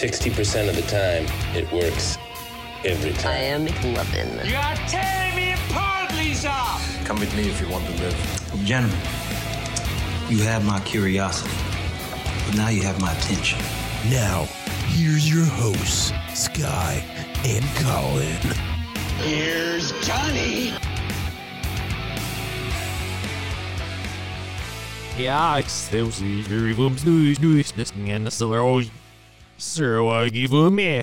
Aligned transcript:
60% 0.00 0.70
of 0.70 0.76
the 0.76 0.82
time, 0.88 1.26
it 1.54 1.70
works 1.70 2.16
every 2.86 3.12
time. 3.12 3.32
I 3.32 3.66
time. 3.66 3.66
am 3.66 3.66
McLovin. 3.66 4.48
You 4.48 4.56
are 4.56 4.74
tearing 4.88 5.36
me 5.36 5.52
apart, 5.52 6.10
Lisa! 6.16 6.56
Come 7.04 7.20
with 7.20 7.36
me 7.36 7.50
if 7.50 7.60
you 7.60 7.68
want 7.68 7.84
to 7.84 7.92
live. 8.00 8.64
Gentlemen, 8.64 8.96
you 10.30 10.38
have 10.44 10.64
my 10.64 10.80
curiosity, 10.86 11.54
but 12.46 12.56
now 12.56 12.70
you 12.70 12.80
have 12.80 12.98
my 12.98 13.12
attention. 13.12 13.58
Now, 14.08 14.48
here's 14.86 15.28
your 15.28 15.44
hosts, 15.44 16.14
Sky 16.32 17.04
and 17.44 17.64
Colin. 17.84 18.40
Here's 19.18 19.92
Johnny! 20.00 20.72
Ja, 25.18 25.58
excelsior, 25.58 26.74
vamos 26.74 27.04
nos 27.04 27.38
nos 27.38 27.74
nessa 27.74 28.46
hoje. 28.46 28.90
So 28.90 28.94
I 28.94 28.99
give 30.30 30.52
me. 30.72 31.02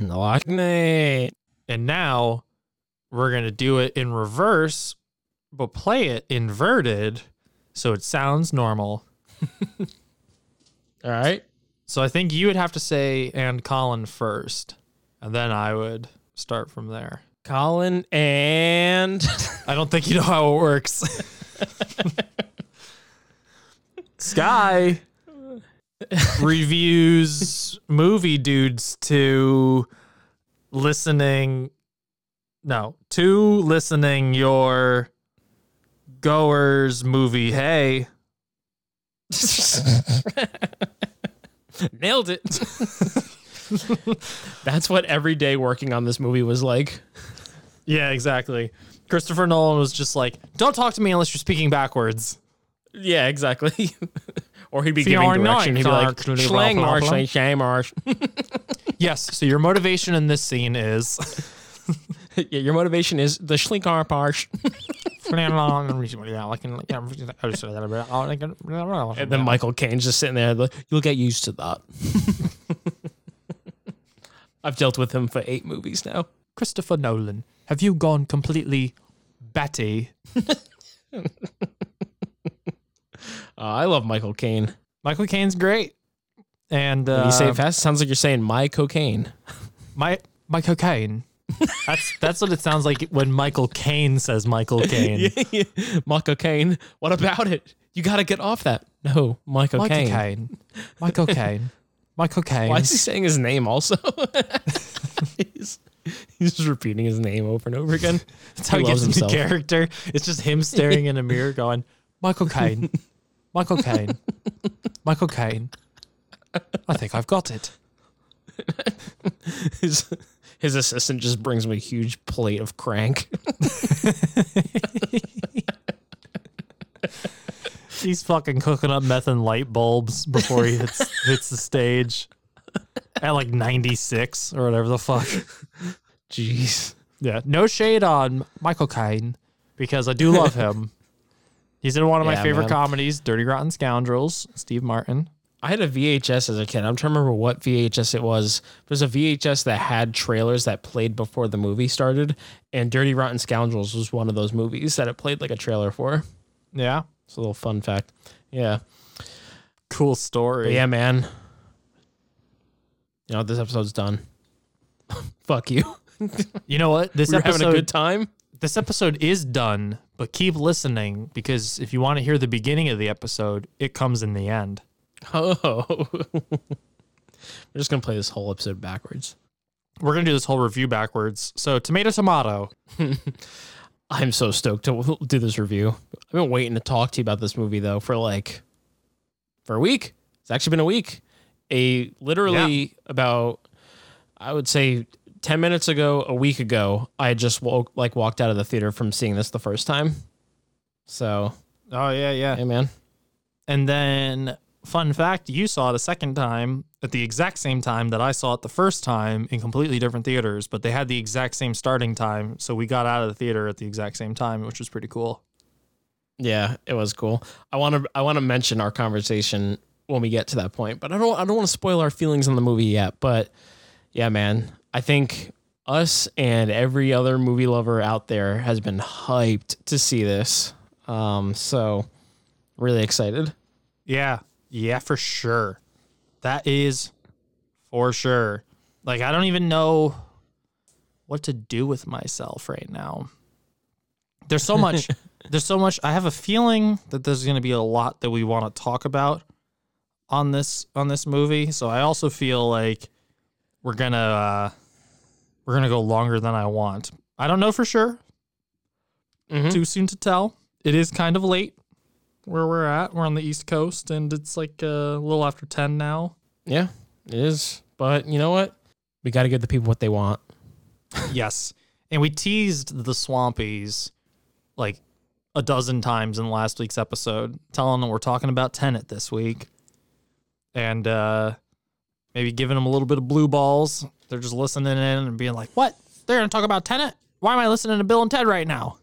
Like 0.00 0.46
me. 0.46 1.30
And 1.68 1.86
now 1.86 2.44
we're 3.10 3.32
gonna 3.32 3.50
do 3.50 3.78
it 3.78 3.94
in 3.96 4.12
reverse, 4.12 4.94
but 5.52 5.68
play 5.68 6.08
it 6.08 6.26
inverted 6.28 7.22
so 7.72 7.92
it 7.92 8.02
sounds 8.02 8.52
normal. 8.52 9.04
All 9.80 11.10
right. 11.10 11.42
So 11.86 12.02
I 12.02 12.08
think 12.08 12.32
you 12.32 12.48
would 12.48 12.56
have 12.56 12.72
to 12.72 12.80
say 12.80 13.30
and 13.32 13.64
Colin 13.64 14.06
first, 14.06 14.74
and 15.22 15.34
then 15.34 15.50
I 15.50 15.74
would 15.74 16.08
start 16.34 16.70
from 16.70 16.88
there. 16.88 17.22
Colin 17.44 18.04
and 18.12 19.26
I 19.66 19.74
don't 19.74 19.90
think 19.90 20.08
you 20.08 20.16
know 20.16 20.22
how 20.22 20.54
it 20.54 20.56
works. 20.56 21.02
Sky 24.18 25.00
reviews 26.40 27.80
movie 27.88 28.38
dudes 28.38 28.96
to 29.00 29.88
listening 30.70 31.70
no, 32.66 32.96
to 33.10 33.60
listening 33.60 34.34
your 34.34 35.08
goers 36.20 37.04
movie 37.04 37.52
hey. 37.52 38.08
nailed 42.00 42.28
it. 42.28 42.42
That's 44.64 44.90
what 44.90 45.04
every 45.04 45.36
day 45.36 45.56
working 45.56 45.92
on 45.92 46.04
this 46.04 46.18
movie 46.18 46.42
was 46.42 46.60
like. 46.62 47.00
Yeah, 47.84 48.10
exactly. 48.10 48.72
Christopher 49.08 49.46
Nolan 49.46 49.78
was 49.78 49.92
just 49.92 50.16
like, 50.16 50.34
"Don't 50.56 50.74
talk 50.74 50.94
to 50.94 51.00
me 51.00 51.12
unless 51.12 51.32
you're 51.32 51.38
speaking 51.38 51.70
backwards." 51.70 52.38
Yeah, 52.92 53.28
exactly. 53.28 53.94
Or 54.70 54.84
he'd 54.84 54.94
be 54.94 55.04
See, 55.04 55.10
giving 55.10 55.26
or 55.26 55.36
not, 55.38 55.64
direction. 55.64 55.76
He'd 55.76 55.84
be 55.84 55.90
like, 55.90 56.08
actually, 56.08 56.36
Schlang 56.36 56.76
blah, 56.76 56.84
blah, 56.84 57.08
marsh, 57.10 57.32
blah." 57.32 57.42
like, 57.42 57.58
marsh. 57.58 57.92
Yes, 58.98 59.36
so 59.36 59.44
your 59.44 59.58
motivation 59.58 60.14
in 60.14 60.26
this 60.26 60.40
scene 60.40 60.74
is 60.74 61.18
yeah, 62.36 62.60
your 62.60 62.72
motivation 62.74 63.20
is 63.20 63.38
the 63.38 63.54
schlinkar 63.54 64.06
parsh. 64.08 64.46
And 69.18 69.30
then 69.30 69.40
Michael 69.42 69.72
Caine's 69.72 70.04
just 70.04 70.18
sitting 70.18 70.34
there. 70.34 70.54
Like, 70.54 70.72
You'll 70.88 71.00
get 71.00 71.16
used 71.16 71.44
to 71.44 71.52
that. 71.52 71.80
I've 74.64 74.76
dealt 74.76 74.98
with 74.98 75.12
him 75.12 75.28
for 75.28 75.42
eight 75.46 75.64
movies 75.64 76.04
now. 76.04 76.26
Christopher 76.54 76.96
Nolan, 76.96 77.44
have 77.66 77.82
you 77.82 77.94
gone 77.94 78.24
completely 78.24 78.94
batty? 79.40 80.10
Uh, 83.58 83.62
I 83.62 83.84
love 83.86 84.04
Michael 84.04 84.34
Caine. 84.34 84.74
Michael 85.02 85.26
Caine's 85.26 85.54
great. 85.54 85.94
And 86.70 87.08
uh, 87.08 87.16
When 87.18 87.26
you 87.26 87.32
say 87.32 87.48
it 87.48 87.56
fast, 87.56 87.78
it 87.78 87.82
sounds 87.82 88.00
like 88.00 88.08
you're 88.08 88.14
saying 88.16 88.42
my 88.42 88.68
cocaine. 88.68 89.32
my 89.94 90.18
my 90.48 90.60
cocaine. 90.60 91.22
That's 91.86 92.18
that's 92.18 92.40
what 92.40 92.50
it 92.52 92.60
sounds 92.60 92.84
like 92.84 93.02
when 93.10 93.30
Michael 93.32 93.68
Caine 93.68 94.18
says 94.18 94.46
Michael 94.46 94.80
Caine. 94.88 95.30
my 96.04 96.20
cocaine. 96.20 96.76
What 96.98 97.12
about 97.12 97.46
it? 97.46 97.74
You 97.94 98.02
got 98.02 98.16
to 98.16 98.24
get 98.24 98.40
off 98.40 98.64
that. 98.64 98.84
No, 99.04 99.38
my 99.46 99.62
My 99.62 99.66
cocaine. 99.68 100.08
cocaine. 100.08 100.58
My 101.00 101.10
cocaine. 101.12 101.70
My 102.16 102.26
cocaine. 102.28 102.68
Why 102.68 102.78
is 102.80 102.90
he 102.90 102.96
saying 102.98 103.22
his 103.22 103.38
name 103.38 103.68
also? 103.68 103.94
he's, 105.38 105.78
he's 106.38 106.54
just 106.54 106.68
repeating 106.68 107.04
his 107.04 107.18
name 107.20 107.46
over 107.46 107.68
and 107.68 107.76
over 107.76 107.94
again. 107.94 108.20
That's 108.56 108.68
how 108.68 108.78
he, 108.78 108.84
loves 108.84 109.06
gets 109.06 109.16
into 109.18 109.26
himself. 109.34 109.48
character. 109.48 109.88
It's 110.12 110.24
just 110.26 110.40
him 110.40 110.62
staring 110.62 111.06
in 111.06 111.16
a 111.16 111.22
mirror 111.22 111.52
going, 111.52 111.84
Michael 112.20 112.48
Caine. 112.48 112.90
Michael 113.56 113.78
Caine. 113.78 114.18
Michael 115.06 115.28
Caine. 115.28 115.70
I 116.86 116.98
think 116.98 117.14
I've 117.14 117.26
got 117.26 117.50
it. 117.50 117.70
His, 119.80 120.10
his 120.58 120.74
assistant 120.74 121.20
just 121.20 121.42
brings 121.42 121.64
him 121.64 121.72
a 121.72 121.76
huge 121.76 122.22
plate 122.26 122.60
of 122.60 122.76
crank. 122.76 123.28
He's 128.00 128.22
fucking 128.22 128.60
cooking 128.60 128.90
up 128.90 129.02
meth 129.02 129.26
and 129.26 129.42
light 129.42 129.72
bulbs 129.72 130.26
before 130.26 130.66
he 130.66 130.76
hits 130.76 131.26
hits 131.26 131.48
the 131.48 131.56
stage 131.56 132.28
at 133.22 133.30
like 133.30 133.48
96 133.48 134.52
or 134.52 134.64
whatever 134.64 134.88
the 134.88 134.98
fuck. 134.98 135.26
Jeez. 136.30 136.94
Yeah, 137.20 137.40
no 137.46 137.66
shade 137.66 138.04
on 138.04 138.44
Michael 138.60 138.86
Caine 138.86 139.36
because 139.76 140.08
I 140.08 140.12
do 140.12 140.32
love 140.32 140.54
him. 140.54 140.90
He's 141.80 141.96
in 141.96 142.06
one 142.08 142.20
of 142.20 142.26
my 142.26 142.32
Yeah, 142.34 142.42
favorite 142.42 142.62
man. 142.64 142.70
comedies, 142.70 143.20
Dirty 143.20 143.44
Rotten 143.44 143.70
Scoundrels, 143.70 144.46
Steve 144.54 144.82
Martin. 144.82 145.28
I 145.62 145.68
had 145.68 145.80
a 145.80 145.88
VHS 145.88 146.48
as 146.48 146.58
a 146.58 146.66
kid. 146.66 146.84
I'm 146.84 146.96
trying 146.96 147.12
to 147.14 147.18
remember 147.18 147.32
what 147.32 147.60
VHS 147.60 148.14
it 148.14 148.22
was. 148.22 148.60
It 148.84 148.90
was 148.90 149.02
a 149.02 149.08
VHS 149.08 149.64
that 149.64 149.78
had 149.78 150.14
trailers 150.14 150.64
that 150.64 150.82
played 150.82 151.16
before 151.16 151.48
the 151.48 151.56
movie 151.56 151.88
started, 151.88 152.36
and 152.72 152.90
Dirty 152.90 153.14
Rotten 153.14 153.38
Scoundrels 153.38 153.94
was 153.94 154.12
one 154.12 154.28
of 154.28 154.34
those 154.34 154.52
movies 154.52 154.96
that 154.96 155.08
it 155.08 155.16
played 155.16 155.40
like 155.40 155.50
a 155.50 155.56
trailer 155.56 155.90
for. 155.90 156.22
Yeah, 156.72 157.02
It's 157.26 157.36
a 157.36 157.40
little 157.40 157.54
fun 157.54 157.80
fact. 157.80 158.12
Yeah. 158.50 158.80
cool 159.90 160.14
story. 160.14 160.66
But 160.66 160.72
yeah, 160.74 160.86
man. 160.86 161.26
You 163.28 163.34
know, 163.36 163.42
this 163.42 163.58
episode's 163.58 163.92
done. 163.92 164.20
Fuck 165.44 165.70
you. 165.70 165.82
You 166.66 166.78
know 166.78 166.90
what? 166.90 167.12
This 167.16 167.30
we 167.30 167.36
were 167.36 167.40
episode 167.40 167.60
having 167.60 167.68
a 167.68 167.72
good 167.72 167.88
time. 167.88 168.28
This 168.60 168.76
episode 168.76 169.22
is 169.22 169.44
done, 169.44 169.98
but 170.16 170.32
keep 170.32 170.56
listening 170.56 171.30
because 171.34 171.78
if 171.78 171.92
you 171.92 172.00
want 172.00 172.18
to 172.18 172.24
hear 172.24 172.38
the 172.38 172.48
beginning 172.48 172.88
of 172.88 172.98
the 172.98 173.08
episode, 173.08 173.68
it 173.78 173.94
comes 173.94 174.22
in 174.22 174.34
the 174.34 174.48
end. 174.48 174.82
Oh. 175.32 176.08
We're 176.32 177.78
just 177.78 177.90
going 177.90 178.00
to 178.00 178.04
play 178.04 178.16
this 178.16 178.30
whole 178.30 178.50
episode 178.50 178.80
backwards. 178.80 179.36
We're 180.00 180.12
gonna 180.12 180.26
do 180.26 180.32
this 180.32 180.44
whole 180.44 180.58
review 180.58 180.88
backwards. 180.88 181.54
So 181.56 181.78
tomato 181.78 182.10
tomato. 182.10 182.70
I'm 184.10 184.30
so 184.30 184.50
stoked 184.50 184.84
to 184.84 185.16
do 185.26 185.38
this 185.38 185.58
review. 185.58 185.96
I've 186.14 186.32
been 186.32 186.50
waiting 186.50 186.74
to 186.74 186.80
talk 186.80 187.12
to 187.12 187.18
you 187.18 187.22
about 187.22 187.40
this 187.40 187.56
movie 187.56 187.78
though 187.78 188.00
for 188.00 188.16
like 188.16 188.60
for 189.64 189.74
a 189.74 189.80
week. 189.80 190.12
It's 190.42 190.50
actually 190.50 190.72
been 190.72 190.80
a 190.80 190.84
week. 190.84 191.22
A 191.72 192.12
literally 192.20 192.94
about 193.06 193.66
I 194.36 194.52
would 194.52 194.68
say 194.68 195.06
10 195.46 195.60
minutes 195.60 195.86
ago, 195.86 196.24
a 196.26 196.34
week 196.34 196.58
ago, 196.58 197.08
I 197.20 197.34
just 197.34 197.62
woke, 197.62 197.92
like 197.94 198.16
walked 198.16 198.40
out 198.40 198.50
of 198.50 198.56
the 198.56 198.64
theater 198.64 198.90
from 198.90 199.12
seeing 199.12 199.36
this 199.36 199.50
the 199.50 199.60
first 199.60 199.86
time. 199.86 200.16
So, 201.06 201.52
Oh 201.92 202.10
yeah, 202.10 202.32
yeah. 202.32 202.56
hey 202.56 202.64
man. 202.64 202.88
And 203.68 203.88
then 203.88 204.56
fun 204.84 205.12
fact, 205.12 205.48
you 205.48 205.68
saw 205.68 205.90
it 205.90 205.94
a 205.94 206.00
second 206.00 206.34
time 206.34 206.82
at 207.00 207.12
the 207.12 207.22
exact 207.22 207.58
same 207.58 207.80
time 207.80 208.08
that 208.08 208.20
I 208.20 208.32
saw 208.32 208.54
it 208.54 208.62
the 208.62 208.68
first 208.68 209.04
time 209.04 209.46
in 209.52 209.60
completely 209.60 210.00
different 210.00 210.24
theaters, 210.24 210.66
but 210.66 210.82
they 210.82 210.90
had 210.90 211.06
the 211.06 211.16
exact 211.16 211.54
same 211.54 211.74
starting 211.74 212.16
time, 212.16 212.58
so 212.58 212.74
we 212.74 212.88
got 212.88 213.06
out 213.06 213.22
of 213.22 213.28
the 213.28 213.34
theater 213.36 213.68
at 213.68 213.76
the 213.76 213.86
exact 213.86 214.16
same 214.16 214.34
time, 214.34 214.62
which 214.62 214.80
was 214.80 214.88
pretty 214.88 215.06
cool. 215.06 215.44
Yeah, 216.38 216.74
it 216.88 216.94
was 216.94 217.12
cool. 217.12 217.40
I 217.72 217.76
want 217.76 217.94
to 217.94 218.10
I 218.16 218.22
want 218.22 218.34
to 218.36 218.40
mention 218.42 218.80
our 218.80 218.90
conversation 218.90 219.78
when 220.08 220.22
we 220.22 220.28
get 220.28 220.48
to 220.48 220.56
that 220.56 220.72
point, 220.72 220.98
but 220.98 221.12
I 221.12 221.18
don't 221.18 221.38
I 221.38 221.44
don't 221.44 221.54
want 221.54 221.68
to 221.68 221.72
spoil 221.72 222.00
our 222.00 222.10
feelings 222.10 222.48
on 222.48 222.56
the 222.56 222.62
movie 222.62 222.86
yet, 222.86 223.20
but 223.20 223.50
yeah, 224.10 224.28
man. 224.28 224.72
I 224.96 225.02
think 225.02 225.52
us 225.86 226.26
and 226.38 226.70
every 226.70 227.12
other 227.12 227.36
movie 227.36 227.66
lover 227.66 228.00
out 228.00 228.28
there 228.28 228.56
has 228.56 228.80
been 228.80 228.98
hyped 228.98 229.76
to 229.84 229.98
see 229.98 230.24
this. 230.24 230.72
Um 231.06 231.52
so 231.52 232.06
really 232.78 233.02
excited. 233.02 233.52
Yeah. 234.06 234.38
Yeah, 234.70 235.00
for 235.00 235.18
sure. 235.18 235.80
That 236.40 236.66
is 236.66 237.12
For 237.90 238.14
sure. 238.14 238.64
Like 239.04 239.20
I 239.20 239.32
don't 239.32 239.44
even 239.44 239.68
know 239.68 240.14
what 241.26 241.42
to 241.42 241.52
do 241.52 241.86
with 241.86 242.06
myself 242.06 242.66
right 242.70 242.88
now. 242.88 243.28
There's 244.48 244.64
so 244.64 244.78
much 244.78 245.08
there's 245.50 245.66
so 245.66 245.78
much 245.78 246.00
I 246.02 246.14
have 246.14 246.24
a 246.24 246.30
feeling 246.30 247.00
that 247.10 247.22
there's 247.22 247.44
going 247.44 247.56
to 247.56 247.60
be 247.60 247.72
a 247.72 247.82
lot 247.82 248.22
that 248.22 248.30
we 248.30 248.44
want 248.44 248.74
to 248.74 248.82
talk 248.82 249.04
about 249.04 249.42
on 250.30 250.52
this 250.52 250.86
on 250.96 251.08
this 251.08 251.26
movie. 251.26 251.70
So 251.70 251.86
I 251.86 252.00
also 252.00 252.30
feel 252.30 252.66
like 252.66 253.10
we're 253.82 253.92
going 253.92 254.12
to 254.12 254.18
uh 254.18 254.70
we're 255.66 255.74
going 255.74 255.82
to 255.82 255.88
go 255.90 256.00
longer 256.00 256.40
than 256.40 256.54
I 256.54 256.64
want. 256.66 257.10
I 257.38 257.46
don't 257.48 257.60
know 257.60 257.72
for 257.72 257.84
sure. 257.84 258.18
Mhm. 259.50 259.70
Too 259.72 259.84
soon 259.84 260.06
to 260.06 260.16
tell. 260.16 260.56
It 260.84 260.94
is 260.94 261.10
kind 261.10 261.36
of 261.36 261.44
late 261.44 261.74
where 262.44 262.66
we're 262.66 262.86
at. 262.86 263.12
We're 263.14 263.26
on 263.26 263.34
the 263.34 263.42
East 263.42 263.66
Coast 263.66 264.10
and 264.10 264.32
it's 264.32 264.56
like 264.56 264.80
a 264.82 265.18
little 265.20 265.44
after 265.44 265.66
10 265.66 265.98
now. 265.98 266.36
Yeah, 266.64 266.88
it 267.26 267.34
is. 267.34 267.82
But 267.96 268.26
you 268.26 268.38
know 268.38 268.50
what? 268.50 268.76
We 269.22 269.30
got 269.30 269.42
to 269.44 269.48
give 269.48 269.60
the 269.60 269.66
people 269.66 269.86
what 269.88 270.00
they 270.00 270.08
want. 270.08 270.40
yes. 271.32 271.74
And 272.10 272.20
we 272.22 272.30
teased 272.30 272.96
the 273.04 273.12
Swampies 273.12 274.10
like 274.76 275.00
a 275.54 275.62
dozen 275.62 276.00
times 276.00 276.38
in 276.38 276.50
last 276.50 276.78
week's 276.78 276.98
episode, 276.98 277.58
telling 277.72 278.00
them 278.00 278.10
we're 278.10 278.18
talking 278.18 278.48
about 278.48 278.72
Tenet 278.72 279.08
this 279.08 279.32
week. 279.32 279.68
And 280.74 281.06
uh 281.06 281.54
maybe 282.36 282.52
giving 282.52 282.74
them 282.74 282.84
a 282.84 282.88
little 282.90 283.06
bit 283.06 283.16
of 283.16 283.26
blue 283.26 283.48
balls. 283.48 284.04
They're 284.28 284.38
just 284.38 284.52
listening 284.52 284.92
in 284.92 284.98
and 284.98 285.36
being 285.38 285.54
like, 285.54 285.70
What? 285.74 285.96
They're 286.26 286.36
gonna 286.36 286.48
talk 286.48 286.64
about 286.64 286.84
Tenet? 286.84 287.14
Why 287.40 287.54
am 287.54 287.58
I 287.58 287.68
listening 287.68 287.98
to 287.98 288.04
Bill 288.04 288.20
and 288.22 288.30
Ted 288.30 288.46
right 288.46 288.68
now? 288.68 288.98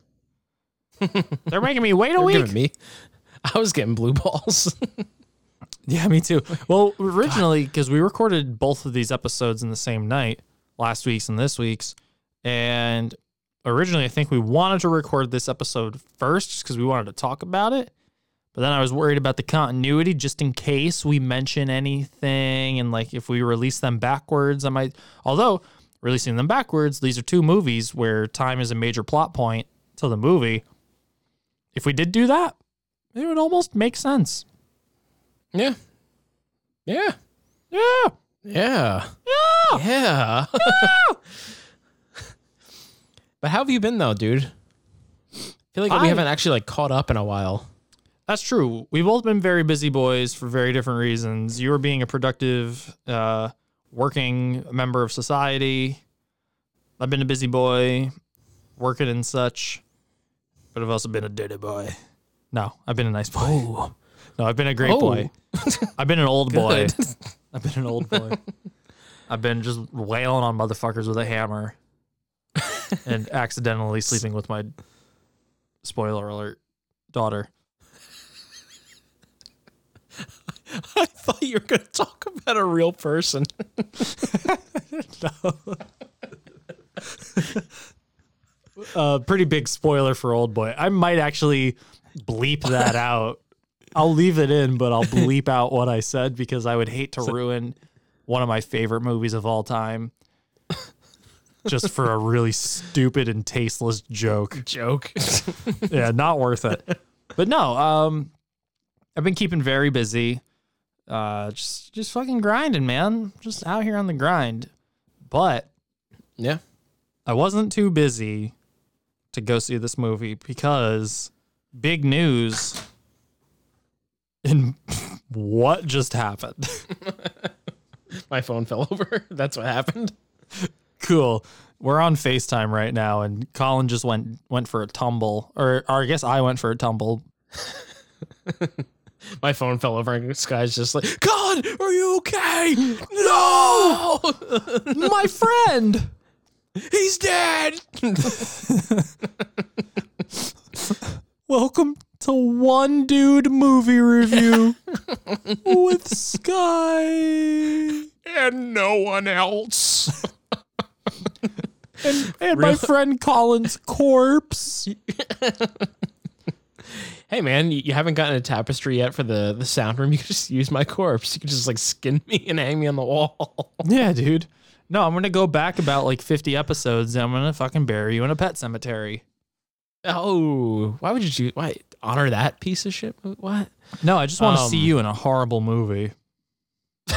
They're 1.46 1.62
making 1.62 1.82
me 1.82 1.94
wait 1.94 2.12
a 2.12 2.14
They're 2.18 2.22
week. 2.22 2.38
giving 2.38 2.54
me. 2.54 2.72
I 3.56 3.58
was 3.60 3.74
getting 3.74 3.96
blue 3.96 4.14
balls. 4.14 4.74
Yeah, 5.86 6.08
me 6.08 6.22
too. 6.22 6.42
Well, 6.70 6.94
originally, 6.98 7.66
because 7.66 7.90
we 7.90 8.00
recorded 8.00 8.58
both 8.58 8.86
of 8.86 8.94
these 8.94 9.12
episodes 9.12 9.64
in 9.64 9.70
the 9.70 9.76
same 9.76 10.08
night, 10.08 10.42
last 10.78 11.06
week's 11.06 11.28
and 11.28 11.38
this 11.38 11.60
week's, 11.60 11.94
and 12.46 13.14
originally 13.66 14.06
I 14.06 14.08
think 14.08 14.32
we 14.32 14.40
wanted 14.40 14.80
to 14.82 14.88
record 14.88 15.30
this 15.32 15.50
episode 15.50 16.00
first 16.18 16.52
just 16.52 16.64
because 16.64 16.78
we 16.78 16.86
wanted 16.86 17.08
to 17.08 17.12
talk 17.12 17.44
about 17.44 17.74
it. 17.74 17.92
But 18.54 18.62
then 18.62 18.72
I 18.72 18.80
was 18.82 18.94
worried 18.94 19.18
about 19.18 19.38
the 19.38 19.44
continuity 19.44 20.14
just 20.14 20.40
in 20.42 20.54
case 20.54 21.04
we 21.04 21.20
mention 21.20 21.70
anything 21.72 22.80
and 22.80 22.92
like 22.92 23.14
if 23.14 23.28
we 23.28 23.42
release 23.42 23.80
them 23.80 23.98
backwards, 23.98 24.64
I 24.64 24.70
might. 24.70 24.96
Although 25.26 25.62
releasing 26.02 26.36
them 26.36 26.48
backwards, 26.48 27.00
these 27.00 27.18
are 27.18 27.24
two 27.24 27.42
movies 27.42 27.96
where 27.96 28.28
time 28.28 28.60
is 28.60 28.70
a 28.70 28.76
major 28.76 29.04
plot 29.04 29.34
point 29.34 29.66
to 29.96 30.08
the 30.08 30.18
movie. 30.18 30.64
If 31.74 31.86
we 31.88 31.94
did 31.94 32.12
do 32.12 32.28
that, 32.28 32.56
it 33.16 33.26
would 33.26 33.40
almost 33.40 33.74
make 33.76 33.96
sense. 33.96 34.46
yeah. 35.52 35.74
Yeah. 36.86 37.14
Yeah. 37.72 38.10
Yeah. 38.44 39.08
Yeah. 39.80 40.46
but 43.42 43.50
how 43.50 43.60
have 43.60 43.70
you 43.70 43.80
been 43.80 43.98
though, 43.98 44.14
dude? 44.14 44.44
I 45.34 45.38
feel 45.74 45.84
like 45.84 45.92
I- 45.92 46.02
we 46.04 46.08
haven't 46.10 46.28
actually 46.28 46.52
like 46.52 46.66
caught 46.66 46.92
up 46.92 47.10
in 47.10 47.18
a 47.18 47.24
while. 47.24 47.68
That's 48.28 48.42
true. 48.42 48.88
We've 48.92 49.04
both 49.06 49.24
been 49.24 49.42
very 49.42 49.64
busy 49.64 49.90
boys 49.90 50.34
for 50.34 50.48
very 50.48 50.72
different 50.72 51.00
reasons. 51.00 51.60
You 51.60 51.72
were 51.72 51.78
being 51.78 52.02
a 52.02 52.08
productive, 52.08 52.98
uh, 53.06 53.50
working 53.92 54.64
member 54.72 55.04
of 55.04 55.12
society. 55.12 56.00
I've 57.00 57.10
been 57.10 57.22
a 57.22 57.26
busy 57.26 57.48
boy, 57.48 58.12
working 58.78 59.10
and 59.10 59.26
such. 59.26 59.84
But 60.74 60.84
I've 60.84 60.90
also 60.90 61.10
been 61.10 61.24
a 61.26 61.30
dirty 61.30 61.58
boy. 61.58 61.90
No, 62.52 62.74
I've 62.88 62.96
been 62.96 63.08
a 63.08 63.12
nice 63.12 63.30
boy. 63.30 63.92
No, 64.40 64.46
I've 64.46 64.56
been 64.56 64.68
a 64.68 64.74
great 64.74 64.92
Oh. 64.92 65.00
boy. 65.00 65.30
I've 65.98 66.08
been 66.08 66.20
an 66.20 66.28
old 66.28 66.54
boy. 66.54 66.88
I've 67.54 67.62
been 67.62 67.74
an 67.76 67.86
old 67.86 68.10
boy. 68.10 68.32
I've 69.30 69.42
been 69.42 69.62
just 69.62 69.80
wailing 69.94 70.44
on 70.44 70.58
motherfuckers 70.58 71.08
with 71.08 71.18
a 71.18 71.26
hammer 71.26 71.76
and 73.06 73.30
accidentally 73.30 74.02
sleeping 74.02 74.34
with 74.34 74.50
my 74.50 74.64
spoiler 75.84 76.28
alert 76.30 76.60
daughter. 77.12 77.50
I 80.96 81.06
thought 81.06 81.42
you 81.42 81.54
were 81.54 81.60
gonna 81.60 81.84
talk 81.84 82.26
about 82.26 82.58
a 82.58 82.64
real 82.64 82.92
person. 82.92 83.44
uh, 88.96 89.20
pretty 89.20 89.46
big 89.46 89.68
spoiler 89.68 90.16
for 90.16 90.34
Old 90.34 90.54
Boy. 90.54 90.74
I 90.78 90.90
might 90.90 91.20
actually 91.20 91.78
bleep 92.18 92.64
that 92.64 92.96
out. 92.96 93.40
I'll 93.96 94.14
leave 94.14 94.40
it 94.40 94.50
in, 94.50 94.78
but 94.78 94.92
I'll 94.92 95.04
bleep 95.04 95.48
out 95.48 95.72
what 95.72 95.88
I 95.88 96.00
said 96.00 96.36
because 96.36 96.66
I 96.66 96.76
would 96.76 96.90
hate 96.90 97.12
to 97.14 97.22
ruin 97.22 97.76
one 98.26 98.42
of 98.42 98.48
my 98.48 98.62
favorite 98.62 99.02
movies 99.02 99.34
of 99.34 99.46
all 99.46 99.64
time 99.64 100.12
just 101.68 101.92
for 101.92 102.12
a 102.12 102.18
really 102.18 102.52
stupid 102.52 103.30
and 103.30 103.46
tasteless 103.46 104.02
joke. 104.02 104.64
Joke. 104.66 105.12
yeah, 105.92 106.12
not 106.12 106.40
worth 106.40 106.66
it. 106.66 107.00
But 107.36 107.48
no, 107.48 107.78
um, 107.78 108.32
I've 109.16 109.24
been 109.24 109.36
keeping 109.36 109.62
very 109.62 109.90
busy. 109.90 110.42
Uh, 111.08 111.52
just 111.52 111.94
just 111.94 112.12
fucking 112.12 112.40
grinding, 112.40 112.86
man. 112.86 113.34
Just 113.42 113.66
out 113.68 113.84
here 113.84 113.98
on 113.98 114.08
the 114.08 114.14
grind. 114.14 114.70
But 115.30 115.70
yeah. 116.36 116.60
I 117.26 117.34
wasn't 117.34 117.72
too 117.72 117.90
busy 117.90 118.54
to 119.32 119.42
go 119.42 119.60
see 119.60 119.78
this 119.78 119.98
movie 119.98 120.36
because 120.36 121.32
big 121.80 122.04
news 122.06 122.82
in 124.44 124.76
what 125.30 125.86
just 125.86 126.14
happened. 126.14 126.70
My 128.30 128.42
phone 128.42 128.66
fell 128.66 128.88
over. 128.92 129.26
That's 129.32 129.58
what 129.58 129.66
happened. 129.66 130.14
cool. 131.02 131.46
We're 131.80 132.00
on 132.00 132.16
FaceTime 132.16 132.70
right 132.70 132.94
now 132.94 133.22
and 133.22 133.52
Colin 133.54 133.88
just 133.88 134.06
went 134.06 134.40
went 134.50 134.68
for 134.68 134.84
a 134.84 134.88
tumble 134.88 135.52
or, 135.56 135.84
or 135.90 136.04
I 136.04 136.06
guess 136.06 136.24
I 136.24 136.42
went 136.42 136.60
for 136.60 136.72
a 136.72 136.76
tumble. 136.76 137.24
My 139.42 139.54
phone 139.54 139.80
fell 139.80 139.96
over 139.98 140.14
and 140.14 140.36
Sky's 140.38 140.76
just 140.76 140.96
like, 140.96 141.20
God, 141.20 141.66
are 141.80 141.92
you 141.92 142.18
okay? 142.18 142.76
No! 143.12 144.20
My 144.96 145.26
friend! 145.28 146.10
He's 146.92 147.18
dead! 147.18 147.82
Welcome 151.48 151.96
to 152.22 152.34
One 152.34 153.06
Dude 153.06 153.52
Movie 153.52 154.00
Review 154.00 154.76
with 155.66 156.08
Sky. 156.08 157.04
and 158.26 158.74
no 158.74 158.96
one 158.96 159.28
else. 159.28 160.24
And, 162.06 162.34
and 162.42 162.60
my 162.60 162.76
friend 162.76 163.20
Colin's 163.22 163.78
corpse. 163.78 164.88
Hey 167.34 167.42
man, 167.42 167.72
you, 167.72 167.94
haven't 167.94 168.14
gotten 168.14 168.36
a 168.36 168.42
tapestry 168.42 168.98
yet 168.98 169.14
for 169.16 169.24
the, 169.24 169.56
the 169.58 169.66
sound 169.66 169.98
room. 169.98 170.12
You 170.14 170.20
could 170.20 170.28
just 170.28 170.52
use 170.52 170.70
my 170.70 170.84
corpse. 170.84 171.34
You 171.36 171.40
could 171.42 171.50
just 171.50 171.66
like 171.66 171.80
skin 171.80 172.22
me 172.28 172.46
and 172.48 172.60
hang 172.60 172.80
me 172.80 172.86
on 172.88 172.96
the 172.96 173.04
wall. 173.04 173.74
Yeah, 173.86 174.14
dude. 174.14 174.46
No, 174.90 175.02
I'm 175.02 175.14
gonna 175.14 175.30
go 175.32 175.48
back 175.48 175.80
about 175.80 176.06
like 176.06 176.22
50 176.22 176.56
episodes 176.56 177.16
and 177.16 177.24
I'm 177.24 177.32
gonna 177.32 177.52
fucking 177.54 177.86
bury 177.88 178.16
you 178.16 178.24
in 178.24 178.30
a 178.30 178.36
pet 178.36 178.58
cemetery. 178.58 179.24
Oh, 180.06 180.98
why 181.00 181.12
would 181.12 181.24
you 181.24 181.30
choose? 181.30 181.52
Why 181.56 181.76
honor 182.04 182.30
that 182.30 182.60
piece 182.60 182.86
of 182.86 182.94
shit? 182.94 183.16
What? 183.22 183.70
No, 184.04 184.18
I 184.18 184.28
just 184.28 184.40
want 184.42 184.58
to 184.58 184.64
Um, 184.64 184.70
see 184.70 184.78
you 184.78 185.00
in 185.00 185.06
a 185.06 185.14
horrible 185.14 185.62
movie. 185.62 186.12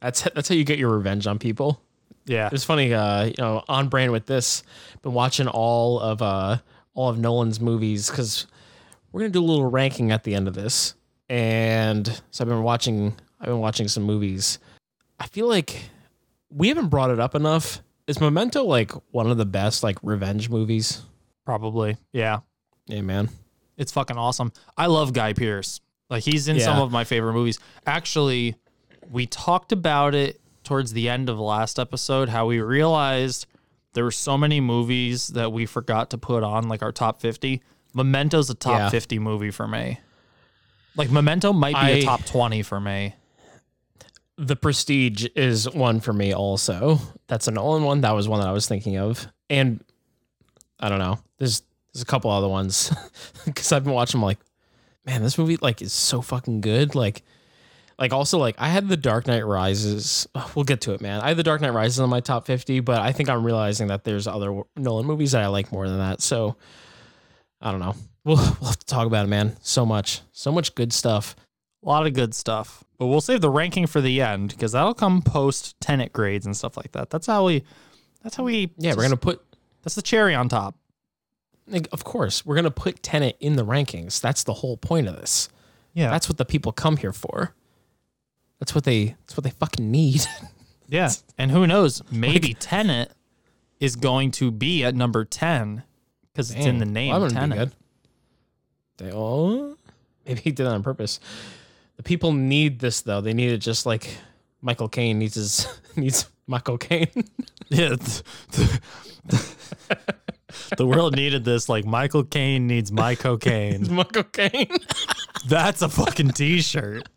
That's 0.00 0.22
that's 0.34 0.48
how 0.48 0.54
you 0.56 0.64
get 0.64 0.78
your 0.78 0.90
revenge 0.96 1.26
on 1.28 1.38
people. 1.38 1.80
Yeah. 2.26 2.50
It's 2.52 2.64
funny, 2.64 2.92
uh, 2.92 3.24
you 3.26 3.34
know, 3.38 3.62
on 3.68 3.88
brand 3.88 4.10
with 4.12 4.26
this. 4.26 4.64
Been 5.02 5.12
watching 5.12 5.46
all 5.48 6.00
of 6.00 6.20
uh 6.22 6.58
all 6.94 7.08
of 7.08 7.18
Nolan's 7.18 7.60
movies 7.60 8.10
because 8.10 8.46
we're 9.10 9.20
gonna 9.20 9.32
do 9.32 9.42
a 9.42 9.44
little 9.44 9.70
ranking 9.70 10.10
at 10.10 10.24
the 10.24 10.34
end 10.34 10.48
of 10.48 10.54
this, 10.54 10.94
and 11.28 12.06
so 12.30 12.44
I've 12.44 12.48
been 12.48 12.62
watching. 12.62 13.14
I've 13.40 13.48
been 13.48 13.60
watching 13.60 13.88
some 13.88 14.04
movies. 14.04 14.58
I 15.18 15.26
feel 15.26 15.48
like 15.48 15.90
we 16.50 16.68
haven't 16.68 16.88
brought 16.88 17.10
it 17.10 17.18
up 17.20 17.34
enough. 17.34 17.82
Is 18.06 18.20
Memento 18.20 18.64
like 18.64 18.92
one 19.12 19.30
of 19.30 19.36
the 19.36 19.46
best 19.46 19.82
like 19.82 19.98
revenge 20.02 20.48
movies? 20.48 21.02
Probably. 21.44 21.96
Yeah. 22.12 22.40
Yeah, 22.86 23.00
man. 23.00 23.30
It's 23.76 23.92
fucking 23.92 24.16
awesome. 24.16 24.52
I 24.76 24.86
love 24.86 25.12
Guy 25.12 25.32
Pearce. 25.32 25.80
Like 26.10 26.24
he's 26.24 26.46
in 26.48 26.60
some 26.60 26.78
of 26.78 26.92
my 26.92 27.04
favorite 27.04 27.32
movies. 27.32 27.58
Actually, 27.86 28.56
we 29.10 29.26
talked 29.26 29.72
about 29.72 30.14
it 30.14 30.40
towards 30.62 30.92
the 30.92 31.08
end 31.08 31.28
of 31.28 31.36
the 31.36 31.42
last 31.42 31.78
episode 31.78 32.28
how 32.28 32.46
we 32.46 32.60
realized 32.60 33.46
there 33.94 34.04
were 34.04 34.10
so 34.10 34.36
many 34.38 34.60
movies 34.60 35.28
that 35.28 35.52
we 35.52 35.66
forgot 35.66 36.10
to 36.10 36.18
put 36.18 36.42
on 36.42 36.68
like 36.68 36.82
our 36.82 36.92
top 36.92 37.20
50. 37.20 37.62
Memento's 37.94 38.48
a 38.50 38.54
top 38.54 38.78
Yeah. 38.78 38.88
50 38.90 39.18
movie 39.18 39.50
for 39.50 39.68
me. 39.68 40.00
Like 40.96 41.10
Memento 41.10 41.52
might 41.52 41.74
be 41.74 41.92
a 41.92 41.96
I- 41.98 42.04
top 42.04 42.24
20 42.24 42.62
for 42.62 42.80
me. 42.80 43.14
The 44.38 44.56
Prestige 44.56 45.26
is 45.36 45.68
one 45.70 46.00
for 46.00 46.12
me 46.12 46.32
also. 46.32 46.98
That's 47.28 47.48
a 47.48 47.50
Nolan 47.50 47.82
one. 47.84 48.00
That 48.00 48.12
was 48.12 48.28
one 48.28 48.40
that 48.40 48.48
I 48.48 48.52
was 48.52 48.66
thinking 48.66 48.96
of. 48.96 49.26
And 49.50 49.84
I 50.80 50.88
don't 50.88 50.98
know. 50.98 51.18
There's 51.38 51.62
there's 51.92 52.02
a 52.02 52.06
couple 52.06 52.30
other 52.30 52.48
ones 52.48 52.90
because 53.44 53.70
I've 53.72 53.84
been 53.84 53.92
watching. 53.92 54.20
them 54.20 54.24
like, 54.24 54.38
man, 55.04 55.22
this 55.22 55.36
movie 55.36 55.58
like 55.60 55.82
is 55.82 55.92
so 55.92 56.22
fucking 56.22 56.62
good. 56.62 56.94
Like, 56.94 57.22
like 58.02 58.12
also 58.12 58.36
like 58.36 58.56
I 58.58 58.66
had 58.66 58.88
the 58.88 58.96
Dark 58.96 59.28
Knight 59.28 59.46
Rises. 59.46 60.26
Oh, 60.34 60.50
we'll 60.56 60.64
get 60.64 60.80
to 60.82 60.92
it, 60.92 61.00
man. 61.00 61.20
I 61.20 61.28
had 61.28 61.36
the 61.36 61.44
Dark 61.44 61.60
Knight 61.60 61.72
Rises 61.72 62.00
on 62.00 62.10
my 62.10 62.18
top 62.18 62.46
50, 62.46 62.80
but 62.80 62.98
I 62.98 63.12
think 63.12 63.28
I'm 63.28 63.44
realizing 63.46 63.86
that 63.86 64.02
there's 64.02 64.26
other 64.26 64.62
Nolan 64.76 65.06
movies 65.06 65.30
that 65.32 65.42
I 65.42 65.46
like 65.46 65.70
more 65.70 65.88
than 65.88 65.98
that. 65.98 66.20
So 66.20 66.56
I 67.60 67.70
don't 67.70 67.78
know. 67.78 67.94
We'll, 68.24 68.36
we'll 68.36 68.70
have 68.70 68.78
to 68.78 68.86
talk 68.86 69.06
about 69.06 69.26
it, 69.26 69.28
man. 69.28 69.56
So 69.62 69.86
much, 69.86 70.20
so 70.32 70.50
much 70.50 70.74
good 70.74 70.92
stuff. 70.92 71.36
A 71.84 71.88
lot 71.88 72.04
of 72.06 72.12
good 72.12 72.34
stuff. 72.34 72.82
But 72.98 73.06
we'll 73.06 73.20
save 73.20 73.40
the 73.40 73.50
ranking 73.50 73.86
for 73.86 74.00
the 74.00 74.20
end 74.20 74.50
because 74.50 74.72
that'll 74.72 74.94
come 74.94 75.22
post 75.22 75.74
Tenet 75.80 76.12
grades 76.12 76.44
and 76.44 76.56
stuff 76.56 76.76
like 76.76 76.90
that. 76.92 77.08
That's 77.08 77.28
how 77.28 77.46
we 77.46 77.62
that's 78.24 78.34
how 78.34 78.42
we 78.42 78.72
Yeah, 78.78 78.94
we're 78.96 79.02
gonna 79.02 79.16
put 79.16 79.44
that's 79.82 79.94
the 79.94 80.02
cherry 80.02 80.34
on 80.34 80.48
top. 80.48 80.74
like, 81.68 81.86
of 81.92 82.02
course, 82.02 82.44
we're 82.44 82.56
gonna 82.56 82.72
put 82.72 83.00
Tenet 83.00 83.36
in 83.38 83.54
the 83.54 83.64
rankings. 83.64 84.20
That's 84.20 84.42
the 84.42 84.54
whole 84.54 84.76
point 84.76 85.06
of 85.06 85.14
this. 85.14 85.48
Yeah. 85.94 86.10
That's 86.10 86.28
what 86.28 86.38
the 86.38 86.44
people 86.44 86.72
come 86.72 86.96
here 86.96 87.12
for. 87.12 87.54
That's 88.62 88.76
what 88.76 88.84
they 88.84 89.16
that's 89.26 89.36
what 89.36 89.42
they 89.42 89.50
fucking 89.50 89.90
need. 89.90 90.24
Yeah. 90.88 91.10
And 91.38 91.50
who 91.50 91.66
knows? 91.66 92.02
Maybe 92.12 92.52
Tenet 92.52 93.12
is 93.80 93.96
going 93.96 94.30
to 94.32 94.50
be 94.50 94.84
at 94.84 94.94
number 94.94 95.24
10 95.24 95.84
because 96.30 96.50
it's 96.50 96.66
in 96.66 96.76
the 96.78 96.84
name 96.84 97.12
Well, 97.12 97.20
that 97.20 97.32
wouldn't 97.32 97.50
be 97.50 97.56
good. 97.58 97.72
They 98.98 99.10
all 99.10 99.74
maybe 100.26 100.40
he 100.42 100.50
did 100.52 100.64
that 100.66 100.74
on 100.74 100.82
purpose. 100.82 101.18
The 101.96 102.02
people 102.02 102.32
need 102.32 102.78
this 102.80 103.00
though. 103.00 103.22
They 103.22 103.32
need 103.32 103.50
it 103.52 103.58
just 103.58 103.86
like 103.86 104.18
Michael 104.60 104.88
Caine 104.88 105.18
needs 105.18 105.34
his 105.36 105.66
needs 105.96 106.28
Michael 106.46 106.78
Caine. 106.78 107.08
Yeah. 107.70 107.96
th- 107.96 108.22
th- 109.30 109.42
the 110.76 110.86
world 110.86 111.16
needed 111.16 111.44
this 111.44 111.70
like 111.70 111.86
Michael 111.86 112.24
Caine 112.24 112.66
needs 112.66 112.92
my 112.92 113.14
cocaine. 113.14 113.86
Michael 113.92 114.24
Caine. 114.24 114.68
That's 115.48 115.80
a 115.80 115.88
fucking 115.88 116.32
t-shirt. 116.32 117.08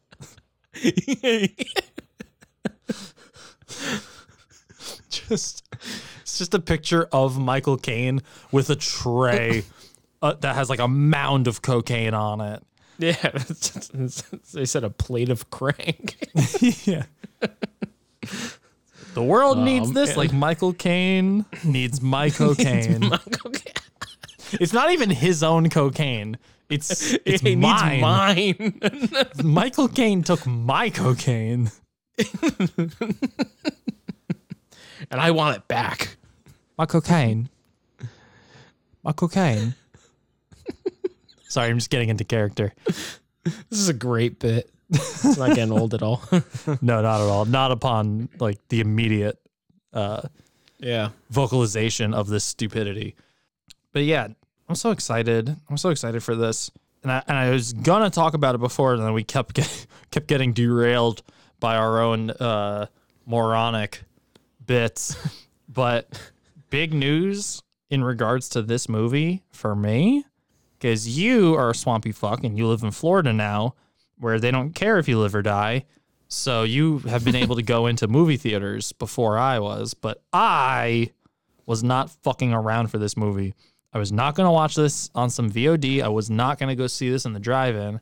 Just 5.09 5.63
it's 6.21 6.37
just 6.37 6.53
a 6.53 6.59
picture 6.59 7.07
of 7.11 7.37
Michael 7.39 7.77
Caine 7.77 8.21
with 8.51 8.69
a 8.69 8.75
tray 8.75 9.63
uh, 10.21 10.33
that 10.41 10.55
has 10.55 10.69
like 10.69 10.79
a 10.79 10.87
mound 10.87 11.47
of 11.47 11.61
cocaine 11.61 12.13
on 12.13 12.41
it. 12.41 12.63
yeah, 12.97 13.15
they 14.53 14.65
said 14.65 14.83
a 14.83 14.89
plate 14.89 15.29
of 15.29 15.49
crank. 15.49 16.17
yeah. 16.85 17.03
The 19.13 19.23
world 19.23 19.59
needs 19.59 19.87
Um, 19.89 19.93
this 19.93 20.09
and- 20.09 20.17
like 20.17 20.33
Michael 20.33 20.73
Caine 20.73 21.45
needs 21.63 22.01
my 22.01 22.29
cocaine. 22.31 22.99
Michael 23.09 23.51
Caine. 23.51 23.73
it's 24.53 24.73
not 24.73 24.91
even 24.91 25.09
his 25.09 25.41
own 25.43 25.69
cocaine. 25.69 26.37
It's 26.69 27.13
it's 27.25 27.41
He 27.41 27.55
mine. 27.55 27.89
needs 27.91 28.01
mine. 28.79 29.27
Michael 29.43 29.87
Caine 29.87 30.23
took 30.23 30.45
my 30.45 30.89
cocaine. 30.89 31.71
and 32.77 33.23
I 35.11 35.31
want 35.31 35.57
it 35.57 35.67
back. 35.67 36.17
My 36.77 36.85
cocaine. 36.85 37.49
My 39.03 39.11
cocaine. 39.11 39.75
Sorry, 41.47 41.69
I'm 41.69 41.77
just 41.77 41.89
getting 41.89 42.09
into 42.09 42.23
character. 42.23 42.73
This 42.85 43.19
is 43.71 43.87
a 43.87 43.93
great 43.93 44.39
bit. 44.39 44.69
It's 44.89 45.37
not 45.37 45.55
getting 45.55 45.71
old 45.71 45.93
at 45.93 46.01
all. 46.03 46.21
No, 46.81 47.01
not 47.01 47.21
at 47.21 47.27
all. 47.27 47.45
Not 47.45 47.71
upon 47.71 48.29
like 48.39 48.59
the 48.69 48.81
immediate 48.81 49.39
uh 49.93 50.21
yeah. 50.79 51.09
vocalization 51.29 52.13
of 52.13 52.27
this 52.27 52.43
stupidity. 52.43 53.15
But 53.93 54.03
yeah, 54.03 54.29
I'm 54.67 54.75
so 54.75 54.91
excited. 54.91 55.55
I'm 55.69 55.77
so 55.77 55.89
excited 55.89 56.23
for 56.23 56.35
this. 56.35 56.71
And 57.03 57.11
I, 57.11 57.23
and 57.27 57.37
I 57.37 57.51
was 57.51 57.73
gonna 57.73 58.09
talk 58.09 58.33
about 58.33 58.55
it 58.55 58.59
before, 58.59 58.93
and 58.93 59.03
then 59.03 59.13
we 59.13 59.23
kept 59.23 59.53
get, 59.53 59.87
kept 60.11 60.27
getting 60.27 60.53
derailed 60.53 61.21
by 61.59 61.75
our 61.75 62.01
own 62.01 62.31
uh, 62.31 62.87
moronic 63.25 64.03
bits. 64.65 65.15
but 65.69 66.31
big 66.69 66.93
news 66.93 67.61
in 67.89 68.03
regards 68.03 68.49
to 68.49 68.61
this 68.61 68.89
movie 68.89 69.43
for 69.51 69.75
me, 69.75 70.25
because 70.77 71.17
you 71.17 71.55
are 71.55 71.69
a 71.69 71.75
swampy 71.75 72.11
fuck 72.11 72.43
and 72.43 72.57
you 72.57 72.67
live 72.67 72.83
in 72.83 72.91
Florida 72.91 73.31
now, 73.31 73.75
where 74.17 74.39
they 74.39 74.51
don't 74.51 74.73
care 74.73 74.97
if 74.97 75.07
you 75.07 75.19
live 75.19 75.35
or 75.35 75.41
die. 75.43 75.85
So 76.27 76.63
you 76.63 76.99
have 76.99 77.23
been 77.23 77.35
able 77.35 77.55
to 77.55 77.63
go 77.63 77.85
into 77.87 78.07
movie 78.07 78.37
theaters 78.37 78.91
before 78.93 79.37
I 79.37 79.59
was, 79.59 79.93
but 79.93 80.23
I 80.33 81.11
was 81.67 81.83
not 81.83 82.09
fucking 82.09 82.53
around 82.53 82.87
for 82.87 82.97
this 82.97 83.15
movie. 83.15 83.53
I 83.95 83.97
was 83.97 84.11
not 84.11 84.35
going 84.35 84.45
to 84.45 84.51
watch 84.51 84.75
this 84.75 85.09
on 85.15 85.29
some 85.29 85.49
VOD. 85.49 86.03
I 86.03 86.09
was 86.09 86.29
not 86.29 86.59
going 86.59 86.67
to 86.67 86.75
go 86.75 86.85
see 86.85 87.09
this 87.09 87.23
in 87.23 87.31
the 87.31 87.39
drive-in, 87.39 88.01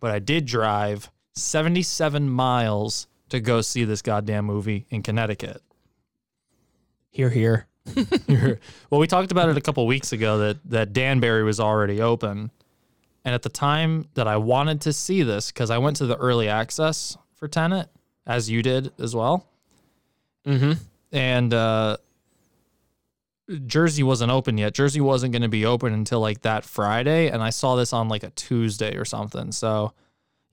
but 0.00 0.10
I 0.10 0.20
did 0.20 0.46
drive 0.46 1.10
77 1.34 2.30
miles 2.30 3.08
to 3.28 3.38
go 3.38 3.60
see 3.60 3.84
this 3.84 4.00
goddamn 4.00 4.46
movie 4.46 4.86
in 4.88 5.02
Connecticut. 5.02 5.60
Here, 7.10 7.66
here. 8.26 8.58
well, 8.88 9.00
we 9.02 9.06
talked 9.06 9.30
about 9.30 9.50
it 9.50 9.58
a 9.58 9.60
couple 9.60 9.86
weeks 9.86 10.12
ago 10.12 10.38
that 10.38 10.58
that 10.70 10.94
Danbury 10.94 11.42
was 11.42 11.60
already 11.60 12.00
open, 12.00 12.50
and 13.22 13.34
at 13.34 13.42
the 13.42 13.50
time 13.50 14.08
that 14.14 14.26
I 14.26 14.38
wanted 14.38 14.80
to 14.82 14.94
see 14.94 15.22
this 15.22 15.52
because 15.52 15.70
I 15.70 15.76
went 15.76 15.96
to 15.96 16.06
the 16.06 16.16
early 16.16 16.48
access 16.48 17.18
for 17.34 17.48
Tenet, 17.48 17.88
as 18.26 18.48
you 18.48 18.62
did 18.62 18.92
as 18.98 19.14
well. 19.14 19.46
Mm-hmm. 20.46 20.72
and 21.12 21.52
uh, 21.52 21.98
Jersey 23.66 24.02
wasn't 24.02 24.30
open 24.30 24.58
yet. 24.58 24.74
Jersey 24.74 25.00
wasn't 25.00 25.32
going 25.32 25.42
to 25.42 25.48
be 25.48 25.64
open 25.64 25.92
until 25.92 26.20
like 26.20 26.42
that 26.42 26.64
Friday, 26.64 27.28
and 27.28 27.42
I 27.42 27.50
saw 27.50 27.76
this 27.76 27.92
on 27.92 28.08
like 28.08 28.22
a 28.22 28.30
Tuesday 28.30 28.96
or 28.96 29.04
something. 29.04 29.52
So, 29.52 29.92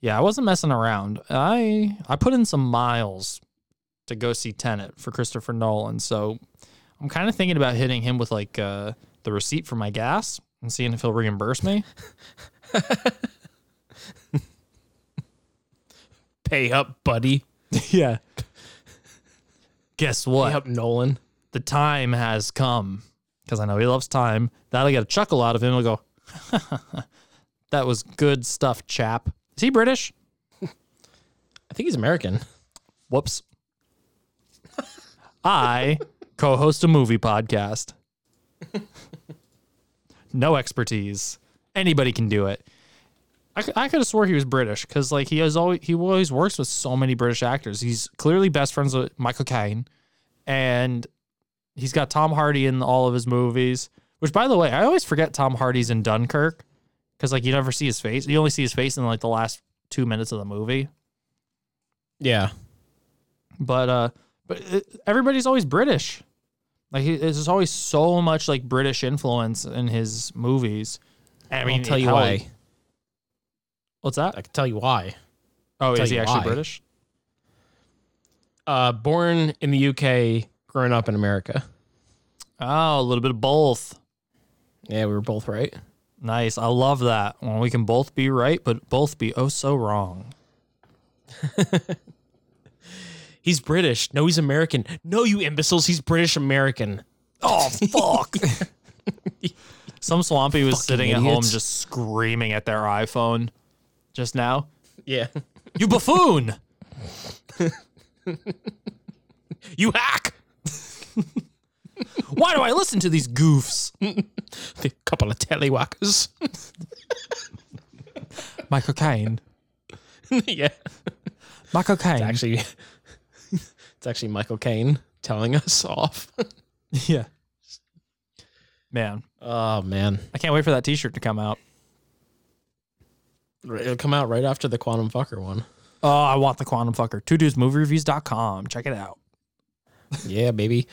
yeah, 0.01 0.17
I 0.17 0.21
wasn't 0.21 0.45
messing 0.45 0.71
around. 0.71 1.19
I 1.29 1.97
I 2.07 2.15
put 2.15 2.33
in 2.33 2.45
some 2.45 2.65
miles 2.65 3.41
to 4.07 4.15
go 4.15 4.33
see 4.33 4.53
Tenet 4.53 4.99
for 4.99 5.11
Christopher 5.11 5.51
Nolan. 5.51 5.99
So, 5.99 6.39
I'm 7.01 7.09
kind 7.09 7.27
of 7.27 7.35
thinking 7.35 7.57
about 7.57 7.75
hitting 7.75 8.01
him 8.01 8.17
with 8.17 8.31
like 8.31 8.57
uh, 8.57 8.93
the 9.23 9.33
receipt 9.33 9.67
for 9.67 9.75
my 9.75 9.89
gas 9.89 10.39
and 10.61 10.71
seeing 10.71 10.93
if 10.93 11.01
he'll 11.01 11.11
reimburse 11.11 11.63
me. 11.63 11.83
Pay 16.45 16.71
up, 16.71 17.03
buddy. 17.03 17.43
yeah. 17.89 18.19
Guess 19.97 20.27
what? 20.27 20.51
Pay 20.51 20.57
up, 20.57 20.65
Nolan. 20.67 21.17
The 21.55 21.61
time 21.61 22.11
has 22.11 22.51
come 22.51 23.01
because 23.45 23.61
I 23.61 23.65
know 23.65 23.77
he 23.77 23.87
loves 23.87 24.09
time. 24.09 24.51
That'll 24.71 24.91
get 24.91 25.03
a 25.03 25.05
chuckle 25.05 25.41
out 25.41 25.55
of 25.55 25.63
him. 25.63 25.71
He'll 25.71 25.83
go, 25.83 26.01
that 27.71 27.87
was 27.87 28.03
good 28.03 28.45
stuff, 28.45 28.85
chap. 28.87 29.29
Is 29.55 29.61
he 29.61 29.69
British? 29.69 30.11
I 30.61 31.73
think 31.73 31.87
he's 31.87 31.95
American. 31.95 32.41
Whoops. 33.07 33.41
I 35.45 35.97
co 36.35 36.57
host 36.57 36.83
a 36.83 36.89
movie 36.89 37.19
podcast. 37.19 37.93
no 40.33 40.57
expertise. 40.57 41.39
Anybody 41.73 42.11
can 42.11 42.27
do 42.27 42.47
it. 42.47 42.67
I, 43.55 43.63
I 43.77 43.87
could 43.87 44.01
have 44.01 44.07
swore 44.07 44.25
he 44.25 44.33
was 44.33 44.43
British 44.43 44.85
because 44.85 45.09
like 45.09 45.29
he 45.29 45.37
has 45.37 45.55
always 45.55 45.79
he 45.83 45.95
always 45.95 46.33
works 46.33 46.59
with 46.59 46.67
so 46.67 46.97
many 46.97 47.13
British 47.13 47.43
actors. 47.43 47.79
He's 47.79 48.09
clearly 48.17 48.49
best 48.49 48.73
friends 48.73 48.93
with 48.93 49.17
Michael 49.17 49.45
Caine, 49.45 49.87
and 50.45 51.07
he's 51.75 51.93
got 51.93 52.09
Tom 52.09 52.31
Hardy 52.31 52.65
in 52.65 52.81
all 52.81 53.07
of 53.07 53.13
his 53.13 53.27
movies. 53.27 53.89
Which, 54.19 54.31
by 54.31 54.47
the 54.47 54.57
way, 54.57 54.71
I 54.71 54.85
always 54.85 55.03
forget 55.03 55.33
Tom 55.33 55.55
Hardy's 55.55 55.89
in 55.89 56.01
Dunkirk 56.01 56.63
because 57.17 57.31
like 57.31 57.43
you 57.43 57.51
never 57.51 57.71
see 57.71 57.85
his 57.85 57.99
face. 57.99 58.25
You 58.27 58.37
only 58.37 58.49
see 58.49 58.61
his 58.61 58.73
face 58.73 58.97
in 58.97 59.05
like 59.05 59.19
the 59.19 59.27
last 59.27 59.61
two 59.89 60.05
minutes 60.05 60.31
of 60.31 60.39
the 60.39 60.45
movie. 60.45 60.87
Yeah. 62.19 62.49
But 63.59 63.89
uh, 63.89 64.09
but 64.47 64.61
it, 64.71 64.99
everybody's 65.05 65.45
always 65.45 65.65
British. 65.65 66.21
Like 66.91 67.03
he, 67.03 67.17
there's 67.17 67.47
always 67.47 67.69
so 67.69 68.21
much 68.21 68.47
like 68.47 68.63
British 68.63 69.03
influence 69.03 69.65
in 69.65 69.87
his 69.87 70.33
movies. 70.35 70.99
I 71.51 71.65
mean, 71.65 71.79
I'll 71.79 71.85
tell 71.85 71.97
you 71.97 72.09
why. 72.09 72.47
What's 74.01 74.17
that? 74.17 74.37
I 74.37 74.41
can 74.41 74.51
tell 74.53 74.67
you 74.67 74.77
why. 74.77 75.15
Oh, 75.79 75.93
is 75.93 76.09
he 76.09 76.19
actually 76.19 76.39
why. 76.39 76.43
British? 76.43 76.81
Uh, 78.67 78.91
born 78.91 79.53
in 79.61 79.71
the 79.71 79.87
UK, 79.89 80.49
growing 80.75 80.91
up 80.91 81.07
in 81.07 81.15
America. 81.15 81.63
Oh, 82.59 82.99
a 82.99 83.01
little 83.01 83.21
bit 83.21 83.31
of 83.31 83.39
both. 83.39 83.97
Yeah, 84.89 85.05
we 85.05 85.13
were 85.13 85.21
both 85.21 85.47
right. 85.47 85.73
Nice. 86.21 86.57
I 86.57 86.65
love 86.65 86.99
that. 86.99 87.37
When 87.39 87.59
we 87.59 87.69
can 87.69 87.85
both 87.85 88.13
be 88.13 88.29
right, 88.29 88.61
but 88.61 88.89
both 88.89 89.17
be 89.17 89.33
oh 89.35 89.47
so 89.47 89.73
wrong. 89.73 90.33
He's 93.41 93.61
British. 93.61 94.13
No, 94.13 94.25
he's 94.25 94.37
American. 94.37 94.85
No, 95.03 95.23
you 95.23 95.39
imbeciles. 95.39 95.85
He's 95.85 96.01
British 96.01 96.35
American. 96.35 97.03
Oh 97.41 97.69
fuck. 97.69 98.35
Some 100.01 100.23
swampy 100.23 100.63
was 100.63 100.83
sitting 100.83 101.11
at 101.11 101.21
home 101.21 101.43
just 101.43 101.79
screaming 101.79 102.51
at 102.51 102.65
their 102.65 102.81
iPhone 102.81 103.49
just 104.13 104.35
now. 104.35 104.67
Yeah. 105.05 105.27
You 105.77 105.87
buffoon! 105.87 106.55
You 109.77 109.91
hack. 109.93 110.34
Why 112.29 112.55
do 112.55 112.61
I 112.61 112.71
listen 112.71 112.99
to 113.01 113.09
these 113.09 113.27
goofs? 113.27 113.91
The 114.81 114.91
couple 115.05 115.31
of 115.31 115.39
tellywhackers. 115.39 116.29
My 118.69 118.81
cocaine. 118.81 119.39
yeah. 120.47 120.69
Michael 121.73 121.97
Caine. 121.97 122.15
It's 122.15 122.21
actually 122.21 122.61
it's 123.51 124.07
actually 124.07 124.29
Michael 124.29 124.57
Caine 124.57 124.99
telling 125.21 125.55
us 125.55 125.85
off. 125.85 126.31
yeah. 126.91 127.25
Man, 128.91 129.23
oh 129.41 129.81
man, 129.81 130.19
I 130.33 130.37
can't 130.37 130.53
wait 130.53 130.63
for 130.63 130.71
that 130.71 130.85
T-shirt 130.85 131.13
to 131.15 131.19
come 131.19 131.37
out. 131.37 131.59
it'll 133.65 133.97
come 133.97 134.13
out 134.13 134.29
right 134.29 134.45
after 134.45 134.69
the 134.69 134.77
Quantum 134.77 135.09
Fucker 135.09 135.41
one. 135.41 135.65
Oh, 136.01 136.23
I 136.23 136.35
want 136.35 136.59
the 136.59 136.65
Quantum 136.65 136.93
Fucker. 136.93 137.23
Two 137.25 137.37
dudes 137.37 137.57
movie 137.57 137.79
reviews.com. 137.79 138.67
Check 138.67 138.85
it 138.85 138.93
out. 138.93 139.19
Yeah, 140.25 140.51
baby. 140.51 140.87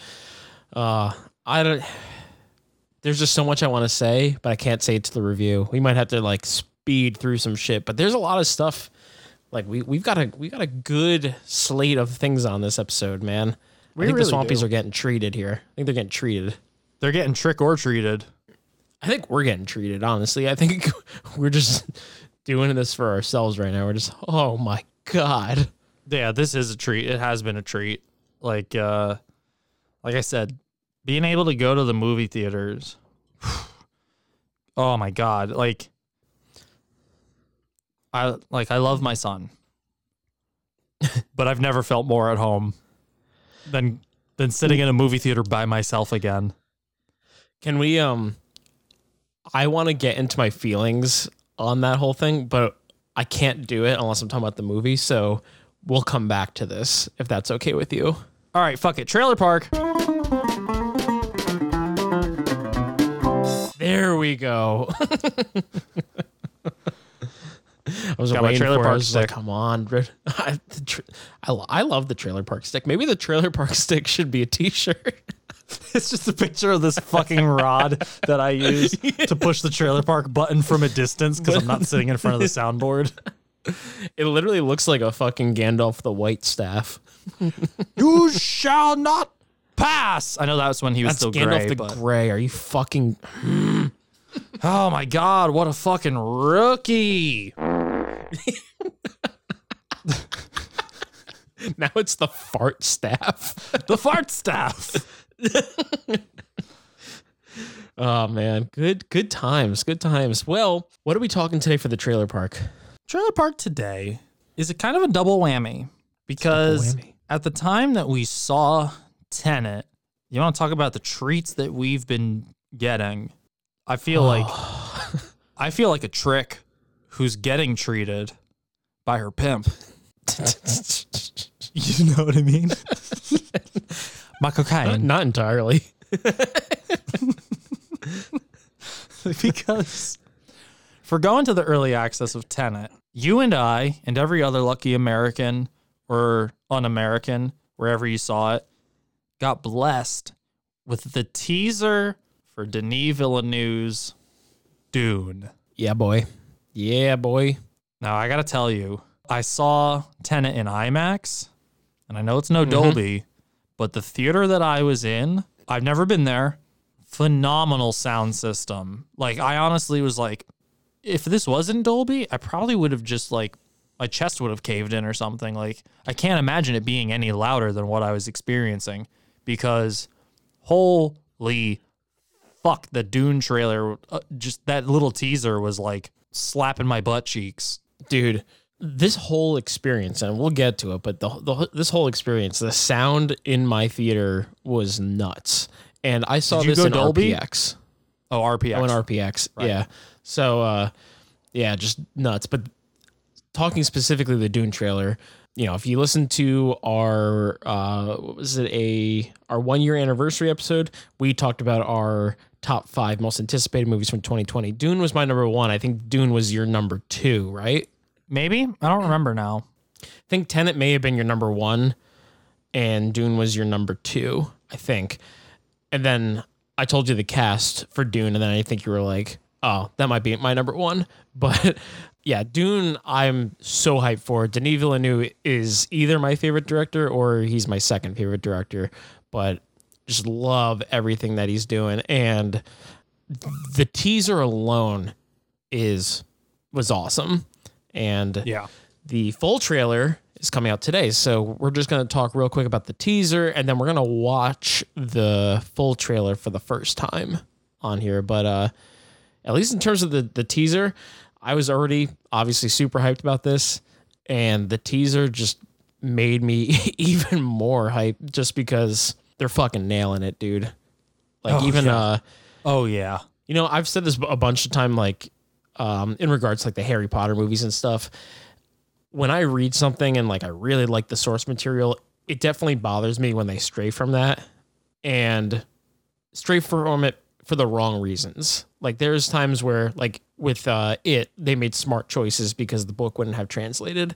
Uh, 0.73 1.12
I 1.45 1.62
don't. 1.62 1.83
There's 3.02 3.19
just 3.19 3.35
so 3.35 3.45
much 3.45 3.62
I 3.62 3.66
want 3.66 3.85
to 3.85 3.88
say, 3.88 4.37
but 4.42 4.50
I 4.50 4.57
can't 4.57 4.83
say 4.83 4.97
it 4.97 5.04
to 5.04 5.14
the 5.14 5.23
review. 5.23 5.69
We 5.73 5.81
might 5.81 5.97
have 5.97 6.09
to 6.09 6.21
like 6.21 6.47
speed 6.47 7.16
through 7.16 7.38
some 7.38 7.57
shit, 7.57 7.85
but 7.85 7.97
there's 7.97 8.14
a 8.14 8.19
lot 8.19 8.38
of 8.38 8.47
stuff. 8.47 8.90
Like 9.50 9.66
we 9.66 9.83
we've 9.83 10.02
got 10.02 10.19
a 10.19 10.31
we 10.38 10.49
got 10.49 10.61
a 10.61 10.66
good 10.66 11.35
slate 11.45 11.99
of 11.99 12.11
things 12.11 12.45
on 12.45 12.61
this 12.61 12.78
episode, 12.78 13.23
man. 13.23 13.57
We 13.95 14.04
I 14.04 14.07
think 14.07 14.19
really 14.19 14.31
the 14.31 14.37
Swampies 14.37 14.61
do. 14.61 14.66
are 14.66 14.69
getting 14.69 14.90
treated 14.90 15.35
here. 15.35 15.61
I 15.62 15.75
think 15.75 15.87
they're 15.87 15.95
getting 15.95 16.09
treated. 16.09 16.54
They're 17.00 17.12
getting 17.12 17.35
trick 17.35 17.61
or 17.61 17.76
treated. 17.76 18.25
I 19.02 19.09
think 19.09 19.28
we're 19.28 19.42
getting 19.42 19.66
treated, 19.66 20.04
honestly. 20.04 20.49
I 20.49 20.54
think 20.54 20.88
we're 21.37 21.50
just 21.50 21.85
doing 22.45 22.75
this 22.75 22.95
for 22.95 23.11
ourselves 23.11 23.59
right 23.59 23.73
now. 23.73 23.85
We're 23.85 23.95
just, 23.95 24.14
oh 24.28 24.57
my 24.57 24.85
God. 25.04 25.69
Yeah, 26.09 26.33
this 26.33 26.54
is 26.54 26.71
a 26.71 26.76
treat. 26.76 27.11
It 27.11 27.19
has 27.19 27.42
been 27.42 27.57
a 27.57 27.62
treat. 27.62 28.02
Like 28.43 28.75
uh 28.75 29.17
like 30.05 30.15
I 30.15 30.21
said, 30.21 30.59
being 31.05 31.25
able 31.25 31.47
to 31.47 31.55
go 31.55 31.75
to 31.75 31.85
the 31.85 31.95
movie 31.95 32.27
theaters. 32.27 32.97
oh 34.77 34.97
my 34.97 35.11
god, 35.11 35.51
like 35.51 35.89
I 38.13 38.35
like 38.51 38.71
I 38.71 38.77
love 38.77 39.01
my 39.01 39.15
son. 39.15 39.51
but 41.35 41.49
I've 41.49 41.61
never 41.61 41.83
felt 41.83 42.07
more 42.07 42.31
at 42.31 42.39
home 42.39 42.75
than 43.71 44.01
than 44.37 44.51
sitting 44.51 44.81
in 44.81 44.89
a 44.89 44.93
movie 44.93 45.19
theater 45.19 45.43
by 45.43 45.67
myself 45.67 46.13
again. 46.13 46.53
Can 47.61 47.79
we, 47.79 48.01
um, 48.01 48.37
I 49.55 49.69
want 49.69 49.89
to 49.89 49.95
get 49.95 50.17
into 50.17 50.37
my 50.37 50.51
feelings 50.51 51.29
on 51.59 51.83
that 51.83 51.99
whole 51.99 52.15
thing, 52.15 52.47
but 52.47 52.77
I 53.15 53.25
can't 53.25 53.67
do 53.67 53.85
it 53.85 53.99
unless 53.99 54.21
I'm 54.21 54.29
talking 54.29 54.43
about 54.43 54.57
the 54.57 54.63
movie. 54.63 54.97
So 54.97 55.43
we'll 55.87 56.03
come 56.03 56.27
back 56.27 56.55
to 56.55 56.67
this 56.67 57.09
if 57.19 57.29
that's 57.29 57.51
okay 57.53 57.75
with 57.75 57.93
you. 57.93 58.17
All 58.55 58.61
right, 58.63 58.79
fuck 58.79 58.99
it. 58.99 59.09
Trailer 59.09 59.37
Park. 59.37 59.69
There 63.79 64.17
we 64.17 64.37
go. 64.37 64.89
I 67.87 68.15
was 68.19 68.31
Got 68.33 68.43
my 68.43 68.49
waiting 68.49 68.61
trailer 68.61 68.77
for 68.77 68.83
it. 68.83 68.85
I 68.85 68.89
park 68.91 68.95
was 68.99 69.15
like, 69.15 69.29
stick. 69.29 69.35
come 69.35 69.49
on. 69.49 69.87
I, 70.27 70.61
the 70.69 70.81
tr- 70.85 71.01
I, 71.43 71.53
lo- 71.53 71.67
I 71.69 71.83
love 71.83 72.09
the 72.09 72.15
trailer 72.15 72.43
park 72.43 72.65
stick. 72.65 72.87
Maybe 72.87 73.07
the 73.07 73.17
trailer 73.17 73.51
park 73.51 73.71
stick 73.75 74.07
should 74.07 74.31
be 74.31 74.43
a 74.43 74.47
t-shirt. 74.47 75.15
It's 75.95 76.11
just 76.11 76.29
a 76.29 76.35
picture 76.35 76.71
of 76.71 76.83
this 76.83 76.99
fucking 76.99 77.43
rod 77.47 78.07
that 78.27 78.41
I 78.41 78.51
use 78.51 78.91
to 78.91 79.35
push 79.35 79.63
the 79.63 79.71
trailer 79.71 80.03
park 80.03 80.31
button 80.31 80.61
from 80.61 80.83
a 80.83 80.89
distance 80.91 81.41
because 81.41 81.55
I'm 81.55 81.67
not 81.67 81.87
sitting 81.87 82.11
in 82.11 82.19
front 82.19 82.35
of 82.35 82.41
the 82.41 82.47
soundboard. 82.47 83.11
It 84.19 84.27
literally 84.27 84.61
looks 84.61 84.87
like 84.87 85.01
a 85.01 85.11
fucking 85.11 85.55
Gandalf 85.55 86.03
the 86.03 86.13
White 86.13 86.45
staff. 86.45 86.99
You 87.97 88.31
shall 88.31 88.97
not 88.97 89.33
pass. 89.76 90.38
I 90.41 90.47
know 90.47 90.57
that 90.57 90.69
was 90.69 90.83
when 90.83 90.95
he 90.95 91.05
was 91.05 91.14
That's 91.14 91.19
still 91.21 91.33
Gandalf 91.33 91.59
gray, 91.59 91.69
the 91.69 91.76
but 91.76 91.95
Gray. 91.95 92.31
Are 92.31 92.38
you 92.38 92.49
fucking? 92.49 93.17
oh 94.62 94.91
my 94.91 95.05
god, 95.05 95.50
what 95.50 95.67
a 95.67 95.73
fucking 95.73 96.17
rookie! 96.17 97.55
Now 101.76 101.91
it's 101.95 102.17
the 102.17 102.26
fart 102.26 102.83
staff. 102.83 103.55
The 103.87 103.97
fart 103.97 104.31
staff. 104.31 104.97
Oh 107.99 108.27
man, 108.27 108.70
good 108.73 109.09
good 109.11 109.31
times, 109.31 109.85
good 109.85 110.01
times. 110.01 110.47
Well, 110.47 110.88
what 111.05 111.14
are 111.14 111.20
we 111.20 111.29
talking 111.29 111.61
today 111.61 111.77
for 111.77 111.88
the 111.88 111.97
trailer 111.97 112.27
park? 112.27 112.59
Trailer 113.07 113.33
Park 113.33 113.59
today 113.59 114.18
is 114.57 114.70
a 114.70 114.75
kind 114.75 114.97
of 114.97 115.03
a 115.03 115.09
double 115.09 115.38
whammy 115.38 115.90
because 116.27 116.97
at 117.29 117.43
the 117.43 117.51
time 117.51 117.95
that 117.95 118.09
we 118.09 118.25
saw 118.25 118.91
Tenet, 119.31 119.87
you 120.31 120.41
want 120.41 120.55
to 120.55 120.59
talk 120.59 120.73
about 120.73 120.93
the 120.93 120.99
treats 120.99 121.55
that 121.55 121.73
we've 121.73 122.07
been 122.07 122.47
getting. 122.77 123.33
I 123.87 123.97
feel 123.97 124.23
like 124.23 124.47
I 125.57 125.71
feel 125.71 125.91
like 125.91 126.05
a 126.05 126.09
trick 126.09 126.61
who's 127.09 127.37
getting 127.37 127.77
treated 127.77 128.33
by 129.05 129.19
her 129.19 129.31
pimp. 129.31 129.69
you 131.75 132.07
know 132.07 132.25
what 132.25 132.37
I 132.37 132.43
mean? 132.43 132.71
My 134.41 134.51
Not, 134.87 135.01
not 135.01 135.23
entirely. 135.23 135.83
because 139.43 140.19
for 141.03 141.19
going 141.19 141.45
to 141.45 141.55
the 141.55 141.63
early 141.63 141.95
access 141.95 142.35
of 142.35 142.49
Tenet, 142.49 142.91
you 143.13 143.41
and 143.41 143.55
I 143.55 144.01
and 144.05 144.19
every 144.19 144.43
other 144.43 144.61
lucky 144.61 144.95
American 144.95 145.69
or 146.12 146.53
un-American, 146.70 147.53
wherever 147.77 148.07
you 148.07 148.18
saw 148.18 148.57
it, 148.57 148.66
got 149.40 149.62
blessed 149.62 150.35
with 150.85 151.05
the 151.14 151.25
teaser 151.25 152.16
for 152.55 152.66
Denis 152.66 153.16
Villeneuve's 153.16 154.14
Dune. 154.90 155.48
Yeah, 155.75 155.94
boy. 155.94 156.27
Yeah, 156.75 157.16
boy. 157.16 157.57
Now 158.03 158.14
I 158.14 158.29
gotta 158.29 158.44
tell 158.44 158.70
you, 158.70 159.01
I 159.31 159.40
saw 159.40 160.03
Tenet 160.22 160.55
in 160.55 160.66
IMAX, 160.66 161.48
and 162.11 162.18
I 162.18 162.20
know 162.20 162.37
it's 162.37 162.51
no 162.51 162.62
mm-hmm. 162.62 162.70
Dolby, 162.70 163.25
but 163.79 163.94
the 163.94 164.03
theater 164.03 164.46
that 164.46 164.61
I 164.61 164.83
was 164.83 165.07
in, 165.07 165.44
I've 165.66 165.83
never 165.83 166.05
been 166.05 166.25
there. 166.25 166.59
Phenomenal 167.07 167.92
sound 167.92 168.35
system. 168.35 169.07
Like 169.16 169.38
I 169.38 169.57
honestly 169.57 170.03
was 170.03 170.18
like, 170.18 170.44
if 171.03 171.25
this 171.25 171.46
wasn't 171.46 171.85
Dolby, 171.85 172.31
I 172.31 172.37
probably 172.37 172.77
would 172.77 172.92
have 172.92 173.03
just 173.03 173.33
like 173.33 173.57
my 174.03 174.09
chest 174.09 174.41
would 174.41 174.51
have 174.51 174.65
caved 174.65 174.93
in 174.93 175.05
or 175.05 175.15
something. 175.15 175.55
Like 175.55 175.85
I 176.09 176.12
can't 176.12 176.41
imagine 176.41 176.75
it 176.75 176.85
being 176.85 177.12
any 177.12 177.31
louder 177.31 177.71
than 177.71 177.87
what 177.87 178.03
I 178.03 178.11
was 178.11 178.27
experiencing 178.27 179.07
because 179.45 180.09
holy 180.62 181.81
fuck, 182.65 182.88
the 182.91 183.05
Dune 183.05 183.38
trailer, 183.38 183.97
uh, 184.11 184.19
just 184.37 184.67
that 184.67 184.88
little 184.88 185.12
teaser 185.12 185.61
was 185.61 185.79
like 185.79 186.11
slapping 186.33 186.87
my 186.87 187.01
butt 187.01 187.27
cheeks. 187.27 187.79
dude 188.09 188.43
this 188.81 189.15
whole 189.15 189.57
experience 189.57 190.21
and 190.23 190.37
we'll 190.37 190.51
get 190.51 190.77
to 190.79 190.91
it 190.95 191.03
but 191.03 191.21
the, 191.21 191.29
the 191.29 191.69
this 191.73 191.91
whole 191.91 192.09
experience 192.09 192.59
the 192.59 192.73
sound 192.73 193.37
in 193.45 193.65
my 193.65 193.87
theater 193.87 194.49
was 194.65 194.99
nuts 194.99 195.69
and 196.03 196.25
i 196.27 196.41
saw 196.41 196.61
this 196.65 196.85
in 196.85 196.91
Dolby? 196.91 197.31
rpx 197.31 197.77
Oh, 198.33 198.41
RPX. 198.41 198.75
I 198.75 198.81
went 198.81 198.93
rpx 198.93 199.49
yeah 199.61 199.85
so 200.25 200.62
uh 200.62 200.91
yeah 201.53 201.77
just 201.77 202.01
nuts 202.17 202.47
but 202.47 202.62
talking 203.53 203.83
specifically 203.85 204.37
the 204.37 204.49
dune 204.49 204.71
trailer 204.71 205.19
you 205.55 205.67
know 205.67 205.75
if 205.75 205.87
you 205.87 205.99
listen 205.99 206.29
to 206.29 206.75
our 206.83 207.59
uh 207.67 208.17
what 208.17 208.37
was 208.37 208.57
it 208.57 208.71
a 208.73 209.31
our 209.49 209.61
one 209.61 209.81
year 209.81 209.97
anniversary 209.97 210.51
episode 210.51 210.91
we 211.19 211.35
talked 211.35 211.61
about 211.61 211.87
our 211.87 212.37
top 212.62 212.88
five 212.88 213.21
most 213.21 213.41
anticipated 213.41 213.88
movies 213.88 214.09
from 214.09 214.21
2020 214.21 214.73
dune 214.73 215.01
was 215.01 215.15
my 215.15 215.25
number 215.25 215.47
one 215.49 215.71
i 215.71 215.79
think 215.79 216.09
dune 216.09 216.33
was 216.33 216.53
your 216.55 216.67
number 216.67 217.03
two 217.09 217.51
right 217.51 217.88
Maybe 218.33 218.67
I 218.81 218.88
don't 218.88 219.03
remember 219.03 219.35
now. 219.35 219.65
I 220.03 220.07
think 220.31 220.49
Tenet 220.49 220.75
may 220.75 220.93
have 220.93 221.03
been 221.03 221.17
your 221.17 221.25
number 221.25 221.53
one, 221.53 221.95
and 222.73 223.12
Dune 223.12 223.37
was 223.37 223.55
your 223.55 223.67
number 223.67 223.95
two, 223.95 224.51
I 224.71 224.77
think. 224.77 225.19
And 225.93 226.03
then 226.03 226.43
I 226.79 226.87
told 226.87 227.11
you 227.11 227.15
the 227.15 227.25
cast 227.25 227.85
for 227.93 228.07
Dune, 228.07 228.35
and 228.35 228.43
then 228.43 228.49
I 228.49 228.62
think 228.62 228.87
you 228.87 228.93
were 228.93 229.03
like, 229.03 229.37
"Oh, 229.62 229.91
that 229.99 230.09
might 230.09 230.23
be 230.23 230.35
my 230.37 230.55
number 230.55 230.73
one." 230.75 231.07
But 231.35 231.79
yeah, 232.25 232.43
Dune, 232.45 232.97
I'm 233.05 233.57
so 233.61 233.97
hyped 233.97 234.21
for. 234.21 234.47
Denis 234.47 234.79
Villeneuve 234.81 235.31
is 235.45 235.89
either 235.91 236.19
my 236.19 236.35
favorite 236.37 236.67
director 236.67 237.09
or 237.09 237.41
he's 237.43 237.67
my 237.67 237.79
second 237.79 238.17
favorite 238.17 238.43
director. 238.43 238.91
But 239.31 239.63
just 240.07 240.27
love 240.27 240.83
everything 240.91 241.37
that 241.37 241.49
he's 241.49 241.67
doing, 241.67 242.01
and 242.09 242.63
the 243.77 243.85
teaser 243.93 244.41
alone 244.41 245.15
is 245.71 246.23
was 246.73 246.91
awesome. 246.91 247.47
And 247.95 248.43
Yeah. 248.47 248.67
the 249.07 249.31
full 249.33 249.59
trailer 249.59 250.19
is 250.41 250.51
coming 250.51 250.71
out 250.73 250.81
today. 250.81 251.11
So 251.11 251.43
we're 251.59 251.71
just 251.71 251.89
going 251.91 252.07
to 252.07 252.13
talk 252.13 252.35
real 252.35 252.49
quick 252.49 252.67
about 252.67 252.87
the 252.87 252.93
teaser 252.95 253.49
and 253.49 253.69
then 253.69 253.79
we're 253.79 253.87
going 253.87 253.97
to 253.97 254.03
watch 254.03 254.83
the 254.97 255.63
full 255.75 255.95
trailer 255.95 256.35
for 256.35 256.51
the 256.51 256.59
first 256.61 256.97
time 256.99 257.39
on 257.81 258.01
here. 258.01 258.23
But 258.23 258.47
uh 258.47 258.69
at 259.45 259.55
least 259.55 259.73
in 259.75 259.79
terms 259.81 260.03
of 260.03 260.11
the 260.11 260.23
the 260.23 260.45
teaser, 260.45 260.95
I 261.42 261.55
was 261.55 261.68
already 261.68 262.09
obviously 262.31 262.68
super 262.68 263.00
hyped 263.00 263.20
about 263.20 263.42
this 263.42 263.81
and 264.26 264.70
the 264.70 264.78
teaser 264.78 265.28
just 265.28 265.59
made 266.00 266.42
me 266.42 266.76
even 266.98 267.42
more 267.42 267.90
hyped 267.90 268.31
just 268.31 268.55
because 268.55 269.14
they're 269.38 269.48
fucking 269.48 269.87
nailing 269.88 270.22
it, 270.22 270.38
dude. 270.38 270.72
Like 271.42 271.62
Oh, 271.62 271.66
even 271.66 271.87
yeah. 271.87 271.96
uh 271.98 272.18
Oh 272.64 272.85
yeah. 272.85 273.18
you 273.46 273.55
know, 273.55 273.66
I've 273.66 273.88
said 273.88 274.05
this 274.05 274.18
a 274.28 274.37
bunch 274.37 274.64
of 274.64 274.70
time, 274.70 274.94
like 274.94 275.31
um, 275.76 276.16
in 276.20 276.31
regards 276.31 276.62
to 276.62 276.68
like 276.68 276.74
the 276.74 276.83
Harry 276.83 277.09
Potter 277.09 277.35
movies 277.35 277.62
and 277.62 277.72
stuff. 277.74 278.11
when 279.11 279.31
I 279.31 279.40
read 279.40 279.74
something 279.74 280.16
and 280.16 280.28
like 280.28 280.44
I 280.44 280.48
really 280.48 280.87
like 280.87 281.09
the 281.09 281.16
source 281.16 281.48
material, 281.48 281.98
it 282.28 282.40
definitely 282.40 282.76
bothers 282.76 283.18
me 283.18 283.35
when 283.35 283.46
they 283.46 283.59
stray 283.59 283.90
from 283.90 284.12
that 284.12 284.42
and 285.02 285.64
stray 286.33 286.61
from 286.61 287.05
it 287.05 287.22
for 287.44 287.57
the 287.57 287.66
wrong 287.66 288.00
reasons. 288.00 288.66
Like 288.81 288.98
there's 288.98 289.28
times 289.28 289.62
where 289.62 289.92
like 289.96 290.20
with 290.37 290.66
uh 290.68 290.96
it 291.05 291.31
they 291.37 291.55
made 291.55 291.74
smart 291.74 292.09
choices 292.09 292.55
because 292.55 292.87
the 292.87 292.92
book 292.92 293.18
wouldn't 293.18 293.37
have 293.37 293.48
translated. 293.48 294.14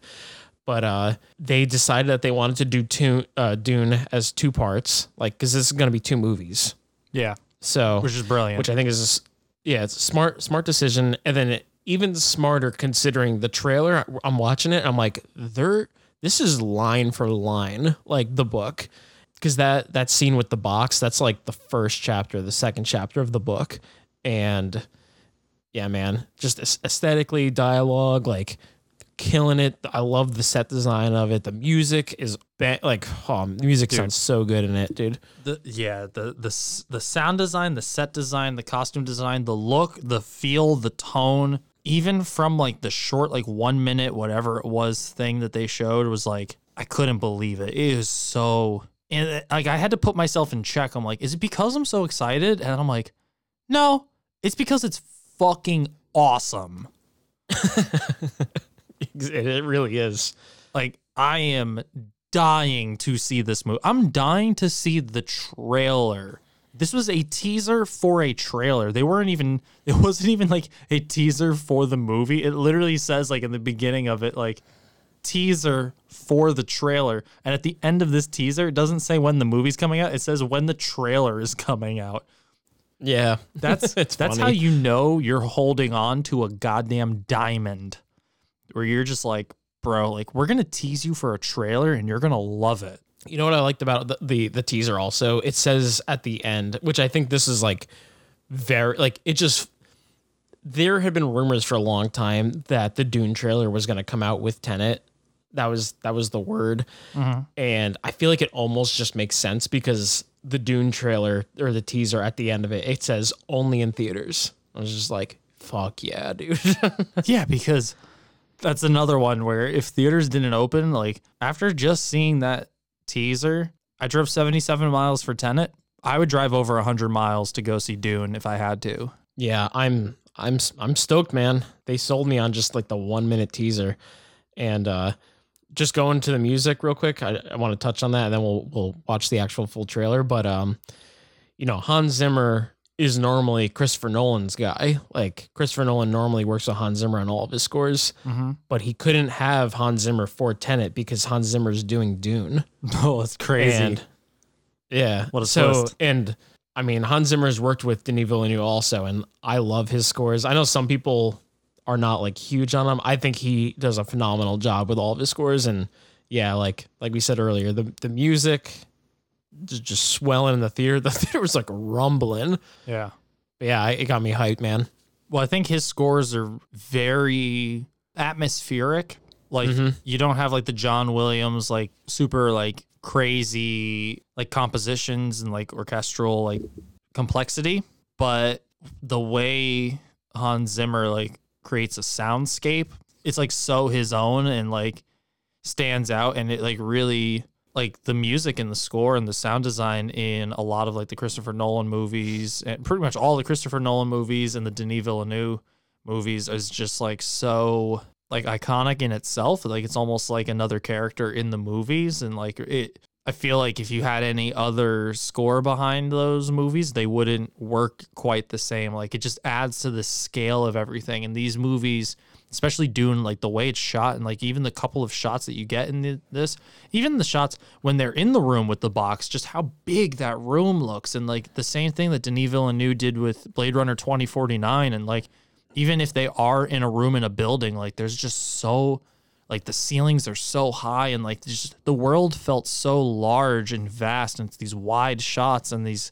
But 0.64 0.84
uh 0.84 1.14
they 1.38 1.64
decided 1.64 2.08
that 2.10 2.22
they 2.22 2.30
wanted 2.30 2.56
to 2.56 2.64
do 2.64 2.82
two, 2.82 3.24
uh, 3.36 3.54
Dune 3.54 4.00
as 4.12 4.32
two 4.32 4.52
parts, 4.52 5.08
like 5.16 5.38
cuz 5.38 5.52
this 5.52 5.66
is 5.66 5.72
going 5.72 5.88
to 5.88 5.92
be 5.92 6.00
two 6.00 6.16
movies. 6.16 6.74
Yeah. 7.12 7.34
So 7.60 8.00
Which 8.00 8.14
is 8.14 8.22
brilliant. 8.22 8.58
Which 8.58 8.70
I 8.70 8.74
think 8.74 8.88
is 8.88 9.22
yeah, 9.64 9.82
it's 9.82 9.96
a 9.96 10.00
smart 10.00 10.42
smart 10.42 10.64
decision 10.64 11.16
and 11.24 11.36
then 11.36 11.48
it, 11.48 11.66
even 11.84 12.14
smarter 12.14 12.70
considering 12.70 13.40
the 13.40 13.48
trailer 13.48 14.04
I'm 14.24 14.38
watching 14.38 14.72
it 14.72 14.84
I'm 14.84 14.96
like 14.96 15.24
they're 15.34 15.88
this 16.22 16.40
is 16.40 16.60
line 16.60 17.12
for 17.12 17.28
line 17.28 17.96
like 18.04 18.34
the 18.34 18.44
book 18.44 18.88
because 19.36 19.56
that 19.56 19.92
that 19.92 20.10
scene 20.10 20.36
with 20.36 20.50
the 20.50 20.56
box 20.56 20.98
that's 20.98 21.20
like 21.20 21.44
the 21.44 21.52
first 21.52 22.02
chapter 22.02 22.42
the 22.42 22.52
second 22.52 22.84
chapter 22.84 23.20
of 23.20 23.32
the 23.32 23.40
book 23.40 23.78
and 24.24 24.86
yeah 25.72 25.88
man 25.88 26.26
just 26.38 26.58
aesthetically 26.84 27.50
dialogue 27.50 28.26
like 28.26 28.56
killing 29.16 29.58
it 29.58 29.78
i 29.92 30.00
love 30.00 30.34
the 30.36 30.42
set 30.42 30.68
design 30.68 31.14
of 31.14 31.30
it 31.30 31.44
the 31.44 31.52
music 31.52 32.14
is 32.18 32.36
ba- 32.58 32.78
like 32.82 33.06
oh 33.30 33.46
the 33.46 33.64
music 33.64 33.88
Dude. 33.88 33.96
sounds 33.98 34.14
so 34.14 34.44
good 34.44 34.62
in 34.64 34.76
it 34.76 34.94
dude 34.94 35.18
the 35.44 35.58
yeah 35.64 36.06
the 36.12 36.34
the 36.36 36.50
the 36.90 37.00
sound 37.00 37.38
design, 37.38 37.74
the 37.74 37.82
set 37.82 38.12
design, 38.12 38.56
the 38.56 38.62
costume 38.62 39.04
design, 39.04 39.44
the 39.44 39.54
look, 39.56 39.98
the 40.02 40.20
feel, 40.20 40.76
the 40.76 40.90
tone, 40.90 41.60
even 41.84 42.24
from 42.24 42.58
like 42.58 42.80
the 42.80 42.90
short 42.90 43.30
like 43.30 43.46
1 43.46 43.82
minute 43.82 44.14
whatever 44.14 44.58
it 44.58 44.66
was 44.66 45.10
thing 45.10 45.40
that 45.40 45.52
they 45.52 45.66
showed 45.66 46.06
was 46.06 46.26
like 46.26 46.56
I 46.76 46.84
couldn't 46.84 47.18
believe 47.18 47.60
it. 47.60 47.74
It 47.74 47.96
was 47.96 48.08
so 48.08 48.84
and 49.10 49.28
uh, 49.28 49.40
like 49.50 49.66
I 49.66 49.76
had 49.76 49.92
to 49.92 49.96
put 49.96 50.16
myself 50.16 50.52
in 50.52 50.62
check. 50.62 50.94
I'm 50.94 51.04
like, 51.04 51.22
is 51.22 51.34
it 51.34 51.40
because 51.40 51.76
I'm 51.76 51.84
so 51.84 52.04
excited? 52.04 52.60
And 52.60 52.80
I'm 52.80 52.88
like, 52.88 53.12
no, 53.68 54.06
it's 54.42 54.54
because 54.54 54.84
it's 54.84 55.00
fucking 55.38 55.88
awesome. 56.12 56.88
it, 59.00 59.30
it 59.30 59.64
really 59.64 59.98
is 59.98 60.34
Like 60.74 60.98
I 61.16 61.38
am 61.38 61.82
dying 62.32 62.96
to 62.98 63.16
see 63.16 63.42
this 63.42 63.64
movie. 63.64 63.80
I'm 63.84 64.10
dying 64.10 64.54
to 64.56 64.68
see 64.68 65.00
the 65.00 65.22
trailer. 65.22 66.40
This 66.74 66.92
was 66.92 67.08
a 67.08 67.22
teaser 67.22 67.86
for 67.86 68.22
a 68.22 68.34
trailer. 68.34 68.92
They 68.92 69.02
weren't 69.02 69.30
even 69.30 69.60
it 69.86 69.96
wasn't 69.96 70.30
even 70.30 70.48
like 70.48 70.68
a 70.90 71.00
teaser 71.00 71.54
for 71.54 71.86
the 71.86 71.96
movie. 71.96 72.42
It 72.42 72.52
literally 72.52 72.98
says 72.98 73.30
like 73.30 73.42
in 73.42 73.52
the 73.52 73.58
beginning 73.58 74.08
of 74.08 74.22
it 74.22 74.36
like 74.36 74.62
teaser 75.26 75.94
for 76.08 76.52
the 76.52 76.62
trailer. 76.62 77.24
And 77.44 77.52
at 77.54 77.62
the 77.62 77.76
end 77.82 78.02
of 78.02 78.10
this 78.10 78.26
teaser, 78.26 78.68
it 78.68 78.74
doesn't 78.74 79.00
say 79.00 79.18
when 79.18 79.38
the 79.38 79.44
movie's 79.44 79.76
coming 79.76 80.00
out. 80.00 80.14
It 80.14 80.22
says 80.22 80.42
when 80.42 80.66
the 80.66 80.74
trailer 80.74 81.40
is 81.40 81.54
coming 81.54 81.98
out. 81.98 82.24
yeah 83.00 83.36
That's 83.54 83.94
that's 83.94 84.16
funny. 84.16 84.40
how 84.40 84.48
you 84.48 84.70
know 84.70 85.18
you're 85.18 85.40
holding 85.40 85.92
on 85.92 86.22
to 86.24 86.44
a 86.44 86.48
goddamn 86.48 87.24
diamond. 87.28 87.98
Where 88.72 88.84
you're 88.84 89.04
just 89.04 89.24
like, 89.24 89.54
bro, 89.82 90.12
like 90.12 90.34
we're 90.34 90.46
gonna 90.46 90.64
tease 90.64 91.04
you 91.04 91.14
for 91.14 91.34
a 91.34 91.38
trailer 91.38 91.92
and 91.92 92.08
you're 92.08 92.18
gonna 92.20 92.38
love 92.38 92.82
it. 92.82 93.00
You 93.26 93.38
know 93.38 93.44
what 93.44 93.54
I 93.54 93.60
liked 93.60 93.82
about 93.82 94.08
the, 94.08 94.18
the 94.20 94.48
the 94.48 94.62
teaser 94.62 94.98
also? 94.98 95.40
It 95.40 95.54
says 95.54 96.00
at 96.06 96.22
the 96.22 96.44
end, 96.44 96.78
which 96.82 97.00
I 97.00 97.08
think 97.08 97.30
this 97.30 97.48
is 97.48 97.62
like 97.62 97.86
very 98.50 98.96
like 98.98 99.20
it 99.24 99.34
just 99.34 99.70
there 100.68 100.98
had 101.00 101.14
been 101.14 101.32
rumors 101.32 101.62
for 101.64 101.76
a 101.76 101.80
long 101.80 102.10
time 102.10 102.64
that 102.66 102.96
the 102.96 103.04
Dune 103.04 103.34
trailer 103.34 103.70
was 103.70 103.86
going 103.86 103.98
to 103.98 104.02
come 104.02 104.20
out 104.22 104.40
with 104.40 104.60
Tenet. 104.60 105.00
That 105.56 105.66
was 105.66 105.92
that 106.02 106.14
was 106.14 106.30
the 106.30 106.40
word. 106.40 106.86
And 107.56 107.96
I 108.04 108.10
feel 108.12 108.30
like 108.30 108.42
it 108.42 108.50
almost 108.52 108.94
just 108.96 109.14
makes 109.16 109.36
sense 109.36 109.66
because 109.66 110.24
the 110.44 110.58
Dune 110.58 110.92
trailer 110.92 111.44
or 111.58 111.72
the 111.72 111.82
teaser 111.82 112.22
at 112.22 112.36
the 112.36 112.50
end 112.50 112.64
of 112.64 112.72
it, 112.72 112.86
it 112.88 113.02
says 113.02 113.32
only 113.48 113.80
in 113.80 113.90
theaters. 113.92 114.52
I 114.74 114.80
was 114.80 114.94
just 114.94 115.10
like, 115.10 115.38
fuck 115.58 116.02
yeah, 116.02 116.32
dude. 116.32 116.60
Yeah, 117.24 117.44
because 117.46 117.94
that's 118.58 118.82
another 118.84 119.18
one 119.18 119.44
where 119.44 119.66
if 119.66 119.86
theaters 119.86 120.28
didn't 120.28 120.54
open, 120.54 120.92
like 120.92 121.20
after 121.40 121.72
just 121.72 122.06
seeing 122.06 122.38
that 122.40 122.70
teaser, 123.06 123.72
I 123.98 124.08
drove 124.08 124.28
77 124.28 124.88
miles 124.90 125.22
for 125.22 125.34
Tenet. 125.34 125.72
I 126.02 126.18
would 126.18 126.28
drive 126.28 126.52
over 126.52 126.74
100 126.76 127.08
miles 127.08 127.50
to 127.52 127.62
go 127.62 127.78
see 127.78 127.96
Dune 127.96 128.36
if 128.36 128.46
I 128.46 128.56
had 128.56 128.80
to. 128.82 129.10
Yeah, 129.36 129.68
I'm 129.74 130.16
I'm 130.36 130.58
I'm 130.78 130.94
stoked, 130.94 131.32
man. 131.32 131.64
They 131.86 131.96
sold 131.96 132.28
me 132.28 132.38
on 132.38 132.52
just 132.52 132.74
like 132.74 132.88
the 132.88 132.96
one 132.96 133.28
minute 133.28 133.52
teaser, 133.52 133.96
and 134.56 134.86
uh, 134.86 135.12
just 135.74 135.94
going 135.94 136.20
to 136.20 136.32
the 136.32 136.38
music 136.38 136.82
real 136.82 136.94
quick. 136.94 137.22
I, 137.22 137.40
I 137.50 137.56
want 137.56 137.72
to 137.78 137.84
touch 137.84 138.02
on 138.02 138.12
that, 138.12 138.26
and 138.26 138.34
then 138.34 138.42
we'll 138.42 138.64
we'll 138.72 138.96
watch 139.06 139.30
the 139.30 139.38
actual 139.40 139.66
full 139.66 139.84
trailer. 139.84 140.22
But 140.22 140.46
um, 140.46 140.78
you 141.58 141.66
know, 141.66 141.78
Hans 141.78 142.12
Zimmer 142.12 142.72
is 142.98 143.18
normally 143.18 143.68
Christopher 143.68 144.08
Nolan's 144.08 144.56
guy. 144.56 144.98
Like 145.12 145.50
Christopher 145.52 145.84
Nolan 145.84 146.10
normally 146.10 146.44
works 146.46 146.66
with 146.66 146.76
Hans 146.76 146.98
Zimmer 147.00 147.18
on 147.18 147.28
all 147.28 147.44
of 147.44 147.50
his 147.50 147.62
scores, 147.62 148.14
but 148.68 148.82
he 148.82 148.94
couldn't 148.94 149.28
have 149.28 149.74
Hans 149.74 150.00
Zimmer 150.02 150.26
for 150.26 150.54
Tenet 150.54 150.94
because 150.94 151.26
Hans 151.26 151.46
Zimmer's 151.46 151.82
doing 151.84 152.16
Dune. 152.20 152.64
Oh, 153.02 153.20
it's 153.20 153.36
crazy. 153.36 153.76
And 153.82 154.02
yeah, 154.90 155.26
What 155.30 155.42
a 155.42 155.46
so 155.46 155.72
twist. 155.72 155.96
and 156.00 156.36
I 156.74 156.82
mean 156.82 157.02
Hans 157.02 157.28
Zimmer's 157.28 157.60
worked 157.60 157.84
with 157.84 158.04
Denis 158.04 158.28
Villeneuve 158.28 158.60
also, 158.60 159.04
and 159.04 159.24
I 159.42 159.58
love 159.58 159.90
his 159.90 160.06
scores. 160.06 160.44
I 160.44 160.54
know 160.54 160.64
some 160.64 160.86
people 160.88 161.42
are 161.86 161.96
not 161.96 162.20
like 162.20 162.36
huge 162.38 162.74
on 162.74 162.86
him. 162.86 163.00
I 163.04 163.16
think 163.16 163.36
he 163.36 163.74
does 163.78 163.98
a 163.98 164.04
phenomenal 164.04 164.58
job 164.58 164.88
with 164.88 164.98
all 164.98 165.12
of 165.12 165.18
his 165.18 165.30
scores, 165.30 165.66
and 165.66 165.88
yeah, 166.28 166.54
like 166.54 166.86
like 167.00 167.12
we 167.12 167.20
said 167.20 167.38
earlier, 167.38 167.72
the 167.72 167.92
the 168.00 168.08
music 168.08 168.72
just, 169.64 169.82
just 169.84 170.04
swelling 170.10 170.54
in 170.54 170.60
the 170.60 170.70
theater. 170.70 171.00
The 171.06 171.10
theater 171.10 171.40
was 171.40 171.54
like 171.54 171.66
rumbling. 171.68 172.58
yeah. 172.86 173.10
But 173.58 173.66
yeah, 173.68 173.88
it 173.88 174.04
got 174.06 174.20
me 174.20 174.32
hyped, 174.32 174.60
man. 174.60 174.88
Well, 175.30 175.42
I 175.42 175.46
think 175.46 175.66
his 175.66 175.84
scores 175.84 176.34
are 176.34 176.50
very 176.72 177.86
atmospheric. 178.16 179.16
Like 179.50 179.68
Mhm. 179.70 179.94
you 180.04 180.18
don't 180.18 180.36
have 180.36 180.52
like 180.52 180.64
the 180.66 180.72
John 180.72 181.14
Williams 181.14 181.70
like 181.70 181.90
super 182.06 182.50
like 182.52 182.84
crazy 183.02 184.22
like 184.36 184.50
compositions 184.50 185.40
and 185.40 185.52
like 185.52 185.72
orchestral 185.72 186.44
like 186.44 186.62
complexity, 187.14 187.82
but 188.18 188.62
the 189.02 189.18
way 189.20 189.98
Hans 190.34 190.70
Zimmer 190.70 191.08
like 191.08 191.38
creates 191.66 191.98
a 191.98 192.02
soundscape, 192.02 192.92
it's 193.24 193.36
like 193.36 193.50
so 193.50 193.88
his 193.88 194.12
own 194.12 194.46
and 194.46 194.70
like 194.70 195.02
stands 195.64 196.12
out 196.12 196.36
and 196.36 196.50
it 196.50 196.60
like 196.60 196.78
really 196.80 197.44
like 197.74 198.00
the 198.04 198.14
music 198.14 198.60
and 198.60 198.70
the 198.70 198.76
score 198.76 199.16
and 199.16 199.26
the 199.26 199.32
sound 199.32 199.64
design 199.64 200.08
in 200.10 200.52
a 200.52 200.62
lot 200.62 200.86
of 200.86 200.94
like 200.94 201.08
the 201.08 201.16
Christopher 201.16 201.52
Nolan 201.52 201.88
movies 201.88 202.62
and 202.62 202.84
pretty 202.84 203.02
much 203.02 203.16
all 203.16 203.36
the 203.36 203.44
Christopher 203.44 203.80
Nolan 203.80 204.08
movies 204.08 204.54
and 204.54 204.64
the 204.64 204.70
Denis 204.70 205.04
Villeneuve 205.04 205.60
movies 206.04 206.48
is 206.48 206.70
just 206.70 207.00
like 207.00 207.20
so 207.20 208.00
like 208.30 208.44
iconic 208.44 209.02
in 209.02 209.10
itself. 209.10 209.64
Like 209.64 209.84
it's 209.84 209.96
almost 209.96 210.30
like 210.30 210.46
another 210.46 210.78
character 210.78 211.32
in 211.32 211.50
the 211.50 211.58
movies 211.58 212.22
and 212.22 212.36
like 212.36 212.60
it 212.60 213.00
I 213.28 213.32
feel 213.32 213.58
like 213.58 213.80
if 213.80 213.90
you 213.90 214.04
had 214.04 214.22
any 214.22 214.54
other 214.54 215.12
score 215.12 215.60
behind 215.60 216.12
those 216.12 216.52
movies, 216.52 216.92
they 216.92 217.06
wouldn't 217.06 217.60
work 217.60 218.04
quite 218.14 218.50
the 218.50 218.58
same. 218.58 218.94
Like 218.94 219.16
it 219.16 219.18
just 219.18 219.40
adds 219.44 219.80
to 219.80 219.90
the 219.90 220.04
scale 220.04 220.64
of 220.64 220.76
everything. 220.76 221.24
And 221.24 221.34
these 221.34 221.58
movies, 221.58 222.14
especially 222.52 222.86
Dune, 222.86 223.24
like 223.24 223.40
the 223.40 223.48
way 223.48 223.68
it's 223.68 223.80
shot 223.80 224.14
and 224.14 224.24
like 224.24 224.44
even 224.44 224.62
the 224.62 224.70
couple 224.70 225.02
of 225.02 225.12
shots 225.12 225.46
that 225.46 225.54
you 225.54 225.64
get 225.64 225.88
in 225.88 226.02
the, 226.02 226.20
this, 226.30 226.56
even 226.92 227.18
the 227.18 227.24
shots 227.24 227.58
when 227.80 227.96
they're 227.96 228.12
in 228.12 228.30
the 228.30 228.40
room 228.40 228.68
with 228.68 228.80
the 228.80 228.90
box, 228.90 229.28
just 229.28 229.46
how 229.46 229.72
big 229.84 230.18
that 230.18 230.38
room 230.38 230.80
looks. 230.80 231.16
And 231.16 231.26
like 231.26 231.54
the 231.54 231.64
same 231.64 231.90
thing 231.90 232.12
that 232.12 232.22
Denis 232.22 232.50
Villeneuve 232.50 232.96
did 232.96 233.18
with 233.18 233.52
Blade 233.54 233.74
Runner 233.74 233.96
2049. 233.96 234.92
And 234.92 235.04
like, 235.04 235.28
even 235.74 236.00
if 236.00 236.12
they 236.12 236.28
are 236.28 236.64
in 236.64 236.84
a 236.84 236.88
room 236.88 237.16
in 237.16 237.24
a 237.24 237.28
building, 237.28 237.74
like 237.74 237.96
there's 237.96 238.16
just 238.16 238.60
so 238.60 239.02
like 239.48 239.64
the 239.64 239.72
ceilings 239.72 240.26
are 240.26 240.34
so 240.34 240.72
high 240.72 241.08
and 241.08 241.22
like 241.22 241.44
just 241.44 241.76
the 241.84 241.94
world 241.94 242.34
felt 242.34 242.66
so 242.66 243.00
large 243.00 243.72
and 243.72 243.88
vast 243.88 244.40
and 244.40 244.48
it's 244.48 244.56
these 244.56 244.74
wide 244.74 245.20
shots 245.20 245.72
and 245.72 245.86
these 245.86 246.10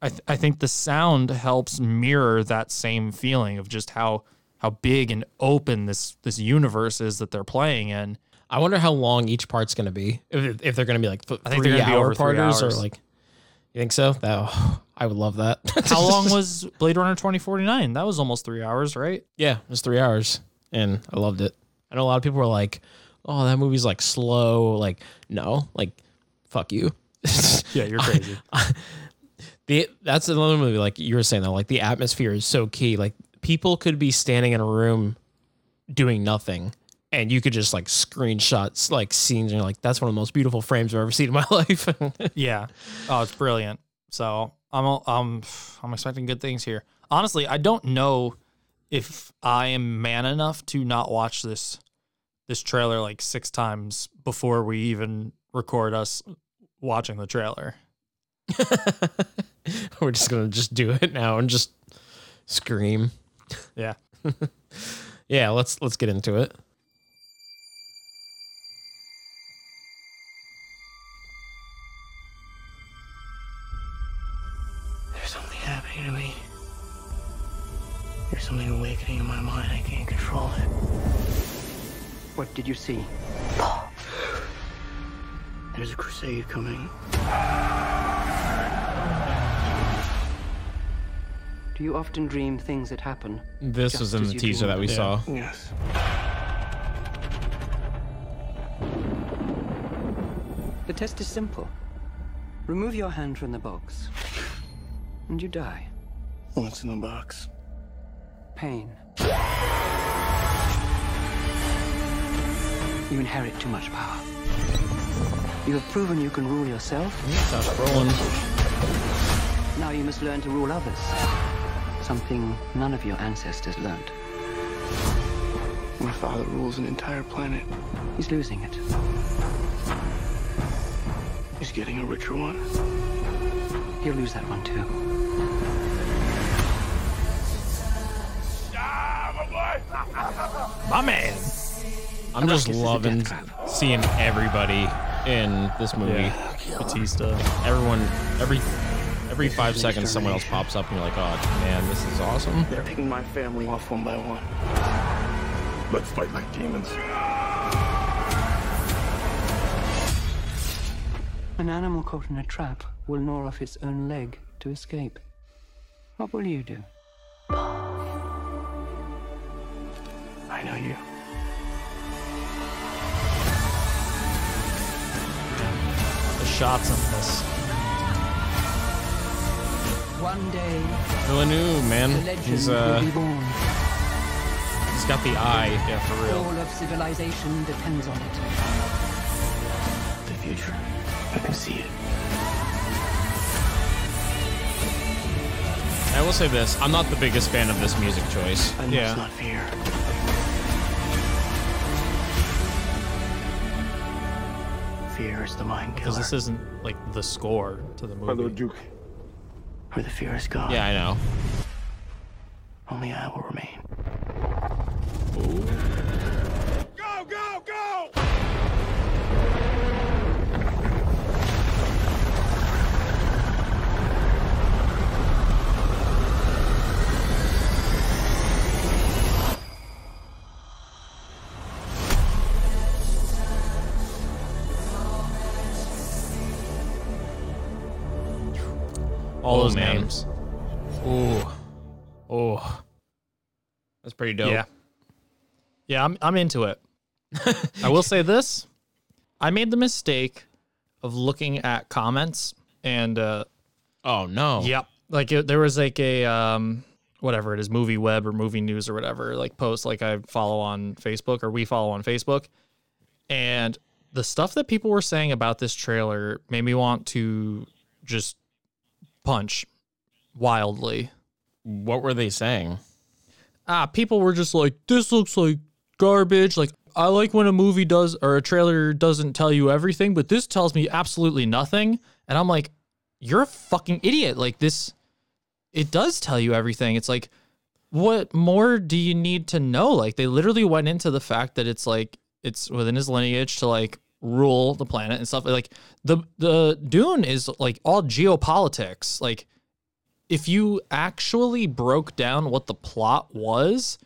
I, 0.00 0.08
th- 0.10 0.20
I 0.28 0.36
think 0.36 0.60
the 0.60 0.68
sound 0.68 1.30
helps 1.30 1.80
mirror 1.80 2.44
that 2.44 2.70
same 2.70 3.10
feeling 3.10 3.58
of 3.58 3.68
just 3.68 3.90
how 3.90 4.22
how 4.58 4.70
big 4.70 5.10
and 5.10 5.24
open 5.40 5.86
this 5.86 6.16
this 6.22 6.38
universe 6.38 7.00
is 7.00 7.18
that 7.18 7.30
they're 7.30 7.44
playing 7.44 7.88
in. 7.88 8.18
I 8.50 8.60
wonder 8.60 8.78
how 8.78 8.92
long 8.92 9.28
each 9.28 9.48
part's 9.48 9.74
gonna 9.74 9.90
be. 9.90 10.22
If, 10.30 10.62
if 10.62 10.76
they're 10.76 10.84
gonna 10.84 10.98
be 11.00 11.08
like 11.08 11.24
th- 11.24 11.40
I 11.44 11.50
think 11.50 11.62
three 11.62 11.72
they're 11.72 11.80
gonna 11.80 11.92
be 11.92 11.96
hour 11.96 12.06
over 12.06 12.14
parters 12.14 12.62
or 12.62 12.70
like. 12.70 12.98
You 13.74 13.80
think 13.80 13.92
so? 13.92 14.12
That 14.14 14.52
I 14.96 15.06
would 15.06 15.16
love 15.16 15.36
that. 15.36 15.60
How 15.86 16.00
long 16.00 16.30
was 16.30 16.64
Blade 16.78 16.96
Runner 16.96 17.14
2049? 17.14 17.92
That 17.92 18.06
was 18.06 18.18
almost 18.18 18.44
3 18.44 18.62
hours, 18.62 18.96
right? 18.96 19.24
Yeah, 19.36 19.58
it 19.58 19.70
was 19.70 19.80
three 19.80 20.00
hours, 20.00 20.40
and 20.72 21.00
I 21.12 21.20
loved 21.20 21.40
it. 21.40 21.54
I 21.90 21.96
know 21.96 22.02
a 22.02 22.04
lot 22.04 22.16
of 22.16 22.22
people 22.22 22.38
were 22.38 22.46
like, 22.46 22.80
"Oh, 23.24 23.44
that 23.44 23.56
movie's 23.58 23.84
like 23.84 24.02
slow." 24.02 24.76
Like, 24.76 25.00
no, 25.28 25.68
like, 25.74 25.90
fuck 26.46 26.72
you. 26.72 26.90
Yeah, 27.74 27.84
you're 27.84 27.98
crazy. 28.00 28.38
the 29.66 29.88
that's 30.02 30.28
another 30.28 30.56
movie. 30.56 30.78
Like 30.78 30.98
you 30.98 31.14
were 31.14 31.22
saying 31.22 31.42
though, 31.42 31.52
like 31.52 31.66
the 31.66 31.80
atmosphere 31.82 32.32
is 32.32 32.46
so 32.46 32.66
key. 32.66 32.96
Like 32.96 33.12
people 33.42 33.76
could 33.76 33.98
be 33.98 34.10
standing 34.10 34.52
in 34.52 34.60
a 34.60 34.64
room 34.64 35.16
doing 35.92 36.24
nothing, 36.24 36.72
and 37.12 37.30
you 37.30 37.40
could 37.40 37.52
just 37.52 37.74
like 37.74 37.84
screenshots 37.86 38.90
like 38.90 39.12
scenes 39.12 39.52
and 39.52 39.58
you're 39.58 39.66
like 39.66 39.80
that's 39.82 40.00
one 40.00 40.08
of 40.08 40.14
the 40.14 40.18
most 40.20 40.32
beautiful 40.32 40.62
frames 40.62 40.94
I've 40.94 41.00
ever 41.02 41.10
seen 41.10 41.28
in 41.28 41.34
my 41.34 41.44
life. 41.50 41.88
Yeah. 42.34 42.66
Oh, 43.08 43.22
it's 43.22 43.34
brilliant. 43.34 43.80
So 44.10 44.52
I'm 44.72 45.00
I'm 45.06 45.42
I'm 45.82 45.92
expecting 45.92 46.24
good 46.26 46.40
things 46.40 46.64
here. 46.64 46.84
Honestly, 47.10 47.46
I 47.46 47.58
don't 47.58 47.84
know 47.84 48.34
if 48.90 49.32
I 49.42 49.66
am 49.66 50.00
man 50.02 50.24
enough 50.26 50.64
to 50.66 50.84
not 50.84 51.10
watch 51.10 51.42
this 51.42 51.78
this 52.48 52.62
trailer 52.62 53.00
like 53.00 53.20
six 53.20 53.50
times 53.50 54.08
before 54.24 54.64
we 54.64 54.78
even 54.78 55.32
record 55.52 55.92
us 55.92 56.22
watching 56.80 57.18
the 57.18 57.26
trailer. 57.26 57.74
We're 60.00 60.12
just 60.12 60.30
gonna 60.30 60.48
just 60.48 60.72
do 60.72 60.90
it 60.90 61.12
now 61.12 61.38
and 61.38 61.50
just 61.50 61.72
scream. 62.46 63.10
Yeah. 63.76 63.94
Yeah, 65.28 65.50
let's 65.50 65.80
let's 65.82 65.96
get 65.96 66.08
into 66.08 66.36
it. 66.36 66.54
There's 78.30 78.44
something 78.44 78.68
awakening 78.68 79.20
in 79.20 79.26
my 79.26 79.40
mind. 79.40 79.70
I 79.72 79.78
can't 79.78 80.06
control 80.06 80.50
it. 80.56 80.68
What 82.36 82.52
did 82.54 82.68
you 82.68 82.74
see? 82.74 83.04
There's 85.74 85.92
a 85.92 85.96
crusade 85.96 86.48
coming. 86.48 86.88
Do 91.74 91.84
you 91.84 91.96
often 91.96 92.26
dream 92.26 92.58
things 92.58 92.90
that 92.90 93.00
happen? 93.00 93.40
This 93.62 93.92
just 93.92 94.00
was 94.00 94.14
in 94.14 94.24
the 94.24 94.34
teaser 94.34 94.66
that 94.66 94.78
we 94.78 94.88
them? 94.88 94.96
saw. 94.96 95.20
Yes. 95.28 95.72
The 100.86 100.92
test 100.92 101.20
is 101.20 101.28
simple. 101.28 101.68
Remove 102.66 102.94
your 102.94 103.10
hand 103.10 103.38
from 103.38 103.52
the 103.52 103.58
box, 103.58 104.08
and 105.28 105.40
you 105.40 105.48
die. 105.48 105.86
What's 106.54 106.82
in 106.82 106.90
the 106.90 106.96
box? 106.96 107.48
Pain. 108.58 108.90
You 113.08 113.20
inherit 113.20 113.56
too 113.60 113.68
much 113.68 113.88
power. 113.92 114.20
You 115.64 115.74
have 115.74 115.88
proven 115.92 116.20
you 116.20 116.28
can 116.28 116.44
rule 116.48 116.66
yourself. 116.66 117.14
Now 119.78 119.90
you 119.90 120.02
must 120.02 120.22
learn 120.22 120.40
to 120.40 120.50
rule 120.50 120.72
others. 120.72 120.98
Something 122.02 122.58
none 122.74 122.94
of 122.94 123.04
your 123.04 123.16
ancestors 123.20 123.78
learned. 123.78 124.10
My 126.00 126.10
father 126.10 126.42
rules 126.42 126.78
an 126.78 126.86
entire 126.86 127.22
planet. 127.22 127.62
He's 128.16 128.32
losing 128.32 128.64
it. 128.64 128.74
He's 131.60 131.70
getting 131.70 132.00
a 132.00 132.04
richer 132.04 132.34
one. 132.34 132.56
He'll 134.02 134.14
lose 134.14 134.32
that 134.34 134.48
one 134.48 134.64
too. 134.64 135.67
My 140.90 141.02
man. 141.04 141.32
I'm 142.34 142.48
just 142.48 142.66
This 142.66 142.76
is 142.76 142.82
a 142.82 142.84
loving 142.84 143.26
seeing 143.66 144.02
everybody 144.18 144.88
in 145.26 145.70
this 145.78 145.96
movie. 145.96 146.32
Bautista. 146.76 147.32
Everyone, 147.64 148.00
every 148.40 148.58
every 149.30 149.48
five 149.48 149.76
seconds, 149.76 150.10
someone 150.10 150.32
else 150.32 150.44
pops 150.44 150.76
up, 150.76 150.86
and 150.90 150.96
you're 150.96 151.04
like, 151.04 151.16
"Oh 151.16 151.60
man, 151.62 151.88
this 151.88 152.04
is 152.06 152.20
awesome." 152.20 152.66
They're 152.70 152.82
picking 152.82 153.08
my 153.08 153.22
family 153.22 153.66
off 153.66 153.90
one 153.90 154.04
by 154.04 154.16
one. 154.16 154.42
Let's 155.92 156.10
fight 156.10 156.32
like 156.32 156.50
demons. 156.52 156.88
An 161.58 161.68
animal 161.68 162.02
caught 162.02 162.28
in 162.30 162.36
a 162.36 162.44
trap 162.44 162.84
will 163.06 163.20
gnaw 163.20 163.46
off 163.46 163.60
its 163.62 163.78
own 163.82 164.08
leg 164.08 164.38
to 164.60 164.70
escape. 164.70 165.18
What 166.16 166.32
will 166.32 166.46
you 166.46 166.62
do? 166.62 166.84
I 170.78 170.80
you. 170.80 170.96
The 176.38 176.46
shots 176.46 176.90
on 176.90 176.98
this. 177.12 177.42
One 180.20 180.50
day, 180.50 180.82
Villeneuve, 181.26 181.88
man, 181.88 182.24
legend 182.24 182.46
he's 182.46 182.68
will 182.68 182.76
uh, 182.76 183.00
be 183.00 183.10
born. 183.10 183.44
he's 184.92 185.04
got 185.04 185.22
the 185.24 185.36
eye. 185.36 185.70
Yeah, 185.88 185.98
for 186.00 186.14
real. 186.24 186.38
All 186.44 186.58
of 186.58 186.68
civilization 186.68 187.64
depends 187.64 188.06
on 188.06 188.16
it. 188.16 188.34
The 190.26 190.34
future. 190.34 190.74
I 191.34 191.38
can 191.38 191.54
see 191.54 191.80
it. 191.80 191.90
I 196.16 196.22
will 196.22 196.32
say 196.32 196.48
this: 196.48 196.80
I'm 196.80 196.90
not 196.90 197.06
the 197.06 197.16
biggest 197.16 197.50
fan 197.50 197.70
of 197.70 197.80
this 197.80 197.98
music 198.00 198.24
choice. 198.30 198.72
I 198.78 198.86
must 198.86 198.92
Yeah. 198.92 200.37
Fear. 205.18 205.36
Fear 205.36 205.44
is 205.44 205.56
the 205.56 205.64
mind 205.64 205.94
Because 205.94 206.16
this 206.16 206.32
isn't 206.32 206.60
like 206.82 206.96
the 207.12 207.22
score 207.22 207.80
to 207.96 208.06
the 208.06 208.14
movie. 208.14 208.54
Duke. 208.54 208.76
Where 209.92 210.02
the 210.02 210.10
fear 210.10 210.34
is 210.34 210.46
gone. 210.48 210.70
Yeah, 210.70 210.86
I 210.86 210.92
know. 210.92 211.16
Only 212.90 213.12
I 213.12 213.28
will 213.28 213.42
remain. 213.42 213.78
Go, 215.34 216.07
All 239.48 239.60
Oh, 239.60 239.62
those 239.64 239.74
man. 239.76 239.96
names. 240.02 240.26
Ooh, 241.06 241.42
oh, 242.28 242.82
that's 244.02 244.12
pretty 244.14 244.34
dope. 244.34 244.50
Yeah. 244.52 244.64
Yeah, 245.86 246.04
I'm 246.04 246.18
I'm 246.20 246.36
into 246.36 246.64
it. 246.64 246.78
I 247.82 247.88
will 247.88 248.02
say 248.02 248.22
this. 248.22 248.66
I 249.40 249.50
made 249.50 249.70
the 249.70 249.76
mistake 249.76 250.44
of 251.02 251.14
looking 251.14 251.58
at 251.60 251.88
comments 251.88 252.54
and 252.84 253.18
uh 253.18 253.44
Oh 254.04 254.26
no. 254.26 254.62
yep, 254.62 254.86
like 255.08 255.32
it, 255.32 255.46
there 255.46 255.60
was 255.60 255.78
like 255.78 255.98
a 255.98 256.24
um 256.26 256.84
whatever 257.20 257.54
it 257.54 257.60
is, 257.60 257.70
movie 257.70 257.96
web 257.98 258.26
or 258.26 258.32
movie 258.32 258.60
news 258.60 258.88
or 258.88 258.94
whatever, 258.94 259.34
like 259.36 259.56
post 259.56 259.84
like 259.86 260.02
I 260.02 260.18
follow 260.26 260.58
on 260.60 260.94
Facebook 260.96 261.42
or 261.42 261.50
we 261.50 261.64
follow 261.64 261.90
on 261.90 262.02
Facebook. 262.02 262.46
And 263.30 263.76
the 264.12 264.24
stuff 264.24 264.54
that 264.54 264.68
people 264.68 264.90
were 264.90 265.02
saying 265.02 265.32
about 265.32 265.58
this 265.58 265.74
trailer 265.74 266.40
made 266.50 266.62
me 266.62 266.74
want 266.74 267.06
to 267.08 267.66
just 268.04 268.36
punch 269.28 269.66
wildly. 270.34 271.10
What 271.62 272.02
were 272.02 272.14
they 272.14 272.30
saying? 272.30 272.78
ah, 273.68 273.86
people 273.86 274.20
were 274.20 274.32
just 274.32 274.54
like, 274.54 274.74
this 274.88 275.12
looks 275.12 275.36
like 275.36 275.58
garbage. 275.98 276.56
Like, 276.56 276.70
I 276.96 277.06
like 277.06 277.34
when 277.34 277.46
a 277.46 277.52
movie 277.52 277.84
does 277.84 278.16
or 278.22 278.36
a 278.36 278.42
trailer 278.42 278.92
doesn't 278.94 279.34
tell 279.34 279.52
you 279.52 279.70
everything, 279.70 280.14
but 280.14 280.28
this 280.28 280.46
tells 280.46 280.74
me 280.74 280.88
absolutely 280.88 281.46
nothing. 281.46 282.00
And 282.26 282.38
I'm 282.38 282.48
like, 282.48 282.70
you're 283.20 283.42
a 283.42 283.46
fucking 283.46 284.00
idiot. 284.02 284.38
Like, 284.38 284.58
this, 284.58 284.94
it 285.72 285.90
does 285.90 286.18
tell 286.18 286.40
you 286.40 286.54
everything. 286.54 286.96
It's 286.96 287.08
like, 287.08 287.28
what 287.90 288.34
more 288.34 288.78
do 288.78 288.96
you 288.96 289.14
need 289.14 289.46
to 289.48 289.60
know? 289.60 289.90
Like, 289.90 290.16
they 290.16 290.26
literally 290.26 290.64
went 290.64 290.88
into 290.88 291.10
the 291.10 291.20
fact 291.20 291.54
that 291.56 291.66
it's 291.66 291.86
like, 291.86 292.18
it's 292.42 292.70
within 292.70 292.96
his 292.96 293.08
lineage 293.08 293.56
to 293.58 293.66
like 293.66 293.98
rule 294.20 294.74
the 294.74 294.86
planet 294.86 295.18
and 295.18 295.26
stuff. 295.28 295.44
Like, 295.44 295.70
the, 296.04 296.18
the 296.38 296.78
Dune 296.88 297.24
is 297.24 297.50
like 297.58 297.78
all 297.84 298.02
geopolitics. 298.02 299.20
Like, 299.20 299.46
if 300.28 300.48
you 300.48 300.80
actually 300.90 301.66
broke 301.66 302.14
down 302.16 302.50
what 302.50 302.66
the 302.66 302.74
plot 302.74 303.34
was, 303.34 303.98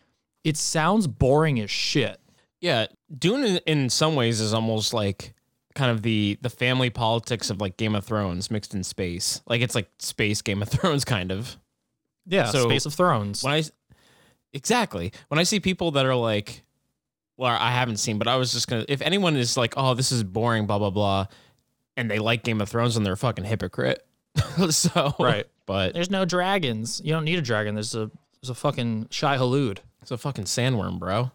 it 0.45 0.57
sounds 0.57 1.07
boring 1.07 1.59
as 1.61 1.71
shit. 1.71 2.21
Yeah, 2.61 2.87
Dune 3.19 3.59
in, 3.67 3.91
some 3.91 4.15
ways 4.15 4.41
is 4.41 4.55
almost 4.55 4.95
like 4.95 5.35
kind 5.75 5.91
of 5.91 6.03
the 6.03 6.39
the 6.43 6.51
family 6.51 6.91
politics 6.91 7.51
of 7.51 7.61
like 7.61 7.77
Game 7.77 7.95
of 7.97 8.05
Thrones 8.05 8.51
mixed 8.51 8.73
in 8.75 8.85
space. 8.85 9.41
Like 9.47 9.63
it's 9.63 9.75
like 9.75 9.89
space 9.99 10.43
Game 10.43 10.63
of 10.63 10.69
Thrones 10.71 11.05
kind 11.05 11.33
of. 11.33 11.57
Yeah, 12.27 12.45
So- 12.47 12.69
Space 12.69 12.87
of 12.87 12.95
Thrones. 12.95 13.43
When 13.43 13.53
I 13.55 13.65
exactly 14.53 15.13
when 15.29 15.39
I 15.41 15.43
see 15.43 15.59
people 15.61 15.91
that 15.93 16.07
are 16.07 16.15
like, 16.15 16.63
well, 17.37 17.57
I 17.59 17.71
haven't 17.71 17.97
seen, 17.97 18.19
but 18.19 18.29
I 18.29 18.37
was 18.37 18.53
just 18.53 18.69
gonna. 18.69 18.85
If 18.89 19.03
anyone 19.03 19.37
is 19.37 19.57
like, 19.57 19.75
oh, 19.77 19.95
this 19.95 20.13
is 20.13 20.23
boring, 20.23 20.67
blah 20.67 20.79
blah 20.79 20.91
blah, 20.91 21.27
and 21.97 22.11
they 22.11 22.19
like 22.19 22.43
Game 22.45 22.61
of 22.61 22.69
Thrones, 22.69 22.97
and 22.97 23.05
they're 23.05 23.15
a 23.15 23.17
fucking 23.17 23.45
hypocrite. 23.45 24.05
so 24.71 25.15
Right. 25.19 25.47
but 25.67 25.93
There's 25.95 26.11
no 26.11 26.25
dragons. 26.25 27.01
You 27.05 27.13
don't 27.13 27.25
need 27.25 27.39
a 27.39 27.43
dragon. 27.43 27.75
There's 27.75 27.95
a 27.95 28.11
there's 28.41 28.51
a 28.51 28.55
fucking 28.55 29.09
Shai-Hulud. 29.11 29.79
it's 30.01 30.11
a 30.11 30.19
fucking 30.19 30.45
sandworm, 30.45 30.99
bro. 30.99 31.31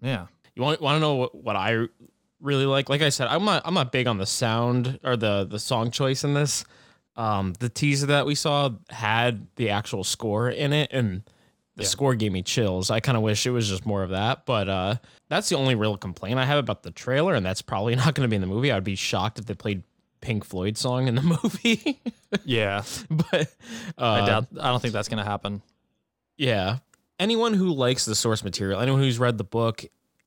Yeah. 0.00 0.26
You 0.54 0.62
want 0.62 0.80
want 0.80 0.96
to 0.96 1.00
know 1.00 1.14
what, 1.16 1.34
what 1.34 1.56
I 1.56 1.86
really 2.40 2.66
like? 2.66 2.88
Like 2.88 3.02
I 3.02 3.08
said, 3.10 3.28
I'm 3.28 3.44
not 3.44 3.62
I'm 3.64 3.74
not 3.74 3.92
big 3.92 4.06
on 4.06 4.18
the 4.18 4.26
sound 4.26 4.98
or 5.04 5.16
the 5.16 5.44
the 5.44 5.58
song 5.58 5.90
choice 5.90 6.24
in 6.24 6.34
this. 6.34 6.64
Um, 7.16 7.54
the 7.58 7.68
teaser 7.68 8.06
that 8.06 8.26
we 8.26 8.36
saw 8.36 8.70
had 8.90 9.48
the 9.56 9.70
actual 9.70 10.04
score 10.04 10.48
in 10.48 10.72
it, 10.72 10.92
and 10.92 11.22
the 11.78 11.84
score 11.84 12.14
gave 12.14 12.32
me 12.32 12.42
chills. 12.42 12.90
I 12.90 13.00
kind 13.00 13.16
of 13.16 13.22
wish 13.22 13.46
it 13.46 13.50
was 13.50 13.68
just 13.68 13.86
more 13.86 14.02
of 14.02 14.10
that, 14.10 14.44
but 14.46 14.68
uh, 14.68 14.94
that's 15.28 15.48
the 15.48 15.56
only 15.56 15.74
real 15.74 15.96
complaint 15.96 16.38
I 16.38 16.44
have 16.44 16.58
about 16.58 16.82
the 16.82 16.90
trailer, 16.90 17.34
and 17.34 17.44
that's 17.44 17.62
probably 17.62 17.94
not 18.02 18.14
going 18.14 18.24
to 18.24 18.28
be 18.28 18.36
in 18.36 18.42
the 18.42 18.46
movie. 18.48 18.70
I'd 18.72 18.84
be 18.84 18.96
shocked 18.96 19.38
if 19.38 19.46
they 19.46 19.54
played 19.54 19.82
Pink 20.20 20.44
Floyd 20.44 20.76
song 20.76 21.06
in 21.08 21.14
the 21.14 21.22
movie. 21.42 22.00
Yeah, 22.44 22.82
but 23.10 23.54
uh, 23.96 24.04
I 24.04 24.26
doubt. 24.26 24.46
I 24.60 24.68
don't 24.70 24.80
think 24.82 24.92
that's 24.92 25.08
gonna 25.08 25.24
happen. 25.24 25.62
yeah. 26.36 26.78
Anyone 27.20 27.52
who 27.54 27.70
likes 27.74 28.04
the 28.04 28.14
source 28.14 28.44
material, 28.44 28.80
anyone 28.80 29.00
who's 29.00 29.18
read 29.18 29.38
the 29.38 29.44
book, 29.44 29.84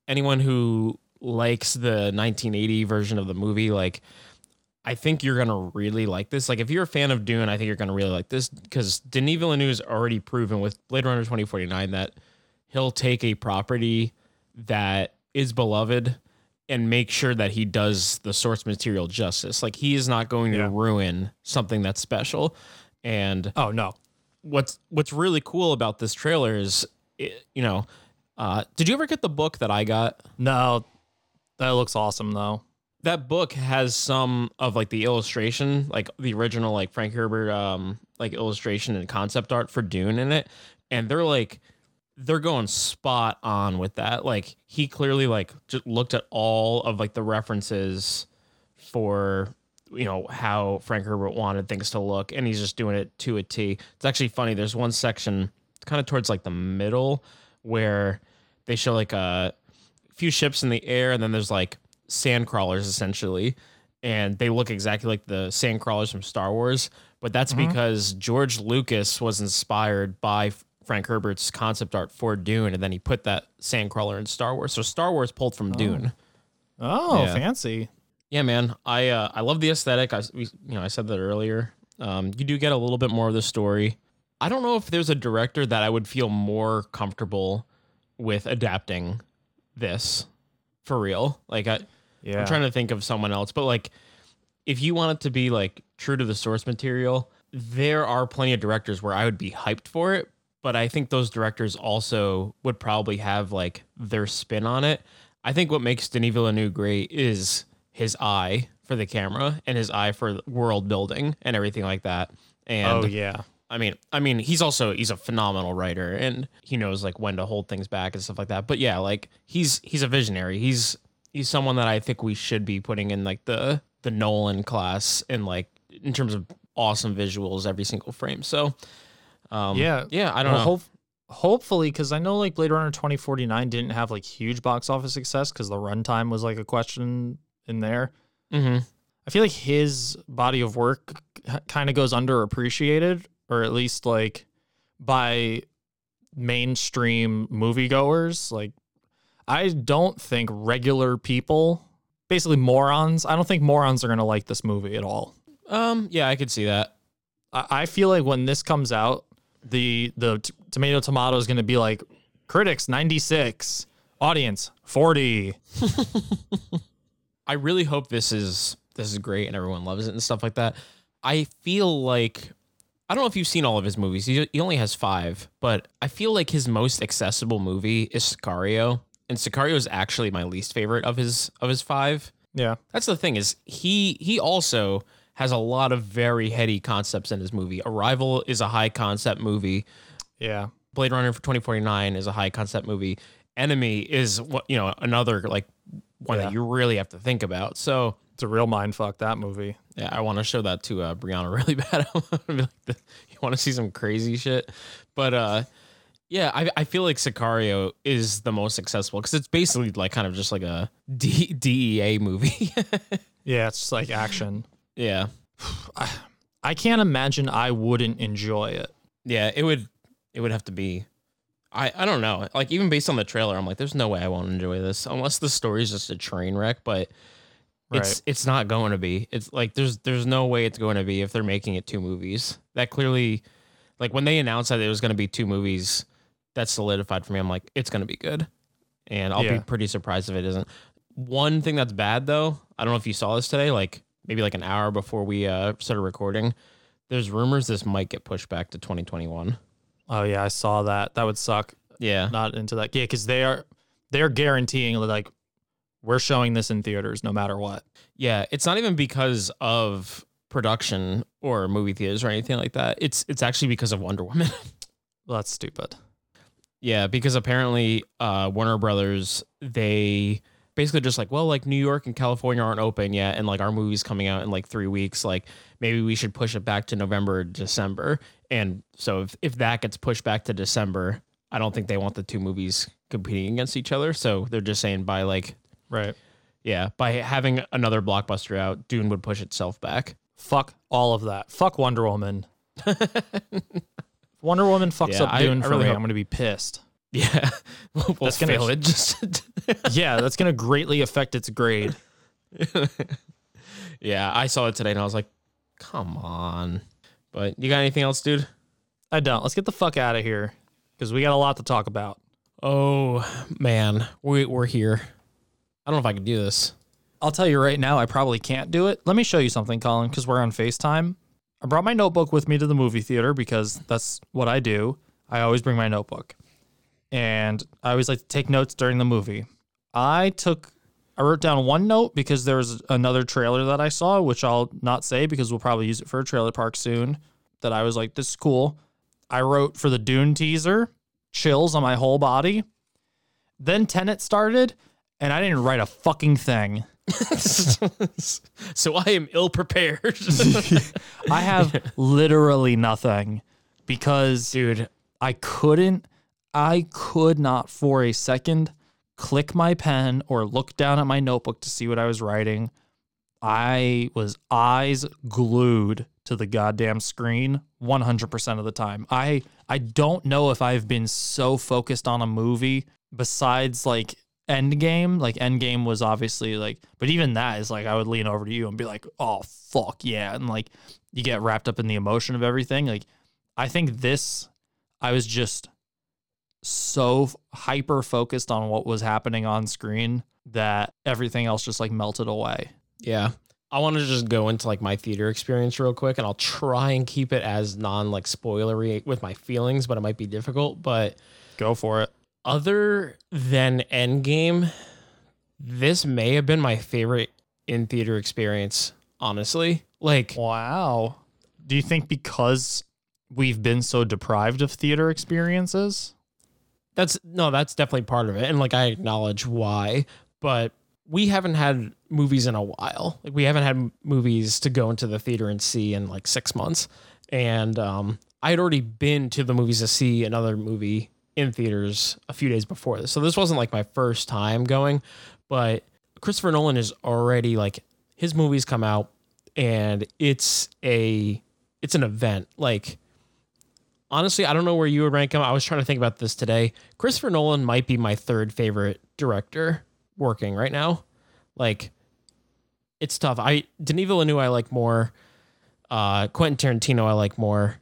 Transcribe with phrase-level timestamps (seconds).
[0.10, 4.02] anyone who likes the 1980 version of the movie, like
[4.84, 6.50] I think you're gonna really like this.
[6.50, 9.00] Like if you're a fan of Dune, I think you're gonna really like this because
[9.02, 9.40] Denis Villeneuve
[9.78, 12.12] Villeneuve's already proven with Blade Runner 2049 that
[12.68, 14.14] he'll take a property
[14.56, 16.16] that is beloved
[16.68, 19.62] and make sure that he does the source material justice.
[19.62, 20.64] Like he is not going Yeah.
[20.64, 22.56] to ruin something that's special.
[23.04, 23.94] And Oh no,
[24.42, 27.86] what's what's really cool about this trailer is it, you know
[28.38, 30.86] uh did you ever get the book that i got no,
[31.60, 32.64] that looks awesome though.
[33.04, 37.98] That book has some of like the illustration like the original like frank herbert um
[38.20, 40.48] like illustration and concept art for dune in it
[40.90, 41.60] and they're like
[42.18, 47.00] they're going spot on with that like he clearly like just looked at all of
[47.00, 48.28] like the references
[48.78, 49.56] for
[49.94, 53.38] you know how Frank Herbert wanted things to look, and he's just doing it to
[53.38, 53.78] a T.
[53.96, 54.54] It's actually funny.
[54.54, 55.52] There's one section
[55.86, 57.24] kind of towards like the middle
[57.64, 58.22] where
[58.66, 59.54] they show like a
[60.16, 61.78] few ships in the air, and then there's like
[62.12, 63.56] sand crawlers essentially,
[64.04, 66.90] and they look exactly like the sand crawlers from Star Wars.
[67.22, 70.52] But that's because George Lucas was inspired by
[70.86, 74.56] Frank Herbert's concept art for Dune, and then he put that sand crawler in Star
[74.56, 74.74] Wars.
[74.74, 76.12] So Star Wars pulled from Dune.
[76.80, 77.34] Oh, Yeah.
[77.36, 77.90] fancy.
[78.32, 78.76] Yeah, man.
[78.86, 80.14] I uh, I love the aesthetic.
[80.14, 81.74] I we, you know I said that earlier.
[82.00, 83.98] Um, you do get a little bit more of the story.
[84.40, 87.68] I don't know if there's a director that I would feel more comfortable
[88.18, 89.22] with adapting
[89.78, 90.26] this
[90.86, 91.40] for real.
[91.48, 91.80] Like I,
[92.22, 92.42] Yeah.
[92.42, 93.90] I'm trying to think of someone else, but like
[94.66, 98.54] if you want it to be like true to the source material, there are plenty
[98.54, 100.30] of directors where I would be hyped for it,
[100.62, 105.02] but I think those directors also would probably have like their spin on it.
[105.44, 109.90] I think what makes Denis Villeneuve great is his eye for the camera and his
[109.90, 112.32] eye for world building and everything like that.
[112.68, 113.42] And oh yeah.
[113.70, 117.38] I mean, I mean, he's also he's a phenomenal writer and he knows like when
[117.38, 118.68] to hold things back and stuff like that.
[118.68, 120.60] But yeah, like he's he's a visionary.
[120.60, 120.98] He's
[121.34, 125.24] he's someone that I think we should be putting in like the the Nolan class
[125.30, 128.44] and like in terms of awesome visuals every single frame.
[128.44, 128.74] So
[129.52, 130.06] um Yeah.
[130.10, 130.66] yeah, I don't Well, know.
[130.72, 130.82] hope-
[131.30, 135.52] hopefully, because I know like Blade Runner 2049 didn't have like huge box office success
[135.52, 138.12] because the runtime was like a question in there.
[138.54, 138.80] Mm-hmm.
[139.28, 141.22] I feel like his body of work
[141.68, 144.46] kind of goes underappreciated, or at least like
[145.00, 145.62] by
[146.36, 148.52] mainstream moviegoers.
[148.52, 148.72] Like,
[149.48, 151.88] I don't think regular people,
[152.28, 155.36] basically morons, I don't think morons are going to like this movie at all.
[155.68, 156.96] Um yeah, I could see that.
[157.54, 159.26] I, I feel like when this comes out,
[159.64, 162.04] the the t- tomato tomato is going to be like
[162.48, 163.88] critics 96,
[164.20, 165.56] audience 40.
[167.48, 170.56] I really hope this is this is great and everyone loves it and stuff like
[170.56, 170.76] that.
[171.24, 172.52] I feel like
[173.10, 174.26] I don't know if you've seen all of his movies.
[174.26, 179.02] He, he only has five, but I feel like his most accessible movie is Sicario,
[179.32, 182.32] and Sicario is actually my least favorite of his of his five.
[182.54, 182.76] Yeah.
[182.92, 185.04] That's the thing is he he also
[185.36, 187.82] has a lot of very heady concepts in his movie.
[187.86, 189.86] Arrival is a high concept movie.
[190.38, 190.68] Yeah.
[190.94, 193.18] Blade Runner for 2049 is a high concept movie.
[193.56, 195.66] Enemy is what you know another like
[196.20, 196.46] one Yeah.
[196.46, 197.78] that you really have to think about.
[197.78, 199.78] So It's a real mind fuck that movie.
[199.96, 202.06] yeah, I want to show that to uh, Brianna really bad.
[202.50, 202.98] I'm be like,
[203.30, 204.70] you want to see some crazy shit?
[205.16, 205.64] But uh,
[206.32, 210.26] yeah, I, I feel like Sicario is the most successful because it's basically like kind
[210.26, 212.74] of just like a D, DEA movie.
[213.44, 214.66] Yeah, it's like action.
[214.96, 215.26] yeah,
[215.96, 216.10] I
[216.64, 218.92] I can't imagine I wouldn't enjoy it.
[219.26, 219.88] yeah, it would
[220.34, 221.06] it would have to be.
[221.72, 222.48] I, I don't know.
[222.54, 225.06] Like even based on the trailer, I'm like, there's no way I won't enjoy this
[225.08, 226.84] unless the story is just a train wreck.
[226.84, 227.10] But
[227.92, 228.22] it's Right.
[228.28, 229.28] it's not going to be.
[229.32, 232.00] It's like there's there's no way it's going to be if they're making it two
[232.00, 232.60] movies.
[232.76, 233.42] That clearly,
[234.00, 236.06] like when they announced that it was going to be two movies,
[236.56, 237.40] that solidified for me.
[237.40, 238.48] I'm like, it's going to be good,
[239.08, 239.58] and I'll Yeah.
[239.58, 240.68] be pretty surprised if it isn't.
[241.16, 244.42] One thing that's bad though, I don't know if you saw this today, like maybe
[244.42, 246.54] like an hour before we uh, started recording.
[247.10, 249.58] There's rumors this might get pushed back to 2021.
[250.10, 251.16] Oh yeah, I saw that.
[251.16, 251.74] That would suck.
[252.00, 252.96] Yeah, Not into that.
[252.96, 253.66] Yeah, because they are
[254.12, 255.30] they're guaranteeing like
[256.02, 257.84] we're showing this in theaters no matter what.
[258.18, 262.98] Yeah, it's not even because of production or movie theaters or anything like that.
[263.02, 264.48] It's it's actually because of Wonder Woman.
[265.28, 265.96] Well, that's stupid.
[266.82, 270.42] Yeah, because apparently uh, Warner Brothers they
[270.74, 273.72] basically just like, well, like New York and California aren't open yet, and like our
[273.72, 275.24] movie's coming out in like three weeks.
[275.24, 275.46] Like
[275.80, 278.20] maybe we should push it back to November, or December.
[278.50, 281.22] And so if if that gets pushed back to December,
[281.52, 284.14] I don't think they want the two movies competing against each other.
[284.14, 285.56] So they're just saying by like,
[285.90, 286.16] Right.
[286.64, 290.16] yeah, by having another blockbuster out, Dune would push itself back.
[290.38, 291.52] Fuck all of that.
[291.52, 292.46] Fuck Wonder Woman.
[294.42, 295.88] Wonder Woman fucks Yeah, up I- Dune I for really me.
[295.90, 296.82] hope- I'm gonna be pissed.
[297.12, 297.50] Yeah,
[297.94, 298.80] we'll That's gonna- fail it.
[298.80, 299.44] Just
[299.92, 301.96] yeah, that's gonna greatly affect its grade.
[304.00, 305.30] yeah, I saw it today and I was like,
[305.80, 306.82] come on.
[307.32, 308.48] But you got anything else, dude?
[309.12, 309.42] I don't.
[309.44, 310.54] Let's get the fuck out of here
[310.98, 312.20] because we got a lot to talk about.
[312.64, 313.26] Oh
[313.60, 315.02] man, we we're here.
[315.86, 316.74] I don't know if I can do this.
[317.22, 319.00] I'll tell you right now, I probably can't do it.
[319.06, 321.16] Let me show you something, Colin, because we're on FaceTime.
[321.62, 324.98] I brought my notebook with me to the movie theater because that's what I do.
[325.30, 326.36] I always bring my notebook.
[327.12, 329.46] And I always like to take notes during the movie.
[329.94, 330.74] I took
[331.18, 334.72] I wrote down one note because there was another trailer that I saw, which I'll
[334.82, 337.18] not say because we'll probably use it for a trailer park soon.
[337.62, 338.80] That I was like, this is cool.
[339.30, 340.90] I wrote for the Dune teaser,
[341.32, 342.64] chills on my whole body.
[343.60, 344.74] Then Tenet started,
[345.20, 346.86] and I didn't write a fucking thing.
[348.18, 350.18] so I am ill prepared.
[351.32, 353.42] I have literally nothing
[353.86, 354.90] because dude,
[355.20, 356.06] I couldn't
[356.54, 358.74] I could not for a second
[359.16, 362.72] click my pen or look down at my notebook to see what I was writing.
[363.42, 369.06] I was eyes glued to the goddamn screen 100% of the time.
[369.10, 372.86] I I don't know if I've been so focused on a movie
[373.16, 374.16] besides like
[374.50, 375.20] Endgame.
[375.20, 378.54] Like Endgame was obviously like, but even that is like I would lean over to
[378.54, 380.70] you and be like, "Oh fuck yeah!" And like
[381.12, 382.86] you get wrapped up in the emotion of everything.
[382.86, 383.04] Like
[383.58, 384.50] I think this,
[385.02, 385.70] I was just
[386.64, 392.28] so hyper focused on what was happening on screen that everything else just like melted
[392.28, 392.72] away.
[393.00, 393.32] yeah.
[393.74, 396.92] I want to just go into like my theater experience real quick and I'll try
[396.92, 400.82] and keep it as non like spoilery with my feelings, but it might be difficult.
[400.82, 401.16] But
[401.56, 402.12] Go for it.
[402.46, 404.72] Other than Endgame,
[405.60, 407.30] this may have been my favorite
[407.68, 409.84] in theater experience, honestly.
[410.00, 411.18] Like, Wow.
[411.66, 412.84] Do you think because
[413.34, 416.16] we've been so deprived of theater experiences?
[416.96, 418.44] That's no, that's definitely part of it.
[418.44, 420.06] And like I acknowledge why,
[420.42, 420.74] but
[421.08, 423.20] we haven't had movies in a while.
[423.24, 426.56] Like we haven't had movies to go into the theater and see in like 6
[426.56, 426.90] months.
[427.30, 432.18] And um I had already been to the movies to see another movie in theaters
[432.30, 433.12] a few days before this.
[433.12, 435.02] So this wasn't like my first time going,
[435.48, 435.84] but
[436.22, 437.84] Christopher Nolan is already like
[438.16, 439.12] his movies come out
[439.56, 441.42] and it's a
[441.82, 442.48] it's an event.
[442.58, 442.98] Like
[444.12, 445.42] honestly, I don't know where you would rank him.
[445.42, 446.74] I was trying to think about this today.
[446.98, 449.84] Christopher Nolan might be my third favorite director
[450.18, 451.06] working right now.
[451.56, 451.92] Like,
[453.00, 453.40] it's tough.
[453.40, 455.12] I Denis Villeneuve I like more.
[455.90, 457.80] Uh, Quentin Tarantino I like more,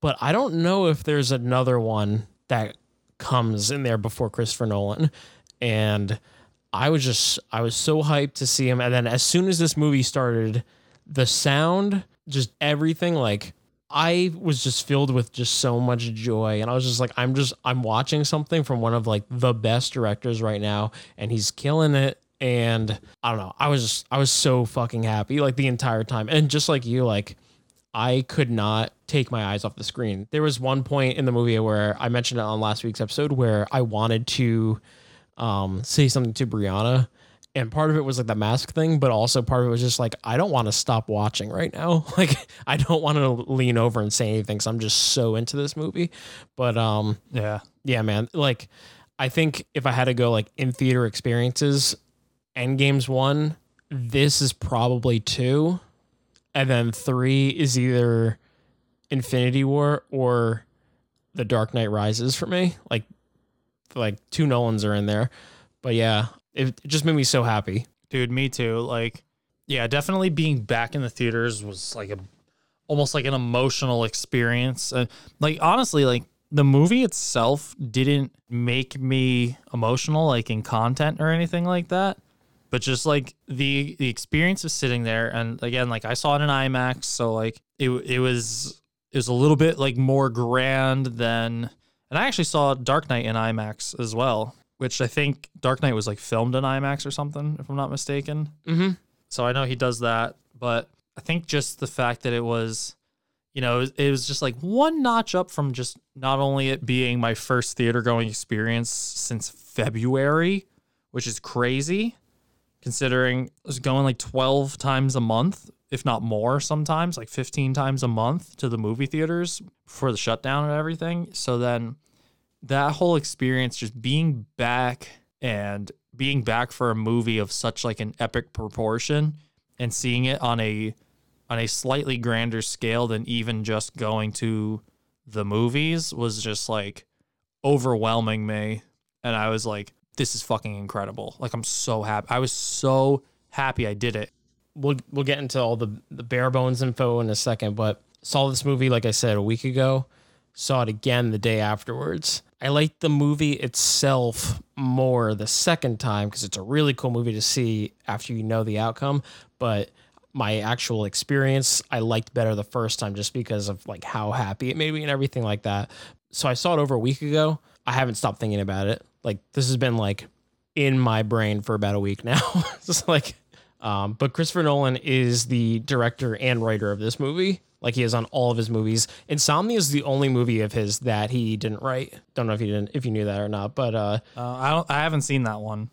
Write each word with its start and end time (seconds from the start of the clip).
but 0.00 0.16
I 0.20 0.32
don't 0.32 0.54
know 0.54 0.86
if 0.86 1.02
there's 1.02 1.30
another 1.30 1.78
one 1.78 2.26
that 2.52 2.76
comes 3.16 3.70
in 3.70 3.82
there 3.82 3.96
before 3.96 4.28
Christopher 4.28 4.66
Nolan. 4.66 5.10
And 5.60 6.20
I 6.72 6.90
was 6.90 7.02
just 7.02 7.38
I 7.50 7.62
was 7.62 7.74
so 7.74 8.02
hyped 8.02 8.34
to 8.34 8.46
see 8.46 8.68
him. 8.68 8.80
And 8.80 8.92
then 8.92 9.06
as 9.06 9.22
soon 9.22 9.48
as 9.48 9.58
this 9.58 9.74
movie 9.76 10.02
started, 10.02 10.62
the 11.06 11.24
sound, 11.24 12.04
just 12.28 12.52
everything, 12.60 13.14
like 13.14 13.54
I 13.88 14.32
was 14.38 14.62
just 14.62 14.86
filled 14.86 15.10
with 15.10 15.32
just 15.32 15.54
so 15.60 15.80
much 15.80 16.12
joy. 16.12 16.60
And 16.60 16.70
I 16.70 16.74
was 16.74 16.84
just 16.84 17.00
like, 17.00 17.12
I'm 17.16 17.34
just 17.34 17.54
I'm 17.64 17.82
watching 17.82 18.22
something 18.24 18.64
from 18.64 18.82
one 18.82 18.92
of 18.92 19.06
like 19.06 19.24
the 19.30 19.54
best 19.54 19.94
directors 19.94 20.42
right 20.42 20.60
now, 20.60 20.92
and 21.16 21.32
he's 21.32 21.50
killing 21.50 21.94
it. 21.94 22.18
And 22.40 22.98
I 23.22 23.30
don't 23.30 23.38
know. 23.38 23.54
I 23.58 23.68
was 23.68 23.82
just 23.82 24.06
I 24.10 24.18
was 24.18 24.30
so 24.30 24.66
fucking 24.66 25.04
happy 25.04 25.40
like 25.40 25.56
the 25.56 25.68
entire 25.68 26.04
time. 26.04 26.28
And 26.28 26.50
just 26.50 26.68
like 26.68 26.84
you, 26.84 27.04
like 27.04 27.36
I 27.94 28.24
could 28.28 28.50
not 28.50 28.92
take 29.06 29.30
my 29.30 29.44
eyes 29.44 29.64
off 29.64 29.76
the 29.76 29.84
screen. 29.84 30.26
There 30.30 30.42
was 30.42 30.58
one 30.58 30.82
point 30.82 31.18
in 31.18 31.24
the 31.26 31.32
movie 31.32 31.58
where 31.58 31.96
I 32.00 32.08
mentioned 32.08 32.40
it 32.40 32.42
on 32.42 32.60
last 32.60 32.84
week's 32.84 33.00
episode 33.00 33.32
where 33.32 33.66
I 33.70 33.82
wanted 33.82 34.26
to 34.28 34.80
um, 35.36 35.84
say 35.84 36.08
something 36.08 36.32
to 36.34 36.46
Brianna. 36.46 37.08
And 37.54 37.70
part 37.70 37.90
of 37.90 37.96
it 37.96 38.00
was 38.00 38.16
like 38.16 38.26
the 38.28 38.34
mask 38.34 38.72
thing, 38.72 38.98
but 38.98 39.10
also 39.10 39.42
part 39.42 39.60
of 39.60 39.66
it 39.66 39.70
was 39.70 39.82
just 39.82 39.98
like, 39.98 40.14
I 40.24 40.38
don't 40.38 40.50
want 40.50 40.68
to 40.68 40.72
stop 40.72 41.08
watching 41.10 41.50
right 41.50 41.70
now. 41.70 42.06
Like, 42.16 42.34
I 42.66 42.78
don't 42.78 43.02
want 43.02 43.18
to 43.18 43.28
lean 43.28 43.76
over 43.76 44.00
and 44.00 44.10
say 44.10 44.30
anything. 44.30 44.60
So 44.60 44.70
I'm 44.70 44.78
just 44.78 44.96
so 44.96 45.34
into 45.36 45.58
this 45.58 45.76
movie. 45.76 46.10
But 46.56 46.78
um, 46.78 47.18
Yeah. 47.30 47.60
yeah, 47.84 48.00
man. 48.00 48.30
Like, 48.32 48.68
I 49.18 49.28
think 49.28 49.66
if 49.74 49.84
I 49.84 49.90
had 49.92 50.04
to 50.06 50.14
go 50.14 50.30
like 50.30 50.46
in 50.56 50.72
theater 50.72 51.04
experiences, 51.04 51.94
Endgame's 52.56 53.06
one, 53.06 53.56
this 53.90 54.40
is 54.40 54.54
probably 54.54 55.20
two, 55.20 55.78
and 56.54 56.68
then 56.68 56.92
three 56.92 57.48
is 57.48 57.78
either 57.78 58.38
Infinity 59.10 59.64
War 59.64 60.04
or 60.10 60.64
The 61.34 61.44
Dark 61.44 61.74
Knight 61.74 61.90
Rises 61.90 62.34
for 62.34 62.46
me. 62.46 62.76
Like, 62.90 63.04
like 63.94 64.18
two 64.30 64.46
Nolans 64.46 64.84
are 64.84 64.94
in 64.94 65.06
there, 65.06 65.30
but 65.82 65.94
yeah, 65.94 66.26
it, 66.54 66.80
just 66.86 67.04
made 67.04 67.14
me 67.14 67.24
so 67.24 67.42
happy. 67.42 67.86
Dude, 68.10 68.30
me 68.30 68.48
too. 68.48 68.78
Like, 68.80 69.24
yeah, 69.66 69.86
definitely 69.86 70.30
being 70.30 70.62
back 70.62 70.94
in 70.94 71.02
the 71.02 71.10
theaters 71.10 71.64
was 71.64 71.94
like 71.94 72.10
a 72.10 72.18
almost 72.88 73.14
like 73.14 73.24
an 73.24 73.34
emotional 73.34 74.04
experience. 74.04 74.92
Uh, 74.92 75.06
like 75.40 75.58
honestly, 75.62 76.04
like 76.04 76.24
the 76.50 76.64
movie 76.64 77.04
itself 77.04 77.74
didn't 77.90 78.32
make 78.50 78.98
me 78.98 79.56
emotional 79.72 80.26
like 80.26 80.50
in 80.50 80.62
content 80.62 81.20
or 81.20 81.30
anything 81.30 81.64
like 81.64 81.88
that. 81.88 82.18
But 82.72 82.80
just 82.80 83.04
like 83.04 83.34
the 83.46 83.96
the 83.98 84.08
experience 84.08 84.64
of 84.64 84.70
sitting 84.72 85.02
there 85.02 85.28
and 85.28 85.62
again, 85.62 85.90
like 85.90 86.06
I 86.06 86.14
saw 86.14 86.36
it 86.36 86.40
in 86.40 86.48
IMAX, 86.48 87.04
so 87.04 87.34
like 87.34 87.60
it 87.78 87.90
it 87.90 88.18
was 88.18 88.80
it 89.10 89.18
was 89.18 89.28
a 89.28 89.34
little 89.34 89.56
bit 89.56 89.78
like 89.78 89.98
more 89.98 90.30
grand 90.30 91.04
than 91.04 91.68
and 92.10 92.18
I 92.18 92.26
actually 92.26 92.44
saw 92.44 92.72
Dark 92.72 93.10
Knight 93.10 93.26
in 93.26 93.36
IMAX 93.36 94.00
as 94.00 94.14
well, 94.14 94.56
which 94.78 95.02
I 95.02 95.06
think 95.06 95.50
Dark 95.60 95.82
Knight 95.82 95.94
was 95.94 96.06
like 96.06 96.18
filmed 96.18 96.54
in 96.54 96.64
IMAX 96.64 97.04
or 97.04 97.10
something, 97.10 97.58
if 97.60 97.68
I'm 97.68 97.76
not 97.76 97.90
mistaken. 97.90 98.48
Mm-hmm. 98.66 98.92
So 99.28 99.44
I 99.44 99.52
know 99.52 99.64
he 99.64 99.76
does 99.76 100.00
that, 100.00 100.36
but 100.58 100.88
I 101.18 101.20
think 101.20 101.44
just 101.44 101.78
the 101.78 101.86
fact 101.86 102.22
that 102.22 102.32
it 102.32 102.42
was, 102.42 102.96
you 103.52 103.60
know, 103.60 103.76
it 103.76 103.80
was, 103.80 103.90
it 103.98 104.10
was 104.10 104.26
just 104.26 104.40
like 104.40 104.56
one 104.60 105.02
notch 105.02 105.34
up 105.34 105.50
from 105.50 105.72
just 105.72 105.98
not 106.16 106.38
only 106.38 106.70
it 106.70 106.86
being 106.86 107.20
my 107.20 107.34
first 107.34 107.76
theater 107.76 108.00
going 108.00 108.28
experience 108.28 108.88
since 108.88 109.50
February, 109.50 110.64
which 111.10 111.26
is 111.26 111.38
crazy 111.38 112.16
considering 112.82 113.50
going 113.80 114.04
like 114.04 114.18
12 114.18 114.76
times 114.76 115.16
a 115.16 115.20
month, 115.20 115.70
if 115.90 116.04
not 116.04 116.22
more 116.22 116.60
sometimes, 116.60 117.16
like 117.16 117.28
15 117.28 117.72
times 117.72 118.02
a 118.02 118.08
month 118.08 118.56
to 118.56 118.68
the 118.68 118.76
movie 118.76 119.06
theaters 119.06 119.62
for 119.86 120.10
the 120.10 120.18
shutdown 120.18 120.64
and 120.64 120.72
everything. 120.72 121.28
So 121.32 121.58
then 121.58 121.96
that 122.62 122.92
whole 122.92 123.16
experience 123.16 123.76
just 123.76 124.00
being 124.00 124.46
back 124.56 125.08
and 125.40 125.90
being 126.14 126.42
back 126.42 126.72
for 126.72 126.90
a 126.90 126.94
movie 126.94 127.38
of 127.38 127.50
such 127.50 127.84
like 127.84 128.00
an 128.00 128.14
epic 128.18 128.52
proportion 128.52 129.34
and 129.78 129.92
seeing 129.92 130.24
it 130.26 130.40
on 130.40 130.60
a 130.60 130.94
on 131.48 131.58
a 131.58 131.66
slightly 131.66 132.16
grander 132.16 132.62
scale 132.62 133.06
than 133.06 133.28
even 133.28 133.64
just 133.64 133.96
going 133.96 134.32
to 134.32 134.80
the 135.26 135.44
movies 135.44 136.14
was 136.14 136.42
just 136.42 136.68
like 136.68 137.04
overwhelming 137.64 138.46
me 138.46 138.82
and 139.22 139.36
I 139.36 139.48
was 139.48 139.66
like 139.66 139.92
this 140.16 140.34
is 140.34 140.42
fucking 140.42 140.74
incredible. 140.74 141.36
Like 141.38 141.54
I'm 141.54 141.64
so 141.64 142.02
happy. 142.02 142.26
I 142.30 142.38
was 142.38 142.52
so 142.52 143.22
happy 143.50 143.86
I 143.86 143.94
did 143.94 144.16
it. 144.16 144.30
We'll 144.74 144.96
we'll 145.10 145.24
get 145.24 145.38
into 145.38 145.60
all 145.60 145.76
the 145.76 145.88
the 146.10 146.22
bare 146.22 146.50
bones 146.50 146.82
info 146.82 147.20
in 147.20 147.30
a 147.30 147.34
second, 147.34 147.76
but 147.76 148.02
saw 148.22 148.48
this 148.48 148.64
movie 148.64 148.90
like 148.90 149.06
I 149.06 149.10
said 149.10 149.36
a 149.36 149.42
week 149.42 149.64
ago. 149.64 150.06
Saw 150.54 150.82
it 150.82 150.88
again 150.88 151.30
the 151.30 151.38
day 151.38 151.60
afterwards. 151.60 152.42
I 152.60 152.68
liked 152.68 153.00
the 153.00 153.08
movie 153.08 153.54
itself 153.54 154.62
more 154.76 155.34
the 155.34 155.46
second 155.46 155.98
time 155.98 156.28
because 156.28 156.44
it's 156.44 156.56
a 156.56 156.62
really 156.62 156.94
cool 156.94 157.10
movie 157.10 157.32
to 157.32 157.42
see 157.42 157.94
after 158.06 158.34
you 158.34 158.42
know 158.42 158.62
the 158.62 158.78
outcome. 158.78 159.22
But 159.58 159.90
my 160.32 160.58
actual 160.58 161.04
experience, 161.04 161.82
I 161.90 162.00
liked 162.00 162.32
better 162.34 162.54
the 162.54 162.64
first 162.64 162.98
time 162.98 163.14
just 163.14 163.32
because 163.32 163.68
of 163.68 163.86
like 163.88 164.04
how 164.04 164.30
happy 164.30 164.70
it 164.70 164.76
made 164.76 164.92
me 164.92 165.02
and 165.02 165.10
everything 165.10 165.42
like 165.42 165.62
that. 165.62 165.90
So 166.30 166.48
I 166.48 166.54
saw 166.54 166.74
it 166.74 166.80
over 166.80 166.94
a 166.94 166.98
week 166.98 167.22
ago. 167.22 167.58
I 167.86 167.92
haven't 167.92 168.14
stopped 168.14 168.38
thinking 168.38 168.60
about 168.60 168.86
it. 168.86 169.02
Like 169.22 169.38
this 169.52 169.66
has 169.68 169.76
been 169.76 169.96
like 169.96 170.26
in 170.74 170.98
my 170.98 171.22
brain 171.22 171.62
for 171.62 171.74
about 171.74 171.94
a 171.94 172.00
week 172.00 172.24
now. 172.24 172.40
Just 172.84 173.08
like, 173.08 173.34
um, 173.80 174.14
but 174.14 174.32
Christopher 174.32 174.62
Nolan 174.62 174.96
is 174.96 175.46
the 175.46 175.80
director 175.80 176.36
and 176.36 176.62
writer 176.62 176.90
of 176.90 176.98
this 176.98 177.20
movie. 177.20 177.60
Like 177.80 177.94
he 177.94 178.04
is 178.04 178.14
on 178.14 178.26
all 178.26 178.50
of 178.50 178.56
his 178.56 178.70
movies. 178.70 179.08
Insomnia 179.28 179.76
is 179.76 179.90
the 179.90 180.04
only 180.04 180.28
movie 180.28 180.60
of 180.60 180.72
his 180.72 181.00
that 181.00 181.30
he 181.30 181.56
didn't 181.56 181.82
write. 181.82 182.14
Don't 182.34 182.46
know 182.46 182.52
if 182.52 182.60
you 182.60 182.68
didn't, 182.68 182.90
if 182.94 183.04
you 183.04 183.10
knew 183.10 183.24
that 183.24 183.40
or 183.40 183.48
not. 183.48 183.74
But 183.74 183.94
uh, 183.94 184.18
uh, 184.36 184.40
I 184.40 184.70
don't, 184.70 184.90
I 184.90 185.00
haven't 185.00 185.22
seen 185.22 185.42
that 185.44 185.60
one. 185.60 185.90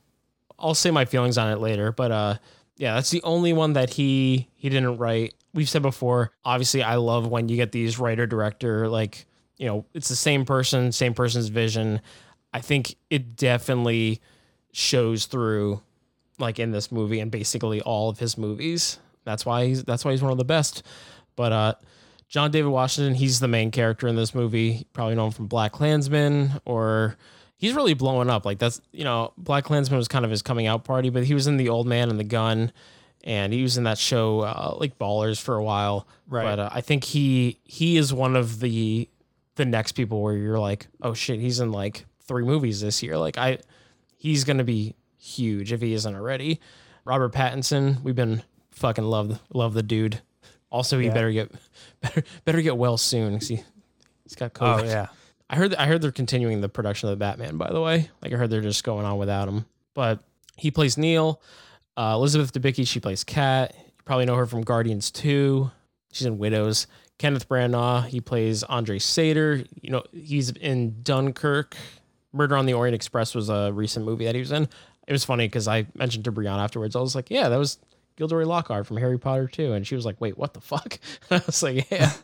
I'll 0.59 0.75
say 0.75 0.91
my 0.91 1.05
feelings 1.05 1.37
on 1.37 1.51
it 1.51 1.59
later. 1.59 1.91
But 1.91 2.11
uh, 2.11 2.35
yeah, 2.77 2.95
that's 2.95 3.09
the 3.09 3.23
only 3.23 3.53
one 3.53 3.73
that 3.73 3.91
he 3.91 4.47
he 4.55 4.69
didn't 4.69 4.97
write. 4.97 5.33
We've 5.53 5.69
said 5.69 5.81
before. 5.81 6.31
Obviously, 6.45 6.83
I 6.83 6.95
love 6.95 7.27
when 7.27 7.49
you 7.49 7.55
get 7.55 7.71
these 7.71 7.97
writer 7.97 8.27
director 8.27 8.87
like 8.87 9.25
you 9.57 9.65
know 9.65 9.85
it's 9.93 10.09
the 10.09 10.15
same 10.15 10.45
person, 10.45 10.91
same 10.91 11.15
person's 11.15 11.47
vision. 11.47 12.01
I 12.53 12.61
think 12.61 12.95
it 13.09 13.35
definitely 13.35 14.21
shows 14.71 15.25
through 15.25 15.81
like 16.37 16.59
in 16.59 16.71
this 16.71 16.91
movie 16.91 17.19
and 17.19 17.31
basically 17.31 17.81
all 17.81 18.09
of 18.09 18.19
his 18.19 18.37
movies. 18.37 18.99
That's 19.25 19.45
why 19.45 19.65
he's 19.65 19.83
that's 19.83 20.05
why 20.05 20.11
he's 20.11 20.21
one 20.21 20.31
of 20.31 20.37
the 20.37 20.45
best. 20.45 20.83
But 21.35 21.51
uh 21.51 21.73
John 22.27 22.51
David 22.51 22.69
Washington, 22.69 23.15
he's 23.15 23.39
the 23.39 23.47
main 23.47 23.71
character 23.71 24.07
in 24.07 24.15
this 24.15 24.35
movie. 24.35 24.85
Probably 24.93 25.15
known 25.15 25.31
from 25.31 25.47
Black 25.47 25.71
Klansman 25.71 26.61
or 26.63 27.17
he's 27.57 27.73
really 27.73 27.95
blowing 27.95 28.29
up. 28.29 28.45
Like 28.45 28.59
that's 28.59 28.81
you 28.91 29.03
know, 29.03 29.33
Black 29.37 29.65
Klansman 29.65 29.97
was 29.97 30.07
kind 30.07 30.25
of 30.25 30.31
his 30.31 30.41
coming 30.41 30.67
out 30.67 30.83
party, 30.83 31.09
but 31.09 31.23
he 31.23 31.33
was 31.33 31.47
in 31.47 31.57
The 31.57 31.69
Old 31.69 31.87
Man 31.87 32.09
and 32.09 32.19
the 32.19 32.23
Gun 32.23 32.71
and 33.23 33.51
he 33.51 33.61
was 33.61 33.77
in 33.77 33.83
that 33.83 33.97
show 33.97 34.41
uh, 34.41 34.75
like 34.79 34.97
Ballers 34.97 35.41
for 35.41 35.55
a 35.55 35.63
while. 35.63 36.07
Right. 36.27 36.43
But 36.43 36.59
uh, 36.59 36.69
I 36.71 36.81
think 36.81 37.03
he 37.03 37.59
he 37.63 37.97
is 37.97 38.13
one 38.13 38.35
of 38.35 38.59
the 38.59 39.09
the 39.55 39.65
next 39.65 39.93
people 39.93 40.21
where 40.21 40.35
you're 40.35 40.59
like, 40.59 40.87
"Oh 41.01 41.13
shit, 41.13 41.39
he's 41.39 41.59
in 41.59 41.71
like 41.71 42.05
three 42.29 42.45
movies 42.45 42.79
this 42.79 43.03
year. 43.03 43.17
Like 43.17 43.37
I, 43.37 43.57
he's 44.17 44.45
gonna 44.45 44.63
be 44.63 44.95
huge 45.17 45.73
if 45.73 45.81
he 45.81 45.91
isn't 45.93 46.15
already. 46.15 46.61
Robert 47.03 47.33
Pattinson, 47.33 48.01
we've 48.03 48.15
been 48.15 48.41
fucking 48.71 49.03
love 49.03 49.37
love 49.53 49.73
the 49.73 49.83
dude. 49.83 50.21
Also, 50.71 50.97
he 50.99 51.07
Yeah. 51.07 51.13
better 51.13 51.31
get 51.31 51.51
better 52.01 52.23
better 52.45 52.61
get 52.61 52.77
well 52.77 52.95
soon. 52.97 53.37
'cause 53.39 53.49
he 53.49 53.61
he's 54.23 54.35
got 54.35 54.53
COVID. 54.53 54.81
Oh, 54.81 54.85
yeah. 54.85 55.07
I 55.49 55.55
heard 55.57 55.75
I 55.75 55.87
heard 55.87 56.01
they're 56.01 56.11
continuing 56.11 56.61
the 56.61 56.69
production 56.69 57.09
of 57.09 57.13
the 57.13 57.17
Batman. 57.17 57.57
By 57.57 57.71
the 57.73 57.81
way, 57.81 58.09
like 58.21 58.31
I 58.31 58.37
heard 58.37 58.49
they're 58.51 58.61
just 58.61 58.83
going 58.85 59.05
on 59.05 59.17
without 59.17 59.47
him. 59.49 59.65
But 59.95 60.23
he 60.55 60.71
plays 60.71 60.97
Neil. 60.97 61.41
Uh, 61.97 62.13
Elizabeth 62.15 62.53
Debicki, 62.53 62.87
she 62.87 62.99
plays 63.01 63.23
Kat. 63.25 63.73
You 63.75 64.03
probably 64.05 64.25
know 64.25 64.35
her 64.35 64.45
from 64.45 64.61
Guardians 64.61 65.09
Two. 65.11 65.71
She's 66.13 66.27
in 66.27 66.37
Widows. 66.37 66.85
Kenneth 67.17 67.49
Branagh, 67.49 68.05
he 68.05 68.21
plays 68.21 68.63
Andre 68.63 68.97
Sator. 68.99 69.63
You 69.81 69.89
know, 69.91 70.03
he's 70.13 70.51
in 70.51 71.01
Dunkirk. 71.03 71.75
Murder 72.33 72.57
on 72.57 72.65
the 72.65 72.73
Orient 72.73 72.95
Express 72.95 73.33
was 73.35 73.49
a 73.49 73.71
recent 73.73 74.05
movie 74.05 74.25
that 74.25 74.35
he 74.35 74.39
was 74.41 74.51
in. 74.51 74.67
It 75.07 75.11
was 75.11 75.25
funny 75.25 75.47
because 75.47 75.67
I 75.67 75.87
mentioned 75.95 76.25
to 76.25 76.31
Brianna 76.31 76.63
afterwards. 76.63 76.95
I 76.95 76.99
was 76.99 77.15
like, 77.15 77.29
"Yeah, 77.31 77.49
that 77.49 77.57
was 77.57 77.79
Gilderoy 78.15 78.45
Lockhart 78.45 78.85
from 78.85 78.97
Harry 78.97 79.17
Potter 79.17 79.47
too," 79.47 79.73
and 79.73 79.85
she 79.87 79.95
was 79.95 80.05
like, 80.05 80.19
"Wait, 80.21 80.37
what 80.37 80.53
the 80.53 80.61
fuck?" 80.61 80.99
I 81.31 81.41
was 81.45 81.63
like, 81.63 81.89
"Yeah." 81.91 82.11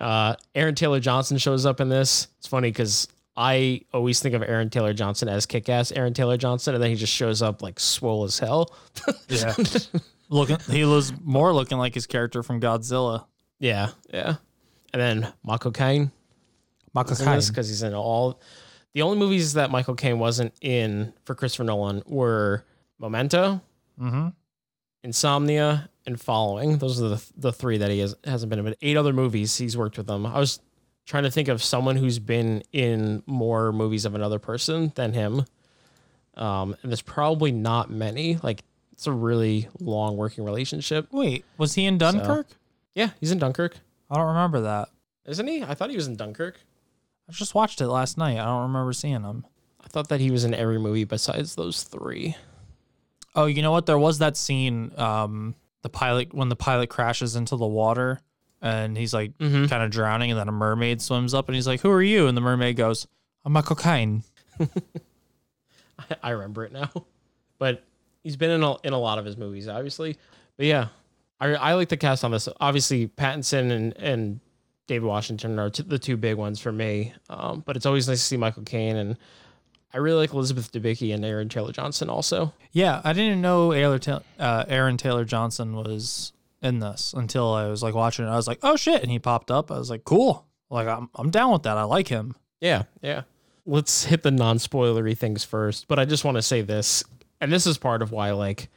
Uh, 0.00 0.36
Aaron 0.54 0.76
Taylor 0.76 1.00
Johnson 1.00 1.38
shows 1.38 1.66
up 1.66 1.80
in 1.80 1.88
this. 1.88 2.28
It's 2.38 2.46
funny 2.46 2.68
because 2.68 3.08
I 3.36 3.80
always 3.92 4.20
think 4.20 4.36
of 4.36 4.42
Aaron 4.42 4.70
Taylor 4.70 4.92
Johnson 4.92 5.28
as 5.28 5.44
kick-ass 5.44 5.90
Aaron 5.90 6.14
Taylor 6.14 6.36
Johnson, 6.36 6.74
and 6.74 6.80
then 6.80 6.90
he 6.90 6.96
just 6.96 7.12
shows 7.12 7.42
up 7.42 7.62
like 7.62 7.80
swole 7.80 8.22
as 8.22 8.38
hell. 8.38 8.72
Yeah. 9.28 9.54
looking, 10.28 10.58
he 10.70 10.84
was 10.84 11.12
more 11.24 11.52
looking 11.52 11.78
like 11.78 11.94
his 11.94 12.06
character 12.06 12.44
from 12.44 12.60
Godzilla. 12.60 13.26
Yeah, 13.58 13.88
yeah. 14.12 14.36
And 14.92 15.02
then 15.02 15.32
Michael 15.42 15.72
Caine. 15.72 16.12
Michael 16.94 17.16
Caine. 17.16 17.26
Caine. 17.26 17.40
Because 17.48 17.68
he's 17.68 17.82
in 17.82 17.92
all. 17.94 18.40
The 18.94 19.02
only 19.02 19.18
movies 19.18 19.52
that 19.54 19.70
Michael 19.70 19.94
Caine 19.94 20.18
wasn't 20.18 20.54
in 20.60 21.12
for 21.24 21.34
Christopher 21.34 21.64
Nolan 21.64 22.02
were 22.06 22.64
Memento, 22.98 23.60
Mm-hmm. 24.00 24.28
Insomnia, 25.04 25.88
and 26.06 26.20
Following. 26.20 26.78
Those 26.78 27.00
are 27.00 27.08
the, 27.08 27.24
the 27.36 27.52
three 27.52 27.78
that 27.78 27.90
he 27.90 27.98
has, 28.00 28.14
hasn't 28.24 28.50
been 28.50 28.58
in. 28.58 28.64
But 28.64 28.78
eight 28.82 28.96
other 28.96 29.12
movies 29.12 29.56
he's 29.56 29.76
worked 29.76 29.96
with 29.98 30.06
them. 30.06 30.24
I 30.26 30.38
was 30.38 30.60
trying 31.06 31.22
to 31.24 31.30
think 31.30 31.48
of 31.48 31.62
someone 31.62 31.96
who's 31.96 32.18
been 32.18 32.62
in 32.72 33.22
more 33.26 33.72
movies 33.72 34.04
of 34.04 34.14
another 34.14 34.38
person 34.38 34.92
than 34.94 35.12
him. 35.12 35.44
Um, 36.34 36.76
and 36.82 36.90
there's 36.92 37.02
probably 37.02 37.52
not 37.52 37.90
many. 37.90 38.38
Like, 38.42 38.62
it's 38.92 39.06
a 39.06 39.12
really 39.12 39.68
long 39.80 40.16
working 40.16 40.44
relationship. 40.44 41.08
Wait, 41.12 41.44
was 41.56 41.74
he 41.74 41.84
in 41.84 41.98
Dunkirk? 41.98 42.46
Yeah, 42.94 43.10
he's 43.20 43.30
in 43.32 43.38
Dunkirk. 43.38 43.76
I 44.10 44.16
don't 44.16 44.26
remember 44.28 44.60
that. 44.62 44.88
Isn't 45.26 45.46
he? 45.46 45.62
I 45.62 45.74
thought 45.74 45.90
he 45.90 45.96
was 45.96 46.06
in 46.08 46.16
Dunkirk. 46.16 46.58
I 47.28 47.32
just 47.32 47.54
watched 47.54 47.80
it 47.80 47.88
last 47.88 48.16
night. 48.18 48.38
I 48.38 48.44
don't 48.44 48.62
remember 48.62 48.92
seeing 48.92 49.22
him. 49.22 49.44
I 49.82 49.88
thought 49.88 50.08
that 50.08 50.20
he 50.20 50.30
was 50.30 50.44
in 50.44 50.54
every 50.54 50.78
movie 50.78 51.04
besides 51.04 51.54
those 51.54 51.82
three. 51.82 52.36
Oh, 53.34 53.46
you 53.46 53.62
know 53.62 53.70
what? 53.72 53.86
There 53.86 53.98
was 53.98 54.18
that 54.18 54.36
scene, 54.36 54.92
um, 54.98 55.54
the 55.82 55.88
pilot 55.88 56.32
when 56.34 56.48
the 56.48 56.56
pilot 56.56 56.88
crashes 56.90 57.36
into 57.36 57.56
the 57.56 57.66
water 57.66 58.20
and 58.60 58.96
he's 58.98 59.14
like 59.14 59.36
Mhm. 59.38 59.68
kind 59.70 59.82
of 59.84 59.90
drowning, 59.90 60.30
and 60.32 60.40
then 60.40 60.48
a 60.48 60.52
mermaid 60.52 61.00
swims 61.00 61.32
up 61.34 61.48
and 61.48 61.54
he's 61.54 61.66
like, 61.68 61.80
"Who 61.82 61.90
are 61.90 62.02
you?" 62.02 62.26
And 62.26 62.36
the 62.36 62.40
mermaid 62.40 62.76
goes, 62.76 63.06
"I'm 63.44 63.52
Michael 63.52 63.76
Caine." 63.76 64.24
I, 64.60 64.66
I 66.24 66.30
remember 66.30 66.64
it 66.64 66.72
now. 66.72 66.90
But 67.60 67.82
he's 68.22 68.36
been 68.36 68.50
in 68.52 68.62
a, 68.62 68.76
in 68.84 68.92
a 68.92 68.98
lot 68.98 69.18
of 69.18 69.24
his 69.24 69.36
movies, 69.36 69.66
obviously. 69.66 70.16
But 70.56 70.66
yeah, 70.66 70.88
I, 71.40 71.54
I 71.56 71.74
like 71.74 71.88
the 71.88 71.96
cast 71.96 72.22
on 72.22 72.30
this. 72.30 72.48
Obviously, 72.60 73.08
Pattinson 73.08 73.72
and, 73.72 73.96
and 73.96 74.40
David 74.88 75.06
Washington 75.06 75.58
are 75.60 75.70
t- 75.70 75.84
the 75.84 75.98
two 75.98 76.16
big 76.16 76.36
ones 76.36 76.58
for 76.58 76.72
me. 76.72 77.12
Um, 77.30 77.62
but 77.64 77.76
it's 77.76 77.86
always 77.86 78.08
nice 78.08 78.18
to 78.18 78.24
see 78.24 78.36
Michael 78.36 78.64
Caine. 78.64 78.96
And 78.96 79.16
I 79.94 79.98
really 79.98 80.18
like 80.18 80.32
Elizabeth 80.32 80.72
Debicki 80.72 81.14
and 81.14 81.24
Aaron 81.24 81.48
Taylor 81.48 81.70
Johnson 81.70 82.10
also. 82.10 82.52
Yeah, 82.72 83.00
I 83.04 83.12
didn't 83.12 83.40
know 83.40 83.70
Aaron, 83.70 84.00
uh, 84.38 84.64
Aaron 84.66 84.96
Taylor 84.96 85.24
Johnson 85.24 85.76
was 85.76 86.32
in 86.60 86.80
this 86.80 87.14
until 87.16 87.52
I 87.54 87.68
was 87.68 87.82
like 87.82 87.94
watching 87.94 88.24
it. 88.24 88.30
I 88.30 88.36
was 88.36 88.48
like, 88.48 88.58
"Oh 88.64 88.74
shit!" 88.74 89.02
and 89.02 89.12
he 89.12 89.20
popped 89.20 89.50
up. 89.50 89.70
I 89.70 89.78
was 89.78 89.90
like, 89.90 90.04
"Cool." 90.04 90.44
Like 90.70 90.88
I'm 90.88 91.08
I'm 91.14 91.30
down 91.30 91.52
with 91.52 91.62
that. 91.62 91.78
I 91.78 91.84
like 91.84 92.08
him. 92.08 92.34
Yeah, 92.60 92.84
yeah. 93.00 93.22
Let's 93.64 94.04
hit 94.04 94.22
the 94.22 94.30
non-spoilery 94.30 95.16
things 95.16 95.44
first. 95.44 95.88
But 95.88 95.98
I 95.98 96.04
just 96.04 96.24
want 96.24 96.36
to 96.36 96.42
say 96.42 96.62
this, 96.62 97.04
and 97.40 97.52
this 97.52 97.66
is 97.66 97.78
part 97.78 98.02
of 98.02 98.10
why 98.10 98.32
like 98.32 98.68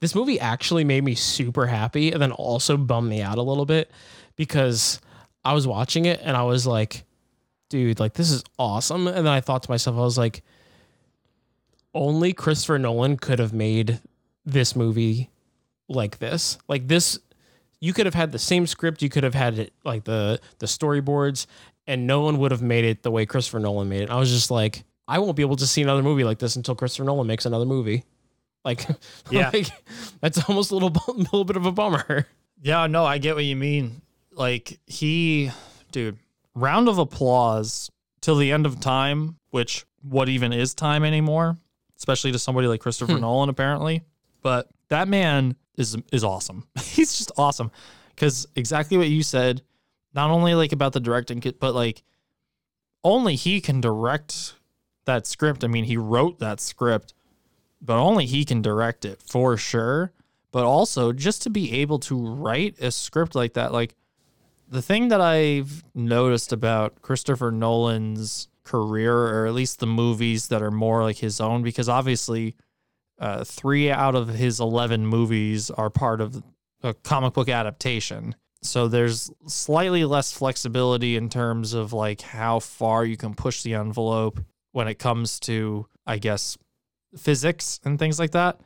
this 0.00 0.14
movie 0.14 0.38
actually 0.38 0.84
made 0.84 1.02
me 1.02 1.14
super 1.14 1.66
happy 1.66 2.12
and 2.12 2.20
then 2.20 2.32
also 2.32 2.76
bummed 2.76 3.08
me 3.08 3.22
out 3.22 3.38
a 3.38 3.42
little 3.42 3.66
bit 3.66 3.90
because 4.36 5.00
I 5.44 5.52
was 5.52 5.66
watching 5.66 6.04
it 6.06 6.20
and 6.22 6.36
I 6.36 6.42
was 6.44 6.66
like, 6.66 7.04
dude, 7.68 8.00
like 8.00 8.14
this 8.14 8.30
is 8.30 8.42
awesome. 8.58 9.06
And 9.06 9.18
then 9.18 9.28
I 9.28 9.40
thought 9.40 9.62
to 9.64 9.70
myself, 9.70 9.96
I 9.96 10.00
was 10.00 10.18
like, 10.18 10.42
only 11.94 12.32
Christopher 12.32 12.78
Nolan 12.78 13.16
could 13.16 13.38
have 13.38 13.52
made 13.52 14.00
this 14.44 14.74
movie 14.74 15.30
like 15.88 16.18
this. 16.18 16.58
Like 16.68 16.88
this 16.88 17.18
you 17.80 17.92
could 17.92 18.06
have 18.06 18.14
had 18.14 18.32
the 18.32 18.38
same 18.38 18.66
script, 18.66 19.02
you 19.02 19.08
could 19.10 19.24
have 19.24 19.34
had 19.34 19.58
it 19.58 19.72
like 19.84 20.04
the 20.04 20.40
the 20.58 20.66
storyboards 20.66 21.46
and 21.86 22.06
no 22.06 22.22
one 22.22 22.38
would 22.38 22.50
have 22.50 22.62
made 22.62 22.84
it 22.84 23.02
the 23.02 23.10
way 23.10 23.26
Christopher 23.26 23.58
Nolan 23.60 23.88
made 23.88 24.02
it. 24.02 24.10
I 24.10 24.16
was 24.18 24.30
just 24.30 24.50
like, 24.50 24.84
I 25.06 25.18
won't 25.18 25.36
be 25.36 25.42
able 25.42 25.56
to 25.56 25.66
see 25.66 25.82
another 25.82 26.02
movie 26.02 26.24
like 26.24 26.38
this 26.38 26.56
until 26.56 26.74
Christopher 26.74 27.04
Nolan 27.04 27.26
makes 27.26 27.44
another 27.44 27.66
movie. 27.66 28.04
Like, 28.64 28.86
Yeah. 29.30 29.50
like, 29.52 29.68
that's 30.22 30.48
almost 30.48 30.70
a 30.70 30.74
little, 30.74 30.88
little 31.14 31.44
bit 31.44 31.56
of 31.58 31.66
a 31.66 31.72
bummer. 31.72 32.26
Yeah, 32.62 32.86
no, 32.86 33.04
I 33.04 33.18
get 33.18 33.34
what 33.34 33.44
you 33.44 33.56
mean. 33.56 34.00
Like 34.36 34.78
he, 34.86 35.50
dude, 35.92 36.18
round 36.54 36.88
of 36.88 36.98
applause 36.98 37.90
till 38.20 38.36
the 38.36 38.52
end 38.52 38.66
of 38.66 38.80
time, 38.80 39.36
which 39.50 39.84
what 40.02 40.28
even 40.28 40.52
is 40.52 40.74
time 40.74 41.04
anymore, 41.04 41.56
especially 41.96 42.32
to 42.32 42.38
somebody 42.38 42.66
like 42.66 42.80
Christopher 42.80 43.14
hmm. 43.14 43.20
Nolan, 43.20 43.48
apparently. 43.48 44.02
But 44.42 44.68
that 44.88 45.08
man 45.08 45.56
is 45.76 45.96
is 46.12 46.24
awesome. 46.24 46.66
He's 46.82 47.16
just 47.16 47.32
awesome 47.36 47.70
because 48.10 48.46
exactly 48.54 48.96
what 48.96 49.08
you 49.08 49.22
said. 49.22 49.62
Not 50.14 50.30
only 50.30 50.54
like 50.54 50.72
about 50.72 50.92
the 50.92 51.00
directing, 51.00 51.42
but 51.58 51.74
like 51.74 52.02
only 53.02 53.34
he 53.34 53.60
can 53.60 53.80
direct 53.80 54.54
that 55.06 55.26
script. 55.26 55.64
I 55.64 55.66
mean, 55.66 55.84
he 55.84 55.96
wrote 55.96 56.38
that 56.38 56.60
script, 56.60 57.14
but 57.80 57.98
only 57.98 58.26
he 58.26 58.44
can 58.44 58.62
direct 58.62 59.04
it 59.04 59.20
for 59.20 59.56
sure. 59.56 60.12
But 60.52 60.64
also 60.64 61.12
just 61.12 61.42
to 61.42 61.50
be 61.50 61.72
able 61.80 61.98
to 62.00 62.16
write 62.16 62.78
a 62.80 62.92
script 62.92 63.34
like 63.34 63.54
that, 63.54 63.72
like 63.72 63.96
the 64.74 64.82
thing 64.82 65.08
that 65.08 65.20
I've 65.20 65.84
noticed 65.94 66.52
about 66.52 67.00
Christopher 67.00 67.52
Nolan's 67.52 68.48
career, 68.64 69.14
or 69.14 69.46
at 69.46 69.54
least 69.54 69.78
the 69.78 69.86
movies 69.86 70.48
that 70.48 70.62
are 70.62 70.72
more 70.72 71.04
like 71.04 71.18
his 71.18 71.40
own, 71.40 71.62
because 71.62 71.88
obviously 71.88 72.56
uh, 73.20 73.44
three 73.44 73.88
out 73.88 74.16
of 74.16 74.28
his 74.28 74.58
11 74.58 75.06
movies 75.06 75.70
are 75.70 75.90
part 75.90 76.20
of 76.20 76.42
a 76.82 76.92
comic 76.92 77.34
book 77.34 77.48
adaptation. 77.48 78.34
So 78.62 78.88
there's 78.88 79.30
slightly 79.46 80.04
less 80.04 80.32
flexibility 80.32 81.14
in 81.14 81.28
terms 81.28 81.72
of 81.72 81.92
like 81.92 82.22
how 82.22 82.58
far 82.58 83.04
you 83.04 83.16
can 83.16 83.34
push 83.34 83.62
the 83.62 83.74
envelope 83.74 84.40
when 84.72 84.88
it 84.88 84.98
comes 84.98 85.38
to, 85.40 85.86
I 86.04 86.18
guess, 86.18 86.58
physics 87.16 87.78
and 87.84 87.96
things 87.96 88.18
like 88.18 88.32
that. 88.32 88.60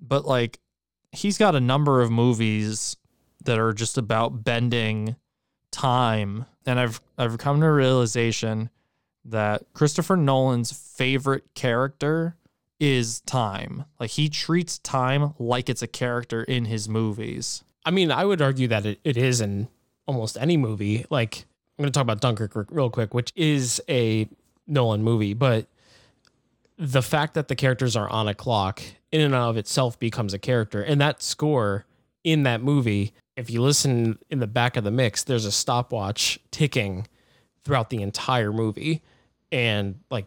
But 0.00 0.26
like 0.26 0.58
he's 1.12 1.38
got 1.38 1.54
a 1.54 1.60
number 1.60 2.02
of 2.02 2.10
movies 2.10 2.98
that 3.46 3.58
are 3.58 3.72
just 3.72 3.96
about 3.96 4.44
bending 4.44 5.16
time. 5.76 6.46
And 6.64 6.80
I've 6.80 7.00
I've 7.18 7.36
come 7.38 7.60
to 7.60 7.66
a 7.66 7.72
realization 7.72 8.70
that 9.26 9.62
Christopher 9.74 10.16
Nolan's 10.16 10.72
favorite 10.72 11.44
character 11.54 12.36
is 12.80 13.20
time. 13.20 13.84
Like 14.00 14.10
he 14.10 14.28
treats 14.28 14.78
time 14.78 15.34
like 15.38 15.68
it's 15.68 15.82
a 15.82 15.86
character 15.86 16.42
in 16.42 16.64
his 16.64 16.88
movies. 16.88 17.62
I 17.84 17.90
mean, 17.90 18.10
I 18.10 18.24
would 18.24 18.40
argue 18.40 18.68
that 18.68 18.86
it, 18.86 19.00
it 19.04 19.16
is 19.16 19.40
in 19.40 19.68
almost 20.06 20.38
any 20.40 20.56
movie. 20.56 21.04
Like, 21.10 21.44
I'm 21.78 21.82
going 21.82 21.92
to 21.92 21.96
talk 21.96 22.02
about 22.02 22.20
Dunkirk 22.20 22.66
real 22.70 22.90
quick, 22.90 23.14
which 23.14 23.32
is 23.36 23.80
a 23.88 24.28
Nolan 24.66 25.04
movie, 25.04 25.34
but 25.34 25.66
the 26.78 27.02
fact 27.02 27.34
that 27.34 27.48
the 27.48 27.54
characters 27.54 27.94
are 27.96 28.08
on 28.08 28.28
a 28.28 28.34
clock 28.34 28.82
in 29.12 29.20
and 29.20 29.34
of 29.34 29.56
itself 29.56 29.98
becomes 29.98 30.34
a 30.34 30.38
character. 30.38 30.82
And 30.82 31.00
that 31.00 31.22
score 31.22 31.86
in 32.24 32.42
that 32.42 32.60
movie, 32.60 33.12
if 33.36 33.50
you 33.50 33.62
listen 33.62 34.18
in 34.30 34.38
the 34.38 34.46
back 34.46 34.76
of 34.76 34.84
the 34.84 34.90
mix, 34.90 35.24
there's 35.24 35.44
a 35.44 35.52
stopwatch 35.52 36.38
ticking 36.50 37.06
throughout 37.64 37.90
the 37.90 38.02
entire 38.02 38.52
movie. 38.52 39.02
And 39.52 40.00
like, 40.10 40.26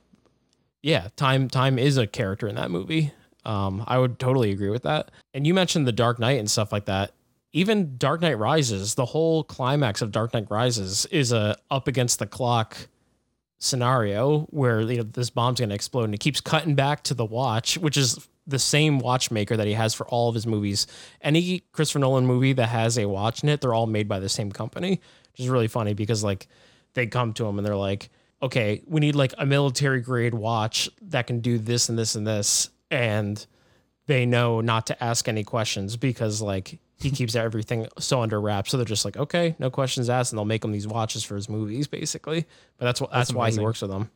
yeah, 0.82 1.10
time 1.16 1.50
time 1.50 1.78
is 1.80 1.98
a 1.98 2.08
character 2.08 2.48
in 2.48 2.56
that 2.56 2.72
movie. 2.72 3.12
Um, 3.46 3.84
I 3.88 3.98
would 3.98 4.20
totally 4.20 4.52
agree 4.52 4.70
with 4.70 4.84
that. 4.84 5.12
And 5.34 5.48
you 5.48 5.54
mentioned 5.54 5.88
the 5.88 5.92
Dark 5.92 6.20
Knight 6.20 6.40
and 6.40 6.50
stuff 6.50 6.72
like 6.72 6.86
that 6.86 7.14
even 7.52 7.98
Dark 7.98 8.22
Knight 8.22 8.38
Rises, 8.38 8.96
the 8.96 9.06
whole 9.06 9.44
climax 9.44 10.02
of 10.02 10.12
Dark 10.12 10.34
Knight 10.34 10.48
Rises 10.50 11.06
is 11.08 11.32
a 11.32 11.58
up 11.72 11.88
against 11.88 12.20
the 12.20 12.28
clock 12.28 12.88
scenario 13.58 14.42
where 14.52 14.82
you 14.82 14.98
know 14.98 15.04
this 15.04 15.30
bomb's 15.30 15.60
going 15.60 15.70
to 15.70 15.76
explode 15.76 16.06
and 16.06 16.14
it 16.14 16.20
keeps 16.20 16.40
cutting 16.40 16.76
back 16.76 17.04
to 17.04 17.14
the 17.14 17.26
watch, 17.26 17.78
which 17.78 17.98
is 17.98 18.28
the 18.50 18.60
same 18.60 19.00
watchmaker 19.00 19.56
that 19.56 19.68
he 19.68 19.74
has 19.74 19.94
for 19.94 20.08
all 20.08 20.30
of 20.30 20.36
his 20.36 20.48
movies. 20.48 20.88
Any 21.22 21.62
Christopher 21.72 22.00
Nolan 22.00 22.26
movie 22.26 22.54
that 22.54 22.68
has 22.68 22.98
a 22.98 23.08
watch 23.08 23.44
in 23.44 23.50
it, 23.50 23.62
they're 23.62 23.74
all 23.74 23.88
made 23.88 24.08
by 24.08 24.20
the 24.20 24.30
same 24.30 24.52
company, 24.52 25.02
which 25.32 25.40
is 25.40 25.50
really 25.50 25.68
funny 25.68 25.94
because 25.94 26.24
like 26.24 26.48
they 26.94 27.08
come 27.08 27.34
to 27.34 27.46
him 27.46 27.58
and 27.58 27.66
they're 27.66 27.76
like, 27.76 28.10
"Okay, 28.42 28.82
we 28.88 29.00
need 29.00 29.16
like 29.16 29.34
a 29.38 29.46
military 29.46 30.02
grade 30.02 30.34
watch 30.34 30.90
that 31.04 31.28
can 31.28 31.40
do 31.40 31.58
this 31.58 31.90
and 31.90 31.98
this 31.98 32.16
and 32.16 32.26
this." 32.26 32.70
And 32.92 33.46
they 34.08 34.26
know 34.26 34.60
not 34.60 34.88
to 34.88 35.04
ask 35.04 35.28
any 35.28 35.44
questions 35.44 35.96
because 35.96 36.42
like 36.42 36.80
he 36.98 37.12
keeps 37.20 37.36
everything 37.36 37.88
so 38.00 38.22
under 38.22 38.40
wraps. 38.42 38.72
So 38.72 38.78
they're 38.78 38.86
just 38.86 39.06
like, 39.06 39.18
okay, 39.18 39.56
no 39.60 39.70
questions 39.70 40.10
asked, 40.10 40.32
and 40.32 40.38
they'll 40.38 40.46
make 40.46 40.64
him 40.64 40.72
these 40.72 40.88
watches 40.88 41.24
for 41.24 41.36
his 41.36 41.50
movies, 41.50 41.88
basically. 41.88 42.46
But 42.78 42.86
that's 42.86 43.02
what 43.02 43.12
that's, 43.12 43.30
that's 43.30 43.36
why 43.36 43.52
he 43.52 43.60
works 43.60 43.82
with 43.82 43.92
them. 43.92 44.12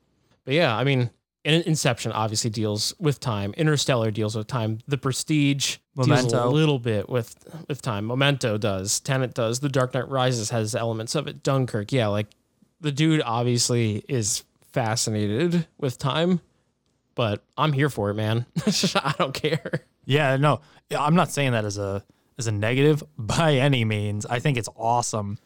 But 0.46 0.56
yeah, 0.56 0.76
I 0.76 0.84
mean, 0.84 1.10
Inception 1.46 2.14
obviously 2.14 2.50
deals 2.50 2.94
with 3.00 3.20
time. 3.20 3.54
Interstellar 3.58 4.12
deals 4.12 4.36
with 4.36 4.48
time. 4.48 4.80
The 4.88 4.98
Prestige 4.98 5.78
Memento. 5.96 6.30
deals 6.30 6.34
a 6.34 6.48
little 6.48 6.80
bit 6.80 7.10
with 7.10 7.36
with 7.68 7.82
time. 7.82 8.08
Memento 8.08 8.58
does. 8.58 9.02
Tenet 9.02 9.34
does. 9.34 9.60
The 9.60 9.68
Dark 9.68 9.94
Knight 9.94 10.08
Rises 10.08 10.52
has 10.52 10.74
elements 10.74 11.16
of 11.16 11.28
it. 11.28 11.44
Dunkirk, 11.44 11.92
yeah, 11.92 12.08
like 12.08 12.28
the 12.80 12.94
dude 12.94 13.22
obviously 13.26 14.06
is 14.08 14.44
fascinated 14.72 15.68
with 15.78 15.98
time, 15.98 16.40
but 17.14 17.44
I'm 17.58 17.74
here 17.74 17.90
for 17.90 18.10
it, 18.10 18.14
man. 18.14 18.46
I 18.96 19.14
don't 19.18 19.34
care. 19.34 19.84
Yeah, 20.06 20.38
no, 20.38 20.62
I'm 20.98 21.16
not 21.16 21.30
saying 21.30 21.52
that 21.52 21.66
as 21.66 21.78
a 21.78 22.06
as 22.38 22.48
a 22.48 22.54
negative 22.54 23.04
by 23.18 23.56
any 23.56 23.84
means. 23.84 24.26
I 24.26 24.40
think 24.40 24.58
it's 24.58 24.70
awesome, 24.78 25.38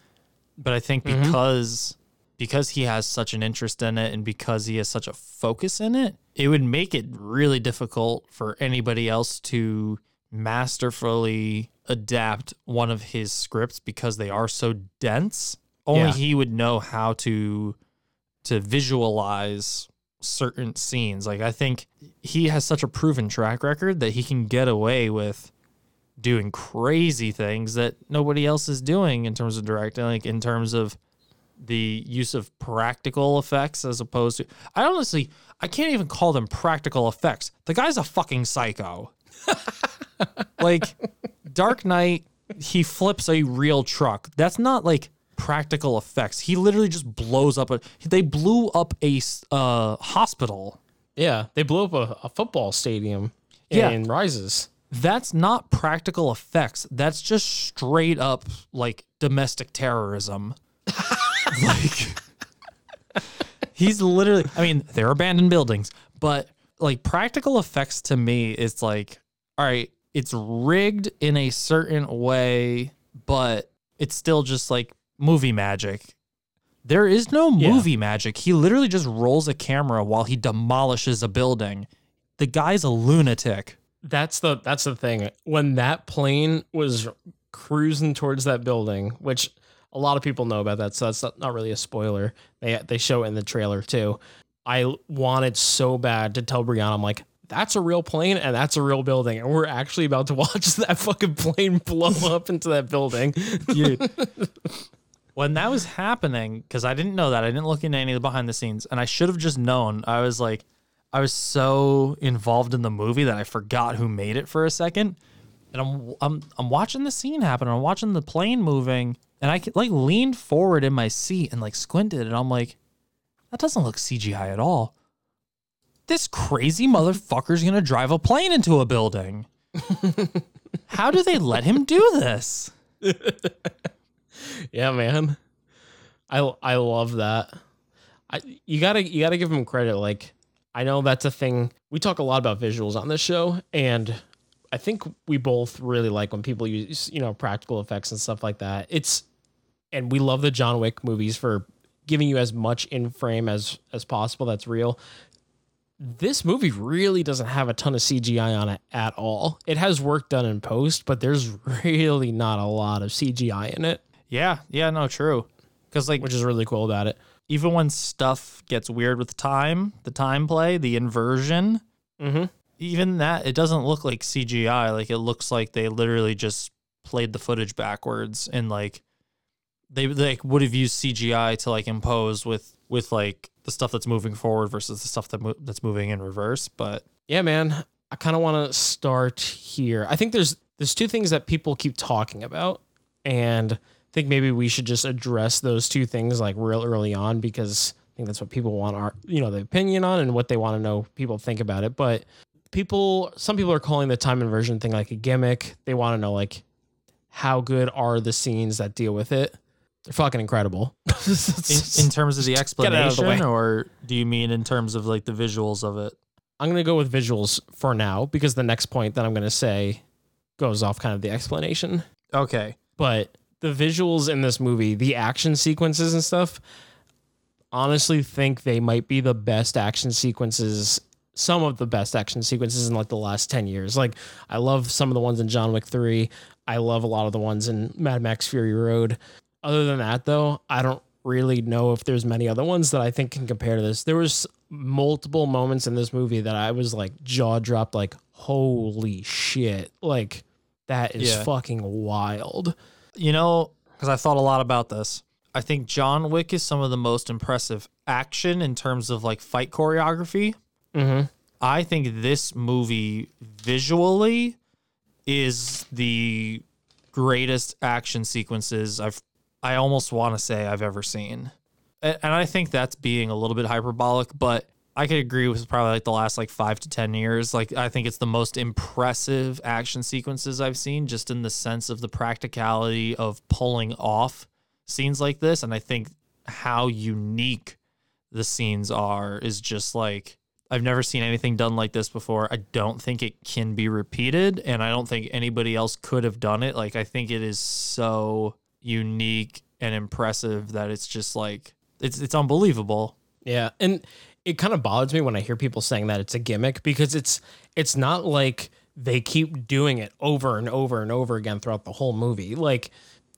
but 0.59 0.73
I 0.73 0.79
think 0.79 1.05
mm-hmm. 1.05 1.23
because 1.23 1.96
because 2.37 2.69
he 2.69 2.83
has 2.83 3.05
such 3.05 3.33
an 3.33 3.41
interest 3.41 3.81
in 3.81 3.97
it 3.97 4.13
and 4.13 4.23
because 4.23 4.67
he 4.67 4.77
has 4.77 4.87
such 4.87 5.07
a 5.07 5.13
focus 5.13 5.79
in 5.79 5.95
it, 5.95 6.15
it 6.35 6.47
would 6.47 6.63
make 6.63 6.93
it 6.93 7.05
really 7.09 7.59
difficult 7.59 8.25
for 8.29 8.55
anybody 8.59 9.09
else 9.09 9.39
to 9.39 9.99
masterfully 10.31 11.71
adapt 11.87 12.53
one 12.65 12.91
of 12.91 13.01
his 13.01 13.31
scripts 13.31 13.79
because 13.79 14.17
they 14.17 14.29
are 14.29 14.47
so 14.47 14.73
dense. 14.99 15.57
Only 15.85 16.09
yeah. 16.09 16.13
he 16.13 16.35
would 16.35 16.53
know 16.53 16.79
how 16.79 17.13
to 17.13 17.75
to 18.43 18.59
visualize 18.59 19.89
certain 20.21 20.75
scenes. 20.75 21.25
Like 21.25 21.41
I 21.41 21.51
think 21.51 21.87
he 22.21 22.49
has 22.49 22.65
such 22.65 22.83
a 22.83 22.87
proven 22.87 23.29
track 23.29 23.63
record 23.63 23.99
that 23.99 24.11
he 24.11 24.23
can 24.23 24.45
get 24.45 24.67
away 24.67 25.09
with 25.09 25.51
doing 26.19 26.51
crazy 26.51 27.31
things 27.31 27.75
that 27.75 27.95
nobody 28.09 28.45
else 28.45 28.67
is 28.67 28.81
doing 28.81 29.25
in 29.25 29.33
terms 29.33 29.57
of 29.57 29.65
directing, 29.65 30.03
like 30.03 30.25
in 30.25 30.41
terms 30.41 30.73
of 30.73 30.97
the 31.59 32.03
use 32.05 32.33
of 32.33 32.57
practical 32.59 33.39
effects 33.39 33.83
as 33.83 33.99
opposed 33.99 34.37
to 34.37 34.45
I 34.75 34.83
honestly 34.83 35.29
I 35.59 35.67
can't 35.67 35.91
even 35.93 36.07
call 36.07 36.33
them 36.33 36.47
practical 36.47 37.07
effects. 37.07 37.51
The 37.65 37.73
guy's 37.73 37.97
a 37.97 38.03
fucking 38.03 38.45
psycho. 38.45 39.11
like 40.61 40.95
Dark 41.51 41.83
Knight, 41.83 42.25
he 42.59 42.83
flips 42.83 43.27
a 43.27 43.43
real 43.43 43.83
truck. 43.83 44.29
That's 44.35 44.59
not 44.59 44.85
like 44.85 45.09
practical 45.35 45.97
effects. 45.97 46.41
He 46.41 46.55
literally 46.55 46.89
just 46.89 47.15
blows 47.15 47.57
up 47.57 47.71
a 47.71 47.79
they 48.05 48.21
blew 48.21 48.67
up 48.69 48.93
a 49.03 49.21
uh, 49.51 49.95
hospital. 49.97 50.79
Yeah, 51.15 51.47
they 51.55 51.63
blew 51.63 51.85
up 51.85 51.93
a, 51.93 52.17
a 52.23 52.29
football 52.29 52.71
stadium 52.71 53.31
yeah. 53.69 53.89
in 53.89 54.03
Rises 54.03 54.69
that's 54.91 55.33
not 55.33 55.69
practical 55.69 56.31
effects. 56.31 56.87
That's 56.91 57.21
just 57.21 57.45
straight 57.45 58.19
up 58.19 58.45
like 58.71 59.05
domestic 59.19 59.73
terrorism. 59.73 60.55
like 61.63 62.07
he's 63.73 64.01
literally 64.01 64.45
I 64.55 64.61
mean, 64.61 64.83
they're 64.93 65.11
abandoned 65.11 65.49
buildings, 65.49 65.91
but 66.19 66.49
like 66.79 67.03
practical 67.03 67.59
effects 67.59 68.01
to 68.03 68.17
me 68.17 68.51
it's 68.51 68.81
like 68.81 69.19
all 69.57 69.65
right, 69.65 69.91
it's 70.13 70.33
rigged 70.33 71.09
in 71.19 71.37
a 71.37 71.49
certain 71.49 72.07
way, 72.07 72.91
but 73.25 73.71
it's 73.97 74.15
still 74.15 74.43
just 74.43 74.69
like 74.69 74.91
movie 75.17 75.51
magic. 75.51 76.15
There 76.85 77.07
is 77.07 77.31
no 77.31 77.51
movie 77.51 77.91
yeah. 77.91 77.97
magic. 77.97 78.37
He 78.37 78.53
literally 78.53 78.87
just 78.87 79.05
rolls 79.05 79.47
a 79.47 79.53
camera 79.53 80.03
while 80.03 80.23
he 80.23 80.37
demolishes 80.37 81.21
a 81.21 81.27
building. 81.27 81.87
The 82.37 82.45
guy's 82.45 82.83
a 82.83 82.89
lunatic 82.89 83.77
that's 84.03 84.39
the 84.39 84.57
that's 84.57 84.83
the 84.83 84.95
thing. 84.95 85.29
When 85.43 85.75
that 85.75 86.07
plane 86.07 86.63
was 86.73 87.07
cruising 87.51 88.13
towards 88.13 88.43
that 88.45 88.63
building, 88.63 89.09
which 89.19 89.53
a 89.93 89.99
lot 89.99 90.17
of 90.17 90.23
people 90.23 90.45
know 90.45 90.59
about 90.59 90.77
that, 90.79 90.95
so 90.95 91.05
that's 91.05 91.23
not, 91.23 91.39
not 91.39 91.53
really 91.53 91.71
a 91.71 91.77
spoiler. 91.77 92.33
They 92.61 92.79
they 92.87 92.97
show 92.97 93.23
it 93.23 93.27
in 93.27 93.33
the 93.33 93.43
trailer 93.43 93.81
too. 93.81 94.19
I 94.65 94.93
wanted 95.07 95.55
so 95.55 95.97
bad 95.97 96.35
to 96.35 96.41
tell 96.41 96.63
Brianna, 96.63 96.93
I'm 96.93 97.01
like, 97.01 97.23
that's 97.47 97.77
a 97.77 97.81
real 97.81 98.03
plane 98.03 98.35
and 98.35 98.53
that's 98.53 98.75
a 98.75 98.81
real 98.81 99.03
building, 99.03 99.39
and 99.39 99.49
we're 99.49 99.65
actually 99.65 100.05
about 100.05 100.27
to 100.27 100.33
watch 100.35 100.75
that 100.75 100.97
fucking 100.97 101.35
plane 101.35 101.77
blow 101.85 102.35
up 102.35 102.49
into 102.49 102.69
that 102.69 102.89
building, 102.89 103.33
dude. 103.67 104.09
when 105.33 105.53
that 105.53 105.69
was 105.69 105.85
happening, 105.85 106.61
because 106.61 106.83
I 106.83 106.93
didn't 106.93 107.15
know 107.15 107.29
that, 107.29 107.43
I 107.43 107.47
didn't 107.47 107.67
look 107.67 107.83
into 107.83 107.97
any 107.97 108.11
of 108.11 108.15
the 108.15 108.21
behind 108.21 108.49
the 108.49 108.53
scenes, 108.53 108.85
and 108.87 108.99
I 108.99 109.05
should 109.05 109.29
have 109.29 109.37
just 109.37 109.57
known. 109.57 110.03
I 110.07 110.21
was 110.21 110.41
like, 110.41 110.65
I 111.13 111.21
was 111.21 111.31
so 111.31 112.17
involved 112.21 112.73
in 112.73 112.81
the 112.81 112.91
movie 112.91 113.23
that 113.23 113.37
I 113.37 113.43
forgot 113.43 113.95
who 113.95 114.07
made 114.07 114.35
it 114.35 114.47
for 114.47 114.65
a 114.65 114.71
second. 114.71 115.15
And 115.73 115.81
I'm 115.81 116.15
I'm 116.21 116.41
I'm 116.57 116.69
watching 116.69 117.03
the 117.03 117.11
scene 117.11 117.41
happen. 117.41 117.67
I'm 117.67 117.81
watching 117.81 118.13
the 118.13 118.21
plane 118.21 118.61
moving, 118.61 119.17
and 119.41 119.51
I 119.51 119.61
like 119.75 119.91
leaned 119.91 120.37
forward 120.37 120.83
in 120.83 120.93
my 120.93 121.07
seat 121.07 121.51
and 121.51 121.61
like 121.61 121.75
squinted, 121.75 122.25
and 122.27 122.35
I'm 122.35 122.49
like, 122.49 122.77
that 123.51 123.59
doesn't 123.59 123.83
look 123.83 123.97
CGI 123.97 124.51
at 124.51 124.59
all. 124.59 124.95
This 126.07 126.27
crazy 126.27 126.87
motherfucker's 126.87 127.63
gonna 127.63 127.81
drive 127.81 128.11
a 128.11 128.19
plane 128.19 128.51
into 128.51 128.79
a 128.79 128.85
building. 128.85 129.45
How 130.87 131.11
do 131.11 131.23
they 131.23 131.37
let 131.37 131.63
him 131.63 131.83
do 131.83 131.99
this? 132.13 132.71
yeah, 134.71 134.91
man. 134.91 135.37
I 136.29 136.39
I 136.61 136.75
love 136.75 137.13
that. 137.13 137.53
I 138.29 138.41
you 138.65 138.79
gotta 138.79 139.03
you 139.03 139.21
gotta 139.21 139.37
give 139.37 139.51
him 139.51 139.65
credit. 139.65 139.97
Like 139.97 140.33
I 140.73 140.83
know 140.83 141.01
that's 141.01 141.25
a 141.25 141.31
thing. 141.31 141.71
We 141.89 141.99
talk 141.99 142.19
a 142.19 142.23
lot 142.23 142.37
about 142.37 142.59
visuals 142.59 142.95
on 142.95 143.07
this 143.07 143.21
show, 143.21 143.61
and 143.73 144.13
I 144.71 144.77
think 144.77 145.03
we 145.27 145.37
both 145.37 145.79
really 145.79 146.09
like 146.09 146.31
when 146.31 146.43
people 146.43 146.67
use 146.67 147.09
you 147.13 147.19
know 147.19 147.33
practical 147.33 147.79
effects 147.79 148.11
and 148.11 148.19
stuff 148.19 148.43
like 148.43 148.59
that. 148.59 148.87
It's 148.89 149.23
and 149.91 150.11
we 150.11 150.19
love 150.19 150.41
the 150.41 150.51
John 150.51 150.79
Wick 150.79 151.03
movies 151.03 151.37
for 151.37 151.65
giving 152.05 152.29
you 152.29 152.37
as 152.37 152.53
much 152.53 152.85
in 152.85 153.09
frame 153.09 153.47
as 153.49 153.79
as 153.93 154.05
possible 154.05 154.45
that's 154.45 154.67
real. 154.67 154.99
This 155.99 156.45
movie 156.45 156.71
really 156.71 157.23
doesn't 157.23 157.47
have 157.47 157.69
a 157.69 157.73
ton 157.73 157.95
of 157.95 158.01
CGI 158.01 158.59
on 158.59 158.69
it 158.69 158.81
at 158.91 159.15
all. 159.15 159.59
It 159.65 159.77
has 159.77 159.99
work 159.99 160.29
done 160.29 160.45
in 160.45 160.61
post, 160.61 161.05
but 161.05 161.19
there's 161.21 161.49
really 161.83 162.31
not 162.31 162.59
a 162.59 162.65
lot 162.65 163.01
of 163.01 163.09
CGI 163.09 163.73
in 163.73 163.83
it. 163.83 164.01
Yeah, 164.29 164.59
yeah, 164.69 164.89
no, 164.89 165.07
true. 165.07 165.47
Because 165.89 166.07
like, 166.07 166.21
which 166.21 166.33
is 166.33 166.43
really 166.43 166.65
cool 166.65 166.85
about 166.85 167.07
it. 167.07 167.17
Even 167.49 167.71
when 167.71 167.89
stuff 167.89 168.61
gets 168.67 168.89
weird 168.89 169.17
with 169.17 169.35
time, 169.37 169.93
the 170.03 170.11
time 170.11 170.47
play, 170.47 170.77
the 170.77 170.97
inversion, 170.97 171.81
mm-hmm. 172.21 172.43
even 172.77 173.17
that, 173.19 173.47
it 173.47 173.55
doesn't 173.55 173.85
look 173.85 174.03
like 174.03 174.21
CGI. 174.21 174.91
Like 174.91 175.09
it 175.09 175.17
looks 175.17 175.49
like 175.49 175.71
they 175.71 175.87
literally 175.87 176.35
just 176.35 176.71
played 177.03 177.31
the 177.33 177.39
footage 177.39 177.75
backwards 177.75 178.49
and 178.51 178.69
like 178.69 179.01
they 179.89 180.07
like 180.07 180.43
would 180.43 180.61
have 180.61 180.73
used 180.73 181.03
CGI 181.03 181.57
to 181.59 181.69
like 181.69 181.87
impose 181.87 182.45
with 182.45 182.77
with 182.89 183.11
like 183.11 183.49
the 183.63 183.71
stuff 183.71 183.91
that's 183.91 184.07
moving 184.07 184.33
forward 184.33 184.67
versus 184.67 185.01
the 185.01 185.07
stuff 185.07 185.27
that 185.29 185.41
mo- 185.41 185.55
that's 185.59 185.83
moving 185.83 186.09
in 186.09 186.21
reverse. 186.21 186.67
But 186.67 187.03
yeah, 187.27 187.41
man, 187.41 187.83
I 188.11 188.15
kind 188.15 188.35
of 188.35 188.41
want 188.41 188.67
to 188.67 188.73
start 188.73 189.39
here. 189.39 190.05
I 190.09 190.15
think 190.15 190.33
there's 190.33 190.57
there's 190.77 190.95
two 190.95 191.07
things 191.07 191.29
that 191.29 191.47
people 191.47 191.75
keep 191.75 191.95
talking 191.97 192.43
about, 192.43 192.81
and 193.25 193.73
I 193.73 193.77
think 194.13 194.27
maybe 194.27 194.51
we 194.51 194.67
should 194.67 194.85
just 194.85 195.05
address 195.05 195.59
those 195.59 195.89
two 195.89 196.05
things 196.05 196.39
like 196.39 196.55
real 196.57 196.83
early 196.83 197.13
on 197.13 197.39
because 197.39 197.93
I 197.97 198.17
think 198.17 198.27
that's 198.27 198.41
what 198.41 198.49
people 198.49 198.77
want 198.77 198.95
our 198.95 199.13
you 199.25 199.41
know 199.41 199.51
the 199.51 199.61
opinion 199.61 200.03
on 200.03 200.19
and 200.19 200.33
what 200.33 200.47
they 200.47 200.57
want 200.57 200.75
to 200.75 200.81
know 200.81 201.05
people 201.15 201.37
think 201.37 201.59
about 201.59 201.83
it. 201.83 201.95
But 201.95 202.25
people, 202.71 203.33
some 203.37 203.55
people 203.55 203.71
are 203.71 203.79
calling 203.79 204.09
the 204.09 204.17
time 204.17 204.41
inversion 204.41 204.79
thing 204.79 204.91
like 204.91 205.11
a 205.11 205.15
gimmick. 205.15 205.75
They 205.85 205.93
want 205.93 206.15
to 206.15 206.17
know 206.21 206.33
like 206.33 206.63
how 207.29 207.61
good 207.61 207.89
are 207.93 208.19
the 208.19 208.33
scenes 208.33 208.77
that 208.79 208.95
deal 208.95 209.13
with 209.13 209.31
it 209.31 209.55
they're 210.07 210.13
fucking 210.13 210.39
incredible. 210.39 210.95
in, 211.27 212.05
in, 212.05 212.09
terms 212.09 212.37
of 212.37 212.45
the 212.45 212.55
explanation, 212.55 213.25
of 213.25 213.39
the 213.39 213.45
or 213.45 213.87
do 214.05 214.15
you 214.15 214.25
mean 214.25 214.51
in 214.51 214.63
terms 214.63 214.95
of 214.95 215.05
like 215.05 215.25
the 215.25 215.33
visuals 215.33 215.83
of 215.83 215.97
it? 215.97 216.13
I'm 216.61 216.69
gonna 216.69 216.83
go 216.83 216.95
with 216.95 217.11
visuals 217.11 217.59
for 217.75 217.93
now 217.93 218.25
because 218.25 218.55
the 218.55 218.63
next 218.63 218.85
point 218.85 219.15
that 219.15 219.25
I'm 219.25 219.33
gonna 219.33 219.49
say 219.49 220.01
goes 220.57 220.81
off 220.81 220.97
kind 220.97 221.13
of 221.13 221.21
the 221.21 221.29
explanation. 221.29 222.03
Okay, 222.33 222.77
but 222.95 223.37
the 223.59 223.73
visuals 223.73 224.29
in 224.29 224.39
this 224.41 224.61
movie, 224.61 224.95
the 224.95 225.15
action 225.15 225.57
sequences 225.57 226.13
and 226.13 226.23
stuff, 226.23 226.61
honestly 227.73 228.23
think 228.23 228.63
they 228.63 228.79
might 228.79 229.09
be 229.09 229.19
the 229.19 229.35
best 229.35 229.75
action 229.75 230.11
sequences 230.11 231.01
some 231.33 231.63
of 231.63 231.77
the 231.77 231.85
best 231.85 232.15
action 232.15 232.41
sequences 232.41 232.87
in 232.87 232.95
like 232.95 233.09
the 233.09 233.17
last 233.17 233.51
10 233.51 233.67
years. 233.67 233.95
Like 233.95 234.15
I 234.49 234.57
love 234.57 234.89
some 234.89 235.11
of 235.11 235.13
the 235.13 235.19
ones 235.19 235.39
in 235.39 235.47
John 235.47 235.71
Wick 235.71 235.85
3. 235.85 236.29
I 236.67 236.77
love 236.77 237.03
a 237.03 237.07
lot 237.07 237.27
of 237.27 237.31
the 237.31 237.39
ones 237.39 237.67
in 237.67 237.93
Mad 237.95 238.23
Max 238.23 238.47
Fury 238.47 238.73
Road. 238.73 239.19
Other 239.63 239.85
than 239.85 239.99
that, 239.99 240.25
though, 240.25 240.61
I 240.69 240.81
don't 240.81 241.01
really 241.23 241.61
know 241.61 241.91
if 241.91 242.03
there's 242.03 242.23
many 242.23 242.47
other 242.47 242.63
ones 242.63 242.91
that 242.91 243.01
I 243.01 243.11
think 243.11 243.31
can 243.31 243.47
compare 243.47 243.75
to 243.75 243.81
this. 243.81 244.03
There 244.03 244.15
was 244.15 244.47
multiple 244.69 245.45
moments 245.45 245.87
in 245.87 245.95
this 245.95 246.13
movie 246.13 246.41
that 246.41 246.55
I 246.55 246.71
was 246.71 246.93
like 246.93 247.23
jaw 247.23 247.59
dropped, 247.59 247.95
like 247.95 248.15
holy 248.31 249.23
shit, 249.23 249.91
like 250.01 250.43
that 250.87 251.15
is 251.15 251.29
yeah. 251.29 251.43
fucking 251.43 251.81
wild. 251.83 252.75
You 253.15 253.33
know, 253.33 253.71
because 253.93 254.09
I 254.09 254.15
thought 254.15 254.37
a 254.37 254.41
lot 254.41 254.61
about 254.61 254.89
this. 254.89 255.23
I 255.53 255.61
think 255.61 255.87
John 255.87 256.29
Wick 256.29 256.53
is 256.53 256.61
some 256.61 256.81
of 256.81 256.91
the 256.91 256.97
most 256.97 257.29
impressive 257.29 257.89
action 258.05 258.61
in 258.61 258.75
terms 258.75 259.09
of 259.09 259.23
like 259.23 259.41
fight 259.41 259.71
choreography. 259.71 260.53
Mm-hmm. 260.93 261.25
I 261.59 261.83
think 261.83 262.21
this 262.21 262.53
movie 262.53 263.29
visually 263.41 264.57
is 265.25 265.85
the 265.91 266.61
greatest 267.11 267.75
action 267.81 268.23
sequences 268.23 268.99
I've 268.99 269.19
I 269.67 269.75
almost 269.75 270.13
want 270.13 270.33
to 270.33 270.39
say 270.39 270.65
I've 270.65 270.81
ever 270.81 271.03
seen. 271.03 271.51
And 272.01 272.17
I 272.23 272.45
think 272.45 272.71
that's 272.71 272.95
being 272.95 273.29
a 273.29 273.35
little 273.35 273.53
bit 273.53 273.65
hyperbolic, 273.65 274.29
but 274.33 274.69
I 274.95 275.07
could 275.07 275.17
agree 275.17 275.49
with 275.49 275.67
probably 275.67 275.91
like 275.91 276.05
the 276.05 276.13
last 276.13 276.37
like 276.37 276.49
five 276.49 276.79
to 276.79 276.89
10 276.89 277.13
years. 277.13 277.53
Like, 277.53 277.73
I 277.73 277.89
think 277.89 278.07
it's 278.07 278.17
the 278.17 278.25
most 278.25 278.55
impressive 278.55 279.59
action 279.65 280.03
sequences 280.03 280.61
I've 280.61 280.77
seen, 280.77 281.05
just 281.05 281.29
in 281.29 281.41
the 281.41 281.49
sense 281.49 281.89
of 281.89 281.99
the 281.99 282.07
practicality 282.07 283.13
of 283.17 283.45
pulling 283.49 283.91
off 283.95 284.47
scenes 284.85 285.19
like 285.19 285.41
this. 285.41 285.63
And 285.63 285.73
I 285.73 285.79
think 285.79 286.11
how 286.45 286.87
unique 286.87 287.77
the 288.31 288.45
scenes 288.45 288.89
are 288.89 289.37
is 289.37 289.59
just 289.59 289.93
like, 289.93 290.37
I've 290.71 290.83
never 290.83 291.03
seen 291.03 291.23
anything 291.23 291.57
done 291.57 291.75
like 291.75 291.91
this 291.91 292.07
before. 292.07 292.47
I 292.53 292.57
don't 292.71 293.01
think 293.01 293.21
it 293.21 293.43
can 293.43 293.75
be 293.75 293.89
repeated, 293.89 294.59
and 294.59 294.81
I 294.81 294.87
don't 294.91 295.09
think 295.09 295.27
anybody 295.31 295.75
else 295.75 295.97
could 295.97 296.23
have 296.23 296.39
done 296.39 296.63
it. 296.63 296.73
Like, 296.73 296.95
I 296.95 297.03
think 297.03 297.31
it 297.31 297.41
is 297.41 297.59
so 297.59 298.55
unique 298.81 299.63
and 299.79 299.93
impressive 299.93 300.71
that 300.73 300.89
it's 300.89 301.07
just 301.07 301.35
like 301.35 301.73
it's 301.99 302.19
it's 302.19 302.35
unbelievable. 302.35 303.17
Yeah, 303.43 303.69
and 303.79 304.05
it 304.45 304.57
kind 304.57 304.73
of 304.73 304.81
bothers 304.83 305.13
me 305.13 305.21
when 305.21 305.35
I 305.35 305.41
hear 305.41 305.55
people 305.55 305.81
saying 305.81 306.07
that 306.07 306.19
it's 306.19 306.35
a 306.35 306.39
gimmick 306.39 306.83
because 306.83 307.15
it's 307.15 307.41
it's 307.75 307.95
not 307.95 308.25
like 308.25 308.69
they 308.95 309.21
keep 309.21 309.67
doing 309.67 309.99
it 309.99 310.11
over 310.19 310.57
and 310.57 310.67
over 310.67 311.01
and 311.01 311.11
over 311.11 311.35
again 311.35 311.59
throughout 311.59 311.85
the 311.85 311.91
whole 311.91 312.13
movie. 312.13 312.55
Like, 312.55 312.91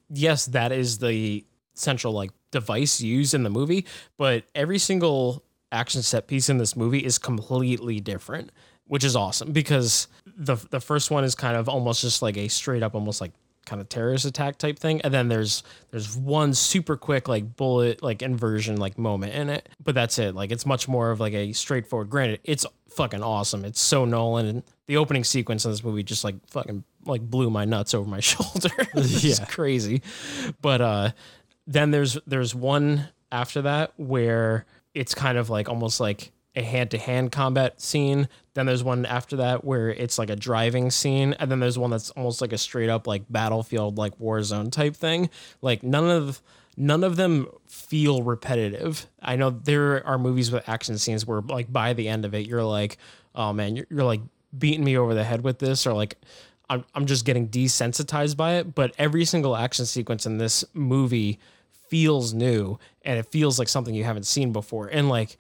yes, 0.09 0.45
that 0.47 0.71
is 0.71 0.99
the 0.99 1.45
central 1.73 2.13
like 2.13 2.31
device 2.51 3.01
used 3.01 3.33
in 3.33 3.43
the 3.43 3.49
movie, 3.49 3.85
but 4.17 4.45
every 4.55 4.77
single 4.77 5.43
action 5.71 6.01
set 6.01 6.27
piece 6.27 6.49
in 6.49 6.57
this 6.57 6.75
movie 6.75 6.99
is 6.99 7.17
completely 7.17 7.99
different, 7.99 8.51
which 8.85 9.03
is 9.03 9.15
awesome 9.15 9.51
because 9.51 10.07
the 10.25 10.55
the 10.69 10.79
first 10.79 11.11
one 11.11 11.23
is 11.23 11.35
kind 11.35 11.57
of 11.57 11.67
almost 11.67 12.01
just 12.01 12.21
like 12.21 12.37
a 12.37 12.47
straight 12.47 12.83
up 12.83 12.95
almost 12.95 13.21
like 13.21 13.31
kind 13.69 13.79
of 13.79 13.87
terrorist 13.87 14.25
attack 14.25 14.57
type 14.57 14.79
thing 14.79 14.99
and 15.01 15.13
then 15.13 15.27
there's 15.27 15.61
there's 15.91 16.17
one 16.17 16.53
super 16.55 16.97
quick 16.97 17.27
like 17.27 17.55
bullet 17.55 18.01
like 18.01 18.23
inversion 18.23 18.77
like 18.77 18.97
moment 18.97 19.33
in 19.33 19.47
it 19.47 19.69
but 19.83 19.93
that's 19.93 20.17
it 20.17 20.33
like 20.33 20.51
it's 20.51 20.65
much 20.65 20.87
more 20.87 21.11
of 21.11 21.19
like 21.19 21.33
a 21.33 21.53
straightforward 21.53 22.09
granted 22.09 22.39
it's 22.43 22.65
fucking 22.89 23.21
awesome 23.21 23.63
it's 23.63 23.79
so 23.79 24.05
nolan 24.05 24.47
and 24.47 24.63
the 24.87 24.97
opening 24.97 25.23
sequence 25.23 25.63
in 25.65 25.71
this 25.71 25.83
movie 25.83 26.01
just 26.01 26.23
like 26.23 26.35
fucking 26.49 26.83
like 27.05 27.21
blew 27.21 27.51
my 27.51 27.63
nuts 27.63 27.93
over 27.93 28.09
my 28.09 28.19
shoulder 28.31 28.73
it's 28.95 29.23
yeah. 29.23 29.45
crazy 29.45 30.01
but 30.61 30.81
uh 30.81 31.11
then 31.67 31.91
there's 31.91 32.17
there's 32.25 32.55
one 32.55 33.07
after 33.31 33.61
that 33.61 33.93
where 33.97 34.65
it's 34.95 35.13
kind 35.13 35.37
of 35.37 35.51
like 35.51 35.69
almost 35.69 35.99
like 35.99 36.31
a 36.55 36.63
hand-to-hand 36.63 37.31
combat 37.31 37.79
scene. 37.81 38.27
Then 38.59 38.65
there's 38.65 38.83
one 38.83 39.05
after 39.05 39.37
that 39.37 39.63
where 39.63 39.89
it's 39.89 40.17
like 40.19 40.29
a 40.29 40.35
driving 40.35 40.91
scene, 40.91 41.31
and 41.39 41.49
then 41.49 41.61
there's 41.61 41.77
one 41.77 41.91
that's 41.91 42.09
almost 42.09 42.41
like 42.41 42.51
a 42.51 42.57
straight 42.57 42.89
up 42.89 43.07
like 43.07 43.23
battlefield 43.29 43.97
like 43.97 44.19
war 44.19 44.43
zone 44.43 44.69
type 44.69 44.97
thing. 44.97 45.29
Like 45.61 45.81
none 45.81 46.09
of 46.09 46.41
none 46.75 47.05
of 47.05 47.15
them 47.15 47.47
feel 47.69 48.21
repetitive. 48.21 49.07
I 49.21 49.37
know 49.37 49.49
there 49.49 50.05
are 50.05 50.17
movies 50.17 50.51
with 50.51 50.67
action 50.67 50.97
scenes 50.97 51.25
where 51.25 51.39
like 51.39 51.71
by 51.71 51.93
the 51.93 52.09
end 52.09 52.25
of 52.25 52.33
it 52.33 52.47
you're 52.47 52.65
like, 52.65 52.97
"Oh 53.33 53.53
man, 53.53 53.77
you're, 53.77 53.85
you're 53.89 54.03
like 54.03 54.19
beating 54.57 54.83
me 54.83 54.97
over 54.97 55.13
the 55.13 55.23
head 55.23 55.41
with 55.41 55.59
this," 55.59 55.87
or 55.87 55.93
like 55.93 56.17
I'm 56.69 56.83
I'm 56.93 57.05
just 57.05 57.23
getting 57.23 57.47
desensitized 57.47 58.35
by 58.35 58.55
it, 58.55 58.75
but 58.75 58.93
every 58.97 59.23
single 59.23 59.55
action 59.55 59.85
sequence 59.85 60.25
in 60.25 60.37
this 60.37 60.65
movie 60.73 61.39
feels 61.87 62.33
new 62.33 62.77
and 63.03 63.17
it 63.17 63.25
feels 63.31 63.57
like 63.57 63.69
something 63.69 63.95
you 63.95 64.03
haven't 64.03 64.25
seen 64.25 64.51
before. 64.51 64.87
And 64.87 65.07
like 65.07 65.37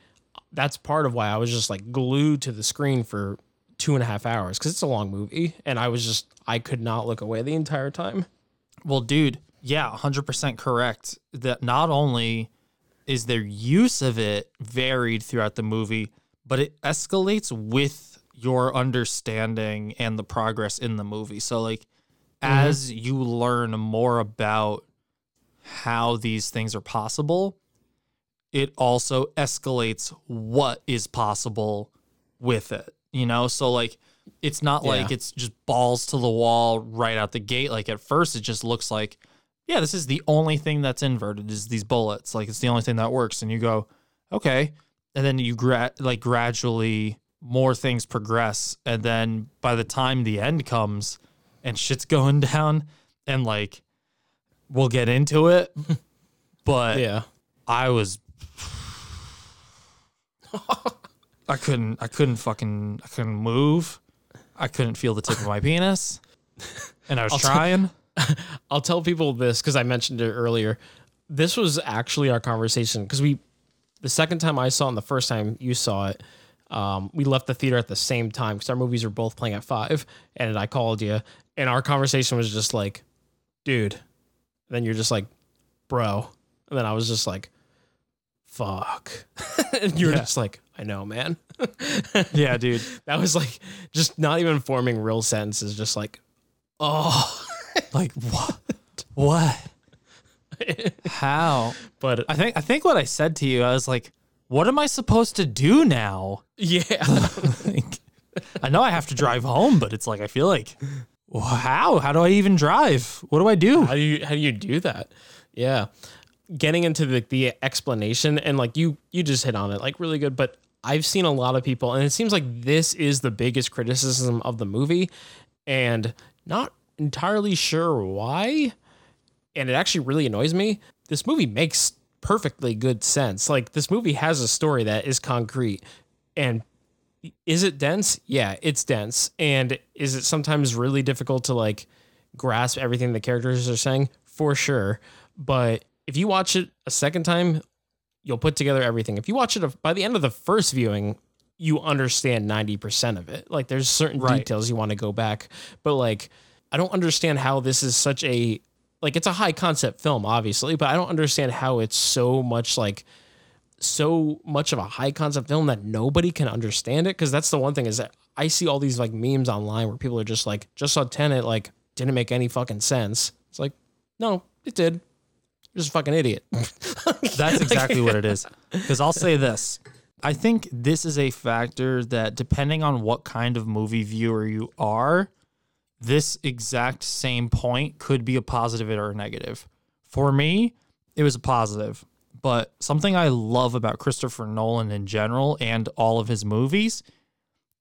that's 0.51 0.77
part 0.77 1.05
of 1.05 1.13
why 1.13 1.29
I 1.29 1.37
was 1.37 1.51
just 1.51 1.69
like 1.69 1.91
glued 1.91 2.41
to 2.43 2.51
the 2.51 2.63
screen 2.63 3.03
for 3.03 3.37
two 3.77 3.95
and 3.95 4.03
a 4.03 4.05
half 4.05 4.25
hours 4.25 4.57
because 4.57 4.71
it's 4.71 4.81
a 4.81 4.87
long 4.87 5.09
movie, 5.11 5.55
and 5.65 5.79
I 5.79 5.87
was 5.87 6.05
just 6.05 6.27
I 6.47 6.59
could 6.59 6.81
not 6.81 7.07
look 7.07 7.21
away 7.21 7.41
the 7.41 7.53
entire 7.53 7.91
time. 7.91 8.25
Well, 8.85 9.01
dude, 9.01 9.39
yeah, 9.61 9.89
hundred 9.89 10.23
percent 10.23 10.57
correct. 10.57 11.17
That 11.33 11.63
not 11.63 11.89
only 11.89 12.49
is 13.07 13.25
their 13.25 13.41
use 13.41 14.01
of 14.01 14.19
it 14.19 14.51
varied 14.59 15.23
throughout 15.23 15.55
the 15.55 15.63
movie, 15.63 16.09
but 16.45 16.59
it 16.59 16.79
escalates 16.81 17.51
with 17.51 18.19
your 18.33 18.75
understanding 18.75 19.93
and 19.99 20.17
the 20.17 20.23
progress 20.23 20.77
in 20.77 20.95
the 20.95 21.03
movie. 21.03 21.39
So 21.39 21.61
like 21.61 21.81
mm-hmm. 22.41 22.53
as 22.67 22.91
you 22.91 23.17
learn 23.17 23.71
more 23.71 24.19
about 24.19 24.85
how 25.63 26.17
these 26.17 26.49
things 26.49 26.75
are 26.75 26.81
possible, 26.81 27.57
it 28.51 28.73
also 28.77 29.27
escalates 29.37 30.15
what 30.27 30.81
is 30.87 31.07
possible 31.07 31.91
with 32.39 32.71
it. 32.71 32.93
You 33.11 33.25
know, 33.25 33.47
so 33.47 33.71
like 33.71 33.97
it's 34.41 34.61
not 34.61 34.83
yeah. 34.83 34.89
like 34.89 35.11
it's 35.11 35.31
just 35.31 35.51
balls 35.65 36.05
to 36.07 36.17
the 36.17 36.29
wall 36.29 36.79
right 36.79 37.17
out 37.17 37.31
the 37.31 37.39
gate. 37.39 37.71
Like 37.71 37.89
at 37.89 37.99
first, 37.99 38.35
it 38.35 38.41
just 38.41 38.63
looks 38.63 38.91
like, 38.91 39.17
yeah, 39.67 39.79
this 39.79 39.93
is 39.93 40.07
the 40.07 40.21
only 40.27 40.57
thing 40.57 40.81
that's 40.81 41.03
inverted 41.03 41.49
is 41.49 41.67
these 41.67 41.83
bullets. 41.83 42.35
Like 42.35 42.47
it's 42.47 42.59
the 42.59 42.67
only 42.69 42.81
thing 42.81 42.97
that 42.97 43.11
works. 43.11 43.41
And 43.41 43.51
you 43.51 43.59
go, 43.59 43.87
okay, 44.31 44.73
and 45.15 45.25
then 45.25 45.39
you 45.39 45.55
gra- 45.55 45.91
like 45.99 46.19
gradually 46.19 47.17
more 47.41 47.73
things 47.73 48.05
progress, 48.05 48.77
and 48.85 49.01
then 49.01 49.49
by 49.61 49.75
the 49.75 49.83
time 49.83 50.23
the 50.23 50.39
end 50.39 50.65
comes 50.65 51.19
and 51.63 51.77
shit's 51.77 52.05
going 52.05 52.41
down, 52.41 52.83
and 53.25 53.43
like 53.43 53.81
we'll 54.69 54.89
get 54.89 55.09
into 55.09 55.47
it. 55.47 55.73
But 56.65 56.99
Yeah. 56.99 57.23
I 57.67 57.89
was 57.89 58.19
I 61.49 61.57
couldn't 61.57 62.01
I 62.01 62.07
couldn't 62.07 62.37
fucking 62.37 63.01
I 63.03 63.07
couldn't 63.07 63.35
move. 63.35 63.99
I 64.55 64.67
couldn't 64.67 64.95
feel 64.95 65.13
the 65.13 65.21
tip 65.21 65.39
of 65.39 65.47
my 65.47 65.59
penis. 65.59 66.19
And 67.07 67.19
I 67.19 67.23
was 67.23 67.33
I'll 67.33 67.39
trying. 67.39 67.89
I'll 68.71 68.81
tell 68.81 69.01
people 69.01 69.33
this 69.33 69.61
because 69.61 69.75
I 69.75 69.83
mentioned 69.83 70.21
it 70.21 70.31
earlier. 70.31 70.77
This 71.29 71.55
was 71.55 71.79
actually 71.83 72.29
our 72.29 72.39
conversation 72.39 73.03
because 73.03 73.21
we, 73.21 73.39
the 74.01 74.09
second 74.09 74.39
time 74.39 74.59
I 74.59 74.69
saw 74.69 74.85
it 74.85 74.89
and 74.89 74.97
the 74.97 75.01
first 75.01 75.29
time 75.29 75.57
you 75.59 75.73
saw 75.73 76.07
it, 76.07 76.23
um, 76.71 77.09
we 77.13 77.23
left 77.23 77.47
the 77.47 77.53
theater 77.53 77.77
at 77.77 77.87
the 77.87 77.95
same 77.95 78.31
time 78.31 78.57
because 78.57 78.69
our 78.69 78.75
movies 78.75 79.03
were 79.03 79.09
both 79.09 79.35
playing 79.35 79.55
at 79.55 79.63
five. 79.63 80.05
And 80.35 80.57
I 80.57 80.67
called 80.67 81.01
you, 81.01 81.21
and 81.57 81.69
our 81.69 81.81
conversation 81.81 82.37
was 82.37 82.51
just 82.51 82.73
like, 82.73 83.03
dude. 83.63 83.93
And 83.93 84.01
then 84.69 84.83
you're 84.83 84.93
just 84.93 85.11
like, 85.11 85.25
bro. 85.87 86.29
And 86.69 86.77
then 86.77 86.85
I 86.85 86.93
was 86.93 87.07
just 87.07 87.25
like, 87.25 87.49
fuck. 88.59 89.11
and 89.81 89.99
you 89.99 90.07
were 90.07 90.11
Yeah. 90.13 90.19
just 90.19 90.37
like, 90.37 90.59
I 90.77 90.83
know, 90.83 91.05
man. 91.05 91.37
Yeah, 92.33 92.57
dude. 92.57 92.81
That 93.05 93.19
was 93.19 93.35
like 93.35 93.59
just 93.91 94.17
not 94.19 94.39
even 94.39 94.59
forming 94.59 94.99
real 94.99 95.21
sentences, 95.21 95.75
just 95.77 95.95
like, 95.97 96.19
oh. 96.79 97.45
Like 97.93 98.11
what? 98.13 98.57
What? 99.15 99.57
How? 101.07 101.73
But 101.99 102.25
I 102.29 102.35
think 102.35 102.57
I 102.57 102.61
think 102.61 102.83
what 102.85 102.97
I 102.97 103.03
said 103.05 103.35
to 103.37 103.47
you, 103.47 103.63
I 103.63 103.71
was 103.73 103.87
like, 103.87 104.11
what 104.47 104.67
am 104.67 104.77
I 104.79 104.87
supposed 104.87 105.35
to 105.37 105.45
do 105.45 105.85
now? 105.85 106.43
Yeah. 106.57 106.81
Like, 107.65 107.99
I 108.61 108.69
know 108.69 108.81
I 108.81 108.89
have 108.91 109.07
to 109.07 109.15
drive 109.15 109.43
home, 109.43 109.79
but 109.79 109.93
it's 109.93 110.07
like 110.07 110.21
I 110.21 110.27
feel 110.27 110.47
like 110.47 110.75
how? 111.33 111.99
How 111.99 112.11
do 112.11 112.19
I 112.19 112.29
even 112.29 112.55
drive? 112.55 113.23
What 113.29 113.39
do 113.39 113.47
I 113.47 113.55
do? 113.55 113.83
How 113.83 113.93
do 113.95 114.01
you 114.01 114.25
how 114.25 114.31
do 114.31 114.39
you 114.39 114.51
do 114.51 114.79
that? 114.81 115.11
Yeah. 115.53 115.85
Getting 116.57 116.83
into 116.83 117.05
the 117.05 117.25
the 117.29 117.53
explanation 117.61 118.39
and 118.39 118.57
like 118.57 118.75
you 118.75 118.97
you 119.11 119.23
just 119.23 119.43
hit 119.43 119.55
on 119.55 119.71
it 119.71 119.81
like 119.81 119.99
really 119.99 120.19
good, 120.19 120.35
but 120.35 120.57
I've 120.83 121.05
seen 121.05 121.25
a 121.25 121.31
lot 121.31 121.55
of 121.55 121.63
people 121.63 121.93
and 121.93 122.03
it 122.03 122.11
seems 122.11 122.31
like 122.31 122.43
this 122.61 122.93
is 122.93 123.21
the 123.21 123.31
biggest 123.31 123.71
criticism 123.71 124.41
of 124.43 124.57
the 124.57 124.65
movie 124.65 125.09
and 125.67 126.13
not 126.45 126.73
entirely 126.97 127.55
sure 127.55 128.03
why. 128.03 128.73
And 129.55 129.69
it 129.69 129.73
actually 129.73 130.01
really 130.01 130.25
annoys 130.25 130.53
me. 130.53 130.79
This 131.07 131.27
movie 131.27 131.45
makes 131.45 131.93
perfectly 132.21 132.75
good 132.75 133.03
sense. 133.03 133.49
Like 133.49 133.73
this 133.73 133.91
movie 133.91 134.13
has 134.13 134.41
a 134.41 134.47
story 134.47 134.83
that 134.85 135.05
is 135.05 135.19
concrete 135.19 135.83
and 136.35 136.63
is 137.45 137.63
it 137.63 137.77
dense? 137.77 138.19
Yeah, 138.25 138.55
it's 138.61 138.83
dense. 138.83 139.31
And 139.37 139.77
is 139.93 140.15
it 140.15 140.23
sometimes 140.23 140.75
really 140.75 141.03
difficult 141.03 141.45
to 141.45 141.53
like 141.53 141.87
grasp 142.37 142.77
everything 142.77 143.13
the 143.13 143.19
characters 143.19 143.69
are 143.69 143.77
saying? 143.77 144.09
For 144.25 144.55
sure. 144.55 144.99
But 145.37 145.85
if 146.09 146.17
you 146.17 146.27
watch 146.27 146.55
it 146.55 146.69
a 146.85 146.91
second 146.91 147.23
time, 147.23 147.61
you'll 148.23 148.37
put 148.37 148.55
together 148.55 148.81
everything. 148.81 149.17
If 149.17 149.27
you 149.27 149.35
watch 149.35 149.55
it 149.55 149.81
by 149.81 149.93
the 149.93 150.03
end 150.03 150.15
of 150.15 150.21
the 150.21 150.29
first 150.31 150.73
viewing, 150.73 151.17
you 151.57 151.79
understand 151.79 152.49
90% 152.49 153.17
of 153.17 153.29
it. 153.29 153.49
Like 153.51 153.67
there's 153.67 153.89
certain 153.89 154.19
Right. 154.19 154.37
details 154.39 154.69
you 154.69 154.75
want 154.75 154.89
to 154.89 154.95
go 154.95 155.11
back. 155.11 155.49
But 155.83 155.95
like 155.95 156.29
I 156.71 156.77
don't 156.77 156.91
understand 156.91 157.39
how 157.39 157.59
this 157.59 157.83
is 157.83 157.95
such 157.95 158.23
a 158.23 158.59
like 159.01 159.15
it's 159.15 159.27
a 159.27 159.33
high 159.33 159.51
concept 159.53 160.01
film 160.01 160.25
obviously, 160.25 160.75
but 160.75 160.89
I 160.89 160.93
don't 160.95 161.09
understand 161.09 161.51
how 161.51 161.79
it's 161.79 161.95
so 161.95 162.41
much 162.43 162.77
like 162.77 163.05
so 163.79 164.41
much 164.45 164.73
of 164.73 164.79
a 164.79 164.83
high 164.83 165.11
concept 165.11 165.47
film 165.47 165.67
that 165.67 165.83
nobody 165.83 166.31
can 166.31 166.47
understand 166.47 167.07
it 167.07 167.11
because 167.11 167.31
that's 167.31 167.49
the 167.49 167.57
one 167.59 167.73
thing 167.73 167.85
is 167.85 167.97
that 167.97 168.13
I 168.35 168.47
see 168.47 168.67
all 168.67 168.79
these 168.79 168.99
like 168.99 169.13
memes 169.13 169.47
online 169.47 169.87
where 169.87 169.97
people 169.97 170.19
are 170.19 170.25
just 170.25 170.45
like 170.45 170.67
just 170.75 170.93
saw 170.93 171.03
Tenet 171.03 171.45
like 171.45 171.71
didn't 171.95 172.13
make 172.13 172.31
any 172.31 172.47
fucking 172.47 172.81
sense. 172.81 173.31
It's 173.49 173.59
like 173.59 173.73
no, 174.19 174.43
it 174.65 174.75
did. 174.75 174.99
You're 175.79 175.83
just 175.83 175.91
a 175.91 175.93
fucking 175.93 176.13
idiot. 176.13 176.43
That's 176.51 177.61
exactly 177.61 178.01
what 178.01 178.17
it 178.17 178.25
is. 178.25 178.45
Because 178.69 178.99
I'll 178.99 179.13
say 179.13 179.37
this. 179.37 179.79
I 180.21 180.33
think 180.33 180.67
this 180.73 181.05
is 181.05 181.17
a 181.17 181.31
factor 181.31 182.03
that, 182.03 182.35
depending 182.35 182.83
on 182.83 182.99
what 182.99 183.23
kind 183.23 183.55
of 183.55 183.65
movie 183.65 184.03
viewer 184.03 184.45
you 184.45 184.73
are, 184.77 185.29
this 186.01 186.37
exact 186.43 187.01
same 187.01 187.47
point 187.47 187.97
could 187.97 188.25
be 188.25 188.35
a 188.35 188.41
positive 188.41 188.89
or 188.89 189.11
a 189.11 189.15
negative. 189.15 189.69
For 190.03 190.33
me, 190.33 190.75
it 191.15 191.23
was 191.23 191.35
a 191.35 191.39
positive. 191.39 192.03
But 192.41 192.73
something 192.81 193.15
I 193.15 193.29
love 193.29 193.73
about 193.73 193.99
Christopher 193.99 194.45
Nolan 194.45 194.91
in 194.91 195.05
general 195.05 195.57
and 195.61 195.87
all 195.95 196.19
of 196.19 196.27
his 196.27 196.43
movies 196.43 197.03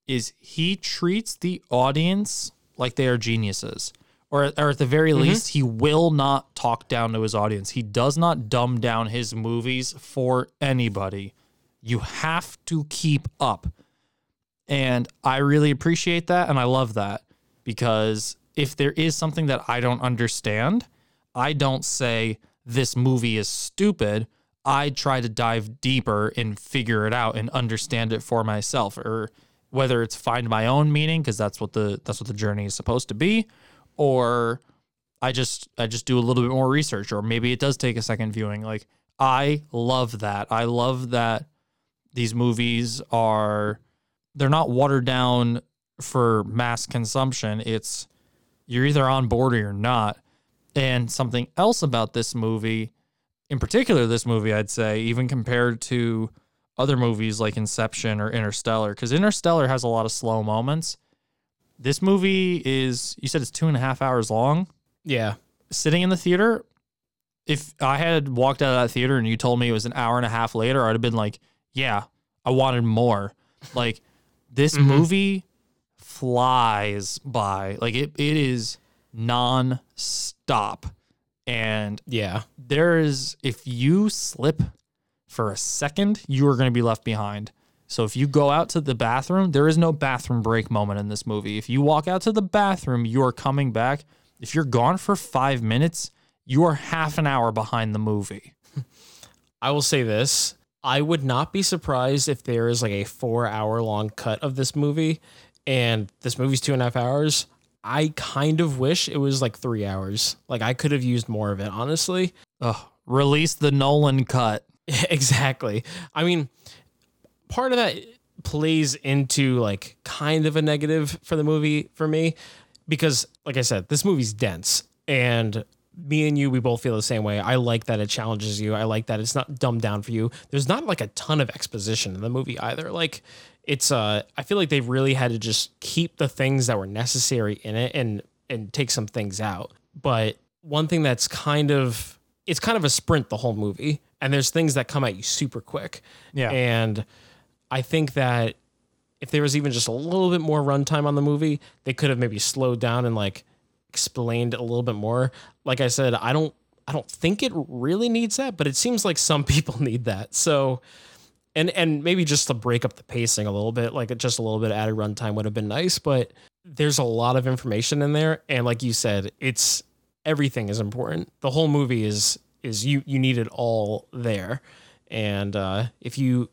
is 0.07 0.31
he 0.39 0.77
treats 0.77 1.35
the 1.35 1.61
audience 1.69 2.53
like 2.77 2.95
they 2.95 3.07
are 3.07 3.17
geniuses. 3.17 3.91
Or, 4.31 4.51
or 4.57 4.69
at 4.69 4.77
the 4.77 4.85
very 4.85 5.11
mm-hmm. 5.11 5.21
least, 5.21 5.49
he 5.49 5.63
will 5.63 6.11
not 6.11 6.53
talk 6.55 6.87
down 6.87 7.13
to 7.13 7.21
his 7.21 7.33
audience. 7.33 7.71
He 7.71 7.81
does 7.81 8.17
not 8.17 8.47
dumb 8.47 8.79
down 8.79 9.07
his 9.07 9.33
movies 9.33 9.93
for 9.97 10.47
anybody. 10.61 11.33
You 11.81 11.99
have 11.99 12.57
to 12.65 12.85
keep 12.89 13.27
up. 13.39 13.67
And 14.67 15.07
I 15.23 15.37
really 15.37 15.71
appreciate 15.71 16.27
that. 16.27 16.49
And 16.49 16.59
I 16.59 16.65
love 16.65 16.93
that 16.93 17.23
because 17.63 18.37
if 18.55 18.75
there 18.75 18.91
is 18.91 19.15
something 19.15 19.47
that 19.47 19.63
I 19.67 19.79
don't 19.79 20.01
understand, 20.01 20.85
I 21.33 21.53
don't 21.53 21.83
say 21.83 22.37
this 22.65 22.95
movie 22.95 23.37
is 23.37 23.49
stupid. 23.49 24.27
I 24.63 24.91
try 24.91 25.21
to 25.21 25.29
dive 25.29 25.81
deeper 25.81 26.31
and 26.37 26.59
figure 26.59 27.07
it 27.07 27.13
out 27.13 27.35
and 27.35 27.49
understand 27.49 28.13
it 28.13 28.21
for 28.21 28.43
myself 28.43 28.97
or 28.97 29.29
whether 29.71 30.03
it's 30.03 30.15
find 30.15 30.49
my 30.49 30.67
own 30.67 30.91
meaning 30.91 31.21
because 31.21 31.37
that's 31.37 31.61
what 31.61 31.73
the 31.73 31.99
that's 32.03 32.19
what 32.19 32.27
the 32.27 32.33
journey 32.33 32.65
is 32.65 32.75
supposed 32.75 33.07
to 33.07 33.13
be 33.13 33.47
or 33.99 34.61
I 35.21 35.33
just 35.33 35.67
I 35.77 35.85
just 35.85 36.05
do 36.05 36.17
a 36.17 36.21
little 36.21 36.41
bit 36.41 36.51
more 36.51 36.69
research 36.69 37.11
or 37.11 37.21
maybe 37.21 37.51
it 37.51 37.59
does 37.59 37.75
take 37.77 37.97
a 37.97 38.01
second 38.01 38.31
viewing 38.31 38.63
like 38.63 38.87
I 39.19 39.63
love 39.73 40.19
that. 40.19 40.47
I 40.49 40.63
love 40.63 41.11
that 41.11 41.45
these 42.13 42.33
movies 42.33 43.01
are 43.11 43.79
they're 44.33 44.49
not 44.49 44.69
watered 44.69 45.03
down 45.03 45.61
for 45.99 46.45
mass 46.45 46.85
consumption. 46.85 47.61
It's 47.65 48.07
you're 48.65 48.85
either 48.85 49.07
on 49.07 49.27
board 49.27 49.53
or 49.53 49.57
you're 49.57 49.73
not. 49.73 50.17
And 50.75 51.11
something 51.11 51.47
else 51.57 51.83
about 51.83 52.13
this 52.13 52.33
movie, 52.33 52.93
in 53.49 53.59
particular 53.59 54.07
this 54.07 54.25
movie 54.25 54.53
I'd 54.53 54.69
say 54.69 55.01
even 55.01 55.27
compared 55.27 55.81
to 55.81 56.29
other 56.77 56.95
movies 56.95 57.41
like 57.41 57.57
Inception 57.57 58.21
or 58.21 58.31
Interstellar, 58.31 58.91
because 58.91 59.11
Interstellar 59.11 59.67
has 59.67 59.83
a 59.83 59.89
lot 59.89 60.05
of 60.05 60.13
slow 60.13 60.41
moments. 60.41 60.95
This 61.79 62.01
movie 62.01 62.61
is, 62.65 63.15
you 63.21 63.27
said 63.29 63.41
it's 63.41 63.51
two 63.51 63.67
and 63.67 63.77
a 63.77 63.79
half 63.79 64.01
hours 64.01 64.29
long. 64.29 64.67
Yeah. 65.05 65.35
Sitting 65.71 66.01
in 66.01 66.09
the 66.09 66.17
theater, 66.17 66.65
if 67.47 67.73
I 67.81 67.97
had 67.97 68.27
walked 68.27 68.61
out 68.61 68.73
of 68.75 68.81
that 68.87 68.93
theater 68.93 69.17
and 69.17 69.25
you 69.27 69.37
told 69.37 69.59
me 69.59 69.69
it 69.69 69.71
was 69.71 69.85
an 69.85 69.93
hour 69.95 70.17
and 70.17 70.25
a 70.25 70.29
half 70.29 70.53
later, 70.55 70.85
I'd 70.85 70.91
have 70.93 71.01
been 71.01 71.13
like, 71.13 71.39
yeah, 71.73 72.03
I 72.45 72.51
wanted 72.51 72.83
more. 72.83 73.33
Like, 73.73 73.99
this 74.51 74.75
Mhm. 74.75 74.85
movie 74.85 75.45
flies 75.97 77.17
by. 77.19 77.77
Like, 77.81 77.95
it, 77.95 78.11
it 78.17 78.37
is 78.37 78.77
non 79.13 79.79
stop. 79.95 80.85
And 81.47 82.01
yeah, 82.05 82.43
there 82.57 82.99
is, 82.99 83.35
if 83.43 83.65
you 83.65 84.09
slip 84.09 84.61
for 85.27 85.51
a 85.51 85.57
second, 85.57 86.21
you 86.27 86.47
are 86.47 86.55
going 86.55 86.67
to 86.67 86.71
be 86.73 86.81
left 86.81 87.03
behind. 87.03 87.51
So 87.89 88.03
if 88.03 88.15
you 88.15 88.27
go 88.27 88.51
out 88.51 88.69
to 88.69 88.81
the 88.81 88.93
bathroom, 88.93 89.51
there 89.51 89.67
is 89.67 89.77
no 89.77 89.91
bathroom 89.91 90.43
break 90.43 90.69
moment 90.69 90.99
in 90.99 91.09
this 91.09 91.25
movie. 91.25 91.57
If 91.57 91.69
you 91.69 91.81
walk 91.81 92.07
out 92.07 92.21
to 92.21 92.31
the 92.31 92.41
bathroom, 92.41 93.03
you 93.03 93.23
are 93.23 93.31
coming 93.31 93.71
back. 93.71 94.05
If 94.39 94.53
you're 94.53 94.63
gone 94.63 94.97
for 94.97 95.15
five 95.15 95.63
minutes, 95.63 96.11
you 96.45 96.63
are 96.65 96.75
half 96.75 97.17
an 97.17 97.25
hour 97.25 97.51
behind 97.51 97.95
the 97.95 97.99
movie. 97.99 98.53
I 99.61 99.71
will 99.71 99.81
say 99.81 100.03
this. 100.03 100.53
I 100.83 101.01
would 101.01 101.23
not 101.23 101.51
be 101.51 101.63
surprised 101.63 102.29
if 102.29 102.43
there 102.43 102.69
is 102.69 102.83
like 102.83 102.91
a 102.91 103.05
four 103.05 103.47
hour 103.47 103.81
long 103.81 104.11
cut 104.11 104.43
of 104.43 104.55
this 104.55 104.75
movie 104.75 105.19
and 105.65 106.11
this 106.21 106.37
movie's 106.37 106.61
two 106.61 106.73
and 106.73 106.81
a 106.83 106.85
half 106.85 106.95
hours. 106.95 107.47
I 107.83 108.13
kind 108.15 108.61
of 108.61 108.77
wish 108.77 109.09
it 109.09 109.17
was 109.17 109.41
like 109.41 109.57
three 109.57 109.83
hours. 109.83 110.35
Like 110.47 110.61
I 110.61 110.75
could 110.75 110.91
have 110.91 111.03
used 111.03 111.27
more 111.27 111.51
of 111.51 111.59
it, 111.59 111.69
honestly. 111.69 112.35
Ugh, 112.61 112.77
release 113.07 113.55
the 113.55 113.71
Nolan 113.71 114.25
cut. 114.25 114.63
exactly. 115.09 115.83
I 116.13 116.23
mean, 116.23 116.49
part 117.49 117.73
of 117.73 117.77
that 117.77 117.95
plays 118.43 118.95
into 118.95 119.59
like 119.59 119.97
kind 120.05 120.45
of 120.45 120.55
a 120.55 120.61
negative 120.61 121.19
for 121.23 121.35
the 121.35 121.43
movie 121.43 121.89
for 121.93 122.07
me 122.07 122.35
because 122.87 123.27
like 123.45 123.57
I 123.57 123.61
said, 123.61 123.89
this 123.89 124.05
movie's 124.05 124.33
dense 124.33 124.83
and 125.07 125.65
me 125.97 126.27
and 126.27 126.37
you 126.37 126.49
we 126.49 126.59
both 126.59 126.81
feel 126.81 126.95
the 126.95 127.01
same 127.01 127.23
way. 127.23 127.39
I 127.39 127.55
like 127.55 127.85
that 127.85 127.99
it 127.99 128.09
challenges 128.09 128.61
you. 128.61 128.73
I 128.73 128.83
like 128.83 129.07
that 129.07 129.19
it's 129.19 129.35
not 129.35 129.59
dumbed 129.59 129.81
down 129.81 130.01
for 130.01 130.11
you. 130.11 130.31
There's 130.49 130.69
not 130.69 130.85
like 130.85 131.01
a 131.01 131.07
ton 131.07 131.41
of 131.41 131.49
exposition 131.49 132.15
in 132.15 132.21
the 132.21 132.29
movie 132.29 132.57
either. 132.59 132.91
Like 132.91 133.21
it's 133.63 133.91
uh 133.91 134.23
I 134.37 134.43
feel 134.43 134.57
like 134.57 134.69
they 134.69 134.81
really 134.81 135.13
had 135.13 135.31
to 135.31 135.39
just 135.39 135.77
keep 135.79 136.17
the 136.17 136.29
things 136.29 136.67
that 136.67 136.77
were 136.77 136.87
necessary 136.87 137.59
in 137.63 137.75
it 137.75 137.91
and 137.93 138.21
and 138.49 138.71
take 138.71 138.91
some 138.91 139.07
things 139.07 139.41
out. 139.41 139.71
But 139.99 140.37
one 140.61 140.87
thing 140.87 141.03
that's 141.03 141.27
kind 141.27 141.71
of 141.71 142.17
it's 142.45 142.59
kind 142.59 142.77
of 142.77 142.83
a 142.83 142.89
sprint 142.89 143.29
the 143.29 143.37
whole 143.37 143.55
movie 143.55 144.01
and 144.21 144.33
there's 144.33 144.49
things 144.49 144.73
that 144.73 144.87
come 144.87 145.03
at 145.03 145.15
you 145.15 145.23
super 145.23 145.61
quick. 145.61 146.01
Yeah. 146.33 146.51
And 146.51 147.05
I 147.71 147.81
think 147.81 148.13
that 148.13 148.55
if 149.21 149.31
there 149.31 149.41
was 149.41 149.55
even 149.55 149.71
just 149.71 149.87
a 149.87 149.91
little 149.91 150.29
bit 150.29 150.41
more 150.41 150.61
runtime 150.61 151.05
on 151.05 151.15
the 151.15 151.21
movie, 151.21 151.59
they 151.83 151.93
could 151.93 152.09
have 152.09 152.19
maybe 152.19 152.39
slowed 152.39 152.79
down 152.79 153.05
and 153.05 153.15
like 153.15 153.43
explained 153.89 154.53
a 154.53 154.61
little 154.61 154.83
bit 154.83 154.95
more. 154.95 155.31
Like 155.65 155.81
I 155.81 155.87
said, 155.87 156.13
I 156.13 156.33
don't 156.33 156.53
I 156.87 156.91
don't 156.91 157.09
think 157.09 157.43
it 157.43 157.51
really 157.53 158.09
needs 158.09 158.37
that, 158.37 158.57
but 158.57 158.65
it 158.65 158.75
seems 158.75 159.05
like 159.05 159.17
some 159.17 159.43
people 159.45 159.81
need 159.81 160.05
that. 160.05 160.33
So, 160.33 160.81
and 161.55 161.69
and 161.71 162.03
maybe 162.03 162.25
just 162.25 162.47
to 162.47 162.53
break 162.53 162.85
up 162.85 162.95
the 162.95 163.03
pacing 163.03 163.47
a 163.47 163.51
little 163.51 163.71
bit, 163.71 163.93
like 163.93 164.15
just 164.17 164.39
a 164.39 164.41
little 164.41 164.59
bit 164.59 164.71
added 164.71 164.95
runtime 164.95 165.35
would 165.35 165.45
have 165.45 165.53
been 165.53 165.67
nice. 165.67 165.99
But 165.99 166.33
there's 166.65 166.97
a 166.97 167.03
lot 167.03 167.35
of 167.35 167.47
information 167.47 168.01
in 168.01 168.13
there, 168.13 168.43
and 168.49 168.65
like 168.65 168.83
you 168.83 168.93
said, 168.93 169.31
it's 169.39 169.83
everything 170.25 170.69
is 170.69 170.79
important. 170.79 171.31
The 171.41 171.49
whole 171.49 171.67
movie 171.67 172.05
is 172.05 172.39
is 172.63 172.85
you 172.85 173.03
you 173.05 173.19
need 173.19 173.37
it 173.37 173.47
all 173.49 174.07
there, 174.11 174.61
and 175.09 175.55
uh, 175.55 175.85
if 176.01 176.17
you 176.17 176.49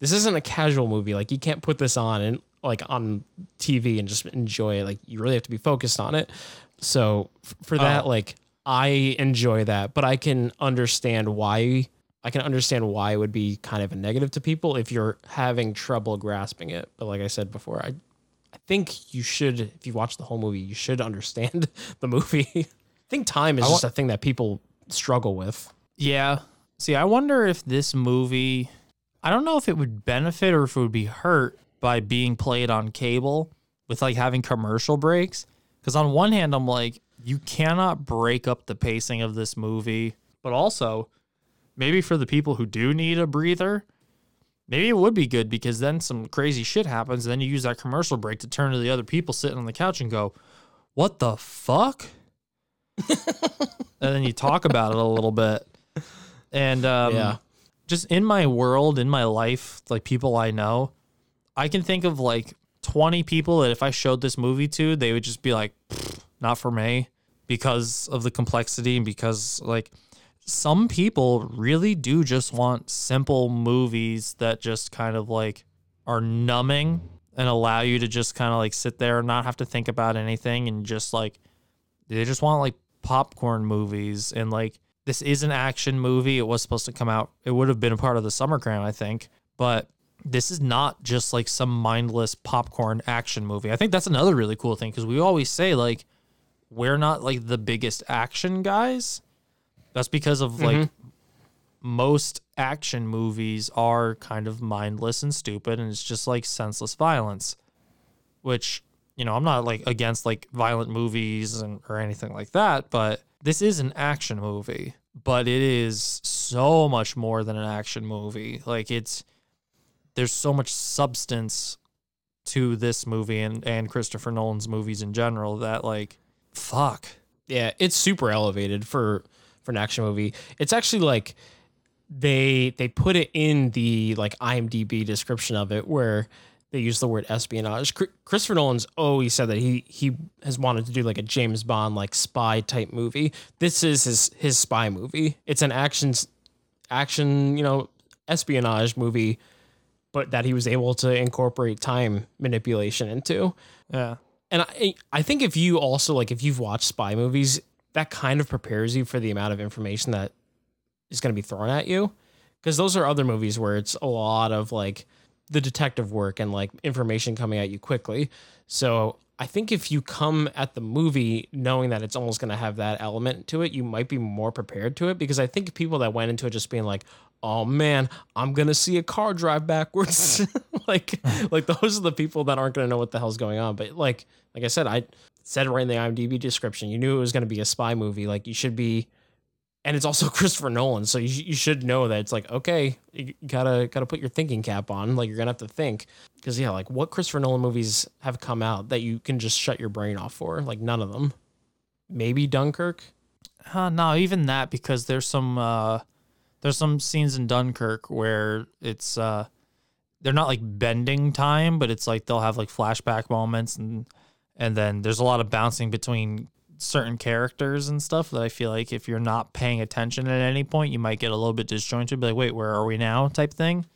this 0.00 0.12
isn't 0.12 0.34
a 0.36 0.40
casual 0.40 0.88
movie, 0.88 1.14
like 1.14 1.30
you 1.30 1.38
can't 1.38 1.62
put 1.62 1.78
this 1.78 1.96
on 1.96 2.20
and 2.22 2.42
like 2.62 2.82
on 2.88 3.24
TV 3.58 3.98
and 3.98 4.08
just 4.08 4.26
enjoy 4.26 4.80
it. 4.80 4.84
Like 4.84 4.98
you 5.06 5.20
really 5.20 5.34
have 5.34 5.42
to 5.44 5.50
be 5.50 5.56
focused 5.58 6.00
on 6.00 6.14
it. 6.14 6.30
So 6.80 7.30
for 7.62 7.78
that, 7.78 8.04
Oh. 8.04 8.08
like 8.08 8.34
I 8.64 9.16
enjoy 9.18 9.64
that, 9.64 9.94
but 9.94 10.04
I 10.04 10.16
can 10.16 10.52
understand 10.60 11.28
why. 11.28 11.88
I 12.24 12.30
can 12.30 12.40
understand 12.42 12.88
why 12.88 13.12
it 13.12 13.16
would 13.18 13.30
be 13.30 13.56
kind 13.62 13.84
of 13.84 13.92
a 13.92 13.94
negative 13.94 14.32
to 14.32 14.40
people 14.40 14.74
if 14.76 14.90
you're 14.90 15.16
having 15.28 15.72
trouble 15.74 16.16
grasping 16.16 16.70
it. 16.70 16.90
But 16.96 17.06
like 17.06 17.20
I 17.20 17.28
said 17.28 17.52
before, 17.52 17.80
I 17.84 17.94
I 18.52 18.58
think 18.66 19.14
you 19.14 19.22
should, 19.22 19.60
if 19.60 19.86
you 19.86 19.92
watch 19.92 20.16
the 20.16 20.24
whole 20.24 20.38
movie, 20.38 20.58
you 20.58 20.74
should 20.74 21.00
understand 21.00 21.68
the 22.00 22.08
movie. 22.08 22.48
I 22.56 22.66
think 23.08 23.26
time 23.28 23.58
is 23.58 23.64
I 23.64 23.68
wa- 23.68 23.74
just 23.74 23.84
a 23.84 23.90
thing 23.90 24.08
that 24.08 24.20
people 24.22 24.60
struggle 24.88 25.36
with. 25.36 25.72
Yeah. 25.96 26.40
See, 26.78 26.96
I 26.96 27.04
wonder 27.04 27.46
if 27.46 27.64
this 27.64 27.94
movie, 27.94 28.70
I 29.22 29.30
don't 29.30 29.44
know 29.44 29.56
if 29.56 29.68
it 29.68 29.76
would 29.76 30.04
benefit 30.04 30.54
or 30.54 30.64
if 30.64 30.76
it 30.76 30.80
would 30.80 30.92
be 30.92 31.06
hurt 31.06 31.58
by 31.80 32.00
being 32.00 32.36
played 32.36 32.70
on 32.70 32.90
cable 32.90 33.52
with 33.88 34.02
like 34.02 34.16
having 34.16 34.42
commercial 34.42 34.96
breaks. 34.96 35.46
Because 35.80 35.96
on 35.96 36.12
one 36.12 36.32
hand, 36.32 36.54
I'm 36.54 36.66
like, 36.66 37.00
you 37.22 37.38
cannot 37.38 38.04
break 38.04 38.48
up 38.48 38.66
the 38.66 38.74
pacing 38.74 39.22
of 39.22 39.34
this 39.34 39.56
movie. 39.56 40.14
But 40.42 40.52
also, 40.52 41.08
maybe 41.76 42.00
for 42.00 42.16
the 42.16 42.26
people 42.26 42.56
who 42.56 42.66
do 42.66 42.92
need 42.94 43.18
a 43.18 43.26
breather, 43.26 43.84
maybe 44.68 44.88
it 44.88 44.96
would 44.96 45.14
be 45.14 45.26
good 45.26 45.48
because 45.48 45.80
then 45.80 46.00
some 46.00 46.26
crazy 46.26 46.62
shit 46.62 46.86
happens. 46.86 47.26
And 47.26 47.32
then 47.32 47.40
you 47.40 47.48
use 47.48 47.62
that 47.64 47.78
commercial 47.78 48.16
break 48.16 48.40
to 48.40 48.48
turn 48.48 48.72
to 48.72 48.78
the 48.78 48.90
other 48.90 49.04
people 49.04 49.32
sitting 49.32 49.58
on 49.58 49.66
the 49.66 49.72
couch 49.72 50.00
and 50.00 50.10
go, 50.10 50.34
what 50.94 51.18
the 51.18 51.36
fuck? 51.36 52.06
and 53.08 53.18
then 54.00 54.22
you 54.22 54.32
talk 54.32 54.64
about 54.64 54.92
it 54.92 54.98
a 54.98 55.04
little 55.04 55.32
bit. 55.32 55.66
And 56.52 56.84
um, 56.84 57.14
Yeah. 57.14 57.36
Just 57.86 58.06
in 58.06 58.24
my 58.24 58.46
world, 58.46 58.98
in 58.98 59.08
my 59.08 59.24
life, 59.24 59.80
like 59.88 60.04
people 60.04 60.36
I 60.36 60.50
know, 60.50 60.92
I 61.56 61.68
can 61.68 61.82
think 61.82 62.04
of 62.04 62.18
like 62.20 62.54
20 62.82 63.22
people 63.22 63.60
that 63.60 63.70
if 63.70 63.82
I 63.82 63.90
showed 63.90 64.20
this 64.20 64.36
movie 64.36 64.68
to, 64.68 64.96
they 64.96 65.12
would 65.12 65.24
just 65.24 65.42
be 65.42 65.54
like, 65.54 65.74
not 66.40 66.58
for 66.58 66.70
me 66.70 67.08
because 67.46 68.08
of 68.08 68.22
the 68.22 68.30
complexity 68.30 68.96
and 68.96 69.04
because 69.04 69.60
like 69.62 69.90
some 70.44 70.88
people 70.88 71.50
really 71.56 71.94
do 71.94 72.22
just 72.24 72.52
want 72.52 72.90
simple 72.90 73.48
movies 73.48 74.34
that 74.38 74.60
just 74.60 74.92
kind 74.92 75.16
of 75.16 75.28
like 75.28 75.64
are 76.06 76.20
numbing 76.20 77.00
and 77.36 77.48
allow 77.48 77.80
you 77.80 77.98
to 77.98 78.08
just 78.08 78.34
kind 78.34 78.52
of 78.52 78.58
like 78.58 78.72
sit 78.72 78.98
there 78.98 79.18
and 79.18 79.26
not 79.26 79.44
have 79.44 79.56
to 79.56 79.64
think 79.64 79.88
about 79.88 80.16
anything 80.16 80.68
and 80.68 80.86
just 80.86 81.12
like 81.12 81.38
they 82.08 82.24
just 82.24 82.42
want 82.42 82.60
like 82.60 82.74
popcorn 83.02 83.64
movies 83.64 84.32
and 84.32 84.50
like 84.50 84.78
this 85.06 85.22
is 85.22 85.42
an 85.42 85.52
action 85.52 85.98
movie. 85.98 86.36
It 86.36 86.46
was 86.46 86.60
supposed 86.60 86.84
to 86.86 86.92
come 86.92 87.08
out. 87.08 87.30
It 87.44 87.52
would 87.52 87.68
have 87.68 87.80
been 87.80 87.92
a 87.92 87.96
part 87.96 88.16
of 88.16 88.24
the 88.24 88.30
summer 88.30 88.58
cram, 88.58 88.82
I 88.82 88.92
think. 88.92 89.28
But 89.56 89.88
this 90.24 90.50
is 90.50 90.60
not 90.60 91.02
just 91.02 91.32
like 91.32 91.48
some 91.48 91.70
mindless 91.70 92.34
popcorn 92.34 93.00
action 93.06 93.46
movie. 93.46 93.70
I 93.70 93.76
think 93.76 93.92
that's 93.92 94.08
another 94.08 94.34
really 94.34 94.56
cool 94.56 94.74
thing 94.76 94.90
because 94.90 95.06
we 95.06 95.20
always 95.20 95.48
say 95.48 95.74
like 95.74 96.04
we're 96.70 96.98
not 96.98 97.22
like 97.22 97.46
the 97.46 97.56
biggest 97.56 98.02
action 98.08 98.62
guys. 98.62 99.22
That's 99.92 100.08
because 100.08 100.40
of 100.40 100.60
like 100.60 100.76
mm-hmm. 100.76 101.08
most 101.80 102.42
action 102.58 103.06
movies 103.06 103.70
are 103.76 104.16
kind 104.16 104.48
of 104.48 104.60
mindless 104.60 105.22
and 105.22 105.34
stupid 105.34 105.78
and 105.78 105.90
it's 105.90 106.02
just 106.02 106.26
like 106.26 106.44
senseless 106.44 106.94
violence 106.94 107.56
which 108.40 108.82
you 109.14 109.24
know 109.24 109.34
i'm 109.34 109.44
not 109.44 109.64
like 109.64 109.82
against 109.86 110.24
like 110.24 110.48
violent 110.52 110.90
movies 110.90 111.60
and 111.60 111.80
or 111.88 111.98
anything 111.98 112.32
like 112.32 112.50
that 112.52 112.88
but 112.88 113.22
this 113.46 113.62
is 113.62 113.80
an 113.80 113.92
action 113.94 114.38
movie 114.40 114.94
but 115.24 115.46
it 115.48 115.62
is 115.62 116.20
so 116.24 116.88
much 116.88 117.16
more 117.16 117.44
than 117.44 117.56
an 117.56 117.66
action 117.66 118.04
movie 118.04 118.60
like 118.66 118.90
it's 118.90 119.24
there's 120.14 120.32
so 120.32 120.52
much 120.52 120.72
substance 120.72 121.78
to 122.44 122.76
this 122.76 123.06
movie 123.06 123.40
and 123.40 123.66
and 123.66 123.88
christopher 123.88 124.30
nolan's 124.30 124.68
movies 124.68 125.02
in 125.02 125.12
general 125.12 125.56
that 125.58 125.84
like 125.84 126.18
fuck 126.52 127.06
Yeah, 127.48 127.72
it's 127.78 127.96
super 127.96 128.30
elevated 128.30 128.86
for 128.86 129.24
for 129.62 129.70
an 129.72 129.76
action 129.76 130.04
movie. 130.04 130.34
It's 130.58 130.72
actually 130.72 131.02
like 131.02 131.34
they 132.08 132.74
they 132.78 132.88
put 132.88 133.16
it 133.16 133.30
in 133.34 133.70
the 133.70 134.14
like 134.16 134.38
IMDb 134.38 135.04
description 135.04 135.56
of 135.56 135.72
it 135.72 135.86
where 135.86 136.28
they 136.72 136.78
use 136.80 137.00
the 137.00 137.08
word 137.08 137.26
espionage. 137.28 137.94
Christopher 138.24 138.54
Nolan's 138.54 138.86
always 138.96 139.34
said 139.34 139.46
that 139.46 139.58
he 139.58 139.84
he 139.86 140.16
has 140.42 140.58
wanted 140.58 140.86
to 140.86 140.92
do 140.92 141.02
like 141.02 141.18
a 141.18 141.22
James 141.22 141.62
Bond 141.64 141.94
like 141.94 142.14
spy 142.14 142.60
type 142.60 142.92
movie. 142.92 143.32
This 143.58 143.82
is 143.82 144.04
his 144.04 144.30
his 144.36 144.58
spy 144.58 144.90
movie. 144.90 145.36
It's 145.46 145.62
an 145.62 145.72
action 145.72 146.12
action, 146.90 147.56
you 147.56 147.62
know, 147.62 147.90
espionage 148.28 148.96
movie 148.96 149.38
but 150.16 150.30
that 150.30 150.46
he 150.46 150.54
was 150.54 150.66
able 150.66 150.94
to 150.94 151.14
incorporate 151.14 151.78
time 151.78 152.26
manipulation 152.38 153.06
into. 153.06 153.54
yeah 153.92 154.16
And 154.50 154.62
I, 154.62 154.94
I 155.12 155.20
think 155.20 155.42
if 155.42 155.58
you 155.58 155.78
also 155.78 156.14
like 156.14 156.30
if 156.30 156.42
you've 156.42 156.58
watched 156.58 156.84
spy 156.84 157.14
movies, 157.14 157.60
that 157.92 158.08
kind 158.08 158.40
of 158.40 158.48
prepares 158.48 158.96
you 158.96 159.04
for 159.04 159.20
the 159.20 159.30
amount 159.30 159.52
of 159.52 159.60
information 159.60 160.12
that 160.12 160.32
is 161.10 161.20
going 161.20 161.34
to 161.34 161.36
be 161.36 161.42
thrown 161.42 161.68
at 161.68 161.86
you. 161.86 162.12
Because 162.62 162.78
those 162.78 162.96
are 162.96 163.04
other 163.04 163.24
movies 163.24 163.58
where 163.58 163.76
it's 163.76 163.94
a 164.00 164.06
lot 164.06 164.52
of 164.52 164.72
like 164.72 165.04
the 165.50 165.60
detective 165.60 166.12
work 166.12 166.40
and 166.40 166.52
like 166.52 166.70
information 166.82 167.36
coming 167.36 167.58
at 167.58 167.70
you 167.70 167.78
quickly. 167.78 168.30
So 168.66 169.16
I 169.38 169.46
think 169.46 169.70
if 169.70 169.90
you 169.90 170.00
come 170.00 170.48
at 170.56 170.74
the 170.74 170.80
movie 170.80 171.48
knowing 171.52 171.90
that 171.90 172.02
it's 172.02 172.16
almost 172.16 172.40
going 172.40 172.48
to 172.48 172.56
have 172.56 172.76
that 172.76 173.00
element 173.00 173.46
to 173.48 173.62
it, 173.62 173.72
you 173.72 173.84
might 173.84 174.08
be 174.08 174.18
more 174.18 174.50
prepared 174.50 174.96
to 174.96 175.08
it. 175.08 175.18
Because 175.18 175.38
I 175.38 175.46
think 175.46 175.74
people 175.74 175.98
that 175.98 176.14
went 176.14 176.30
into 176.30 176.46
it 176.46 176.50
just 176.50 176.70
being 176.70 176.84
like, 176.84 177.04
"Oh 177.42 177.64
man, 177.64 178.08
I'm 178.34 178.54
gonna 178.54 178.74
see 178.74 178.96
a 178.96 179.02
car 179.02 179.34
drive 179.34 179.66
backwards," 179.66 180.40
like 180.86 181.20
like 181.50 181.66
those 181.66 181.98
are 181.98 182.02
the 182.02 182.12
people 182.12 182.44
that 182.44 182.58
aren't 182.58 182.74
gonna 182.74 182.88
know 182.88 182.96
what 182.96 183.10
the 183.10 183.18
hell's 183.18 183.36
going 183.36 183.58
on. 183.58 183.76
But 183.76 183.92
like 183.92 184.26
like 184.54 184.64
I 184.64 184.68
said, 184.68 184.86
I 184.86 185.04
said 185.42 185.66
it 185.66 185.70
right 185.70 185.82
in 185.82 185.88
the 185.88 185.94
IMDb 185.94 186.40
description. 186.40 186.88
You 186.88 186.98
knew 186.98 187.16
it 187.16 187.20
was 187.20 187.32
gonna 187.32 187.46
be 187.46 187.60
a 187.60 187.66
spy 187.66 187.94
movie. 187.94 188.26
Like 188.26 188.46
you 188.46 188.54
should 188.54 188.74
be 188.74 189.06
and 189.86 189.96
it's 189.96 190.04
also 190.04 190.28
Christopher 190.30 190.68
Nolan, 190.68 191.06
so 191.06 191.18
you, 191.18 191.28
you 191.28 191.54
should 191.54 191.84
know 191.84 192.08
that 192.08 192.18
it's 192.18 192.32
like 192.32 192.50
okay, 192.50 192.98
you 193.12 193.32
gotta 193.46 193.88
gotta 193.90 194.04
put 194.04 194.18
your 194.18 194.28
thinking 194.28 194.62
cap 194.62 194.90
on. 194.90 195.16
Like 195.16 195.28
you're 195.28 195.38
gonna 195.38 195.50
have 195.50 195.56
to 195.58 195.68
think 195.68 196.06
because 196.34 196.60
yeah, 196.60 196.70
like 196.70 196.90
what 196.90 197.10
Christopher 197.10 197.40
Nolan 197.40 197.62
movies 197.62 198.06
have 198.18 198.40
come 198.40 198.62
out 198.62 198.90
that 198.90 199.00
you 199.00 199.20
can 199.20 199.38
just 199.38 199.58
shut 199.58 199.80
your 199.80 199.88
brain 199.88 200.18
off 200.18 200.34
for? 200.34 200.60
Like 200.60 200.80
none 200.80 201.00
of 201.00 201.12
them. 201.12 201.32
Maybe 202.10 202.46
Dunkirk. 202.46 203.02
Uh, 203.72 203.88
no, 203.88 204.14
even 204.14 204.46
that 204.46 204.70
because 204.70 205.06
there's 205.06 205.26
some 205.26 205.56
uh, 205.56 206.00
there's 206.60 206.76
some 206.76 206.98
scenes 206.98 207.36
in 207.36 207.46
Dunkirk 207.46 208.10
where 208.10 208.66
it's 208.82 209.16
uh, 209.16 209.46
they're 210.20 210.32
not 210.32 210.48
like 210.48 210.60
bending 210.62 211.32
time, 211.32 211.78
but 211.78 211.90
it's 211.90 212.08
like 212.08 212.26
they'll 212.26 212.40
have 212.40 212.56
like 212.56 212.68
flashback 212.68 213.30
moments 213.30 213.76
and 213.76 214.06
and 214.56 214.76
then 214.76 215.02
there's 215.02 215.20
a 215.20 215.24
lot 215.24 215.38
of 215.38 215.48
bouncing 215.48 215.90
between 215.90 216.48
certain 216.78 217.16
characters 217.18 217.88
and 217.88 218.02
stuff 218.02 218.30
that 218.30 218.40
I 218.42 218.48
feel 218.48 218.70
like 218.70 218.92
if 218.92 219.08
you're 219.08 219.18
not 219.20 219.52
paying 219.52 219.80
attention 219.80 220.26
at 220.28 220.40
any 220.40 220.64
point, 220.64 220.92
you 220.92 220.98
might 220.98 221.18
get 221.18 221.30
a 221.32 221.36
little 221.36 221.52
bit 221.52 221.66
disjointed, 221.68 222.20
be 222.20 222.26
like, 222.28 222.36
wait, 222.36 222.54
where 222.54 222.70
are 222.74 222.84
we 222.84 222.96
now? 222.96 223.28
type 223.28 223.52
thing. 223.54 223.86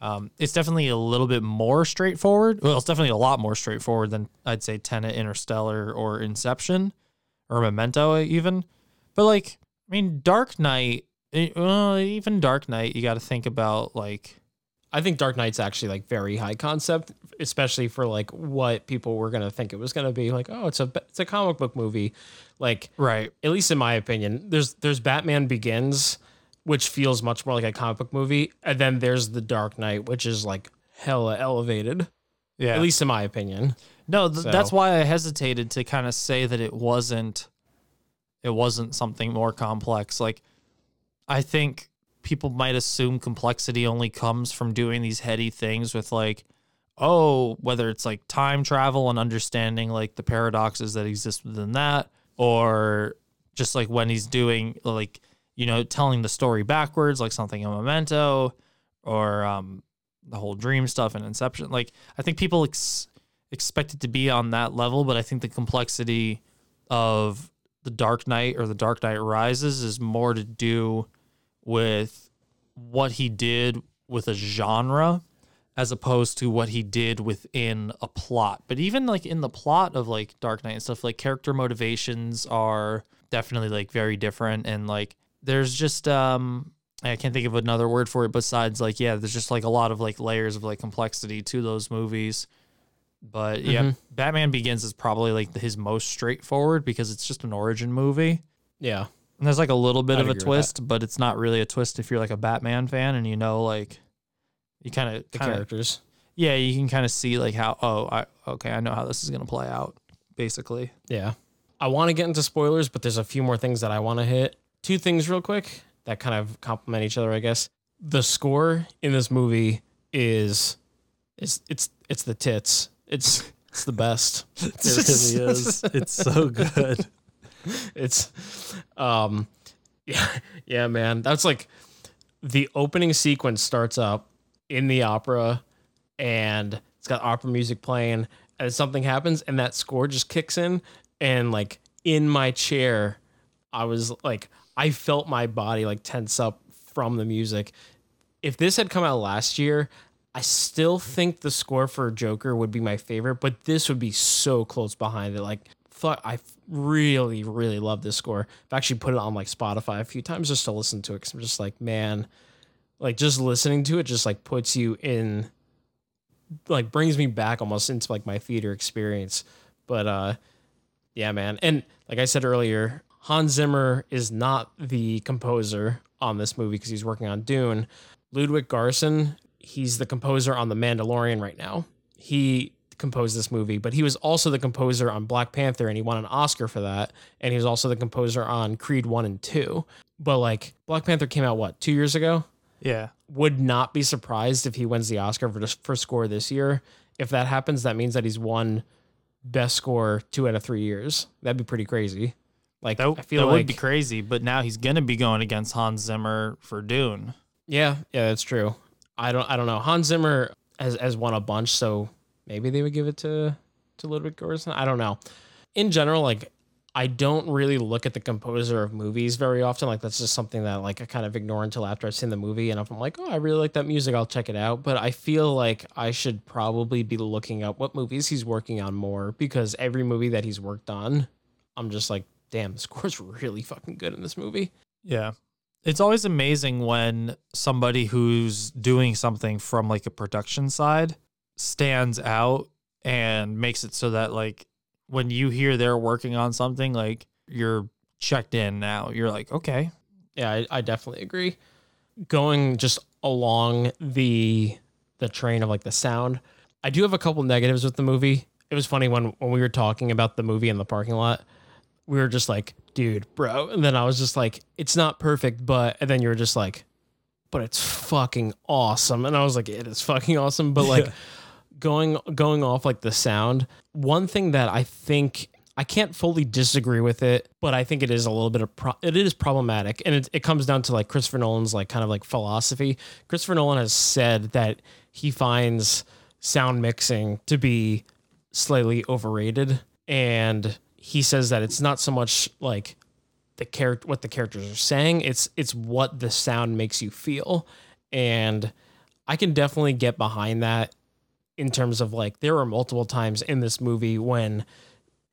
Um, 0.00 0.30
it's 0.38 0.52
definitely 0.52 0.88
a 0.88 0.96
little 0.96 1.26
bit 1.26 1.42
more 1.42 1.84
straightforward. 1.84 2.60
Well, 2.62 2.76
it's 2.76 2.86
definitely 2.86 3.10
a 3.10 3.16
lot 3.16 3.40
more 3.40 3.56
straightforward 3.56 4.10
than 4.10 4.28
I'd 4.46 4.62
say 4.62 4.78
Tenet, 4.78 5.14
Interstellar, 5.16 5.92
or 5.92 6.20
Inception, 6.20 6.92
or 7.50 7.60
Memento 7.60 8.16
even. 8.18 8.64
But 9.16 9.24
like, 9.24 9.58
I 9.88 9.90
mean, 9.90 10.20
Dark 10.22 10.58
Knight. 10.58 11.04
eh, 11.32 11.48
Well, 11.56 11.98
even 11.98 12.38
Dark 12.38 12.68
Knight, 12.68 12.94
you 12.94 13.02
got 13.02 13.14
to 13.14 13.20
think 13.20 13.44
about 13.46 13.96
like. 13.96 14.40
I 14.92 15.00
think 15.02 15.18
Dark 15.18 15.36
Knight's 15.36 15.60
actually 15.60 15.90
like 15.90 16.08
very 16.08 16.36
high 16.36 16.54
concept, 16.54 17.12
especially 17.40 17.88
for 17.88 18.06
like 18.06 18.32
what 18.32 18.86
people 18.86 19.16
were 19.16 19.30
gonna 19.30 19.50
think 19.50 19.72
it 19.72 19.76
was 19.76 19.92
gonna 19.92 20.12
be. 20.12 20.30
Like, 20.30 20.48
oh, 20.50 20.66
it's 20.66 20.80
a 20.80 20.90
it's 21.08 21.20
a 21.20 21.24
comic 21.26 21.58
book 21.58 21.76
movie. 21.76 22.14
Like, 22.58 22.88
right? 22.96 23.32
At 23.44 23.50
least 23.50 23.70
in 23.70 23.78
my 23.78 23.94
opinion, 23.94 24.48
there's 24.48 24.74
there's 24.74 24.98
Batman 25.00 25.46
Begins, 25.46 26.18
which 26.64 26.88
feels 26.88 27.22
much 27.22 27.44
more 27.44 27.54
like 27.54 27.64
a 27.64 27.72
comic 27.72 27.98
book 27.98 28.12
movie, 28.12 28.52
and 28.62 28.78
then 28.78 28.98
there's 28.98 29.30
The 29.30 29.40
Dark 29.42 29.78
Knight, 29.78 30.08
which 30.08 30.24
is 30.26 30.44
like 30.46 30.70
hella 30.96 31.36
elevated. 31.38 32.08
Yeah. 32.56 32.74
At 32.74 32.80
least 32.82 33.00
in 33.02 33.08
my 33.08 33.22
opinion. 33.22 33.76
No, 34.08 34.28
th- 34.28 34.42
So- 34.42 34.50
that's 34.50 34.72
why 34.72 34.94
I 35.00 35.04
hesitated 35.04 35.70
to 35.72 35.84
kind 35.84 36.06
of 36.06 36.14
say 36.14 36.46
that 36.46 36.60
it 36.60 36.72
wasn't 36.72 37.46
it 38.42 38.50
wasn't 38.50 38.94
something 38.94 39.32
more 39.32 39.52
complex. 39.52 40.18
Like 40.18 40.42
I 41.28 41.42
think 41.42 41.87
people 42.28 42.50
might 42.50 42.74
assume 42.74 43.18
complexity 43.18 43.86
only 43.86 44.10
comes 44.10 44.52
from 44.52 44.74
doing 44.74 45.00
these 45.00 45.20
heady 45.20 45.48
things 45.48 45.94
with 45.94 46.12
like 46.12 46.44
oh, 46.98 47.54
whether 47.60 47.88
it's 47.88 48.04
like 48.04 48.20
time 48.28 48.62
travel 48.62 49.08
and 49.08 49.18
understanding 49.18 49.88
like 49.88 50.16
the 50.16 50.22
paradoxes 50.22 50.94
that 50.94 51.06
exist 51.06 51.44
within 51.44 51.72
that 51.72 52.10
or 52.36 53.14
just 53.54 53.74
like 53.74 53.88
when 53.88 54.10
he's 54.10 54.26
doing 54.26 54.78
like 54.84 55.20
you 55.54 55.64
know 55.64 55.82
telling 55.82 56.20
the 56.20 56.28
story 56.28 56.64
backwards, 56.64 57.18
like 57.18 57.32
something 57.32 57.62
in 57.62 57.70
Memento, 57.70 58.54
or 59.04 59.44
um, 59.44 59.82
the 60.28 60.36
whole 60.36 60.54
dream 60.54 60.86
stuff 60.86 61.14
and 61.14 61.24
Inception. 61.24 61.70
Like 61.70 61.92
I 62.18 62.22
think 62.22 62.36
people 62.36 62.64
ex- 62.64 63.08
expect 63.52 63.94
it 63.94 64.00
to 64.00 64.08
be 64.08 64.28
on 64.28 64.50
that 64.50 64.74
level, 64.74 65.04
but 65.04 65.16
I 65.16 65.22
think 65.22 65.40
the 65.40 65.48
complexity 65.48 66.42
of 66.90 67.50
the 67.84 67.90
Dark 67.90 68.28
Knight 68.28 68.56
or 68.58 68.66
the 68.66 68.74
Dark 68.74 69.02
Knight 69.02 69.16
Rises 69.16 69.82
is 69.82 69.98
more 69.98 70.34
to 70.34 70.44
do 70.44 71.06
with 71.68 72.30
what 72.74 73.12
he 73.12 73.28
did 73.28 73.76
with 74.08 74.26
a 74.26 74.32
genre 74.34 75.20
as 75.76 75.92
opposed 75.92 76.38
to 76.38 76.48
what 76.48 76.70
he 76.70 76.82
did 76.82 77.20
within 77.20 77.92
a 78.00 78.08
plot. 78.08 78.62
But 78.66 78.78
even 78.78 79.04
like 79.06 79.26
in 79.26 79.42
the 79.42 79.50
plot 79.50 79.94
of 79.94 80.08
like 80.08 80.34
Dark 80.40 80.64
Knight 80.64 80.72
and 80.72 80.82
stuff, 80.82 81.04
like 81.04 81.18
character 81.18 81.52
motivations 81.52 82.46
are 82.46 83.04
definitely 83.30 83.68
like 83.68 83.92
very 83.92 84.16
different 84.16 84.66
and 84.66 84.86
like 84.86 85.14
there's 85.42 85.74
just 85.74 86.08
um 86.08 86.72
I 87.04 87.14
can't 87.16 87.34
think 87.34 87.46
of 87.46 87.54
another 87.54 87.86
word 87.86 88.08
for 88.08 88.24
it 88.24 88.32
besides 88.32 88.80
like 88.80 88.98
yeah, 88.98 89.16
there's 89.16 89.34
just 89.34 89.50
like 89.50 89.64
a 89.64 89.68
lot 89.68 89.92
of 89.92 90.00
like 90.00 90.18
layers 90.18 90.56
of 90.56 90.64
like 90.64 90.78
complexity 90.78 91.42
to 91.42 91.60
those 91.62 91.90
movies. 91.90 92.46
But 93.20 93.62
yeah, 93.62 93.82
Mhm. 93.82 93.96
Batman 94.10 94.50
Begins 94.50 94.84
is 94.84 94.92
probably 94.94 95.32
like 95.32 95.54
his 95.54 95.76
most 95.76 96.08
straightforward 96.08 96.84
because 96.84 97.10
it's 97.12 97.26
just 97.26 97.44
an 97.44 97.52
origin 97.52 97.92
movie. 97.92 98.42
Yeah. 98.80 99.06
And 99.38 99.46
there's 99.46 99.58
like 99.58 99.68
a 99.68 99.74
little 99.74 100.02
bit 100.02 100.18
I'd 100.18 100.22
of 100.22 100.28
a 100.30 100.34
twist, 100.34 100.86
but 100.86 101.02
it's 101.02 101.18
not 101.18 101.38
really 101.38 101.60
a 101.60 101.66
twist 101.66 101.98
if 101.98 102.10
you're 102.10 102.20
like 102.20 102.30
a 102.30 102.36
Batman 102.36 102.88
fan 102.88 103.14
and 103.14 103.26
you 103.26 103.36
know 103.36 103.62
like 103.62 104.00
you 104.82 104.90
kind 104.90 105.16
of 105.16 105.24
The 105.30 105.38
characters. 105.38 106.00
Yeah, 106.34 106.54
you 106.54 106.74
can 106.76 106.88
kind 106.88 107.04
of 107.04 107.10
see 107.10 107.38
like 107.38 107.54
how 107.54 107.76
oh, 107.82 108.08
I 108.10 108.26
okay, 108.46 108.70
I 108.70 108.80
know 108.80 108.92
how 108.92 109.04
this 109.04 109.22
is 109.22 109.30
going 109.30 109.40
to 109.40 109.46
play 109.46 109.68
out 109.68 109.96
basically. 110.36 110.92
Yeah. 111.08 111.34
I 111.80 111.88
want 111.88 112.08
to 112.08 112.14
get 112.14 112.26
into 112.26 112.42
spoilers, 112.42 112.88
but 112.88 113.02
there's 113.02 113.18
a 113.18 113.24
few 113.24 113.42
more 113.42 113.56
things 113.56 113.80
that 113.82 113.92
I 113.92 114.00
want 114.00 114.18
to 114.18 114.24
hit. 114.24 114.56
Two 114.82 114.98
things 114.98 115.28
real 115.28 115.40
quick 115.40 115.82
that 116.04 116.18
kind 116.20 116.34
of 116.34 116.60
complement 116.60 117.04
each 117.04 117.18
other, 117.18 117.32
I 117.32 117.38
guess. 117.38 117.68
The 118.00 118.22
score 118.22 118.86
in 119.02 119.12
this 119.12 119.30
movie 119.30 119.82
is 120.12 120.78
is 121.36 121.60
it's 121.68 121.90
it's 122.08 122.22
the 122.22 122.34
tits. 122.34 122.88
It's 123.06 123.52
it's 123.68 123.84
the 123.84 123.92
best. 123.92 124.46
It 124.62 124.84
really 124.84 125.50
is. 125.50 125.84
It's 125.94 126.12
so 126.12 126.48
good. 126.48 127.06
it's 127.94 128.32
um 128.96 129.46
yeah, 130.08 130.26
yeah, 130.64 130.86
man. 130.86 131.20
That's 131.20 131.44
like 131.44 131.68
the 132.42 132.68
opening 132.74 133.12
sequence 133.12 133.60
starts 133.60 133.98
up 133.98 134.26
in 134.70 134.88
the 134.88 135.02
opera 135.02 135.62
and 136.18 136.80
it's 136.98 137.06
got 137.06 137.22
opera 137.22 137.50
music 137.50 137.82
playing 137.82 138.26
and 138.58 138.72
something 138.72 139.02
happens 139.02 139.42
and 139.42 139.58
that 139.58 139.74
score 139.74 140.08
just 140.08 140.28
kicks 140.30 140.56
in 140.56 140.80
and 141.20 141.52
like 141.52 141.78
in 142.04 142.28
my 142.28 142.50
chair 142.50 143.18
I 143.72 143.84
was 143.84 144.12
like 144.24 144.48
I 144.76 144.90
felt 144.90 145.28
my 145.28 145.46
body 145.46 145.84
like 145.84 146.02
tense 146.02 146.40
up 146.40 146.60
from 146.94 147.16
the 147.16 147.24
music. 147.24 147.72
If 148.42 148.56
this 148.56 148.76
had 148.76 148.88
come 148.88 149.04
out 149.04 149.18
last 149.18 149.58
year, 149.58 149.90
I 150.34 150.40
still 150.40 150.98
think 150.98 151.40
the 151.40 151.50
score 151.50 151.88
for 151.88 152.10
Joker 152.10 152.54
would 152.54 152.70
be 152.70 152.80
my 152.80 152.96
favorite, 152.96 153.36
but 153.36 153.64
this 153.64 153.88
would 153.88 153.98
be 153.98 154.12
so 154.12 154.64
close 154.64 154.94
behind 154.94 155.34
it. 155.36 155.42
Like 155.42 155.68
fuck 155.98 156.20
I 156.24 156.38
really 156.68 157.44
really 157.44 157.78
love 157.78 158.02
this 158.02 158.16
score. 158.16 158.46
I've 158.66 158.76
actually 158.76 159.00
put 159.00 159.14
it 159.14 159.18
on 159.18 159.34
like 159.34 159.46
Spotify 159.46 160.00
a 160.00 160.04
few 160.04 160.22
times 160.22 160.48
just 160.48 160.64
to 160.64 160.72
listen 160.72 161.02
to 161.02 161.14
it 161.14 161.22
cuz 161.22 161.34
I'm 161.34 161.40
just 161.40 161.60
like, 161.60 161.80
man, 161.80 162.26
like 162.98 163.16
just 163.16 163.40
listening 163.40 163.84
to 163.84 163.98
it 163.98 164.04
just 164.04 164.26
like 164.26 164.44
puts 164.44 164.76
you 164.76 164.96
in 165.00 165.50
like 166.68 166.90
brings 166.90 167.18
me 167.18 167.26
back 167.26 167.60
almost 167.60 167.90
into 167.90 168.10
like 168.10 168.26
my 168.26 168.38
theater 168.38 168.72
experience. 168.72 169.44
But 169.86 170.06
uh 170.06 170.34
yeah, 171.14 171.32
man. 171.32 171.58
And 171.62 171.82
like 172.08 172.18
I 172.18 172.26
said 172.26 172.44
earlier, 172.44 173.02
Hans 173.20 173.52
Zimmer 173.52 174.04
is 174.10 174.30
not 174.30 174.70
the 174.78 175.20
composer 175.20 176.00
on 176.20 176.38
this 176.38 176.56
movie 176.56 176.76
because 176.76 176.90
he's 176.90 177.04
working 177.04 177.26
on 177.26 177.42
Dune. 177.42 177.86
Ludwig 178.32 178.68
Göransson, 178.68 179.36
he's 179.58 179.98
the 179.98 180.06
composer 180.06 180.54
on 180.54 180.68
The 180.68 180.74
Mandalorian 180.74 181.40
right 181.40 181.58
now. 181.58 181.86
He 182.16 182.72
composed 182.98 183.36
this 183.36 183.50
movie, 183.50 183.78
but 183.78 183.94
he 183.94 184.02
was 184.02 184.16
also 184.16 184.50
the 184.50 184.58
composer 184.58 185.10
on 185.10 185.24
Black 185.24 185.52
Panther 185.52 185.88
and 185.88 185.96
he 185.96 186.02
won 186.02 186.18
an 186.18 186.26
Oscar 186.26 186.68
for 186.68 186.80
that. 186.80 187.12
And 187.40 187.52
he 187.52 187.56
was 187.56 187.64
also 187.64 187.88
the 187.88 187.96
composer 187.96 188.44
on 188.44 188.76
Creed 188.76 189.06
1 189.06 189.24
and 189.24 189.40
2. 189.40 189.84
But 190.18 190.38
like 190.38 190.74
Black 190.86 191.04
Panther 191.04 191.26
came 191.26 191.44
out 191.44 191.56
what, 191.56 191.80
2 191.80 191.92
years 191.92 192.14
ago? 192.14 192.44
Yeah. 192.80 193.08
Would 193.30 193.60
not 193.60 193.94
be 193.94 194.02
surprised 194.02 194.66
if 194.66 194.74
he 194.74 194.86
wins 194.86 195.08
the 195.08 195.18
Oscar 195.18 195.48
for 195.48 195.66
for 195.82 195.96
score 195.96 196.28
this 196.28 196.50
year. 196.50 196.82
If 197.18 197.30
that 197.30 197.46
happens, 197.46 197.82
that 197.84 197.96
means 197.96 198.14
that 198.14 198.24
he's 198.24 198.38
won 198.38 198.82
best 199.44 199.76
score 199.76 200.22
2 200.30 200.48
out 200.48 200.54
of 200.54 200.62
3 200.62 200.80
years. 200.80 201.26
That'd 201.42 201.56
be 201.56 201.64
pretty 201.64 201.84
crazy. 201.84 202.34
Like 202.80 202.98
That, 202.98 203.14
I 203.18 203.22
feel 203.22 203.42
that 203.42 203.46
like 203.46 203.52
would 203.60 203.66
be 203.66 203.74
crazy, 203.74 204.20
but 204.20 204.42
now 204.42 204.62
he's 204.62 204.76
going 204.76 204.94
to 204.96 205.02
be 205.02 205.16
going 205.16 205.42
against 205.42 205.72
Hans 205.72 206.02
Zimmer 206.02 206.58
for 206.60 206.80
Dune. 206.80 207.34
Yeah, 207.66 207.96
yeah, 208.12 208.28
that's 208.28 208.42
true. 208.42 208.76
I 209.16 209.32
don't 209.32 209.50
I 209.50 209.56
don't 209.56 209.66
know. 209.66 209.80
Hans 209.80 210.06
Zimmer 210.06 210.52
has 210.78 210.94
has 210.96 211.16
won 211.16 211.34
a 211.34 211.40
bunch, 211.40 211.70
so 211.70 212.08
maybe 212.48 212.70
they 212.70 212.82
would 212.82 212.92
give 212.94 213.06
it 213.06 213.18
to 213.18 213.56
to 213.98 214.06
Ludwig 214.06 214.36
Göransson. 214.36 214.72
I 214.74 214.84
don't 214.84 214.98
know. 214.98 215.18
In 215.74 215.90
general, 215.90 216.22
like 216.22 216.50
I 216.94 217.06
don't 217.06 217.48
really 217.48 217.78
look 217.78 218.06
at 218.06 218.14
the 218.14 218.20
composer 218.20 218.82
of 218.82 218.92
movies 218.92 219.36
very 219.36 219.62
often. 219.62 219.86
Like 219.86 220.00
that's 220.00 220.18
just 220.18 220.34
something 220.34 220.64
that 220.64 220.76
like 220.76 221.00
I 221.00 221.06
kind 221.06 221.26
of 221.26 221.36
ignore 221.36 221.62
until 221.62 221.86
after 221.86 222.06
I've 222.06 222.14
seen 222.14 222.30
the 222.30 222.36
movie 222.36 222.70
and 222.70 222.80
if 222.80 222.90
I'm 222.90 222.98
like, 222.98 223.18
"Oh, 223.18 223.30
I 223.30 223.36
really 223.36 223.58
like 223.58 223.74
that 223.74 223.86
music, 223.86 224.14
I'll 224.14 224.26
check 224.26 224.48
it 224.48 224.56
out." 224.56 224.82
But 224.82 224.96
I 224.96 225.10
feel 225.10 225.54
like 225.54 225.86
I 225.96 226.10
should 226.10 226.44
probably 226.46 227.02
be 227.02 227.16
looking 227.16 227.62
up 227.62 227.78
what 227.78 227.94
movies 227.94 228.26
he's 228.28 228.44
working 228.44 228.80
on 228.80 228.94
more 228.94 229.32
because 229.32 229.76
every 229.78 230.02
movie 230.02 230.30
that 230.30 230.44
he's 230.44 230.60
worked 230.60 230.90
on, 230.90 231.28
I'm 231.76 231.90
just 231.90 232.10
like, 232.10 232.24
"Damn, 232.50 232.72
the 232.72 232.78
score's 232.80 233.20
really 233.20 233.62
fucking 233.62 233.96
good 233.96 234.14
in 234.14 234.22
this 234.22 234.36
movie." 234.36 234.72
Yeah. 235.04 235.32
It's 235.84 236.00
always 236.00 236.24
amazing 236.24 236.84
when 236.84 237.36
somebody 237.54 238.06
who's 238.06 238.72
doing 238.72 239.14
something 239.14 239.60
from 239.60 239.88
like 239.88 240.06
a 240.06 240.10
production 240.10 240.68
side 240.68 241.16
stands 241.58 242.18
out 242.18 242.68
and 243.04 243.58
makes 243.58 243.84
it 243.84 243.92
so 243.92 244.10
that 244.10 244.32
like 244.32 244.66
when 245.08 245.30
you 245.30 245.50
hear 245.50 245.76
they're 245.76 245.98
working 245.98 246.36
on 246.36 246.52
something, 246.52 246.92
like 246.92 247.26
you're 247.46 247.88
checked 248.18 248.54
in 248.54 248.80
now. 248.80 249.10
You're 249.10 249.30
like, 249.30 249.50
okay. 249.52 249.90
Yeah, 250.34 250.52
I, 250.52 250.66
I 250.70 250.80
definitely 250.80 251.22
agree. 251.22 251.56
Going 252.28 252.76
just 252.76 252.98
along 253.22 253.92
the 254.00 254.76
the 255.18 255.28
train 255.28 255.62
of 255.62 255.68
like 255.68 255.82
the 255.82 255.92
sound, 255.92 256.40
I 256.84 256.90
do 256.90 257.02
have 257.02 257.12
a 257.12 257.18
couple 257.18 257.42
negatives 257.42 257.84
with 257.84 257.96
the 257.96 258.02
movie. 258.02 258.46
It 258.70 258.74
was 258.74 258.86
funny 258.86 259.08
when 259.08 259.34
when 259.38 259.50
we 259.50 259.60
were 259.60 259.68
talking 259.68 260.10
about 260.10 260.36
the 260.36 260.42
movie 260.42 260.68
in 260.68 260.78
the 260.78 260.84
parking 260.84 261.14
lot. 261.14 261.42
We 262.06 262.18
were 262.18 262.28
just 262.28 262.48
like, 262.48 262.74
dude, 262.94 263.26
bro. 263.34 263.68
And 263.68 263.84
then 263.84 263.94
I 263.94 264.04
was 264.04 264.18
just 264.18 264.36
like, 264.36 264.60
it's 264.78 264.96
not 264.96 265.18
perfect, 265.18 265.64
but 265.64 265.96
and 266.00 266.08
then 266.08 266.22
you 266.22 266.28
were 266.28 266.34
just 266.34 266.56
like, 266.56 266.84
but 267.50 267.62
it's 267.62 267.80
fucking 267.80 268.54
awesome. 268.66 269.26
And 269.26 269.36
I 269.36 269.44
was 269.44 269.56
like, 269.56 269.68
it 269.68 269.86
is 269.86 270.00
fucking 270.02 270.38
awesome. 270.38 270.72
But 270.72 270.84
like 270.84 271.06
going 271.78 272.18
going 272.34 272.62
off 272.62 272.84
like 272.84 273.00
the 273.00 273.12
sound, 273.12 273.66
one 273.92 274.26
thing 274.26 274.52
that 274.52 274.68
I 274.68 274.82
think 274.82 275.48
I 275.76 275.84
can't 275.84 276.14
fully 276.14 276.44
disagree 276.44 277.00
with 277.00 277.22
it, 277.22 277.48
but 277.60 277.72
I 277.72 277.84
think 277.84 278.02
it 278.02 278.10
is 278.10 278.26
a 278.26 278.32
little 278.32 278.50
bit 278.50 278.62
of 278.62 278.74
pro- 278.74 278.98
it 279.00 279.16
is 279.16 279.32
problematic, 279.32 280.02
and 280.04 280.14
it, 280.14 280.28
it 280.32 280.42
comes 280.42 280.66
down 280.66 280.82
to 280.82 280.92
like 280.92 281.06
Christopher 281.06 281.38
Nolan's 281.38 281.72
like 281.72 281.88
kind 281.88 282.02
of 282.02 282.10
like 282.10 282.24
philosophy. 282.24 282.98
Christopher 283.28 283.54
Nolan 283.54 283.78
has 283.78 283.92
said 283.92 284.50
that 284.52 284.82
he 285.12 285.30
finds 285.30 286.04
sound 286.40 286.82
mixing 286.82 287.38
to 287.46 287.58
be 287.58 288.04
slightly 288.50 289.04
overrated, 289.08 289.80
and 290.08 290.78
he 290.96 291.22
says 291.22 291.50
that 291.50 291.62
it's 291.62 291.80
not 291.80 292.00
so 292.00 292.10
much 292.10 292.50
like 292.58 292.96
the 293.56 293.64
character 293.64 294.08
what 294.08 294.22
the 294.22 294.28
characters 294.28 294.70
are 294.70 294.76
saying 294.76 295.20
it's 295.20 295.48
it's 295.56 295.74
what 295.74 296.20
the 296.20 296.30
sound 296.30 296.76
makes 296.76 297.00
you 297.00 297.10
feel. 297.10 297.66
And 298.10 298.72
i 299.28 299.36
can 299.36 299.52
definitely 299.52 299.92
get 299.92 300.16
behind 300.16 300.62
that 300.62 300.94
in 301.58 301.70
terms 301.70 302.00
of 302.00 302.12
like 302.12 302.40
there 302.40 302.54
were 302.54 302.64
multiple 302.64 303.04
times 303.04 303.42
in 303.42 303.60
this 303.60 303.80
movie 303.80 304.18
when 304.18 304.64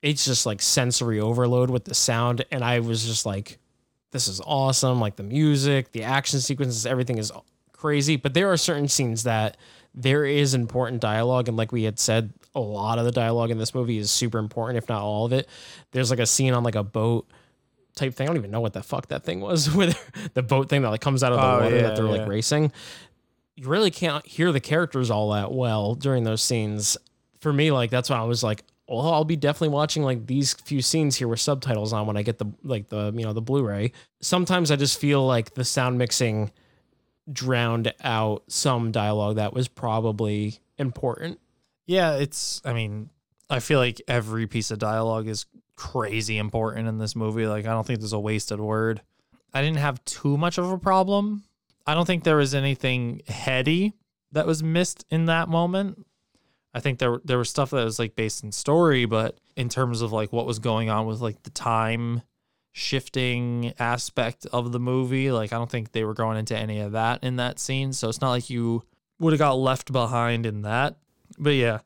it's 0.02 0.24
just 0.24 0.44
like 0.44 0.60
sensory 0.60 1.18
overload 1.20 1.70
with 1.70 1.84
the 1.84 1.94
sound 1.94 2.44
and 2.50 2.62
i 2.62 2.80
was 2.80 3.04
just 3.06 3.24
like 3.24 3.58
this 4.10 4.28
is 4.28 4.40
awesome 4.44 5.00
like 5.00 5.16
the 5.16 5.22
music 5.22 5.92
the 5.92 6.02
action 6.02 6.40
sequences 6.40 6.84
everything 6.84 7.16
is 7.18 7.32
crazy 7.72 8.16
but 8.16 8.34
there 8.34 8.50
are 8.50 8.56
certain 8.56 8.88
scenes 8.88 9.22
that 9.22 9.56
there 9.94 10.24
is 10.24 10.52
important 10.52 11.00
dialogue 11.00 11.48
and 11.48 11.56
like 11.56 11.72
we 11.72 11.84
had 11.84 11.98
said 11.98 12.32
a 12.54 12.60
lot 12.60 12.98
of 12.98 13.04
the 13.04 13.12
dialogue 13.12 13.50
in 13.50 13.58
this 13.58 13.74
movie 13.74 13.98
is 13.98 14.10
super 14.10 14.38
important 14.38 14.76
if 14.76 14.88
not 14.88 15.00
all 15.02 15.24
of 15.26 15.32
it 15.32 15.48
there's 15.92 16.10
like 16.10 16.18
a 16.20 16.26
scene 16.26 16.52
on 16.52 16.62
like 16.64 16.74
a 16.74 16.82
boat 16.82 17.26
type 17.94 18.14
thing. 18.14 18.26
I 18.26 18.28
don't 18.28 18.36
even 18.36 18.50
know 18.50 18.60
what 18.60 18.74
the 18.74 18.82
fuck 18.82 19.08
that 19.08 19.24
thing 19.24 19.40
was 19.40 19.74
with 19.74 19.98
the 20.34 20.42
boat 20.42 20.68
thing 20.68 20.82
that 20.82 20.90
like 20.90 21.00
comes 21.00 21.22
out 21.24 21.32
of 21.32 21.38
the 21.40 21.46
Oh, 21.46 21.60
water 21.64 21.76
yeah, 21.76 21.82
that 21.82 21.96
they're 21.96 22.04
yeah. 22.04 22.10
like 22.10 22.28
racing. 22.28 22.70
You 23.56 23.68
really 23.68 23.90
can't 23.90 24.24
hear 24.26 24.52
the 24.52 24.60
characters 24.60 25.10
all 25.10 25.32
that 25.32 25.50
well 25.50 25.94
during 25.94 26.24
those 26.24 26.42
scenes. 26.42 26.96
For 27.40 27.52
me, 27.52 27.70
like 27.70 27.90
that's 27.90 28.10
why 28.10 28.18
I 28.18 28.24
was 28.24 28.42
like, 28.42 28.62
well, 28.88 29.12
I'll 29.12 29.24
be 29.24 29.36
definitely 29.36 29.70
watching 29.70 30.02
like 30.02 30.26
these 30.26 30.54
few 30.54 30.80
scenes 30.80 31.16
here 31.16 31.26
with 31.26 31.40
subtitles 31.40 31.92
on 31.92 32.06
when 32.06 32.16
I 32.16 32.22
get 32.22 32.38
the 32.38 32.46
like 32.62 32.88
the 32.88 33.12
you 33.14 33.24
know 33.24 33.32
the 33.32 33.42
Blu-ray. 33.42 33.92
Sometimes 34.20 34.70
I 34.70 34.76
just 34.76 35.00
feel 35.00 35.26
like 35.26 35.54
the 35.54 35.64
sound 35.64 35.98
mixing 35.98 36.52
drowned 37.32 37.92
out 38.04 38.44
some 38.48 38.92
dialogue 38.92 39.36
that 39.36 39.52
was 39.52 39.66
probably 39.68 40.60
important. 40.78 41.40
Yeah, 41.86 42.16
it's 42.16 42.60
I 42.64 42.72
mean, 42.72 43.10
I 43.50 43.60
feel 43.60 43.78
like 43.78 44.00
every 44.06 44.46
piece 44.46 44.70
of 44.70 44.78
dialogue 44.78 45.26
is 45.26 45.46
crazy 45.74 46.38
important 46.38 46.88
in 46.88 46.98
this 46.98 47.16
movie. 47.16 47.46
Like 47.46 47.66
I 47.66 47.70
don't 47.70 47.86
think 47.86 48.00
there's 48.00 48.12
a 48.12 48.20
wasted 48.20 48.60
word. 48.60 49.02
I 49.52 49.62
didn't 49.62 49.78
have 49.78 50.04
too 50.04 50.36
much 50.36 50.58
of 50.58 50.70
a 50.70 50.78
problem. 50.78 51.44
I 51.86 51.94
don't 51.94 52.06
think 52.06 52.24
there 52.24 52.36
was 52.36 52.54
anything 52.54 53.22
heady 53.28 53.94
that 54.32 54.46
was 54.46 54.62
missed 54.62 55.04
in 55.10 55.26
that 55.26 55.48
moment. 55.48 56.06
I 56.74 56.80
think 56.80 56.98
there 56.98 57.20
there 57.24 57.38
was 57.38 57.48
stuff 57.48 57.70
that 57.70 57.84
was 57.84 57.98
like 57.98 58.16
based 58.16 58.44
in 58.44 58.52
story, 58.52 59.06
but 59.06 59.38
in 59.56 59.68
terms 59.68 60.02
of 60.02 60.12
like 60.12 60.32
what 60.32 60.46
was 60.46 60.58
going 60.58 60.90
on 60.90 61.06
with 61.06 61.20
like 61.20 61.42
the 61.42 61.50
time 61.50 62.22
shifting 62.72 63.72
aspect 63.78 64.46
of 64.52 64.72
the 64.72 64.80
movie, 64.80 65.30
like 65.30 65.52
I 65.52 65.56
don't 65.56 65.70
think 65.70 65.92
they 65.92 66.04
were 66.04 66.12
going 66.12 66.36
into 66.36 66.56
any 66.56 66.80
of 66.80 66.92
that 66.92 67.24
in 67.24 67.36
that 67.36 67.58
scene. 67.58 67.92
So 67.92 68.08
it's 68.08 68.20
not 68.20 68.30
like 68.30 68.50
you 68.50 68.82
would 69.18 69.32
have 69.32 69.38
got 69.38 69.54
left 69.54 69.92
behind 69.92 70.44
in 70.44 70.62
that. 70.62 70.96
But 71.38 71.54
yeah, 71.54 71.78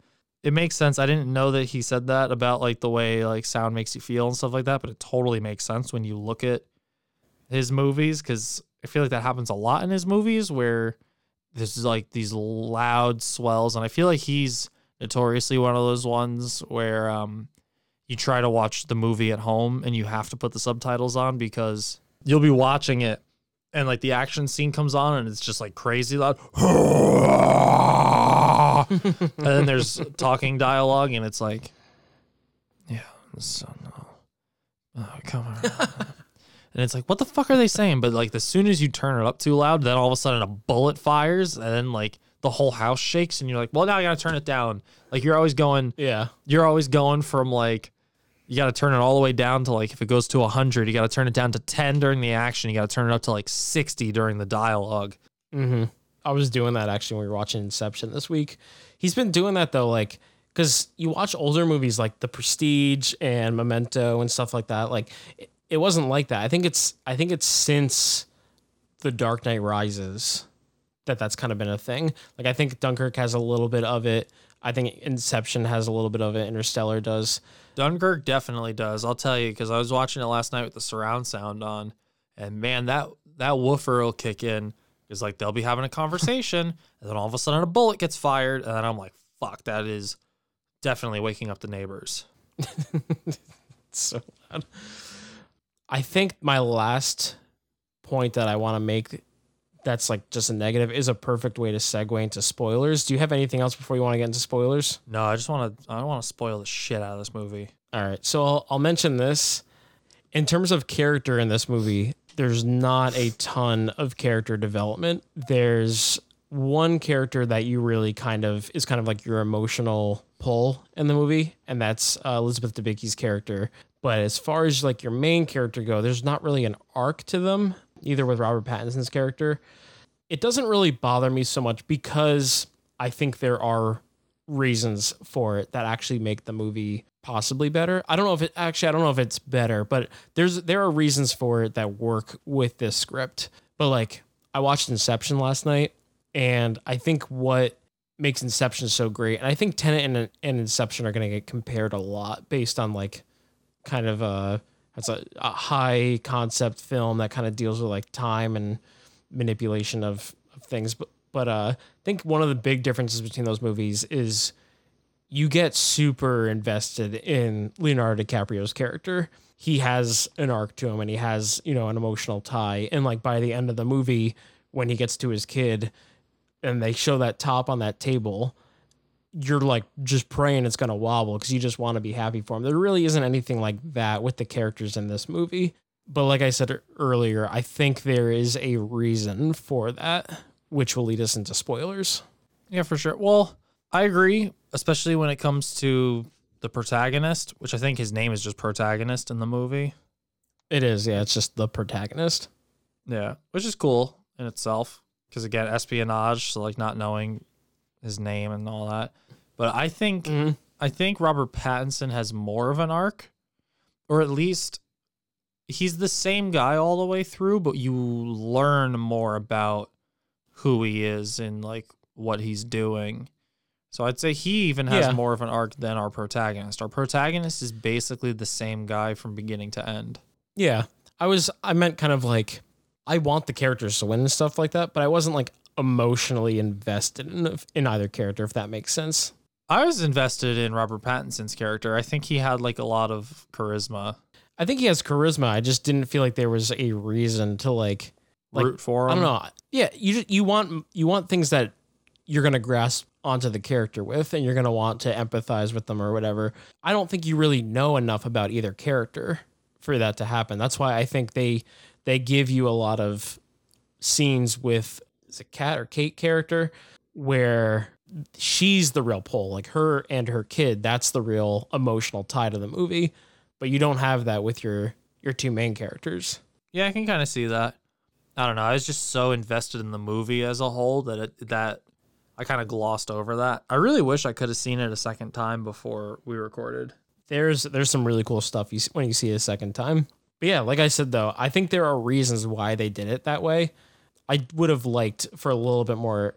it 0.43 0.52
makes 0.52 0.74
sense. 0.74 0.98
I 0.98 1.06
didn't 1.06 1.32
know 1.32 1.52
that 1.52 1.64
he 1.64 1.82
said 1.82 2.09
that 2.09 2.32
about 2.32 2.60
like 2.60 2.81
the 2.81 2.90
way 2.90 3.24
like 3.24 3.44
sound 3.44 3.74
makes 3.74 3.94
you 3.94 4.01
feel 4.01 4.27
and 4.27 4.36
stuff 4.36 4.52
like 4.52 4.64
that, 4.64 4.81
but 4.81 4.90
it 4.90 4.98
totally 4.98 5.40
makes 5.40 5.64
sense 5.64 5.93
when 5.93 6.02
you 6.02 6.18
look 6.18 6.43
at 6.43 6.62
his 7.48 7.70
movies 7.70 8.22
because 8.22 8.62
I 8.82 8.86
feel 8.86 9.02
like 9.02 9.11
that 9.11 9.23
happens 9.23 9.51
a 9.51 9.55
lot 9.55 9.82
in 9.82 9.90
his 9.90 10.07
movies 10.07 10.51
where 10.51 10.97
there's 11.55 11.85
like 11.85 12.11
these 12.11 12.32
loud 12.32 13.23
swells, 13.23 13.77
and 13.77 13.85
I 13.85 13.89
feel 13.89 14.07
like 14.07 14.20
he's 14.20 14.70
notoriously 15.01 15.59
one 15.59 15.77
of 15.77 15.82
those 15.82 16.07
ones 16.07 16.61
where 16.69 17.09
um 17.11 17.48
you 18.09 18.16
try 18.16 18.40
to 18.40 18.51
watch 18.51 18.86
the 18.86 18.94
movie 18.94 19.32
at 19.32 19.39
home 19.39 19.82
and 19.85 19.94
you 19.94 20.05
have 20.05 20.28
to 20.31 20.36
put 20.36 20.52
the 20.52 20.59
subtitles 20.59 21.16
on 21.16 21.39
because 21.39 22.01
you'll 22.24 22.40
be 22.40 22.51
watching 22.51 23.01
it 23.02 23.23
and 23.73 23.86
like 23.86 24.01
the 24.01 24.12
action 24.12 24.48
scene 24.48 24.73
comes 24.73 24.94
on 24.97 25.19
and 25.19 25.28
it's 25.28 25.40
just 25.40 25.61
like 25.61 25.74
crazy 25.74 26.19
loud. 26.19 26.39
And 28.90 29.47
then 29.47 29.66
there's 29.66 30.01
talking 30.16 30.59
dialogue 30.59 31.12
and 31.12 31.24
it's 31.24 31.40
like 31.40 31.70
yeah 32.89 33.01
so 33.39 33.73
no 33.85 34.07
oh 34.98 35.19
come 35.24 35.47
on 35.47 36.07
and 36.75 36.83
it's 36.83 36.95
like 36.95 37.05
what 37.07 37.19
the 37.19 37.25
fuck 37.25 37.51
are 37.51 37.57
they 37.57 37.69
saying 37.69 38.01
but 38.01 38.13
like 38.13 38.35
as 38.35 38.45
soon 38.45 38.67
as 38.67 38.81
you 38.81 38.89
turn 38.89 39.21
it 39.21 39.27
up 39.27 39.39
too 39.39 39.55
loud 39.55 39.83
then 39.83 39.97
all 39.97 40.07
of 40.07 40.13
a 40.13 40.17
sudden 40.17 40.43
a 40.43 40.47
bullet 40.47 40.99
fires 40.99 41.57
and 41.57 41.67
then 41.67 41.93
like 41.93 42.19
the 42.43 42.51
whole 42.51 42.71
house 42.71 42.99
shakes 43.01 43.41
and 43.41 43.51
you're 43.51 43.59
like 43.59 43.71
well 43.73 43.85
now 43.87 43.97
i 43.97 44.03
gotta 44.03 44.19
turn 44.21 44.35
it 44.35 44.45
down 44.45 44.83
like 45.11 45.23
you're 45.25 45.37
always 45.37 45.55
going 45.55 45.93
Yeah. 45.97 46.29
you're 46.47 46.65
always 46.67 46.89
going 46.89 47.23
from 47.23 47.51
like 47.53 47.93
you 48.47 48.57
got 48.57 48.67
to 48.67 48.73
turn 48.73 48.93
it 48.93 48.97
all 48.97 49.15
the 49.15 49.21
way 49.21 49.33
down 49.33 49.63
to 49.65 49.73
like 49.73 49.93
if 49.93 50.03
it 50.03 50.07
goes 50.07 50.27
to 50.29 50.41
100 50.41 50.89
you 50.89 50.93
got 50.95 51.03
to 51.03 51.15
turn 51.15 51.29
it 51.29 51.35
down 51.35 51.53
to 51.53 51.59
10 51.61 52.01
during 52.01 52.21
the 52.21 52.33
action 52.33 52.69
you 52.71 52.75
got 52.75 52.89
to 52.91 52.93
turn 52.95 53.09
it 53.09 53.15
up 53.15 53.23
to 53.23 53.31
like 53.31 53.49
60 53.49 54.11
during 54.13 54.39
the 54.39 54.47
dialogue 54.47 55.17
Mm-hmm. 55.55 55.85
I 56.25 56.33
was 56.33 56.51
doing 56.51 56.75
that 56.75 56.89
actually 56.89 57.17
when 57.17 57.25
we 57.25 57.29
were 57.31 57.37
watching 57.37 57.63
Inception 57.65 58.13
this 58.13 58.29
week. 58.29 58.57
He's 58.99 59.15
been 59.15 59.31
doing 59.31 59.55
that 59.55 59.73
though, 59.73 59.89
like 59.89 60.19
because 60.53 60.89
you 60.97 61.11
watch 61.11 61.35
older 61.35 61.65
movies 61.65 61.99
like 61.99 62.21
The 62.21 62.29
Prestige 62.29 63.15
and 63.21 63.57
Memento 63.57 64.21
and 64.21 64.31
stuff 64.31 64.53
like 64.53 64.67
that. 64.69 64.91
Like 64.91 65.11
it, 65.71 65.79
wasn't 65.79 66.09
like 66.09 66.29
that. 66.29 66.43
I 66.43 66.49
think 66.49 66.65
it's 66.67 66.95
I 67.07 67.17
think 67.17 67.33
it's 67.33 67.47
since 67.47 68.27
The 69.01 69.11
Dark 69.11 69.45
Knight 69.47 69.63
Rises 69.63 70.47
that 71.07 71.19
that's 71.19 71.37
kind 71.37 71.51
of 71.53 71.59
been 71.59 71.69
a 71.69 71.79
thing. 71.79 72.13
Like 72.37 72.47
I 72.47 72.53
think 72.53 72.81
Dunkirk 72.81 73.17
has 73.17 73.35
a 73.35 73.39
little 73.39 73.69
bit 73.69 73.85
of 73.85 74.07
it. 74.07 74.31
I 74.63 74.73
think 74.73 74.99
Inception 74.99 75.65
has 75.65 75.87
a 75.87 75.93
little 75.93 76.11
bit 76.11 76.21
of 76.21 76.37
it. 76.37 76.47
Interstellar 76.47 77.01
does. 77.01 77.41
dunkirk 77.77 78.25
definitely 78.25 78.73
does 78.73 79.05
i'll 79.05 79.15
tell 79.15 79.39
you 79.39 79.49
because 79.51 79.71
i 79.71 79.79
was 79.79 79.93
watching 79.93 80.21
it 80.21 80.27
last 80.27 80.53
night 80.53 80.65
with 80.65 80.75
the 80.75 80.81
surround 80.81 81.27
sound 81.27 81.63
on 81.63 81.95
and 82.37 82.61
man 82.61 82.87
that 82.87 83.09
that 83.39 83.57
woofer 83.59 84.03
will 84.03 84.13
kick 84.13 84.43
in 84.43 84.75
because 85.07 85.23
like 85.23 85.39
they'll 85.39 85.53
be 85.53 85.63
having 85.63 85.85
a 85.85 85.89
conversation 85.89 86.67
and 87.01 87.09
then 87.09 87.17
all 87.17 87.27
of 87.27 87.33
a 87.33 87.39
sudden 87.39 87.63
a 87.63 87.67
bullet 87.67 87.99
gets 87.99 88.17
fired 88.17 88.63
and 88.65 88.75
then 88.75 88.85
i'm 88.85 88.99
like 88.99 89.15
fuck 89.39 89.63
that 89.65 89.87
is 89.87 90.17
definitely 90.83 91.21
waking 91.21 91.49
up 91.49 91.61
the 91.61 91.69
neighbors 91.69 92.25
so 93.93 94.21
loud. 94.51 94.65
I 95.91 96.03
think 96.03 96.37
my 96.41 96.59
last 96.61 97.37
point 98.03 98.35
that 98.35 98.49
I 98.49 98.57
want 98.57 98.77
to 98.77 98.81
make 98.81 99.23
that's 99.83 100.11
like 100.11 100.29
just 100.31 100.51
a 100.51 100.53
negative 100.53 100.91
is 100.93 101.09
a 101.09 101.15
perfect 101.15 101.59
way 101.59 101.73
to 101.73 101.79
segue 101.79 102.23
into 102.23 102.43
spoilers. 102.43 103.05
Do 103.05 103.15
you 103.15 103.19
have 103.21 103.33
anything 103.33 103.61
else 103.61 103.75
before 103.75 103.97
you 103.97 104.03
want 104.03 104.15
to 104.15 104.19
get 104.19 104.25
into 104.25 104.39
spoilers? 104.39 104.99
no 105.07 105.23
i 105.25 105.35
just 105.37 105.49
want 105.49 105.79
to 105.79 105.93
i 105.93 105.99
don't 105.99 106.07
want 106.07 106.23
to 106.23 106.27
spoil 106.27 106.59
the 106.59 106.67
shit 106.67 107.01
out 107.01 107.12
of 107.15 107.19
this 107.19 107.33
movie 107.35 107.69
All 107.93 108.03
right. 108.03 108.25
So 108.25 108.45
I'll, 108.45 108.67
I'll 108.71 108.79
mention 108.79 109.17
this. 109.17 109.65
In 110.33 110.47
terms 110.47 110.71
of 110.71 110.87
character 110.87 111.39
in 111.41 111.49
this 111.49 111.69
movie, 111.69 112.15
there's 112.37 112.65
not 112.65 113.17
a 113.17 113.31
ton 113.31 113.89
of 113.91 114.17
character 114.17 114.57
development. 114.57 115.25
There's 115.35 116.21
one 116.51 116.99
character 117.01 117.45
that 117.47 117.65
you 117.65 117.81
really 117.81 118.12
kind 118.12 118.45
of 118.45 118.71
is 118.75 118.85
kind 118.85 119.01
of 119.01 119.09
like 119.09 119.25
your 119.25 119.41
emotional 119.41 120.25
pull 120.39 120.85
in 120.97 121.09
the 121.09 121.15
movie, 121.15 121.57
and 121.67 121.83
that's 121.83 122.17
uh, 122.25 122.37
Elizabeth 122.39 122.75
Debicki's 122.75 123.15
character. 123.17 123.71
But 124.02 124.20
as 124.20 124.39
far 124.39 124.64
as 124.64 124.82
like 124.82 125.02
your 125.02 125.12
main 125.12 125.47
character 125.47 125.82
go, 125.82 126.01
there's 126.01 126.24
not 126.24 126.43
really 126.43 126.64
an 126.64 126.77
arc 126.94 127.22
to 127.24 127.39
them, 127.39 127.74
either 128.02 128.24
with 128.24 128.39
Robert 128.39 128.64
Pattinson's 128.64 129.10
character. 129.10 129.60
It 130.28 130.40
doesn't 130.40 130.66
really 130.66 130.90
bother 130.90 131.28
me 131.28 131.44
so 131.44 131.60
much 131.60 131.86
because 131.86 132.66
I 132.98 133.10
think 133.10 133.39
there 133.39 133.60
are 133.60 134.02
reasons 134.47 135.14
for 135.24 135.59
it 135.59 135.72
that 135.72 135.86
actually 135.86 136.18
make 136.18 136.44
the 136.44 136.52
movie 136.52 137.05
possibly 137.22 137.68
better. 137.68 138.02
I 138.09 138.16
don't 138.16 138.24
know 138.24 138.32
if 138.32 138.43
it 138.43 138.52
actually 138.56 138.89
I 138.89 138.93
don't 138.93 139.02
know 139.02 139.10
if 139.10 139.18
it's 139.18 139.39
better, 139.39 139.85
but 139.85 140.09
there's 140.35 140.62
there 140.62 140.82
are 140.82 140.90
reasons 140.90 141.32
for 141.32 141.62
it 141.62 141.74
that 141.74 141.98
work 141.98 142.39
with 142.44 142.78
this 142.78 142.97
script. 142.97 143.51
But 143.78 143.89
like 143.89 144.22
I 144.55 144.60
watched 144.60 144.89
Inception 144.89 145.39
last 145.39 145.66
night 145.66 145.94
and 146.35 146.78
I 146.86 146.97
think 146.97 147.24
what 147.24 147.78
makes 148.18 148.43
Inception 148.43 148.89
so 148.89 149.09
great 149.09 149.39
and 149.39 149.47
I 149.47 149.55
think 149.55 149.77
Tenet 149.77 150.05
and, 150.05 150.31
and 150.43 150.60
Inception 150.60 151.06
are 151.06 151.12
going 151.12 151.28
to 151.28 151.36
get 151.36 151.47
compared 151.47 151.93
a 151.93 151.98
lot 151.98 152.48
based 152.48 152.78
on 152.78 152.93
like 152.93 153.22
kind 153.85 154.07
of 154.07 154.23
a 154.23 154.62
it's 154.97 155.09
a, 155.09 155.24
a 155.36 155.51
high 155.51 156.20
concept 156.24 156.81
film 156.81 157.19
that 157.19 157.31
kind 157.31 157.47
of 157.47 157.57
deals 157.57 157.81
with 157.81 157.90
like 157.90 158.11
time 158.12 158.57
and 158.57 158.78
manipulation 159.31 160.02
of, 160.05 160.35
of 160.55 160.62
things 160.65 160.94
but 160.94 161.09
but 161.32 161.48
uh, 161.48 161.74
I 161.77 162.05
think 162.05 162.23
one 162.23 162.43
of 162.43 162.48
the 162.48 162.55
big 162.55 162.82
differences 162.82 163.20
between 163.20 163.44
those 163.44 163.62
movies 163.62 164.05
is 164.05 164.52
you 165.28 165.48
get 165.48 165.74
super 165.74 166.48
invested 166.48 167.15
in 167.15 167.73
Leonardo 167.78 168.23
DiCaprio's 168.23 168.73
character. 168.73 169.31
He 169.57 169.78
has 169.78 170.28
an 170.39 170.51
arc 170.51 170.74
to 170.77 170.89
him 170.89 171.01
and 171.01 171.09
he 171.09 171.16
has, 171.16 171.61
you 171.65 171.74
know, 171.74 171.89
an 171.89 171.97
emotional 171.97 172.40
tie. 172.40 172.89
And 172.90 173.05
like 173.05 173.23
by 173.23 173.39
the 173.39 173.52
end 173.52 173.70
of 173.70 173.77
the 173.77 173.85
movie, 173.85 174.35
when 174.73 174.89
he 174.89 174.97
gets 174.97 175.16
to 175.19 175.28
his 175.28 175.47
kid 175.47 175.93
and 176.62 176.82
they 176.82 176.93
show 176.93 177.19
that 177.19 177.39
top 177.39 177.70
on 177.70 177.78
that 177.78 178.01
table, 178.01 178.57
you're 179.32 179.61
like 179.61 179.85
just 180.02 180.28
praying 180.28 180.66
it's 180.66 180.77
going 180.77 180.89
to 180.89 180.94
wobble 180.94 181.39
because 181.39 181.52
you 181.52 181.61
just 181.61 181.78
want 181.78 181.97
to 181.97 182.01
be 182.01 182.12
happy 182.12 182.40
for 182.40 182.57
him. 182.57 182.62
There 182.62 182.77
really 182.77 183.05
isn't 183.05 183.23
anything 183.23 183.61
like 183.61 183.77
that 183.93 184.23
with 184.23 184.36
the 184.36 184.44
characters 184.44 184.97
in 184.97 185.07
this 185.09 185.28
movie. 185.28 185.74
But 186.07 186.24
like 186.24 186.43
I 186.43 186.51
said 186.51 186.81
earlier, 186.98 187.48
I 187.51 187.61
think 187.61 188.02
there 188.02 188.32
is 188.32 188.57
a 188.61 188.77
reason 188.78 189.52
for 189.52 189.93
that, 189.93 190.40
which 190.69 190.97
will 190.97 191.05
lead 191.05 191.20
us 191.20 191.36
into 191.36 191.55
spoilers. 191.55 192.23
Yeah, 192.69 192.82
for 192.82 192.97
sure. 192.97 193.16
Well, 193.16 193.57
I 193.93 194.02
agree, 194.02 194.52
especially 194.73 195.15
when 195.15 195.31
it 195.31 195.36
comes 195.36 195.74
to 195.77 196.27
the 196.61 196.69
protagonist, 196.69 197.55
which 197.59 197.74
I 197.74 197.78
think 197.78 197.98
his 197.98 198.12
name 198.12 198.32
is 198.32 198.43
just 198.43 198.57
protagonist 198.57 199.31
in 199.31 199.39
the 199.39 199.47
movie. 199.47 199.94
It 200.69 200.82
is, 200.82 201.07
yeah. 201.07 201.23
It's 201.23 201.35
just 201.35 201.57
the 201.57 201.69
protagonist. 201.69 202.48
Yeah, 203.07 203.36
which 203.52 203.65
is 203.65 203.74
cool 203.74 204.19
in 204.39 204.47
itself 204.47 205.02
because 205.28 205.44
again, 205.44 205.66
espionage, 205.66 206.52
so 206.52 206.61
like 206.61 206.78
not 206.78 206.97
knowing 206.97 207.44
his 208.02 208.18
name 208.18 208.52
and 208.52 208.68
all 208.68 208.89
that. 208.89 209.12
But 209.56 209.74
I 209.74 209.89
think 209.89 210.24
mm-hmm. 210.24 210.51
I 210.81 210.89
think 210.89 211.20
Robert 211.20 211.52
Pattinson 211.52 212.10
has 212.10 212.32
more 212.32 212.70
of 212.70 212.78
an 212.78 212.90
arc, 212.90 213.31
or 214.09 214.20
at 214.22 214.31
least 214.31 214.81
he's 215.68 215.98
the 215.98 216.09
same 216.09 216.51
guy 216.51 216.77
all 216.77 216.98
the 216.98 217.06
way 217.06 217.22
through, 217.22 217.60
but 217.60 217.77
you 217.77 217.94
learn 217.94 218.98
more 218.98 219.36
about 219.36 219.90
who 220.51 220.82
he 220.82 221.05
is 221.05 221.39
and 221.39 221.64
like 221.64 221.86
what 222.14 222.40
he's 222.40 222.64
doing. 222.64 223.28
So 223.90 224.05
I'd 224.05 224.18
say 224.20 224.32
he 224.32 224.64
even 224.68 224.86
has 224.86 225.06
Yeah. 225.06 225.12
more 225.12 225.32
of 225.32 225.43
an 225.43 225.48
arc 225.48 225.74
than 225.77 225.97
our 225.97 226.10
protagonist. 226.10 226.81
Our 226.81 226.89
protagonist 226.89 227.60
is 227.60 227.72
basically 227.72 228.32
the 228.32 228.47
same 228.47 228.86
guy 228.86 229.14
from 229.14 229.35
beginning 229.35 229.70
to 229.72 229.89
end. 229.89 230.20
Yeah. 230.56 230.85
I 231.18 231.27
was 231.27 231.51
I 231.62 231.72
meant 231.72 231.98
kind 231.98 232.12
of 232.12 232.24
like 232.24 232.62
I 233.06 233.18
want 233.18 233.47
the 233.47 233.52
characters 233.52 233.98
to 233.98 234.06
win 234.06 234.20
and 234.20 234.31
stuff 234.32 234.59
like 234.59 234.70
that, 234.72 234.93
but 234.94 235.02
I 235.02 235.09
wasn't 235.09 235.35
like 235.35 235.52
emotionally 235.81 236.59
invested 236.59 237.32
in 237.32 237.59
in 237.74 237.86
either 237.86 238.07
character 238.07 238.44
if 238.44 238.52
that 238.52 238.70
makes 238.70 238.93
sense. 238.93 239.32
I 239.69 239.85
was 239.85 240.02
invested 240.02 240.59
in 240.59 240.74
Robert 240.74 241.02
Pattinson's 241.02 241.55
character. 241.55 241.94
I 241.94 242.02
think 242.02 242.24
he 242.24 242.39
had 242.39 242.61
like 242.61 242.78
a 242.78 242.85
lot 242.85 243.11
of 243.11 243.47
charisma. 243.52 244.16
I 244.59 244.65
think 244.65 244.81
he 244.81 244.86
has 244.86 245.01
charisma. 245.01 245.47
I 245.47 245.61
just 245.61 245.85
didn't 245.85 246.07
feel 246.07 246.23
like 246.23 246.35
there 246.35 246.51
was 246.51 246.73
a 246.77 246.93
reason 246.93 247.57
to 247.59 247.70
like, 247.70 248.12
like 248.52 248.65
Root 248.65 248.81
for 248.81 249.07
him. 249.07 249.12
I 249.12 249.15
don't 249.15 249.24
know. 249.24 249.48
Yeah, 249.70 249.89
you 249.94 250.15
just, 250.15 250.31
you 250.31 250.44
want 250.44 250.86
you 250.93 251.07
want 251.07 251.28
things 251.28 251.51
that 251.51 251.73
you're 252.27 252.43
gonna 252.43 252.59
grasp 252.59 253.07
onto 253.23 253.48
the 253.48 253.61
character 253.61 254.02
with, 254.02 254.35
and 254.35 254.44
you're 254.44 254.55
gonna 254.55 254.73
want 254.73 255.01
to 255.02 255.15
empathize 255.15 255.73
with 255.73 255.86
them 255.86 256.02
or 256.02 256.12
whatever. 256.12 256.52
I 256.82 256.93
don't 256.93 257.09
think 257.09 257.24
you 257.24 257.36
really 257.36 257.62
know 257.62 257.97
enough 257.97 258.27
about 258.27 258.51
either 258.51 258.73
character 258.73 259.40
for 259.81 259.98
that 259.98 260.16
to 260.16 260.24
happen. 260.24 260.59
That's 260.59 260.78
why 260.78 260.97
I 260.97 261.05
think 261.05 261.32
they 261.35 261.62
they 262.05 262.19
give 262.19 262.51
you 262.51 262.69
a 262.69 262.70
lot 262.70 262.98
of 262.98 263.39
scenes 264.01 264.59
with 264.59 265.01
is 265.35 265.40
a 265.40 265.44
Cat 265.44 265.78
or 265.78 265.86
Kate 265.86 266.16
character 266.16 266.73
where 267.12 267.89
she's 268.36 268.93
the 268.93 269.02
real 269.02 269.20
pull, 269.23 269.52
like 269.52 269.69
her 269.69 270.05
and 270.11 270.28
her 270.28 270.44
kid. 270.44 270.82
That's 270.82 271.11
the 271.11 271.23
real 271.23 271.69
emotional 271.73 272.24
tie 272.24 272.51
to 272.51 272.59
the 272.59 272.69
movie. 272.69 273.12
but 273.59 273.69
you 273.70 273.78
don't 273.78 273.98
have 273.98 274.24
that 274.24 274.43
with 274.43 274.65
your 274.65 274.94
your 275.23 275.32
two 275.32 275.51
main 275.51 275.74
characters. 275.74 276.40
Yeah, 276.73 276.86
I 276.86 276.93
can 276.93 277.07
kind 277.07 277.23
of 277.23 277.28
see 277.28 277.47
that. 277.47 277.77
I 278.36 278.47
don't 278.47 278.57
know. 278.57 278.62
I 278.62 278.73
was 278.73 278.86
just 278.86 279.11
so 279.11 279.32
invested 279.32 279.81
in 279.81 279.90
the 279.90 279.98
movie 279.98 280.43
as 280.44 280.61
a 280.61 280.70
whole 280.70 281.02
that 281.02 281.19
it, 281.19 281.48
that 281.48 281.82
I 282.39 282.44
kind 282.44 282.61
of 282.61 282.69
glossed 282.69 283.11
over 283.11 283.36
that. 283.36 283.65
I 283.69 283.74
really 283.74 284.01
wish 284.01 284.24
I 284.24 284.32
could 284.32 284.48
have 284.48 284.57
seen 284.57 284.81
it 284.81 284.90
a 284.90 284.97
second 284.97 285.32
time 285.32 285.62
before 285.62 286.20
we 286.24 286.36
recorded. 286.36 286.94
There's 287.28 287.65
there's 287.65 287.90
some 287.90 288.07
really 288.07 288.24
cool 288.24 288.40
stuff 288.40 288.73
you 288.73 288.78
see, 288.78 288.90
when 288.93 289.07
you 289.07 289.12
see 289.12 289.31
it 289.31 289.35
a 289.35 289.40
second 289.40 289.74
time. 289.74 290.07
But 290.40 290.48
yeah, 290.48 290.61
like 290.61 290.78
I 290.78 290.89
said 290.89 291.12
though, 291.12 291.35
I 291.36 291.48
think 291.51 291.70
there 291.70 291.85
are 291.85 292.01
reasons 292.01 292.47
why 292.47 292.74
they 292.77 292.89
did 292.89 293.09
it 293.09 293.24
that 293.24 293.43
way. 293.43 293.73
I 294.31 294.47
would 294.55 294.70
have 294.70 294.86
liked 294.86 295.27
for 295.36 295.51
a 295.51 295.57
little 295.57 295.85
bit 295.85 295.98
more 295.98 296.36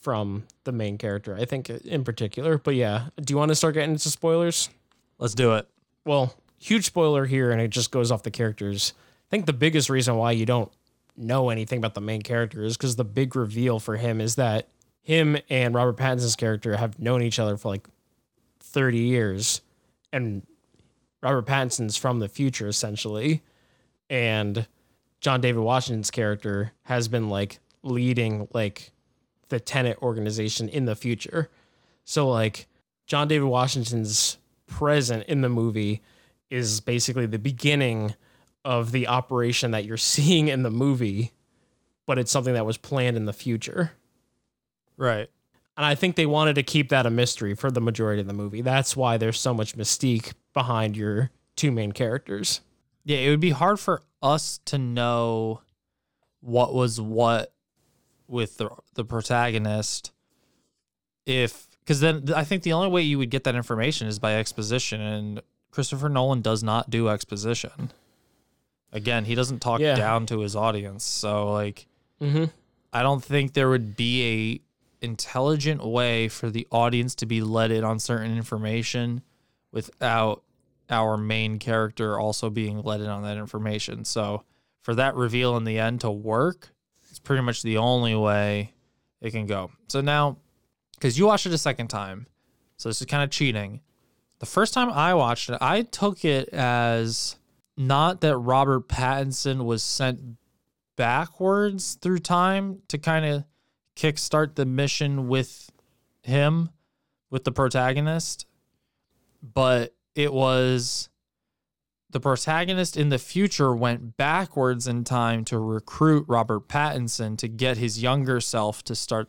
from 0.00 0.44
the 0.64 0.72
main 0.72 0.96
character. 0.96 1.36
I 1.38 1.44
think 1.44 1.68
in 1.68 2.02
particular. 2.02 2.56
But 2.56 2.74
yeah, 2.74 3.08
do 3.20 3.32
you 3.32 3.36
want 3.36 3.50
to 3.50 3.54
start 3.54 3.74
getting 3.74 3.90
into 3.90 4.08
spoilers? 4.08 4.70
Let's 5.18 5.34
do 5.34 5.52
it. 5.52 5.68
Well, 6.06 6.34
huge 6.58 6.86
spoiler 6.86 7.26
here, 7.26 7.50
and 7.50 7.60
it 7.60 7.68
just 7.68 7.90
goes 7.90 8.10
off 8.10 8.22
the 8.22 8.30
characters. 8.30 8.94
I 9.28 9.30
think 9.30 9.44
the 9.44 9.52
biggest 9.52 9.90
reason 9.90 10.16
why 10.16 10.32
you 10.32 10.46
don't 10.46 10.72
know 11.18 11.50
anything 11.50 11.78
about 11.78 11.92
the 11.92 12.00
main 12.00 12.22
character 12.22 12.64
is 12.64 12.78
because 12.78 12.96
the 12.96 13.04
big 13.04 13.36
reveal 13.36 13.78
for 13.78 13.96
him 13.96 14.22
is 14.22 14.36
that 14.36 14.68
him 15.02 15.36
and 15.50 15.74
Robert 15.74 15.98
Pattinson's 15.98 16.36
character 16.36 16.78
have 16.78 16.98
known 16.98 17.22
each 17.22 17.38
other 17.38 17.58
for 17.58 17.68
like 17.68 17.86
30 18.60 18.98
years. 18.98 19.60
And 20.14 20.46
Robert 21.22 21.44
Pattinson's 21.44 21.98
from 21.98 22.20
the 22.20 22.28
future, 22.28 22.68
essentially. 22.68 23.42
And 24.08 24.66
John 25.24 25.40
David 25.40 25.60
Washington's 25.60 26.10
character 26.10 26.72
has 26.82 27.08
been 27.08 27.30
like 27.30 27.58
leading 27.82 28.46
like 28.52 28.92
the 29.48 29.58
Tenet 29.58 29.96
organization 30.02 30.68
in 30.68 30.84
the 30.84 30.94
future. 30.94 31.48
So, 32.04 32.28
like, 32.28 32.66
John 33.06 33.26
David 33.26 33.46
Washington's 33.46 34.36
present 34.66 35.24
in 35.26 35.40
the 35.40 35.48
movie 35.48 36.02
is 36.50 36.82
basically 36.82 37.24
the 37.24 37.38
beginning 37.38 38.14
of 38.66 38.92
the 38.92 39.08
operation 39.08 39.70
that 39.70 39.86
you're 39.86 39.96
seeing 40.14 40.48
in 40.48 40.62
the 40.62 40.70
movie, 40.70 41.32
but 42.04 42.18
it's 42.18 42.30
something 42.30 42.52
that 42.52 42.66
was 42.66 42.76
planned 42.76 43.16
in 43.16 43.24
the 43.24 43.32
future. 43.32 43.92
Right. 44.98 45.30
And 45.78 45.86
I 45.86 45.94
think 45.94 46.16
they 46.16 46.26
wanted 46.26 46.56
to 46.56 46.62
keep 46.62 46.90
that 46.90 47.06
a 47.06 47.10
mystery 47.10 47.54
for 47.54 47.70
the 47.70 47.80
majority 47.80 48.20
of 48.20 48.26
the 48.26 48.34
movie. 48.34 48.60
That's 48.60 48.94
why 48.94 49.16
there's 49.16 49.40
so 49.40 49.54
much 49.54 49.74
mystique 49.74 50.34
behind 50.52 50.98
your 50.98 51.30
two 51.56 51.72
main 51.72 51.92
characters. 51.92 52.60
Yeah, 53.04 53.18
it 53.18 53.30
would 53.30 53.40
be 53.40 53.50
hard 53.50 53.78
for 53.78 54.02
us 54.22 54.60
to 54.66 54.78
know 54.78 55.60
what 56.40 56.74
was 56.74 57.00
what 57.00 57.52
with 58.26 58.56
the 58.56 58.70
the 58.94 59.04
protagonist 59.04 60.10
if 61.26 61.68
because 61.80 62.00
then 62.00 62.24
I 62.34 62.44
think 62.44 62.62
the 62.62 62.72
only 62.72 62.88
way 62.88 63.02
you 63.02 63.18
would 63.18 63.30
get 63.30 63.44
that 63.44 63.54
information 63.54 64.06
is 64.08 64.18
by 64.18 64.34
exposition, 64.36 65.00
and 65.00 65.42
Christopher 65.70 66.08
Nolan 66.08 66.40
does 66.40 66.62
not 66.62 66.88
do 66.88 67.08
exposition. 67.08 67.90
Again, 68.92 69.24
he 69.26 69.34
doesn't 69.34 69.60
talk 69.60 69.80
Yeah. 69.80 69.94
down 69.96 70.24
to 70.26 70.38
his 70.40 70.54
audience, 70.56 71.04
so 71.04 71.52
like, 71.52 71.86
Mhm. 72.22 72.50
I 72.92 73.02
don't 73.02 73.22
think 73.22 73.52
there 73.52 73.68
would 73.68 73.96
be 73.96 74.62
a 75.02 75.04
intelligent 75.04 75.84
way 75.84 76.28
for 76.28 76.48
the 76.48 76.66
audience 76.70 77.14
to 77.16 77.26
be 77.26 77.42
let 77.42 77.70
in 77.70 77.84
on 77.84 77.98
certain 77.98 78.34
information 78.36 79.22
without 79.72 80.42
our 80.90 81.16
main 81.16 81.58
character 81.58 82.18
also 82.18 82.50
being 82.50 82.82
let 82.82 83.00
in 83.00 83.08
on 83.08 83.22
that 83.22 83.36
information. 83.36 84.04
So 84.04 84.44
for 84.82 84.94
that 84.94 85.14
reveal 85.14 85.56
in 85.56 85.64
the 85.64 85.78
end 85.78 86.00
to 86.02 86.10
work, 86.10 86.74
it's 87.10 87.18
pretty 87.18 87.42
much 87.42 87.62
the 87.62 87.78
only 87.78 88.14
way 88.14 88.72
it 89.20 89.30
can 89.30 89.46
go. 89.46 89.70
So 89.88 90.00
now, 90.00 90.38
because 90.94 91.18
you 91.18 91.26
watched 91.26 91.46
it 91.46 91.52
a 91.52 91.58
second 91.58 91.88
time, 91.88 92.26
so 92.76 92.88
this 92.88 93.00
is 93.00 93.06
kind 93.06 93.22
of 93.22 93.30
cheating. 93.30 93.80
The 94.40 94.46
first 94.46 94.74
time 94.74 94.90
I 94.90 95.14
watched 95.14 95.48
it, 95.48 95.58
I 95.60 95.82
took 95.82 96.24
it 96.24 96.48
as 96.50 97.36
not 97.76 98.20
that 98.20 98.36
Robert 98.36 98.88
Pattinson 98.88 99.64
was 99.64 99.82
sent 99.82 100.20
backwards 100.96 101.94
through 102.00 102.18
time 102.18 102.82
to 102.88 102.98
kind 102.98 103.24
of 103.24 103.44
kickstart 103.96 104.54
the 104.54 104.66
mission 104.66 105.28
with 105.28 105.70
him, 106.22 106.70
with 107.30 107.44
the 107.44 107.52
protagonist, 107.52 108.46
but 109.42 109.94
it 110.14 110.32
was 110.32 111.08
the 112.10 112.20
protagonist 112.20 112.96
in 112.96 113.08
the 113.08 113.18
future 113.18 113.74
went 113.74 114.16
backwards 114.16 114.86
in 114.86 115.02
time 115.04 115.44
to 115.46 115.58
recruit 115.58 116.24
Robert 116.28 116.68
Pattinson 116.68 117.36
to 117.38 117.48
get 117.48 117.76
his 117.76 118.00
younger 118.02 118.40
self 118.40 118.84
to 118.84 118.94
start. 118.94 119.28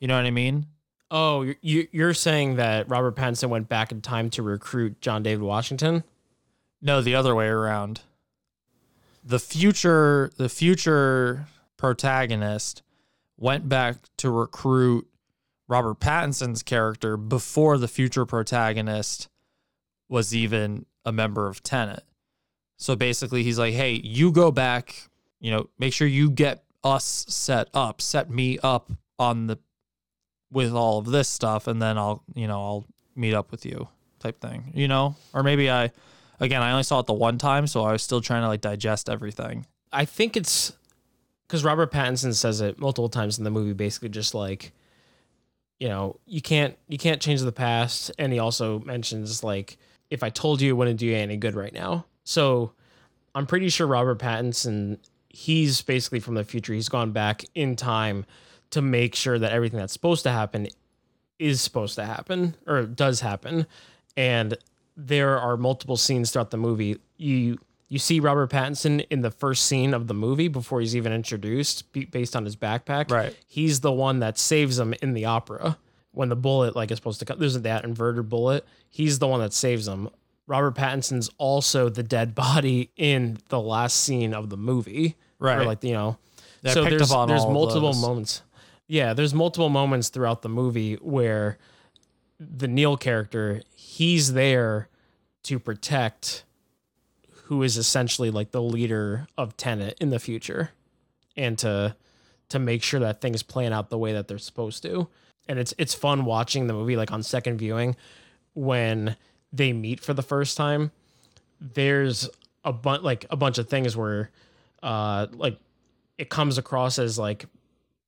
You 0.00 0.08
know 0.08 0.16
what 0.16 0.26
I 0.26 0.30
mean? 0.32 0.66
Oh, 1.10 1.42
you- 1.42 1.54
you, 1.62 1.88
you're 1.92 2.14
saying 2.14 2.56
that 2.56 2.88
Robert 2.88 3.14
Pattinson 3.14 3.50
went 3.50 3.68
back 3.68 3.92
in 3.92 4.00
time 4.00 4.30
to 4.30 4.42
recruit 4.42 5.00
John 5.00 5.22
David 5.22 5.42
Washington? 5.44 6.02
No, 6.82 7.00
the 7.00 7.14
other 7.14 7.34
way 7.34 7.46
around. 7.46 8.00
The 9.22 9.38
future, 9.38 10.32
the 10.36 10.48
future 10.48 11.46
protagonist 11.76 12.82
went 13.38 13.68
back 13.68 13.96
to 14.18 14.30
recruit 14.30 15.06
Robert 15.68 16.00
Pattinson's 16.00 16.62
character 16.62 17.16
before 17.16 17.78
the 17.78 17.88
future 17.88 18.26
protagonist 18.26 19.28
was 20.08 20.34
even 20.34 20.86
a 21.04 21.12
member 21.12 21.48
of 21.48 21.62
Tenet. 21.62 22.04
So 22.76 22.96
basically, 22.96 23.42
he's 23.42 23.58
like, 23.58 23.74
"Hey, 23.74 23.92
you 23.92 24.32
go 24.32 24.50
back. 24.50 25.08
You 25.40 25.50
know, 25.50 25.68
make 25.78 25.92
sure 25.92 26.06
you 26.06 26.30
get 26.30 26.64
us 26.82 27.26
set 27.28 27.68
up, 27.74 28.00
set 28.00 28.30
me 28.30 28.58
up 28.62 28.90
on 29.18 29.46
the 29.46 29.58
with 30.50 30.72
all 30.72 30.98
of 30.98 31.06
this 31.06 31.28
stuff, 31.28 31.66
and 31.66 31.80
then 31.80 31.98
I'll, 31.98 32.22
you 32.34 32.46
know, 32.46 32.60
I'll 32.60 32.86
meet 33.14 33.34
up 33.34 33.50
with 33.50 33.64
you." 33.64 33.88
Type 34.20 34.40
thing, 34.40 34.72
you 34.74 34.88
know, 34.88 35.16
or 35.34 35.42
maybe 35.42 35.70
I, 35.70 35.92
again, 36.40 36.62
I 36.62 36.70
only 36.70 36.82
saw 36.82 37.00
it 37.00 37.06
the 37.06 37.12
one 37.12 37.36
time, 37.36 37.66
so 37.66 37.84
I 37.84 37.92
was 37.92 38.02
still 38.02 38.22
trying 38.22 38.40
to 38.40 38.48
like 38.48 38.62
digest 38.62 39.10
everything. 39.10 39.66
I 39.92 40.06
think 40.06 40.34
it's 40.34 40.72
because 41.46 41.62
Robert 41.62 41.92
Pattinson 41.92 42.34
says 42.34 42.62
it 42.62 42.78
multiple 42.78 43.10
times 43.10 43.36
in 43.36 43.44
the 43.44 43.50
movie, 43.50 43.74
basically 43.74 44.08
just 44.08 44.34
like, 44.34 44.72
you 45.78 45.88
know, 45.88 46.18
you 46.24 46.40
can't 46.40 46.76
you 46.88 46.96
can't 46.96 47.20
change 47.20 47.42
the 47.42 47.52
past, 47.52 48.10
and 48.18 48.32
he 48.32 48.38
also 48.38 48.78
mentions 48.80 49.44
like, 49.44 49.76
if 50.14 50.22
I 50.22 50.30
told 50.30 50.60
you, 50.60 50.70
it 50.70 50.76
wouldn't 50.76 51.00
do 51.00 51.06
you 51.06 51.16
any 51.16 51.36
good 51.36 51.54
right 51.54 51.72
now. 51.72 52.06
So 52.22 52.72
I'm 53.34 53.46
pretty 53.46 53.68
sure 53.68 53.86
Robert 53.86 54.18
Pattinson, 54.18 54.98
he's 55.28 55.82
basically 55.82 56.20
from 56.20 56.34
the 56.34 56.44
future. 56.44 56.72
He's 56.72 56.88
gone 56.88 57.10
back 57.10 57.44
in 57.54 57.76
time 57.76 58.24
to 58.70 58.80
make 58.80 59.14
sure 59.14 59.38
that 59.38 59.52
everything 59.52 59.78
that's 59.78 59.92
supposed 59.92 60.22
to 60.22 60.30
happen 60.30 60.68
is 61.38 61.60
supposed 61.60 61.96
to 61.96 62.04
happen 62.04 62.54
or 62.66 62.84
does 62.84 63.20
happen. 63.20 63.66
And 64.16 64.56
there 64.96 65.38
are 65.38 65.56
multiple 65.56 65.96
scenes 65.96 66.30
throughout 66.30 66.50
the 66.50 66.56
movie. 66.56 66.96
You 67.16 67.58
you 67.88 67.98
see 67.98 68.18
Robert 68.18 68.50
Pattinson 68.50 69.06
in 69.10 69.20
the 69.20 69.30
first 69.30 69.66
scene 69.66 69.92
of 69.92 70.06
the 70.06 70.14
movie 70.14 70.48
before 70.48 70.80
he's 70.80 70.96
even 70.96 71.12
introduced, 71.12 71.92
based 72.10 72.34
on 72.34 72.44
his 72.44 72.56
backpack. 72.56 73.10
Right. 73.10 73.36
He's 73.46 73.80
the 73.80 73.92
one 73.92 74.20
that 74.20 74.38
saves 74.38 74.78
him 74.78 74.94
in 75.02 75.12
the 75.12 75.26
opera 75.26 75.76
when 76.14 76.28
the 76.28 76.36
bullet 76.36 76.76
like 76.76 76.90
is 76.90 76.98
supposed 76.98 77.18
to 77.20 77.24
come. 77.24 77.38
There's 77.38 77.58
that 77.58 77.84
inverted 77.84 78.28
bullet. 78.28 78.64
He's 78.88 79.18
the 79.18 79.28
one 79.28 79.40
that 79.40 79.52
saves 79.52 79.86
him. 79.86 80.08
Robert 80.46 80.74
Pattinson's 80.74 81.30
also 81.38 81.88
the 81.88 82.02
dead 82.02 82.34
body 82.34 82.90
in 82.96 83.38
the 83.48 83.60
last 83.60 84.00
scene 84.00 84.34
of 84.34 84.50
the 84.50 84.56
movie. 84.56 85.16
Right. 85.38 85.58
Or 85.58 85.64
like 85.64 85.82
you 85.84 85.92
know. 85.92 86.18
Yeah, 86.62 86.72
so 86.72 86.84
there's 86.84 87.10
there's 87.10 87.46
multiple 87.46 87.92
those. 87.92 88.00
moments. 88.00 88.42
Yeah, 88.86 89.12
there's 89.12 89.34
multiple 89.34 89.68
moments 89.68 90.08
throughout 90.08 90.42
the 90.42 90.48
movie 90.48 90.94
where 90.96 91.58
the 92.38 92.68
Neil 92.68 92.96
character, 92.96 93.62
he's 93.74 94.32
there 94.32 94.88
to 95.44 95.58
protect 95.58 96.44
who 97.44 97.62
is 97.62 97.76
essentially 97.76 98.30
like 98.30 98.50
the 98.50 98.62
leader 98.62 99.26
of 99.36 99.56
Tenet 99.56 99.96
in 100.00 100.10
the 100.10 100.18
future 100.18 100.70
and 101.36 101.58
to 101.58 101.96
to 102.48 102.58
make 102.58 102.82
sure 102.82 103.00
that 103.00 103.20
things 103.20 103.42
plan 103.42 103.72
out 103.72 103.90
the 103.90 103.98
way 103.98 104.12
that 104.12 104.28
they're 104.28 104.38
supposed 104.38 104.82
to. 104.82 105.08
And 105.48 105.58
it's 105.58 105.74
it's 105.78 105.94
fun 105.94 106.24
watching 106.24 106.66
the 106.66 106.72
movie 106.72 106.96
like 106.96 107.12
on 107.12 107.22
second 107.22 107.58
viewing 107.58 107.96
when 108.54 109.16
they 109.52 109.72
meet 109.72 110.00
for 110.00 110.14
the 110.14 110.22
first 110.22 110.56
time. 110.56 110.90
There's 111.60 112.28
a 112.64 112.72
bunch 112.72 113.02
like 113.02 113.26
a 113.30 113.36
bunch 113.36 113.58
of 113.58 113.68
things 113.68 113.96
where 113.96 114.30
uh 114.82 115.26
like 115.32 115.58
it 116.18 116.30
comes 116.30 116.58
across 116.58 116.98
as 116.98 117.18
like 117.18 117.46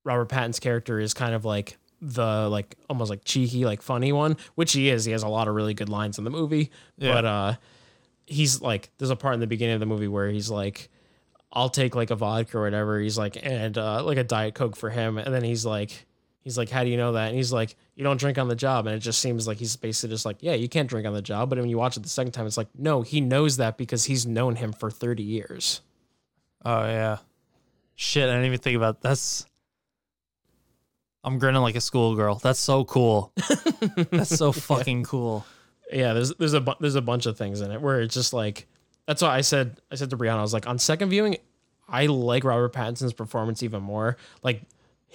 Robert 0.04 0.28
Pattinson's 0.28 0.60
character 0.60 0.98
is 0.98 1.12
kind 1.14 1.34
of 1.34 1.44
like 1.44 1.76
the 2.00 2.48
like 2.48 2.76
almost 2.90 3.08
like 3.10 3.24
cheeky 3.24 3.64
like 3.64 3.80
funny 3.80 4.12
one 4.12 4.36
which 4.54 4.72
he 4.72 4.90
is 4.90 5.06
he 5.06 5.12
has 5.12 5.22
a 5.22 5.28
lot 5.28 5.48
of 5.48 5.54
really 5.54 5.72
good 5.72 5.88
lines 5.88 6.18
in 6.18 6.24
the 6.24 6.30
movie 6.30 6.70
Yeah. 6.98 7.14
but 7.14 7.24
uh 7.24 7.54
he's 8.26 8.60
like 8.60 8.90
there's 8.98 9.10
a 9.10 9.16
part 9.16 9.32
in 9.34 9.40
the 9.40 9.46
beginning 9.46 9.74
of 9.74 9.80
the 9.80 9.86
movie 9.86 10.06
where 10.08 10.28
he's 10.28 10.50
like 10.50 10.90
I'll 11.52 11.70
take 11.70 11.94
like 11.94 12.10
a 12.10 12.14
vodka 12.16 12.58
or 12.58 12.62
whatever 12.64 13.00
he's 13.00 13.16
like 13.16 13.38
and 13.42 13.76
uh 13.78 14.04
like 14.04 14.18
a 14.18 14.24
diet 14.24 14.54
coke 14.54 14.76
for 14.76 14.90
him 14.90 15.16
and 15.16 15.32
then 15.34 15.42
he's 15.42 15.64
like 15.64 16.06
he's 16.47 16.56
like 16.56 16.70
how 16.70 16.85
do 16.85 16.90
you 16.90 16.97
know 16.97 17.10
that 17.12 17.27
and 17.27 17.36
he's 17.36 17.52
like 17.52 17.74
you 17.97 18.05
don't 18.05 18.20
drink 18.20 18.39
on 18.39 18.47
the 18.47 18.55
job 18.55 18.86
and 18.86 18.94
it 18.94 19.01
just 19.01 19.18
seems 19.18 19.48
like 19.48 19.59
he's 19.59 19.74
basically 19.74 20.14
just 20.14 20.24
like 20.24 20.36
yeah 20.39 20.55
you 20.55 20.68
can't 20.68 20.89
drink 20.89 21.05
on 21.05 21.12
the 21.12 21.20
job 21.20 21.51
but 21.51 21.59
when 21.59 21.68
you 21.68 21.77
watch 21.77 21.97
it 21.97 22.05
the 22.05 22.09
second 22.09 22.31
time 22.31 22.47
it's 22.47 22.56
like 22.56 22.68
no 22.78 23.02
he 23.02 23.20
knows 23.20 23.56
that 23.56 23.77
because 23.77 24.05
he's 24.05 24.24
known 24.27 24.55
him 24.55 24.73
for 24.73 24.93
30 24.93 25.24
years 25.24 25.81
Oh 26.64 26.85
yeah. 26.85 27.18
Shit, 27.94 28.24
I 28.28 28.32
didn't 28.32 28.47
even 28.47 28.59
think 28.59 28.77
about 28.77 29.01
that's 29.01 29.47
I'm 31.24 31.39
grinning 31.39 31.62
like 31.62 31.77
a 31.77 31.81
schoolgirl. 31.81 32.36
That's 32.36 32.59
so 32.59 32.85
cool. 32.85 33.32
That's 34.10 34.36
so 34.36 34.52
fucking 34.52 35.05
cool. 35.05 35.44
yeah 35.93 36.12
there's 36.12 36.32
there's 36.35 36.55
a 36.55 36.60
bu- 36.60 36.74
there's 36.81 36.94
a 36.97 37.02
bunch 37.02 37.27
of 37.27 37.36
things 37.39 37.60
in 37.60 37.70
it 37.70 37.81
where 37.81 38.01
it's 38.01 38.14
just 38.14 38.32
like 38.32 38.66
that's 39.06 39.23
why 39.23 39.36
I 39.36 39.40
said 39.40 39.81
I 39.90 39.94
said 39.94 40.10
to 40.10 40.16
Brianna, 40.16 40.39
I 40.39 40.43
was 40.43 40.52
like, 40.52 40.66
on 40.66 40.78
second 40.78 41.10
viewing, 41.10 41.36
I 41.89 42.06
like 42.06 42.43
Robert 42.43 42.73
Pattinson's 42.73 43.12
performance 43.12 43.62
even 43.62 43.82
more. 43.82 44.16
Like 44.43 44.62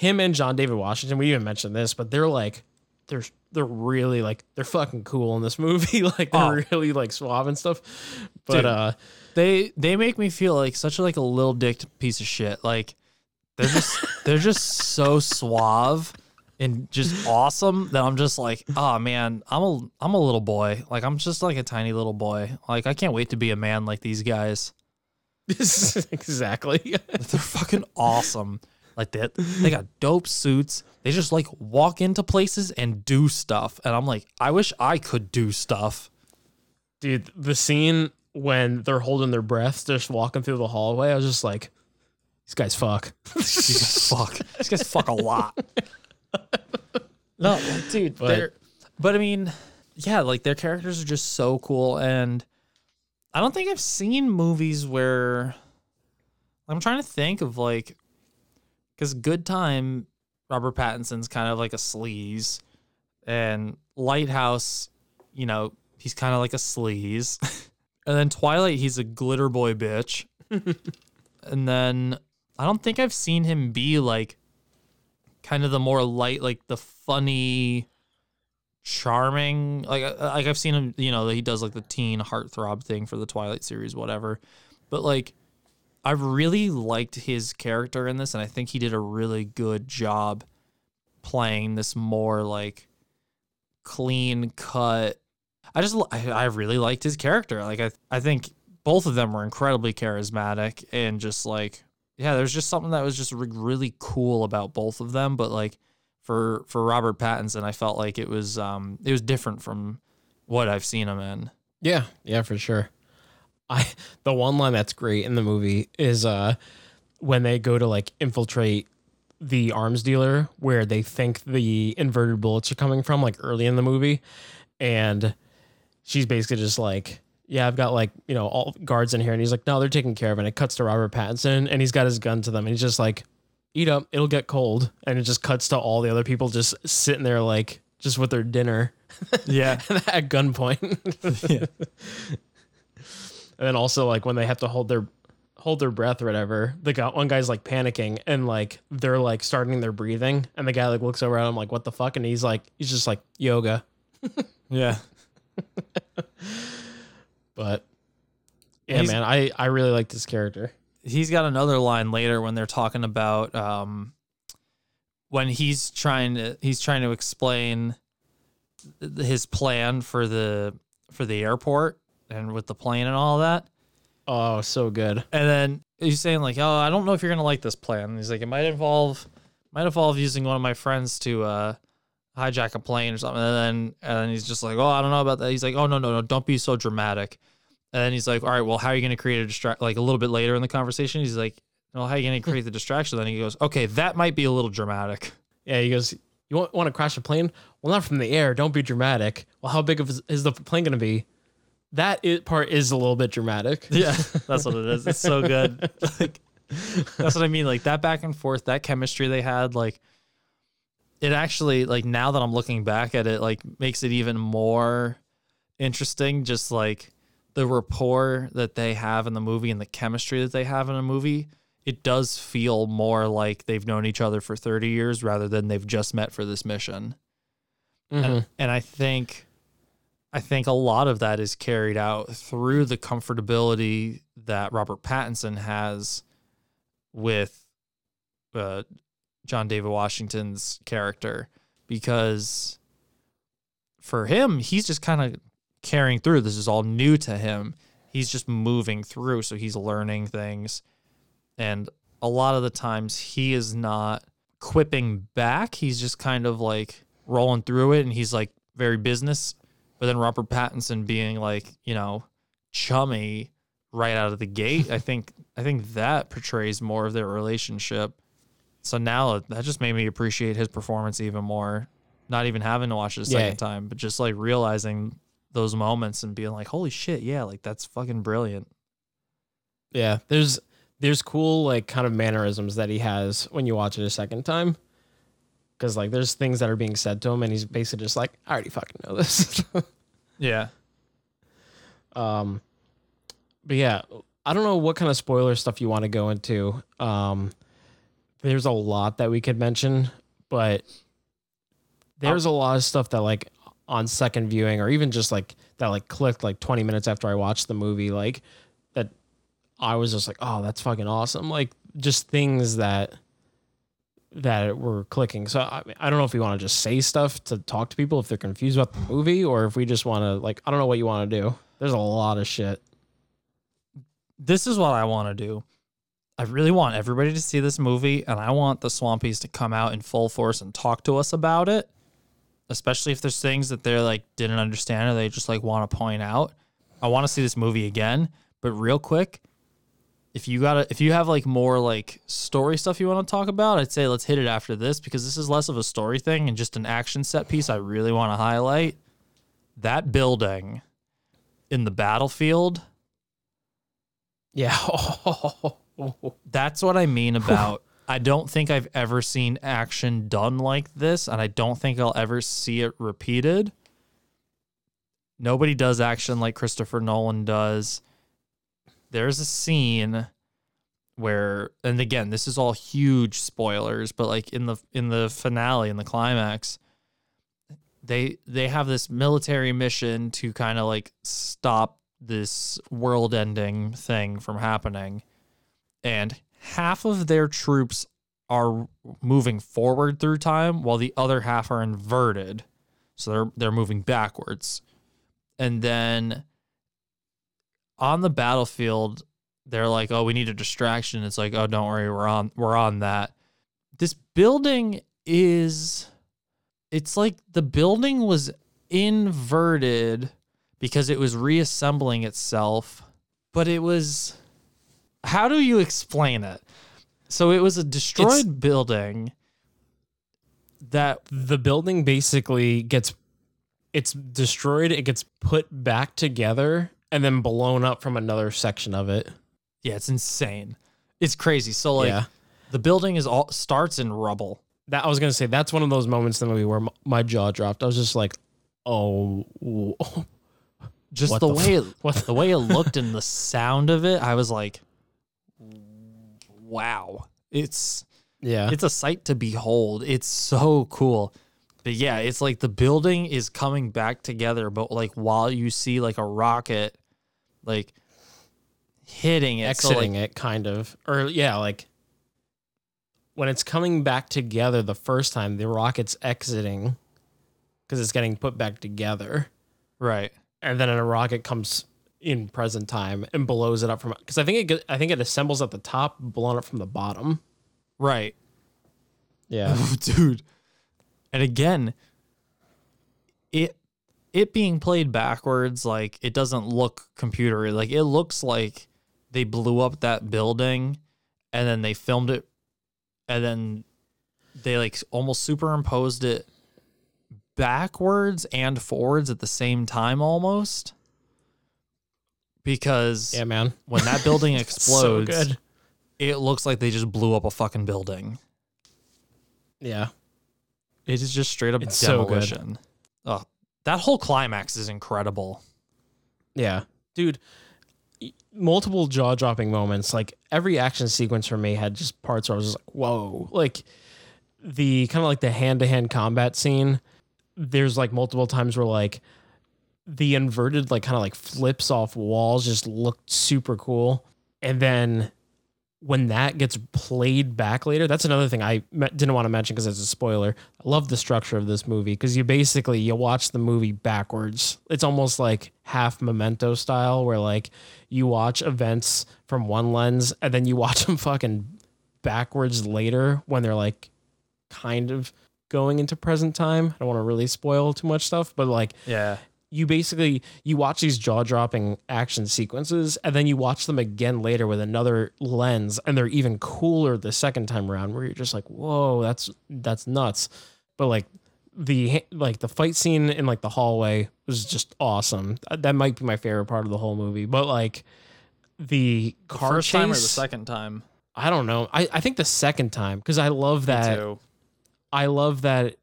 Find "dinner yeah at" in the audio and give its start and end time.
138.43-140.27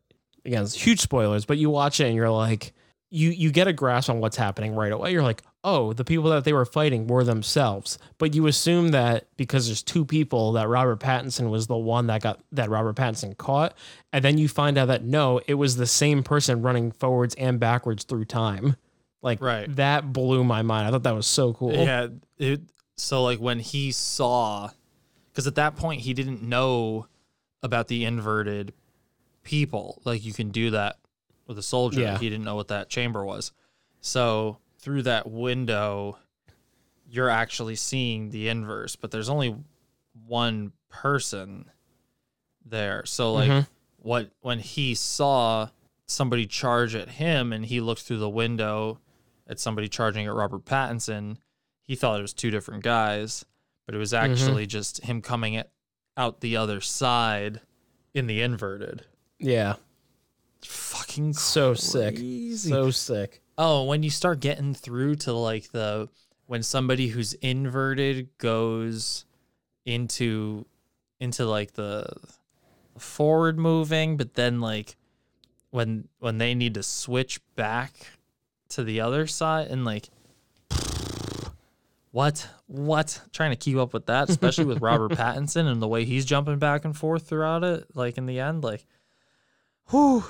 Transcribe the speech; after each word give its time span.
again, 0.44 0.62
it's 0.62 0.74
huge 0.74 1.00
spoilers, 1.00 1.44
but 1.44 1.58
you 1.58 1.70
watch 1.70 2.00
it 2.00 2.06
and 2.06 2.14
you're 2.14 2.30
like 2.30 2.72
you 3.10 3.30
you 3.30 3.50
get 3.50 3.66
a 3.68 3.72
grasp 3.72 4.10
on 4.10 4.20
what's 4.20 4.36
happening 4.36 4.74
right 4.74 4.92
away. 4.92 5.12
You're 5.12 5.22
like, 5.22 5.42
oh, 5.64 5.92
the 5.92 6.04
people 6.04 6.30
that 6.30 6.44
they 6.44 6.52
were 6.52 6.64
fighting 6.66 7.06
were 7.06 7.24
themselves. 7.24 7.98
But 8.18 8.34
you 8.34 8.46
assume 8.46 8.88
that 8.88 9.26
because 9.36 9.66
there's 9.66 9.82
two 9.82 10.04
people 10.04 10.52
that 10.52 10.68
Robert 10.68 11.00
Pattinson 11.00 11.50
was 11.50 11.66
the 11.66 11.76
one 11.76 12.06
that 12.08 12.22
got 12.22 12.40
that 12.52 12.68
Robert 12.68 12.96
Pattinson 12.96 13.36
caught, 13.36 13.74
and 14.12 14.24
then 14.24 14.36
you 14.38 14.46
find 14.48 14.76
out 14.76 14.86
that 14.88 15.04
no, 15.04 15.40
it 15.46 15.54
was 15.54 15.76
the 15.76 15.86
same 15.86 16.22
person 16.22 16.62
running 16.62 16.92
forwards 16.92 17.34
and 17.36 17.58
backwards 17.58 18.04
through 18.04 18.26
time. 18.26 18.76
Like 19.22 19.40
Right. 19.42 19.74
that 19.76 20.12
blew 20.12 20.44
my 20.44 20.62
mind. 20.62 20.86
I 20.86 20.90
thought 20.90 21.02
that 21.02 21.14
was 21.14 21.26
so 21.26 21.52
cool. 21.52 21.72
Yeah. 21.74 22.08
It, 22.36 22.60
so 22.96 23.24
like 23.24 23.38
when 23.40 23.58
he 23.58 23.90
saw, 23.90 24.70
because 25.32 25.46
at 25.46 25.56
that 25.56 25.76
point 25.76 26.02
he 26.02 26.14
didn't 26.14 26.42
know 26.42 27.06
about 27.62 27.88
the 27.88 28.04
inverted 28.04 28.72
people. 29.42 30.00
Like 30.04 30.24
you 30.24 30.32
can 30.32 30.50
do 30.50 30.70
that 30.70 30.98
with 31.48 31.58
a 31.58 31.62
soldier. 31.62 32.00
Yeah. 32.02 32.18
He 32.18 32.28
didn't 32.30 32.44
know 32.44 32.54
what 32.54 32.68
that 32.68 32.88
chamber 32.88 33.24
was. 33.24 33.50
So 34.00 34.58
through 34.78 35.02
that 35.02 35.28
window, 35.28 36.18
you're 37.10 37.30
actually 37.30 37.74
seeing 37.74 38.30
the 38.30 38.48
inverse, 38.48 38.94
but 38.94 39.10
there's 39.10 39.28
only 39.28 39.56
one 40.26 40.72
person 40.90 41.70
there. 42.64 43.04
So 43.06 43.32
like 43.32 43.50
Mhm. 43.50 43.66
what 43.96 44.30
when 44.40 44.58
he 44.60 44.94
saw 44.94 45.70
somebody 46.06 46.46
charge 46.46 46.94
at 46.94 47.08
him 47.08 47.52
and 47.52 47.66
he 47.66 47.80
looked 47.80 48.02
through 48.02 48.18
the 48.18 48.28
window 48.30 49.00
at 49.46 49.58
somebody 49.58 49.88
charging 49.88 50.26
at 50.26 50.32
Robert 50.34 50.64
Pattinson, 50.64 51.38
he 51.82 51.96
thought 51.96 52.18
it 52.18 52.22
was 52.22 52.34
two 52.34 52.50
different 52.50 52.82
guys, 52.84 53.44
but 53.86 53.94
it 53.94 53.98
was 53.98 54.12
actually 54.14 54.66
just 54.66 55.02
him 55.04 55.22
coming 55.22 55.56
at, 55.56 55.70
out 56.16 56.40
the 56.40 56.56
other 56.56 56.80
side 56.82 57.60
in 58.12 58.26
the 58.26 58.42
inverted. 58.42 59.06
Yeah. 59.38 59.76
Fucking 60.64 61.32
So 61.34 61.74
sick. 61.74 62.18
So 62.56 62.90
sick. 62.90 63.42
Oh, 63.56 63.84
when 63.84 64.02
you 64.02 64.10
start 64.10 64.40
getting 64.40 64.74
through 64.74 65.16
to 65.16 65.32
like 65.32 65.70
the 65.72 66.08
when 66.46 66.62
somebody 66.62 67.08
who's 67.08 67.34
inverted 67.34 68.28
goes 68.38 69.24
into 69.84 70.64
into 71.20 71.44
like 71.44 71.72
the 71.72 72.06
forward 72.98 73.58
moving, 73.58 74.16
but 74.16 74.34
then 74.34 74.60
like 74.60 74.96
when 75.70 76.08
when 76.18 76.38
they 76.38 76.54
need 76.54 76.74
to 76.74 76.82
switch 76.82 77.40
back 77.54 77.92
to 78.70 78.84
the 78.84 79.00
other 79.00 79.26
side 79.26 79.68
and 79.68 79.84
like 79.84 80.08
what 82.10 82.48
what 82.66 83.20
trying 83.32 83.50
to 83.50 83.56
keep 83.56 83.76
up 83.76 83.92
with 83.92 84.06
that 84.06 84.28
especially 84.28 84.64
with 84.64 84.80
robert 84.80 85.10
pattinson 85.12 85.70
and 85.70 85.80
the 85.80 85.88
way 85.88 86.04
he's 86.04 86.24
jumping 86.24 86.58
back 86.58 86.84
and 86.84 86.96
forth 86.96 87.28
throughout 87.28 87.64
it 87.64 87.84
like 87.94 88.18
in 88.18 88.26
the 88.26 88.40
end 88.40 88.62
like 88.62 88.84
whew 89.90 90.24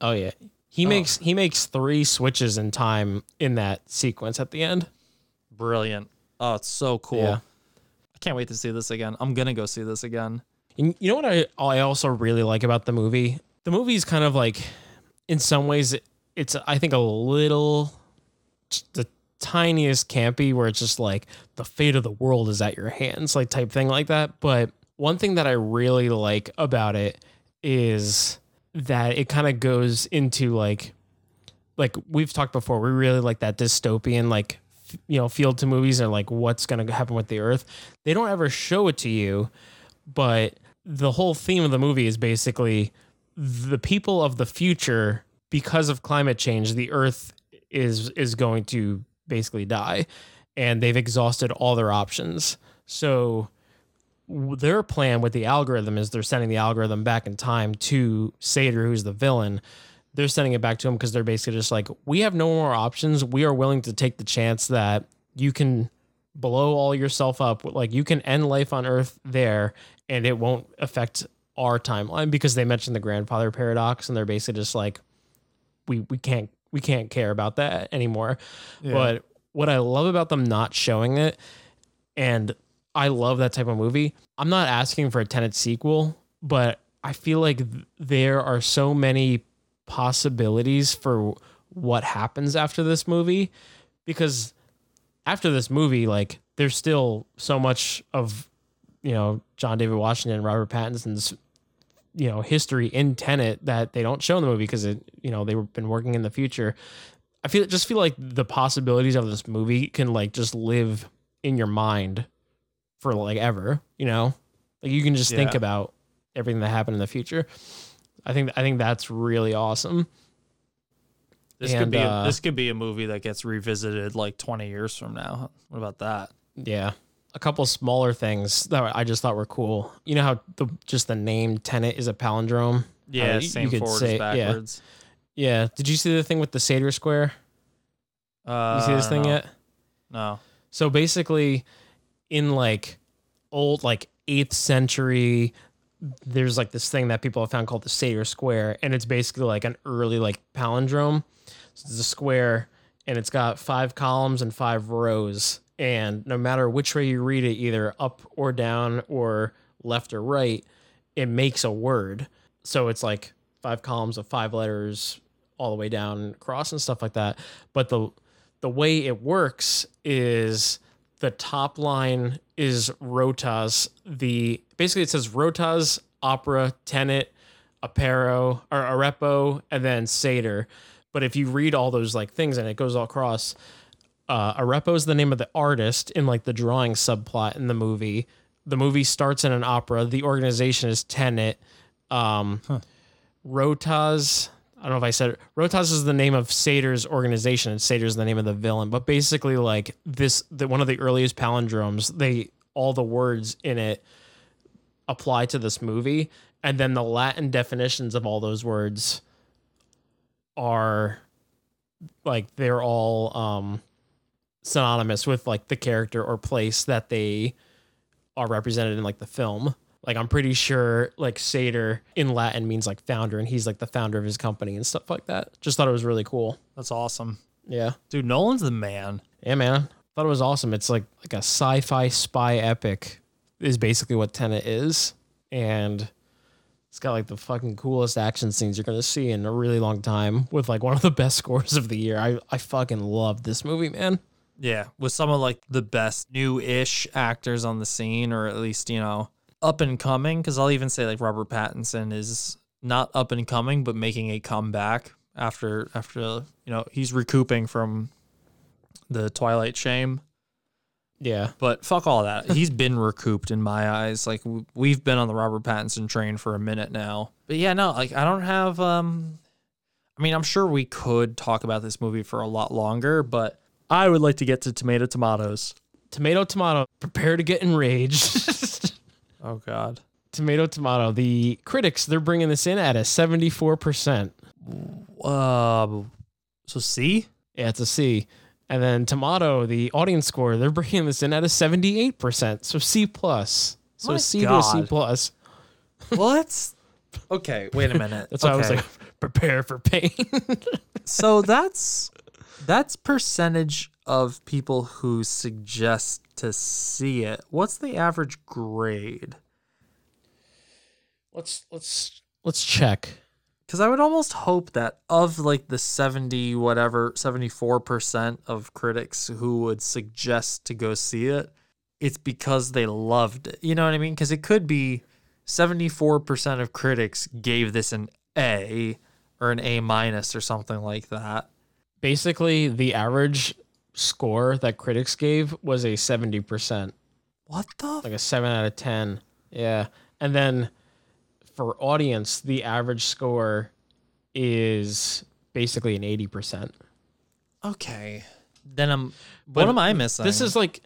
Oh 0.00 0.12
yeah. 0.12 0.30
He 0.68 0.86
oh. 0.86 0.88
makes 0.88 1.18
he 1.18 1.34
makes 1.34 1.66
three 1.66 2.04
switches 2.04 2.56
in 2.58 2.70
time 2.70 3.22
in 3.38 3.56
that 3.56 3.88
sequence 3.90 4.38
at 4.40 4.50
the 4.50 4.62
end. 4.62 4.86
brilliant 5.50 6.08
oh 6.38 6.54
it's 6.54 6.68
so 6.68 6.98
cool 6.98 7.22
Yeah. 7.22 7.38
i 8.14 8.18
can't 8.20 8.34
wait 8.36 8.48
to 8.48 8.54
see 8.54 8.70
this 8.70 8.90
again 8.90 9.14
i'm 9.20 9.34
gonna 9.34 9.52
go 9.52 9.66
see 9.66 9.82
this 9.82 10.04
again 10.04 10.40
And 10.78 10.94
you 11.00 11.08
know 11.10 11.16
what 11.16 11.26
I 11.26 11.46
I 11.58 11.80
also 11.80 12.08
really 12.08 12.42
like 12.42 12.62
about 12.62 12.86
the 12.86 12.92
movie? 12.92 13.38
The 13.64 13.70
movie 13.70 13.94
is 13.94 14.04
kind 14.06 14.24
of 14.24 14.34
like, 14.34 14.62
in 15.28 15.38
some 15.38 15.66
ways, 15.66 15.92
it, 15.92 16.02
it's 16.34 16.56
I 16.66 16.78
think 16.78 16.94
a 16.94 16.98
little, 16.98 17.92
the 18.94 19.06
tiniest 19.40 20.08
campy 20.08 20.54
where 20.54 20.66
it's 20.68 20.78
just 20.78 20.98
like 20.98 21.26
the 21.56 21.64
fate 21.64 21.94
of 21.96 22.04
the 22.04 22.10
world 22.12 22.48
is 22.48 22.62
at 22.62 22.76
your 22.78 22.88
hands, 22.88 23.36
like 23.36 23.50
type 23.50 23.70
thing 23.70 23.88
like 23.88 24.06
that. 24.06 24.40
But 24.40 24.70
one 24.96 25.18
thing 25.18 25.34
that 25.34 25.46
I 25.46 25.52
really 25.52 26.08
like 26.08 26.48
about 26.56 26.96
it 26.96 27.22
is 27.62 28.38
that 28.74 29.18
it 29.18 29.28
kind 29.28 29.46
of 29.46 29.60
goes 29.60 30.06
into 30.06 30.54
like, 30.54 30.92
like 31.76 31.96
we've 32.08 32.32
talked 32.32 32.52
before, 32.52 32.80
we 32.80 32.90
really 32.90 33.20
like 33.20 33.40
that 33.40 33.58
dystopian 33.58 34.28
like 34.28 34.58
you 35.06 35.18
know 35.18 35.28
field 35.28 35.58
to 35.58 35.66
movies 35.66 36.00
and 36.00 36.10
like 36.10 36.30
what's 36.30 36.66
gonna 36.66 36.90
happen 36.92 37.14
with 37.14 37.28
the 37.28 37.38
earth. 37.38 37.64
They 38.04 38.12
don't 38.14 38.28
ever 38.28 38.48
show 38.48 38.88
it 38.88 38.98
to 38.98 39.08
you 39.08 39.50
but 40.14 40.58
the 40.84 41.12
whole 41.12 41.34
theme 41.34 41.62
of 41.62 41.70
the 41.70 41.78
movie 41.78 42.06
is 42.06 42.16
basically 42.16 42.92
the 43.36 43.78
people 43.78 44.22
of 44.22 44.36
the 44.36 44.46
future 44.46 45.24
because 45.50 45.88
of 45.88 46.02
climate 46.02 46.38
change 46.38 46.74
the 46.74 46.90
earth 46.90 47.32
is 47.70 48.10
is 48.10 48.34
going 48.34 48.64
to 48.64 49.04
basically 49.28 49.64
die 49.64 50.06
and 50.56 50.82
they've 50.82 50.96
exhausted 50.96 51.52
all 51.52 51.74
their 51.74 51.92
options 51.92 52.56
so 52.86 53.48
their 54.30 54.82
plan 54.82 55.20
with 55.20 55.32
the 55.32 55.44
algorithm 55.44 55.98
is 55.98 56.10
they're 56.10 56.22
sending 56.22 56.48
the 56.48 56.56
algorithm 56.56 57.02
back 57.02 57.26
in 57.26 57.36
time 57.36 57.74
to 57.74 58.32
Sator 58.38 58.86
who's 58.86 59.04
the 59.04 59.12
villain. 59.12 59.60
They're 60.14 60.28
sending 60.28 60.52
it 60.52 60.60
back 60.60 60.78
to 60.78 60.88
him 60.88 60.94
because 60.94 61.12
they're 61.12 61.24
basically 61.24 61.58
just 61.58 61.72
like 61.72 61.88
we 62.04 62.20
have 62.20 62.34
no 62.34 62.48
more 62.48 62.72
options. 62.72 63.24
We 63.24 63.44
are 63.44 63.54
willing 63.54 63.82
to 63.82 63.92
take 63.92 64.18
the 64.18 64.24
chance 64.24 64.68
that 64.68 65.06
you 65.34 65.52
can 65.52 65.90
blow 66.34 66.74
all 66.74 66.94
yourself 66.94 67.40
up. 67.40 67.64
Like 67.64 67.92
you 67.92 68.04
can 68.04 68.20
end 68.22 68.48
life 68.48 68.72
on 68.72 68.86
earth 68.86 69.18
there 69.24 69.74
and 70.08 70.26
it 70.26 70.38
won't 70.38 70.66
affect 70.78 71.26
our 71.56 71.78
timeline. 71.78 72.30
Because 72.30 72.54
they 72.54 72.64
mentioned 72.64 72.94
the 72.96 73.00
grandfather 73.00 73.50
paradox 73.50 74.08
and 74.08 74.16
they're 74.16 74.24
basically 74.24 74.60
just 74.60 74.74
like 74.74 75.00
we 75.88 76.00
we 76.08 76.18
can't 76.18 76.50
we 76.72 76.80
can't 76.80 77.10
care 77.10 77.30
about 77.30 77.56
that 77.56 77.88
anymore. 77.92 78.38
But 78.92 79.24
what 79.52 79.68
i 79.68 79.78
love 79.78 80.06
about 80.06 80.28
them 80.28 80.44
not 80.44 80.72
showing 80.74 81.16
it 81.16 81.36
and 82.16 82.54
i 82.94 83.08
love 83.08 83.38
that 83.38 83.52
type 83.52 83.66
of 83.66 83.76
movie 83.76 84.14
i'm 84.38 84.48
not 84.48 84.68
asking 84.68 85.10
for 85.10 85.20
a 85.20 85.26
Tenet 85.26 85.54
sequel 85.54 86.16
but 86.42 86.80
i 87.04 87.12
feel 87.12 87.40
like 87.40 87.58
th- 87.58 87.84
there 87.98 88.40
are 88.42 88.60
so 88.60 88.94
many 88.94 89.44
possibilities 89.86 90.94
for 90.94 91.34
what 91.70 92.04
happens 92.04 92.56
after 92.56 92.82
this 92.82 93.06
movie 93.06 93.50
because 94.04 94.54
after 95.26 95.50
this 95.50 95.70
movie, 95.70 96.06
like 96.06 96.40
there's 96.56 96.76
still 96.76 97.26
so 97.36 97.58
much 97.58 98.02
of 98.12 98.48
you 99.02 99.12
know 99.12 99.40
John 99.56 99.78
David 99.78 99.96
Washington 99.96 100.36
and 100.36 100.44
Robert 100.44 100.68
Pattinson's 100.68 101.34
you 102.14 102.28
know 102.28 102.40
history 102.40 102.88
in 102.88 103.14
Tenet 103.14 103.64
that 103.64 103.92
they 103.92 104.02
don't 104.02 104.22
show 104.22 104.36
in 104.36 104.42
the 104.42 104.48
movie 104.48 104.64
because 104.64 104.84
it 104.84 105.02
you 105.22 105.30
know 105.30 105.44
they've 105.44 105.72
been 105.72 105.88
working 105.88 106.14
in 106.14 106.22
the 106.22 106.30
future. 106.30 106.74
I 107.44 107.48
feel 107.48 107.64
just 107.66 107.86
feel 107.86 107.98
like 107.98 108.14
the 108.18 108.44
possibilities 108.44 109.16
of 109.16 109.28
this 109.30 109.46
movie 109.46 109.86
can 109.86 110.12
like 110.12 110.32
just 110.32 110.54
live 110.54 111.08
in 111.42 111.56
your 111.56 111.66
mind 111.66 112.26
for 113.00 113.12
like 113.14 113.36
ever. 113.38 113.80
You 113.98 114.06
know, 114.06 114.34
like 114.82 114.92
you 114.92 115.02
can 115.02 115.14
just 115.16 115.30
think 115.30 115.54
about 115.54 115.92
everything 116.36 116.60
that 116.60 116.68
happened 116.68 116.94
in 116.94 117.00
the 117.00 117.06
future. 117.06 117.46
I 118.24 118.32
think 118.32 118.50
I 118.56 118.62
think 118.62 118.78
that's 118.78 119.10
really 119.10 119.52
awesome. 119.54 120.06
this 121.58 121.72
could 121.72 121.82
And, 121.82 121.90
be 121.92 121.98
a, 121.98 122.08
uh, 122.08 122.24
this 122.24 122.40
could 122.40 122.54
be 122.54 122.68
a 122.68 122.74
movie 122.74 123.06
that 123.06 123.22
gets 123.22 123.44
revisited 123.44 124.14
like 124.14 124.36
20 124.38 124.68
years 124.68 124.96
from 124.96 125.14
now 125.14 125.50
what 125.68 125.78
about 125.78 125.98
that 125.98 126.30
Yeah. 126.54 126.92
A 127.34 127.38
couple 127.38 127.64
smaller 127.66 128.12
things 128.12 128.64
that 128.64 128.94
I 128.96 129.04
just 129.04 129.22
thought 129.22 129.36
were 129.36 129.46
cool. 129.46 129.92
You 130.04 130.16
know 130.16 130.22
how 130.22 130.40
the 130.56 130.66
just 130.86 131.06
the 131.08 131.14
name 131.14 131.58
Tenet 131.58 131.96
is 131.96 132.08
a 132.08 132.14
palindrome? 132.14 132.84
yeah 133.08 133.40
same 133.40 133.64
you 133.64 133.70
could 133.70 133.78
forwards 133.80 134.00
say- 134.00 134.18
backwards 134.18 134.82
Yeah. 135.34 135.62
yeah. 135.62 135.68
Did 135.76 135.88
you 135.88 135.96
see 135.96 136.14
the 136.14 136.22
thing 136.22 136.40
with 136.40 136.50
the 136.52 136.60
Sator 136.60 136.90
Square? 136.92 137.32
uh, 138.46 138.78
You 138.80 138.86
see 138.86 138.94
this 138.96 139.08
thing 139.08 139.22
no. 139.22 139.28
yet? 139.28 139.46
no 140.10 140.38
So 140.70 140.90
basically, 140.90 141.64
in 142.30 142.54
like 142.54 142.98
old 143.52 143.84
like 143.84 144.08
eighth 144.28 144.54
century, 144.54 145.52
there's 146.24 146.56
like 146.56 146.70
this 146.70 146.88
thing 146.88 147.08
that 147.08 147.20
people 147.20 147.42
have 147.42 147.50
found 147.50 147.66
called 147.66 147.82
the 147.82 147.88
Sator 147.88 148.24
Square, 148.24 148.78
and 148.82 148.94
it's 148.94 149.04
basically 149.04 149.44
like 149.44 149.64
an 149.64 149.76
early 149.84 150.18
like 150.18 150.40
palindrome. 150.54 151.24
So 151.74 151.86
it's 151.88 151.98
a 151.98 152.04
square, 152.04 152.68
and 153.06 153.18
it's 153.18 153.30
got 153.30 153.58
five 153.58 153.94
columns 153.94 154.40
and 154.40 154.54
five 154.54 154.90
rows, 154.90 155.60
and 155.78 156.26
no 156.26 156.38
matter 156.38 156.68
which 156.70 156.94
way 156.94 157.06
you 157.06 157.22
read 157.22 157.44
it, 157.44 157.54
either 157.54 157.94
up 157.98 158.22
or 158.36 158.52
down 158.52 159.02
or 159.08 159.54
left 159.82 160.12
or 160.12 160.22
right, 160.22 160.64
it 161.16 161.26
makes 161.26 161.64
a 161.64 161.70
word. 161.70 162.28
So 162.64 162.88
it's 162.88 163.02
like 163.02 163.32
five 163.62 163.82
columns 163.82 164.18
of 164.18 164.26
five 164.26 164.54
letters 164.54 165.20
all 165.58 165.70
the 165.70 165.76
way 165.76 165.88
down 165.88 166.30
across 166.30 166.72
and 166.72 166.80
stuff 166.80 167.02
like 167.02 167.12
that. 167.14 167.38
But 167.72 167.88
the 167.88 168.10
the 168.60 168.68
way 168.68 169.06
it 169.06 169.22
works 169.22 169.86
is 170.04 170.78
the 171.20 171.30
top 171.30 171.78
line 171.78 172.40
is 172.56 172.90
rotas. 173.00 173.88
The 174.04 174.62
basically 174.76 175.02
it 175.02 175.10
says 175.10 175.28
rotas, 175.28 176.00
opera, 176.22 176.74
tenet, 176.84 177.32
apero 177.82 178.62
or 178.70 178.78
arepo, 178.82 179.62
and 179.70 179.84
then 179.84 180.06
sator. 180.06 180.66
But 181.12 181.22
if 181.22 181.36
you 181.36 181.48
read 181.48 181.74
all 181.74 181.90
those 181.90 182.14
like 182.14 182.32
things 182.32 182.56
and 182.58 182.68
it 182.68 182.76
goes 182.76 182.94
all 182.94 183.04
across, 183.04 183.54
uh, 184.28 184.54
Arepo 184.54 184.94
is 184.94 185.06
the 185.06 185.14
name 185.14 185.32
of 185.32 185.38
the 185.38 185.48
artist 185.54 186.10
in 186.12 186.24
like 186.26 186.44
the 186.44 186.52
drawing 186.52 186.92
subplot 186.92 187.56
in 187.56 187.66
the 187.66 187.74
movie. 187.74 188.28
The 188.64 188.76
movie 188.76 189.02
starts 189.02 189.44
in 189.44 189.50
an 189.50 189.64
opera. 189.64 190.04
The 190.04 190.22
organization 190.22 190.88
is 190.88 191.02
Tenet. 191.02 191.58
Um, 192.10 192.60
Rotas. 193.46 194.50
I 194.80 194.84
don't 194.84 194.92
know 194.92 194.96
if 194.96 195.02
I 195.02 195.10
said 195.10 195.30
it. 195.30 195.40
Rotas 195.56 195.92
is 195.92 196.04
the 196.04 196.14
name 196.14 196.32
of 196.32 196.50
Sator's 196.50 197.06
organization, 197.06 197.72
and 197.72 197.82
Sator 197.82 198.06
is 198.06 198.16
the 198.16 198.24
name 198.24 198.38
of 198.38 198.46
the 198.46 198.54
villain. 198.54 198.88
But 198.88 199.04
basically, 199.04 199.58
like 199.58 199.94
this, 200.06 200.42
the, 200.50 200.66
one 200.66 200.80
of 200.80 200.86
the 200.86 200.98
earliest 200.98 201.36
palindromes, 201.36 202.16
they 202.16 202.48
all 202.72 202.92
the 202.94 203.02
words 203.02 203.56
in 203.62 203.76
it 203.78 204.02
apply 205.06 205.46
to 205.46 205.58
this 205.58 205.82
movie, 205.82 206.30
and 206.62 206.78
then 206.78 206.94
the 206.94 207.02
Latin 207.02 207.50
definitions 207.50 208.14
of 208.14 208.24
all 208.24 208.40
those 208.40 208.64
words 208.64 209.20
are 210.56 211.18
like 212.24 212.54
they're 212.56 212.82
all 212.82 213.36
um 213.36 213.82
synonymous 214.62 215.26
with 215.26 215.46
like 215.46 215.68
the 215.68 215.76
character 215.76 216.22
or 216.22 216.36
place 216.36 216.84
that 216.84 217.08
they 217.08 217.54
are 218.36 218.46
represented 218.46 218.96
in 218.96 219.04
like 219.04 219.18
the 219.18 219.26
film. 219.26 219.74
Like 220.06 220.16
I'm 220.16 220.28
pretty 220.28 220.54
sure 220.54 221.12
like 221.16 221.38
Sator 221.38 222.02
in 222.16 222.30
Latin 222.30 222.66
means 222.66 222.86
like 222.86 223.00
founder 223.06 223.38
and 223.38 223.46
he's 223.46 223.66
like 223.66 223.78
the 223.78 223.86
founder 223.86 224.18
of 224.18 224.24
his 224.24 224.36
company 224.36 224.76
and 224.76 224.86
stuff 224.86 225.10
like 225.10 225.26
that. 225.26 225.60
Just 225.60 225.76
thought 225.76 225.88
it 225.88 225.92
was 225.92 226.04
really 226.04 226.24
cool. 226.24 226.58
That's 226.74 226.90
awesome. 226.90 227.38
Yeah. 227.66 227.92
Dude, 228.08 228.24
Nolan's 228.24 228.62
the 228.62 228.70
man. 228.70 229.20
Yeah, 229.42 229.56
man. 229.56 229.88
Thought 230.14 230.26
it 230.26 230.28
was 230.28 230.42
awesome. 230.42 230.74
It's 230.74 230.88
like 230.90 231.04
like 231.18 231.34
a 231.34 231.38
sci-fi 231.38 232.08
spy 232.08 232.56
epic 232.56 233.20
is 233.60 233.78
basically 233.78 234.16
what 234.16 234.32
Tenet 234.32 234.66
is. 234.66 235.14
And 235.52 236.08
it's 236.88 236.98
got 236.98 237.12
like 237.12 237.26
the 237.26 237.36
fucking 237.36 237.76
coolest 237.76 238.18
action 238.18 238.52
scenes 238.52 238.78
you're 238.78 238.84
gonna 238.84 239.02
see 239.02 239.30
in 239.30 239.46
a 239.46 239.52
really 239.52 239.80
long 239.80 240.02
time 240.02 240.48
with 240.50 240.68
like 240.68 240.82
one 240.82 240.94
of 240.94 241.02
the 241.02 241.10
best 241.10 241.36
scores 241.38 241.74
of 241.76 241.88
the 241.88 241.98
year. 241.98 242.18
I, 242.18 242.38
I 242.50 242.58
fucking 242.58 243.00
love 243.00 243.42
this 243.42 243.64
movie, 243.64 243.90
man. 243.90 244.18
Yeah, 244.58 244.88
with 244.98 245.12
some 245.12 245.30
of 245.30 245.40
like 245.40 245.62
the 245.70 245.82
best 245.82 246.30
new-ish 246.32 247.06
actors 247.14 247.64
on 247.64 247.78
the 247.78 247.86
scene, 247.86 248.32
or 248.32 248.46
at 248.46 248.56
least 248.56 248.90
you 248.90 249.00
know 249.00 249.30
up 249.62 249.80
and 249.80 249.98
coming. 249.98 250.40
Because 250.40 250.58
I'll 250.58 250.70
even 250.70 250.88
say 250.88 251.06
like 251.06 251.20
Robert 251.20 251.48
Pattinson 251.48 252.12
is 252.12 252.56
not 252.82 253.10
up 253.14 253.32
and 253.32 253.46
coming, 253.46 253.84
but 253.84 253.94
making 253.96 254.30
a 254.30 254.40
comeback 254.40 255.12
after 255.36 255.90
after 255.94 256.20
you 256.20 256.44
know 256.66 256.84
he's 256.92 257.12
recouping 257.12 257.66
from 257.66 258.10
the 259.08 259.30
Twilight 259.30 259.76
shame. 259.76 260.20
Yeah, 261.22 261.50
but 261.58 261.84
fuck 261.84 262.06
all 262.06 262.24
that. 262.24 262.50
He's 262.50 262.70
been 262.70 262.98
recouped 262.98 263.50
in 263.50 263.60
my 263.60 263.90
eyes. 263.90 264.26
Like 264.26 264.40
we've 264.74 265.04
been 265.04 265.18
on 265.18 265.28
the 265.28 265.34
Robert 265.34 265.62
Pattinson 265.62 266.08
train 266.08 266.38
for 266.38 266.54
a 266.54 266.58
minute 266.58 266.90
now. 266.90 267.32
But 267.46 267.56
yeah, 267.56 267.74
no, 267.74 267.90
like 267.90 268.14
I 268.14 268.24
don't 268.24 268.40
have. 268.40 268.80
um 268.80 269.38
I 270.18 270.22
mean, 270.22 270.34
I'm 270.34 270.42
sure 270.42 270.66
we 270.66 270.84
could 270.84 271.36
talk 271.36 271.64
about 271.64 271.82
this 271.82 272.00
movie 272.00 272.22
for 272.22 272.40
a 272.40 272.46
lot 272.46 272.72
longer, 272.72 273.22
but 273.22 273.58
I 273.88 274.08
would 274.08 274.20
like 274.20 274.36
to 274.36 274.44
get 274.44 274.62
to 274.62 274.72
tomato 274.72 275.06
tomatoes. 275.06 275.74
Tomato 276.10 276.44
tomato, 276.44 276.86
prepare 277.00 277.36
to 277.36 277.42
get 277.42 277.62
enraged. 277.62 278.34
oh 279.42 279.56
god. 279.64 280.00
Tomato 280.32 280.66
tomato. 280.66 281.12
The 281.12 281.58
critics 281.64 282.06
they're 282.06 282.20
bringing 282.20 282.48
this 282.48 282.66
in 282.66 282.78
at 282.78 282.96
a 282.96 283.00
74%. 283.00 284.30
Uh, 285.24 286.02
so 286.66 286.80
C? 286.80 287.26
Yeah, 287.54 287.68
it's 287.68 287.80
a 287.80 287.86
C. 287.86 288.26
And 288.68 288.80
then 288.80 289.04
tomato, 289.04 289.66
the 289.66 289.90
audience 289.92 290.26
score, 290.26 290.56
they're 290.56 290.70
bringing 290.70 291.06
this 291.06 291.24
in 291.24 291.32
at 291.32 291.42
a 291.42 291.48
78%. 291.48 292.64
So 292.64 292.78
C 292.78 293.06
plus. 293.06 293.76
So 293.96 294.12
My 294.12 294.18
C 294.18 294.42
to 294.42 294.56
a 294.56 294.62
C 294.62 294.78
God. 294.78 294.88
plus. 294.88 295.32
What? 296.10 296.68
okay, 297.30 297.68
wait 297.74 297.90
a 297.90 297.98
minute. 297.98 298.28
That's 298.30 298.44
why 298.44 298.50
I 298.52 298.56
was 298.56 298.70
like, 298.70 298.84
prepare 299.18 299.62
for 299.62 299.78
pain. 299.78 300.10
so 301.04 301.42
that's 301.42 302.10
that's 302.66 302.96
percentage 302.96 303.90
of 304.06 304.44
people 304.44 304.84
who 304.84 305.24
suggest 305.24 306.22
to 306.36 306.52
see 306.52 307.24
it. 307.24 307.40
What's 307.50 307.76
the 307.76 307.96
average 307.96 308.44
grade? 308.46 309.36
let's 311.32 311.66
let's 311.70 312.22
let's 312.44 312.64
check. 312.64 313.08
Because 313.66 313.80
I 313.80 313.88
would 313.88 314.00
almost 314.00 314.32
hope 314.32 314.72
that 314.72 314.98
of 315.08 315.38
like 315.38 315.68
the 315.68 315.78
70, 315.78 316.56
whatever, 316.56 317.12
74% 317.12 318.38
of 318.48 318.74
critics 318.74 319.28
who 319.28 319.60
would 319.60 319.80
suggest 319.80 320.64
to 320.64 320.74
go 320.74 320.94
see 320.94 321.28
it, 321.28 321.52
it's 322.00 322.18
because 322.18 322.72
they 322.72 322.86
loved 322.86 323.46
it. 323.46 323.60
You 323.62 323.76
know 323.76 323.84
what 323.84 323.94
I 323.94 323.98
mean? 323.98 324.14
Because 324.14 324.32
it 324.32 324.42
could 324.42 324.66
be 324.66 325.04
74% 325.46 326.60
of 326.60 326.72
critics 326.72 327.28
gave 327.28 327.72
this 327.72 327.92
an 327.92 328.08
A 328.36 328.98
or 329.40 329.52
an 329.52 329.60
A 329.60 329.78
minus 329.78 330.34
or 330.34 330.40
something 330.40 330.82
like 330.82 331.08
that. 331.10 331.48
Basically, 332.00 332.66
the 332.66 332.92
average 332.92 333.54
score 333.94 334.56
that 334.58 334.76
critics 334.76 335.14
gave 335.14 335.54
was 335.62 335.84
a 335.84 335.94
70%. 335.94 336.92
What 337.44 337.66
the? 337.78 338.00
Like 338.04 338.12
a 338.12 338.18
7 338.18 338.50
out 338.50 338.64
of 338.64 338.76
10. 338.76 339.20
Yeah. 339.50 339.86
And 340.20 340.34
then 340.34 340.70
for 341.56 341.76
audience, 341.78 342.40
the 342.40 342.64
average 342.64 343.04
score 343.04 343.70
is 344.34 345.24
basically 345.52 345.96
an 345.96 346.02
80%. 346.02 346.70
Okay. 347.64 348.24
Then 348.64 348.90
I'm. 348.90 349.12
What 349.52 349.68
am 349.68 349.78
I 349.78 349.92
missing? 349.92 350.24
This 350.24 350.40
is 350.40 350.54
like, 350.54 350.80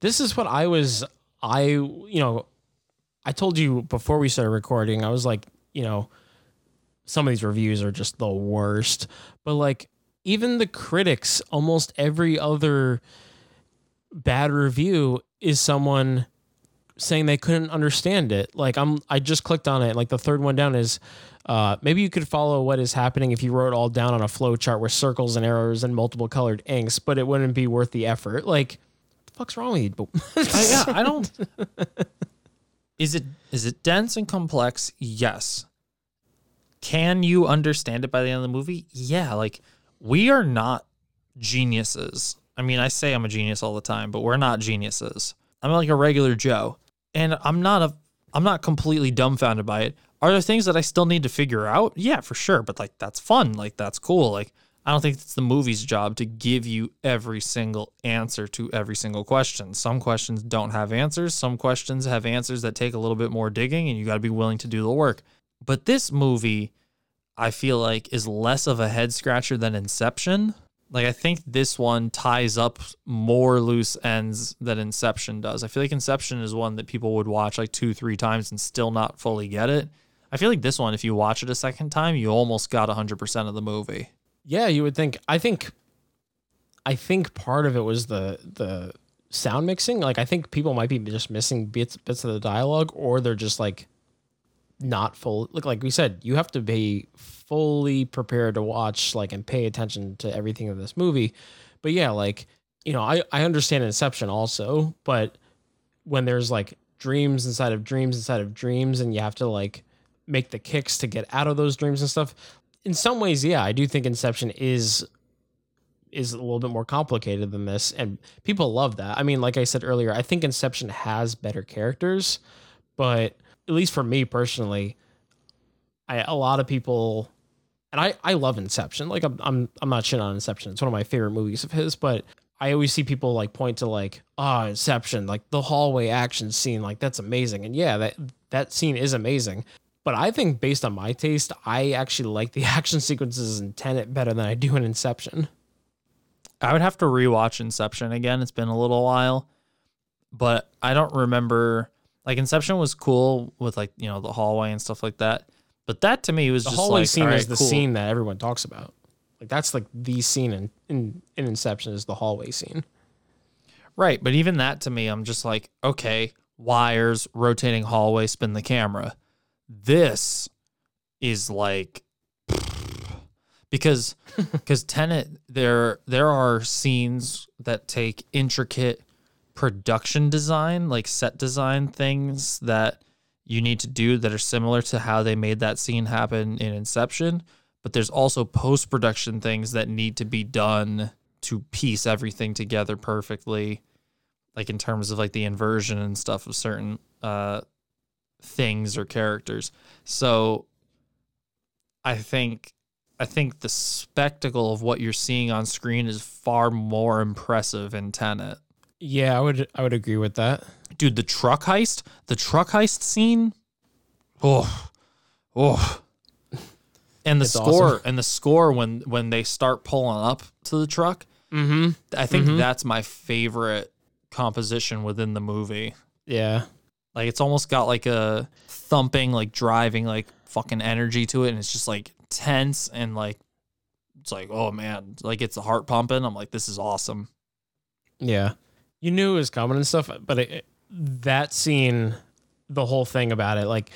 this 0.00 0.20
is 0.20 0.36
what 0.36 0.46
I 0.46 0.66
was, 0.66 1.04
I, 1.42 1.62
you 1.62 2.20
know, 2.20 2.46
I 3.24 3.32
told 3.32 3.58
you 3.58 3.82
before 3.82 4.18
we 4.18 4.28
started 4.28 4.50
recording, 4.50 5.04
I 5.04 5.10
was 5.10 5.24
like, 5.26 5.46
you 5.72 5.82
know, 5.82 6.08
some 7.04 7.26
of 7.26 7.32
these 7.32 7.42
reviews 7.42 7.82
are 7.82 7.90
just 7.90 8.18
the 8.18 8.28
worst. 8.28 9.06
But 9.44 9.54
like, 9.54 9.88
even 10.24 10.58
the 10.58 10.66
critics, 10.66 11.40
almost 11.50 11.92
every 11.96 12.38
other 12.38 13.00
bad 14.12 14.50
review 14.50 15.20
is 15.40 15.60
someone 15.60 16.26
saying 16.96 17.26
they 17.26 17.36
couldn't 17.36 17.70
understand 17.70 18.32
it. 18.32 18.54
Like 18.54 18.76
I'm 18.76 18.98
I 19.08 19.20
just 19.20 19.44
clicked 19.44 19.68
on 19.68 19.82
it. 19.82 19.96
Like 19.96 20.08
the 20.08 20.18
third 20.18 20.40
one 20.40 20.56
down 20.56 20.74
is 20.74 21.00
uh, 21.46 21.76
maybe 21.80 22.02
you 22.02 22.10
could 22.10 22.28
follow 22.28 22.62
what 22.62 22.78
is 22.78 22.92
happening 22.92 23.32
if 23.32 23.42
you 23.42 23.52
wrote 23.52 23.72
all 23.72 23.88
down 23.88 24.12
on 24.12 24.20
a 24.20 24.28
flow 24.28 24.54
chart 24.56 24.80
with 24.80 24.92
circles 24.92 25.36
and 25.36 25.46
arrows 25.46 25.82
and 25.82 25.94
multiple 25.94 26.28
colored 26.28 26.62
inks, 26.66 26.98
but 26.98 27.18
it 27.18 27.26
wouldn't 27.26 27.54
be 27.54 27.66
worth 27.66 27.90
the 27.90 28.06
effort. 28.06 28.46
Like, 28.46 28.78
the 29.26 29.32
fuck's 29.32 29.56
wrong 29.56 29.72
with 29.72 29.82
you? 29.82 30.08
I, 30.36 30.66
yeah, 30.68 30.84
I 30.88 31.02
don't. 31.02 31.30
is 32.98 33.14
it 33.14 33.24
is 33.50 33.64
it 33.64 33.82
dense 33.82 34.16
and 34.16 34.28
complex? 34.28 34.92
Yes. 34.98 35.64
Can 36.80 37.22
you 37.22 37.46
understand 37.46 38.04
it 38.04 38.10
by 38.10 38.22
the 38.22 38.28
end 38.28 38.36
of 38.36 38.42
the 38.42 38.48
movie? 38.48 38.86
Yeah. 38.92 39.34
Like 39.34 39.60
we 40.00 40.30
are 40.30 40.44
not 40.44 40.86
geniuses. 41.38 42.36
I 42.56 42.62
mean, 42.62 42.78
I 42.78 42.88
say 42.88 43.12
I'm 43.12 43.24
a 43.24 43.28
genius 43.28 43.62
all 43.62 43.74
the 43.74 43.80
time, 43.80 44.10
but 44.10 44.20
we're 44.20 44.36
not 44.36 44.60
geniuses. 44.60 45.34
I'm 45.62 45.72
like 45.72 45.88
a 45.88 45.94
regular 45.94 46.34
Joe, 46.34 46.78
and 47.14 47.36
I'm 47.42 47.62
not 47.62 47.82
a. 47.82 47.96
I'm 48.34 48.44
not 48.44 48.62
completely 48.62 49.10
dumbfounded 49.10 49.64
by 49.64 49.82
it. 49.82 49.96
Are 50.20 50.30
there 50.30 50.40
things 50.40 50.66
that 50.66 50.76
I 50.76 50.82
still 50.82 51.06
need 51.06 51.22
to 51.22 51.28
figure 51.28 51.66
out? 51.66 51.92
Yeah, 51.96 52.20
for 52.20 52.34
sure. 52.34 52.62
But 52.62 52.78
like 52.78 52.92
that's 52.98 53.20
fun. 53.20 53.54
Like 53.54 53.76
that's 53.76 53.98
cool. 53.98 54.30
Like 54.32 54.52
I 54.84 54.90
don't 54.90 55.00
think 55.00 55.16
it's 55.16 55.34
the 55.34 55.42
movie's 55.42 55.84
job 55.84 56.16
to 56.16 56.24
give 56.24 56.66
you 56.66 56.92
every 57.04 57.40
single 57.40 57.92
answer 58.04 58.48
to 58.48 58.70
every 58.72 58.96
single 58.96 59.24
question. 59.24 59.74
Some 59.74 60.00
questions 60.00 60.42
don't 60.42 60.70
have 60.70 60.92
answers. 60.92 61.34
Some 61.34 61.58
questions 61.58 62.06
have 62.06 62.24
answers 62.24 62.62
that 62.62 62.74
take 62.74 62.94
a 62.94 62.98
little 62.98 63.14
bit 63.14 63.30
more 63.30 63.50
digging, 63.50 63.88
and 63.88 63.98
you 63.98 64.04
got 64.04 64.14
to 64.14 64.20
be 64.20 64.30
willing 64.30 64.58
to 64.58 64.66
do 64.66 64.82
the 64.82 64.90
work. 64.90 65.22
But 65.64 65.84
this 65.84 66.10
movie, 66.10 66.72
I 67.38 67.52
feel 67.52 67.78
like, 67.78 68.12
is 68.12 68.26
less 68.26 68.66
of 68.66 68.80
a 68.80 68.88
head 68.88 69.14
scratcher 69.14 69.56
than 69.56 69.74
Inception. 69.74 70.54
Like 70.90 71.06
I 71.06 71.12
think 71.12 71.40
this 71.46 71.78
one 71.78 72.10
ties 72.10 72.58
up 72.58 72.78
more 73.04 73.60
loose 73.60 73.96
ends 74.02 74.56
than 74.60 74.78
Inception 74.78 75.40
does. 75.40 75.62
I 75.62 75.68
feel 75.68 75.82
like 75.82 75.92
Inception 75.92 76.42
is 76.42 76.54
one 76.54 76.76
that 76.76 76.86
people 76.86 77.14
would 77.16 77.28
watch 77.28 77.58
like 77.58 77.72
two, 77.72 77.94
three 77.94 78.16
times 78.16 78.50
and 78.50 78.60
still 78.60 78.90
not 78.90 79.20
fully 79.20 79.48
get 79.48 79.70
it. 79.70 79.88
I 80.32 80.36
feel 80.36 80.48
like 80.48 80.62
this 80.62 80.78
one, 80.78 80.94
if 80.94 81.04
you 81.04 81.14
watch 81.14 81.42
it 81.42 81.50
a 81.50 81.54
second 81.54 81.90
time, 81.90 82.16
you 82.16 82.28
almost 82.28 82.70
got 82.70 82.88
100% 82.88 83.48
of 83.48 83.54
the 83.54 83.62
movie. 83.62 84.10
Yeah, 84.44 84.66
you 84.66 84.82
would 84.82 84.94
think. 84.94 85.18
I 85.28 85.38
think. 85.38 85.70
I 86.86 86.94
think 86.94 87.34
part 87.34 87.66
of 87.66 87.76
it 87.76 87.80
was 87.80 88.06
the 88.06 88.38
the 88.42 88.92
sound 89.30 89.66
mixing. 89.66 90.00
Like 90.00 90.18
I 90.18 90.24
think 90.24 90.50
people 90.50 90.72
might 90.72 90.88
be 90.88 90.98
just 90.98 91.30
missing 91.30 91.66
bits 91.66 91.98
bits 91.98 92.24
of 92.24 92.32
the 92.32 92.40
dialogue, 92.40 92.90
or 92.94 93.20
they're 93.20 93.34
just 93.34 93.60
like 93.60 93.88
not 94.80 95.16
full. 95.16 95.48
Look, 95.52 95.64
like 95.64 95.82
we 95.82 95.90
said, 95.90 96.20
you 96.22 96.36
have 96.36 96.50
to 96.52 96.60
be 96.60 97.08
fully 97.16 98.04
prepared 98.04 98.54
to 98.54 98.62
watch, 98.62 99.14
like, 99.14 99.32
and 99.32 99.46
pay 99.46 99.66
attention 99.66 100.16
to 100.16 100.34
everything 100.34 100.68
of 100.68 100.78
this 100.78 100.96
movie. 100.96 101.34
But 101.82 101.92
yeah, 101.92 102.10
like 102.10 102.46
you 102.84 102.92
know, 102.92 103.02
I 103.02 103.22
I 103.32 103.44
understand 103.44 103.84
Inception 103.84 104.28
also, 104.28 104.94
but 105.04 105.38
when 106.04 106.24
there's 106.24 106.50
like 106.50 106.74
dreams 106.98 107.46
inside 107.46 107.72
of 107.72 107.84
dreams 107.84 108.16
inside 108.16 108.40
of 108.40 108.54
dreams, 108.54 109.00
and 109.00 109.14
you 109.14 109.20
have 109.20 109.34
to 109.36 109.46
like 109.46 109.84
make 110.26 110.50
the 110.50 110.58
kicks 110.58 110.98
to 110.98 111.06
get 111.06 111.24
out 111.32 111.46
of 111.46 111.56
those 111.56 111.76
dreams 111.76 112.02
and 112.02 112.10
stuff 112.10 112.34
in 112.84 112.94
some 112.94 113.20
ways, 113.20 113.44
yeah, 113.44 113.62
I 113.62 113.72
do 113.72 113.86
think 113.86 114.06
Inception 114.06 114.50
is 114.50 115.06
is 116.10 116.32
a 116.32 116.38
little 116.38 116.58
bit 116.58 116.70
more 116.70 116.86
complicated 116.86 117.50
than 117.50 117.66
this, 117.66 117.92
and 117.92 118.16
people 118.42 118.72
love 118.72 118.96
that. 118.96 119.18
I 119.18 119.22
mean, 119.22 119.42
like 119.42 119.58
I 119.58 119.64
said 119.64 119.84
earlier, 119.84 120.10
I 120.10 120.22
think 120.22 120.42
Inception 120.42 120.88
has 120.88 121.34
better 121.34 121.62
characters, 121.62 122.38
but 122.96 123.36
at 123.68 123.74
least 123.74 123.92
for 123.92 124.02
me 124.02 124.24
personally, 124.24 124.96
I 126.08 126.18
a 126.18 126.34
lot 126.34 126.60
of 126.60 126.66
people, 126.66 127.30
and 127.92 128.00
I 128.00 128.14
I 128.24 128.34
love 128.34 128.58
Inception. 128.58 129.08
Like 129.08 129.24
I'm 129.24 129.36
I'm 129.40 129.68
I'm 129.82 129.88
not 129.90 130.04
shit 130.04 130.20
on 130.20 130.34
Inception. 130.34 130.72
It's 130.72 130.80
one 130.80 130.88
of 130.88 130.92
my 130.92 131.04
favorite 131.04 131.30
movies 131.30 131.64
of 131.64 131.72
his, 131.72 131.94
but 131.96 132.24
I 132.60 132.72
always 132.72 132.92
see 132.92 133.04
people 133.04 133.34
like 133.34 133.52
point 133.52 133.78
to 133.78 133.86
like, 133.86 134.22
ah, 134.36 134.66
Inception, 134.66 135.26
like 135.26 135.48
the 135.50 135.62
hallway 135.62 136.08
action 136.08 136.50
scene, 136.50 136.82
like 136.82 136.98
that's 136.98 137.18
amazing. 137.18 137.64
And 137.64 137.76
yeah, 137.76 137.98
that 137.98 138.16
that 138.50 138.72
scene 138.72 138.96
is 138.96 139.12
amazing. 139.12 139.64
But 140.04 140.14
I 140.14 140.30
think 140.30 140.60
based 140.60 140.84
on 140.84 140.94
my 140.94 141.12
taste, 141.12 141.52
I 141.66 141.92
actually 141.92 142.30
like 142.30 142.52
the 142.52 142.64
action 142.64 143.00
sequences 143.00 143.60
in 143.60 143.74
Tenet 143.74 144.12
better 144.12 144.32
than 144.32 144.46
I 144.46 144.54
do 144.54 144.74
in 144.76 144.84
Inception. 144.84 145.48
I 146.60 146.72
would 146.72 146.82
have 146.82 146.98
to 146.98 147.04
rewatch 147.04 147.60
Inception 147.60 148.10
again. 148.12 148.42
It's 148.42 148.50
been 148.50 148.68
a 148.68 148.78
little 148.78 149.04
while, 149.04 149.48
but 150.32 150.70
I 150.82 150.94
don't 150.94 151.14
remember. 151.14 151.90
Like 152.28 152.36
Inception 152.36 152.76
was 152.76 152.94
cool 152.94 153.54
with 153.58 153.78
like 153.78 153.90
you 153.96 154.06
know 154.06 154.20
the 154.20 154.30
hallway 154.30 154.70
and 154.70 154.82
stuff 154.82 155.02
like 155.02 155.16
that. 155.16 155.48
But 155.86 156.02
that 156.02 156.24
to 156.24 156.32
me 156.34 156.50
was 156.50 156.64
The 156.64 156.70
just 156.70 156.78
hallway 156.78 157.00
like 157.00 157.08
scene 157.08 157.26
all 157.26 157.32
is 157.32 157.46
the 157.46 157.56
cool. 157.56 157.66
scene 157.66 157.94
that 157.94 158.10
everyone 158.10 158.36
talks 158.36 158.66
about. 158.66 158.92
Like 159.40 159.48
that's 159.48 159.72
like 159.72 159.86
the 159.94 160.20
scene 160.20 160.52
in 160.52 160.70
in, 160.90 161.22
in 161.38 161.46
Inception 161.46 161.94
is 161.94 162.04
the 162.04 162.14
hallway 162.14 162.50
scene. 162.50 162.84
Right, 163.96 164.22
but 164.22 164.34
even 164.34 164.58
that 164.58 164.82
to 164.82 164.90
me, 164.90 165.06
I'm 165.08 165.24
just 165.24 165.46
like, 165.46 165.70
okay, 165.82 166.34
wires, 166.58 167.26
rotating 167.32 167.84
hallway, 167.84 168.26
spin 168.26 168.52
the 168.52 168.60
camera. 168.60 169.16
This 169.66 170.50
is 171.22 171.48
like 171.48 172.02
because 173.70 174.16
because 174.52 174.84
Tenet 174.84 175.28
there 175.48 176.00
there 176.04 176.28
are 176.28 176.60
scenes 176.60 177.48
that 177.58 177.88
take 177.88 178.26
intricate 178.34 179.00
production 179.58 180.30
design, 180.30 180.88
like 180.88 181.08
set 181.08 181.36
design 181.36 181.88
things 181.88 182.60
that 182.60 183.02
you 183.44 183.60
need 183.60 183.80
to 183.80 183.88
do 183.88 184.16
that 184.16 184.32
are 184.32 184.38
similar 184.38 184.80
to 184.80 185.00
how 185.00 185.24
they 185.24 185.34
made 185.34 185.58
that 185.58 185.80
scene 185.80 186.06
happen 186.06 186.58
in 186.58 186.72
Inception, 186.72 187.42
but 187.82 187.92
there's 187.92 188.08
also 188.08 188.44
post 188.44 188.88
production 188.88 189.40
things 189.40 189.72
that 189.72 189.88
need 189.88 190.16
to 190.18 190.24
be 190.24 190.44
done 190.44 191.10
to 191.40 191.58
piece 191.72 192.06
everything 192.06 192.54
together 192.54 192.96
perfectly 192.96 193.82
like 194.54 194.70
in 194.70 194.78
terms 194.78 195.10
of 195.10 195.18
like 195.18 195.32
the 195.32 195.44
inversion 195.44 195.98
and 195.98 196.16
stuff 196.16 196.46
of 196.46 196.54
certain 196.54 197.00
uh 197.24 197.60
things 198.40 198.96
or 198.96 199.04
characters. 199.04 199.72
So 200.04 200.66
I 202.04 202.14
think 202.14 202.72
I 203.18 203.24
think 203.24 203.58
the 203.58 203.68
spectacle 203.68 204.72
of 204.72 204.82
what 204.82 205.00
you're 205.00 205.12
seeing 205.12 205.50
on 205.50 205.66
screen 205.66 206.06
is 206.06 206.22
far 206.22 206.70
more 206.70 207.20
impressive 207.20 207.92
in 207.92 208.12
Tenet. 208.12 208.58
Yeah, 209.00 209.36
I 209.36 209.40
would 209.40 209.68
I 209.74 209.82
would 209.82 209.92
agree 209.92 210.16
with 210.16 210.34
that. 210.34 210.64
Dude, 210.96 211.16
the 211.16 211.22
truck 211.22 211.64
heist, 211.64 212.02
the 212.26 212.36
truck 212.36 212.70
heist 212.70 213.02
scene. 213.02 213.52
Oh. 214.42 214.90
Oh. 215.54 216.00
And 217.24 217.40
the 217.40 217.44
It's 217.44 217.52
score 217.52 217.94
awesome. 217.96 218.00
and 218.04 218.18
the 218.18 218.22
score 218.22 218.72
when 218.72 219.00
when 219.00 219.30
they 219.30 219.42
start 219.44 219.84
pulling 219.84 220.16
up 220.24 220.42
to 220.64 220.76
the 220.78 220.86
truck. 220.86 221.26
Mm-hmm. 221.52 221.90
I 222.16 222.26
think 222.26 222.46
Mhm. 222.46 222.58
that's 222.58 222.84
my 222.84 223.02
favorite 223.02 223.92
composition 224.30 225.02
within 225.02 225.34
the 225.34 225.40
movie. 225.40 225.94
Yeah. 226.26 226.64
Like 227.14 227.28
it's 227.28 227.40
almost 227.40 227.68
got 227.68 227.84
like 227.84 228.06
a 228.06 228.48
thumping, 228.66 229.32
like 229.32 229.52
driving, 229.52 230.04
like 230.04 230.26
fucking 230.46 230.80
energy 230.82 231.26
to 231.26 231.44
it, 231.44 231.50
and 231.50 231.58
it's 231.58 231.72
just 231.72 231.88
like 231.88 232.12
tense 232.30 232.88
and 232.88 233.14
like 233.14 233.38
it's 234.20 234.32
like 234.32 234.48
oh 234.50 234.70
man, 234.70 235.16
like 235.22 235.40
it's 235.42 235.54
the 235.54 235.62
heart 235.62 235.86
pumping. 235.86 236.24
I'm 236.24 236.34
like 236.34 236.50
this 236.50 236.68
is 236.68 236.78
awesome. 236.78 237.28
Yeah. 238.18 238.52
You 239.00 239.10
knew 239.10 239.32
it 239.32 239.36
was 239.36 239.50
coming 239.50 239.76
and 239.76 239.86
stuff, 239.86 240.10
but 240.24 240.38
it, 240.38 240.64
that 240.90 241.52
scene, 241.52 242.14
the 242.68 242.86
whole 242.86 243.04
thing 243.04 243.32
about 243.32 243.58
it, 243.58 243.66
like 243.66 243.90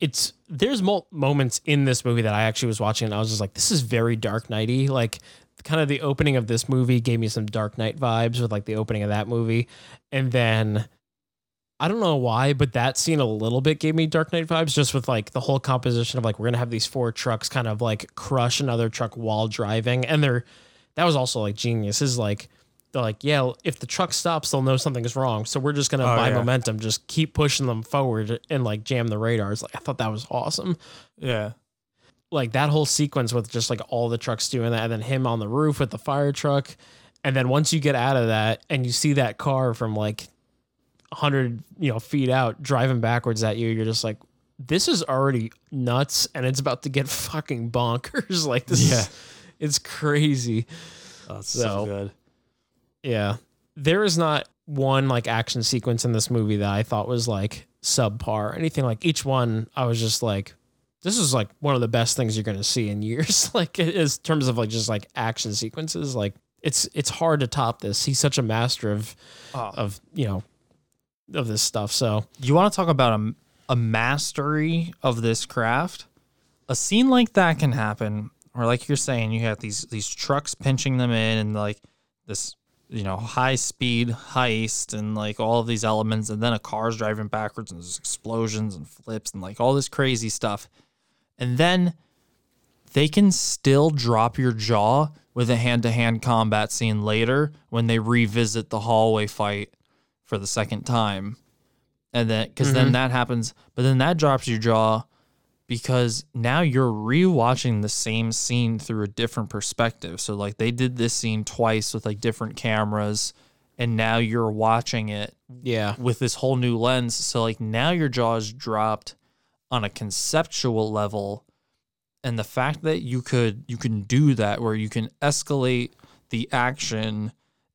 it's 0.00 0.32
there's 0.48 0.82
mo- 0.82 1.06
moments 1.10 1.60
in 1.64 1.84
this 1.84 2.04
movie 2.04 2.22
that 2.22 2.34
I 2.34 2.42
actually 2.42 2.68
was 2.68 2.80
watching 2.80 3.06
and 3.06 3.14
I 3.14 3.18
was 3.18 3.28
just 3.28 3.40
like, 3.40 3.54
this 3.54 3.70
is 3.70 3.80
very 3.82 4.16
Dark 4.16 4.48
Knighty. 4.48 4.88
Like 4.88 5.18
kind 5.64 5.80
of 5.80 5.88
the 5.88 6.00
opening 6.00 6.36
of 6.36 6.46
this 6.46 6.68
movie 6.68 7.00
gave 7.00 7.18
me 7.18 7.28
some 7.28 7.46
Dark 7.46 7.76
Knight 7.76 7.98
vibes 7.98 8.40
with 8.40 8.52
like 8.52 8.64
the 8.64 8.76
opening 8.76 9.02
of 9.02 9.08
that 9.08 9.28
movie, 9.28 9.68
and 10.12 10.32
then 10.32 10.88
I 11.78 11.88
don't 11.88 12.00
know 12.00 12.16
why, 12.16 12.54
but 12.54 12.72
that 12.72 12.96
scene 12.96 13.20
a 13.20 13.26
little 13.26 13.60
bit 13.60 13.80
gave 13.80 13.94
me 13.94 14.06
Dark 14.06 14.32
Knight 14.32 14.46
vibes 14.46 14.72
just 14.72 14.94
with 14.94 15.08
like 15.08 15.32
the 15.32 15.40
whole 15.40 15.60
composition 15.60 16.18
of 16.18 16.24
like 16.24 16.38
we're 16.38 16.46
gonna 16.46 16.58
have 16.58 16.70
these 16.70 16.86
four 16.86 17.12
trucks 17.12 17.48
kind 17.48 17.66
of 17.66 17.82
like 17.82 18.14
crush 18.14 18.60
another 18.60 18.88
truck 18.88 19.16
while 19.16 19.48
driving, 19.48 20.04
and 20.06 20.22
they're 20.22 20.44
that 20.94 21.04
was 21.04 21.16
also 21.16 21.40
like 21.40 21.56
genius. 21.56 22.00
Is 22.00 22.16
like 22.16 22.48
they're 22.96 23.02
like 23.02 23.22
yeah, 23.22 23.50
if 23.62 23.78
the 23.78 23.86
truck 23.86 24.14
stops, 24.14 24.50
they'll 24.50 24.62
know 24.62 24.78
something 24.78 25.04
is 25.04 25.14
wrong, 25.16 25.44
so 25.44 25.60
we're 25.60 25.74
just 25.74 25.90
gonna 25.90 26.04
Oh, 26.04 26.16
buy 26.16 26.28
yeah. 26.30 26.34
momentum, 26.36 26.80
just 26.80 27.06
keep 27.08 27.34
pushing 27.34 27.66
them 27.66 27.82
forward 27.82 28.40
and 28.48 28.64
like 28.64 28.84
jam 28.84 29.08
the 29.08 29.18
radars. 29.18 29.60
Like 29.60 29.76
I 29.76 29.80
thought 29.80 29.98
that 29.98 30.10
was 30.10 30.26
awesome 30.30 30.76
Yeah. 31.18 31.52
like 32.32 32.52
that 32.52 32.70
whole 32.70 32.86
sequence 32.86 33.34
with 33.34 33.50
just 33.50 33.68
like 33.70 33.80
all 33.88 34.08
the 34.08 34.16
trucks 34.18 34.48
doing 34.48 34.70
that 34.70 34.84
and 34.84 34.92
then 34.92 35.00
him 35.02 35.26
on 35.26 35.38
the 35.40 35.48
roof 35.48 35.78
with 35.78 35.90
the 35.90 35.98
fire 35.98 36.32
truck 36.32 36.74
and 37.22 37.36
then 37.36 37.48
once 37.48 37.72
you 37.72 37.80
get 37.80 37.94
out 37.94 38.16
of 38.16 38.28
that 38.28 38.62
and 38.70 38.86
you 38.86 38.92
see 38.92 39.12
that 39.14 39.36
car 39.38 39.74
from 39.74 39.94
like 39.94 40.28
100 41.10 41.62
you 41.78 41.92
know 41.92 41.98
feet 41.98 42.28
out 42.28 42.62
driving 42.62 43.00
backwards 43.00 43.44
at 43.44 43.56
you 43.56 43.68
you're 43.68 43.84
just 43.84 44.02
like 44.04 44.16
this 44.58 44.88
is 44.88 45.02
already 45.04 45.52
nuts 45.70 46.26
and 46.34 46.44
it's 46.46 46.60
about 46.60 46.82
to 46.82 46.88
get 46.88 47.08
fucking 47.30 47.70
bonkers 47.70 48.46
like 48.54 48.66
this 48.66 48.90
Yeah. 48.90 48.98
is 49.00 49.10
it's 49.58 49.78
crazy 49.78 50.66
oh, 51.28 51.34
That's 51.34 51.48
So- 51.50 51.60
so 51.60 51.84
good. 51.86 52.10
Yeah. 53.06 53.36
There 53.76 54.04
is 54.04 54.16
not 54.18 54.48
one 54.66 55.06
like 55.08 55.28
action 55.28 55.62
sequence 55.62 56.04
in 56.04 56.10
this 56.12 56.28
movie 56.28 56.56
that 56.56 56.68
i 56.68 56.82
thought 56.82 57.06
was 57.06 57.28
like 57.28 57.66
subpar 57.82 58.50
or 58.50 58.54
anything. 58.54 58.84
Like 58.84 59.04
each 59.04 59.24
one 59.24 59.68
i 59.76 59.84
was 59.84 60.00
just 60.00 60.22
like 60.22 60.54
this 61.02 61.18
is 61.18 61.32
like 61.32 61.48
one 61.60 61.74
of 61.76 61.80
the 61.80 61.86
best 61.88 62.16
things 62.16 62.36
you're 62.36 62.42
going 62.42 62.56
to 62.56 62.64
see 62.64 62.88
in 62.88 63.00
years. 63.02 63.50
Like 63.54 63.78
in 63.78 64.08
terms 64.24 64.48
of 64.48 64.58
like 64.58 64.70
just 64.70 64.88
like 64.88 65.06
action 65.14 65.54
sequences 65.54 66.16
like 66.16 66.34
it's 66.62 66.88
it's 66.94 67.10
hard 67.10 67.40
to 67.40 67.46
top 67.46 67.80
this. 67.80 68.04
He's 68.04 68.18
such 68.18 68.38
a 68.38 68.42
master 68.42 68.90
of 68.90 69.14
Oh. 69.54 69.70
of 69.74 70.00
you 70.14 70.26
know 70.26 70.42
of 71.34 71.46
this 71.46 71.62
stuff 71.62 71.92
so. 71.92 72.24
You 72.40 72.54
want 72.54 72.72
to 72.72 72.76
talk 72.76 72.88
about 72.88 73.20
a, 73.20 73.34
a 73.68 73.76
mastery 73.76 74.92
of 75.02 75.22
this 75.22 75.46
craft? 75.46 76.06
A 76.68 76.74
scene 76.74 77.08
like 77.08 77.34
that 77.34 77.58
can 77.60 77.70
happen, 77.72 78.30
or 78.54 78.66
like 78.66 78.88
you're 78.88 78.96
saying, 78.96 79.30
you 79.30 79.40
have 79.40 79.58
these 79.58 79.82
these 79.82 80.08
trucks 80.08 80.54
pinching 80.56 80.96
them 80.98 81.10
in, 81.12 81.38
and 81.38 81.54
like 81.54 81.78
this, 82.26 82.56
you 82.88 83.02
know, 83.02 83.16
high 83.16 83.54
speed 83.56 84.08
heist, 84.08 84.96
and 84.96 85.14
like 85.14 85.40
all 85.40 85.60
of 85.60 85.66
these 85.66 85.84
elements, 85.84 86.30
and 86.30 86.42
then 86.42 86.52
a 86.52 86.58
car's 86.58 86.96
driving 86.96 87.28
backwards, 87.28 87.70
and 87.70 87.80
there's 87.80 87.98
explosions 87.98 88.74
and 88.74 88.88
flips, 88.88 89.32
and 89.32 89.42
like 89.42 89.60
all 89.60 89.74
this 89.74 89.88
crazy 89.88 90.28
stuff, 90.28 90.68
and 91.38 91.58
then 91.58 91.94
they 92.92 93.08
can 93.08 93.30
still 93.32 93.90
drop 93.90 94.38
your 94.38 94.52
jaw 94.52 95.08
with 95.34 95.50
a 95.50 95.56
hand 95.56 95.82
to 95.82 95.90
hand 95.90 96.22
combat 96.22 96.72
scene 96.72 97.04
later 97.04 97.52
when 97.68 97.88
they 97.88 97.98
revisit 97.98 98.70
the 98.70 98.80
hallway 98.80 99.26
fight 99.26 99.74
for 100.24 100.38
the 100.38 100.46
second 100.46 100.84
time. 100.84 101.36
And 102.12 102.30
then, 102.30 102.48
because 102.48 102.70
Mhm. 102.70 102.74
then 102.74 102.92
that 102.92 103.10
happens, 103.10 103.52
but 103.74 103.82
then 103.82 103.98
that 103.98 104.16
drops 104.16 104.48
your 104.48 104.58
jaw 104.58 105.02
because 105.66 106.24
now 106.34 106.60
you're 106.60 106.92
rewatching 106.92 107.82
the 107.82 107.88
same 107.88 108.32
scene 108.32 108.78
through 108.78 109.04
a 109.04 109.08
different 109.08 109.50
perspective. 109.50 110.20
So, 110.20 110.34
like, 110.34 110.58
they 110.58 110.70
did 110.70 110.96
this 110.96 111.14
scene 111.14 111.44
twice 111.44 111.92
with 111.92 112.06
like 112.06 112.20
different 112.20 112.56
cameras, 112.56 113.32
and 113.78 113.96
now 113.96 114.18
you're 114.18 114.50
watching 114.50 115.08
it 115.08 115.34
yeah 115.62 115.94
with 115.98 116.18
this 116.18 116.36
whole 116.36 116.56
new 116.56 116.76
lens. 116.76 117.14
So 117.14 117.42
like 117.42 117.60
now 117.60 117.90
your 117.90 118.08
jaw 118.08 118.36
is 118.36 118.52
dropped 118.52 119.14
on 119.70 119.84
a 119.84 119.90
conceptual 119.90 120.90
level. 120.90 121.44
And 122.24 122.38
the 122.38 122.44
fact 122.44 122.82
that 122.82 123.02
you 123.02 123.22
could 123.22 123.64
you 123.68 123.76
can 123.76 124.02
do 124.02 124.34
that 124.34 124.60
where 124.60 124.74
you 124.74 124.88
can 124.88 125.10
escalate 125.22 125.92
the 126.30 126.48
action 126.52 127.32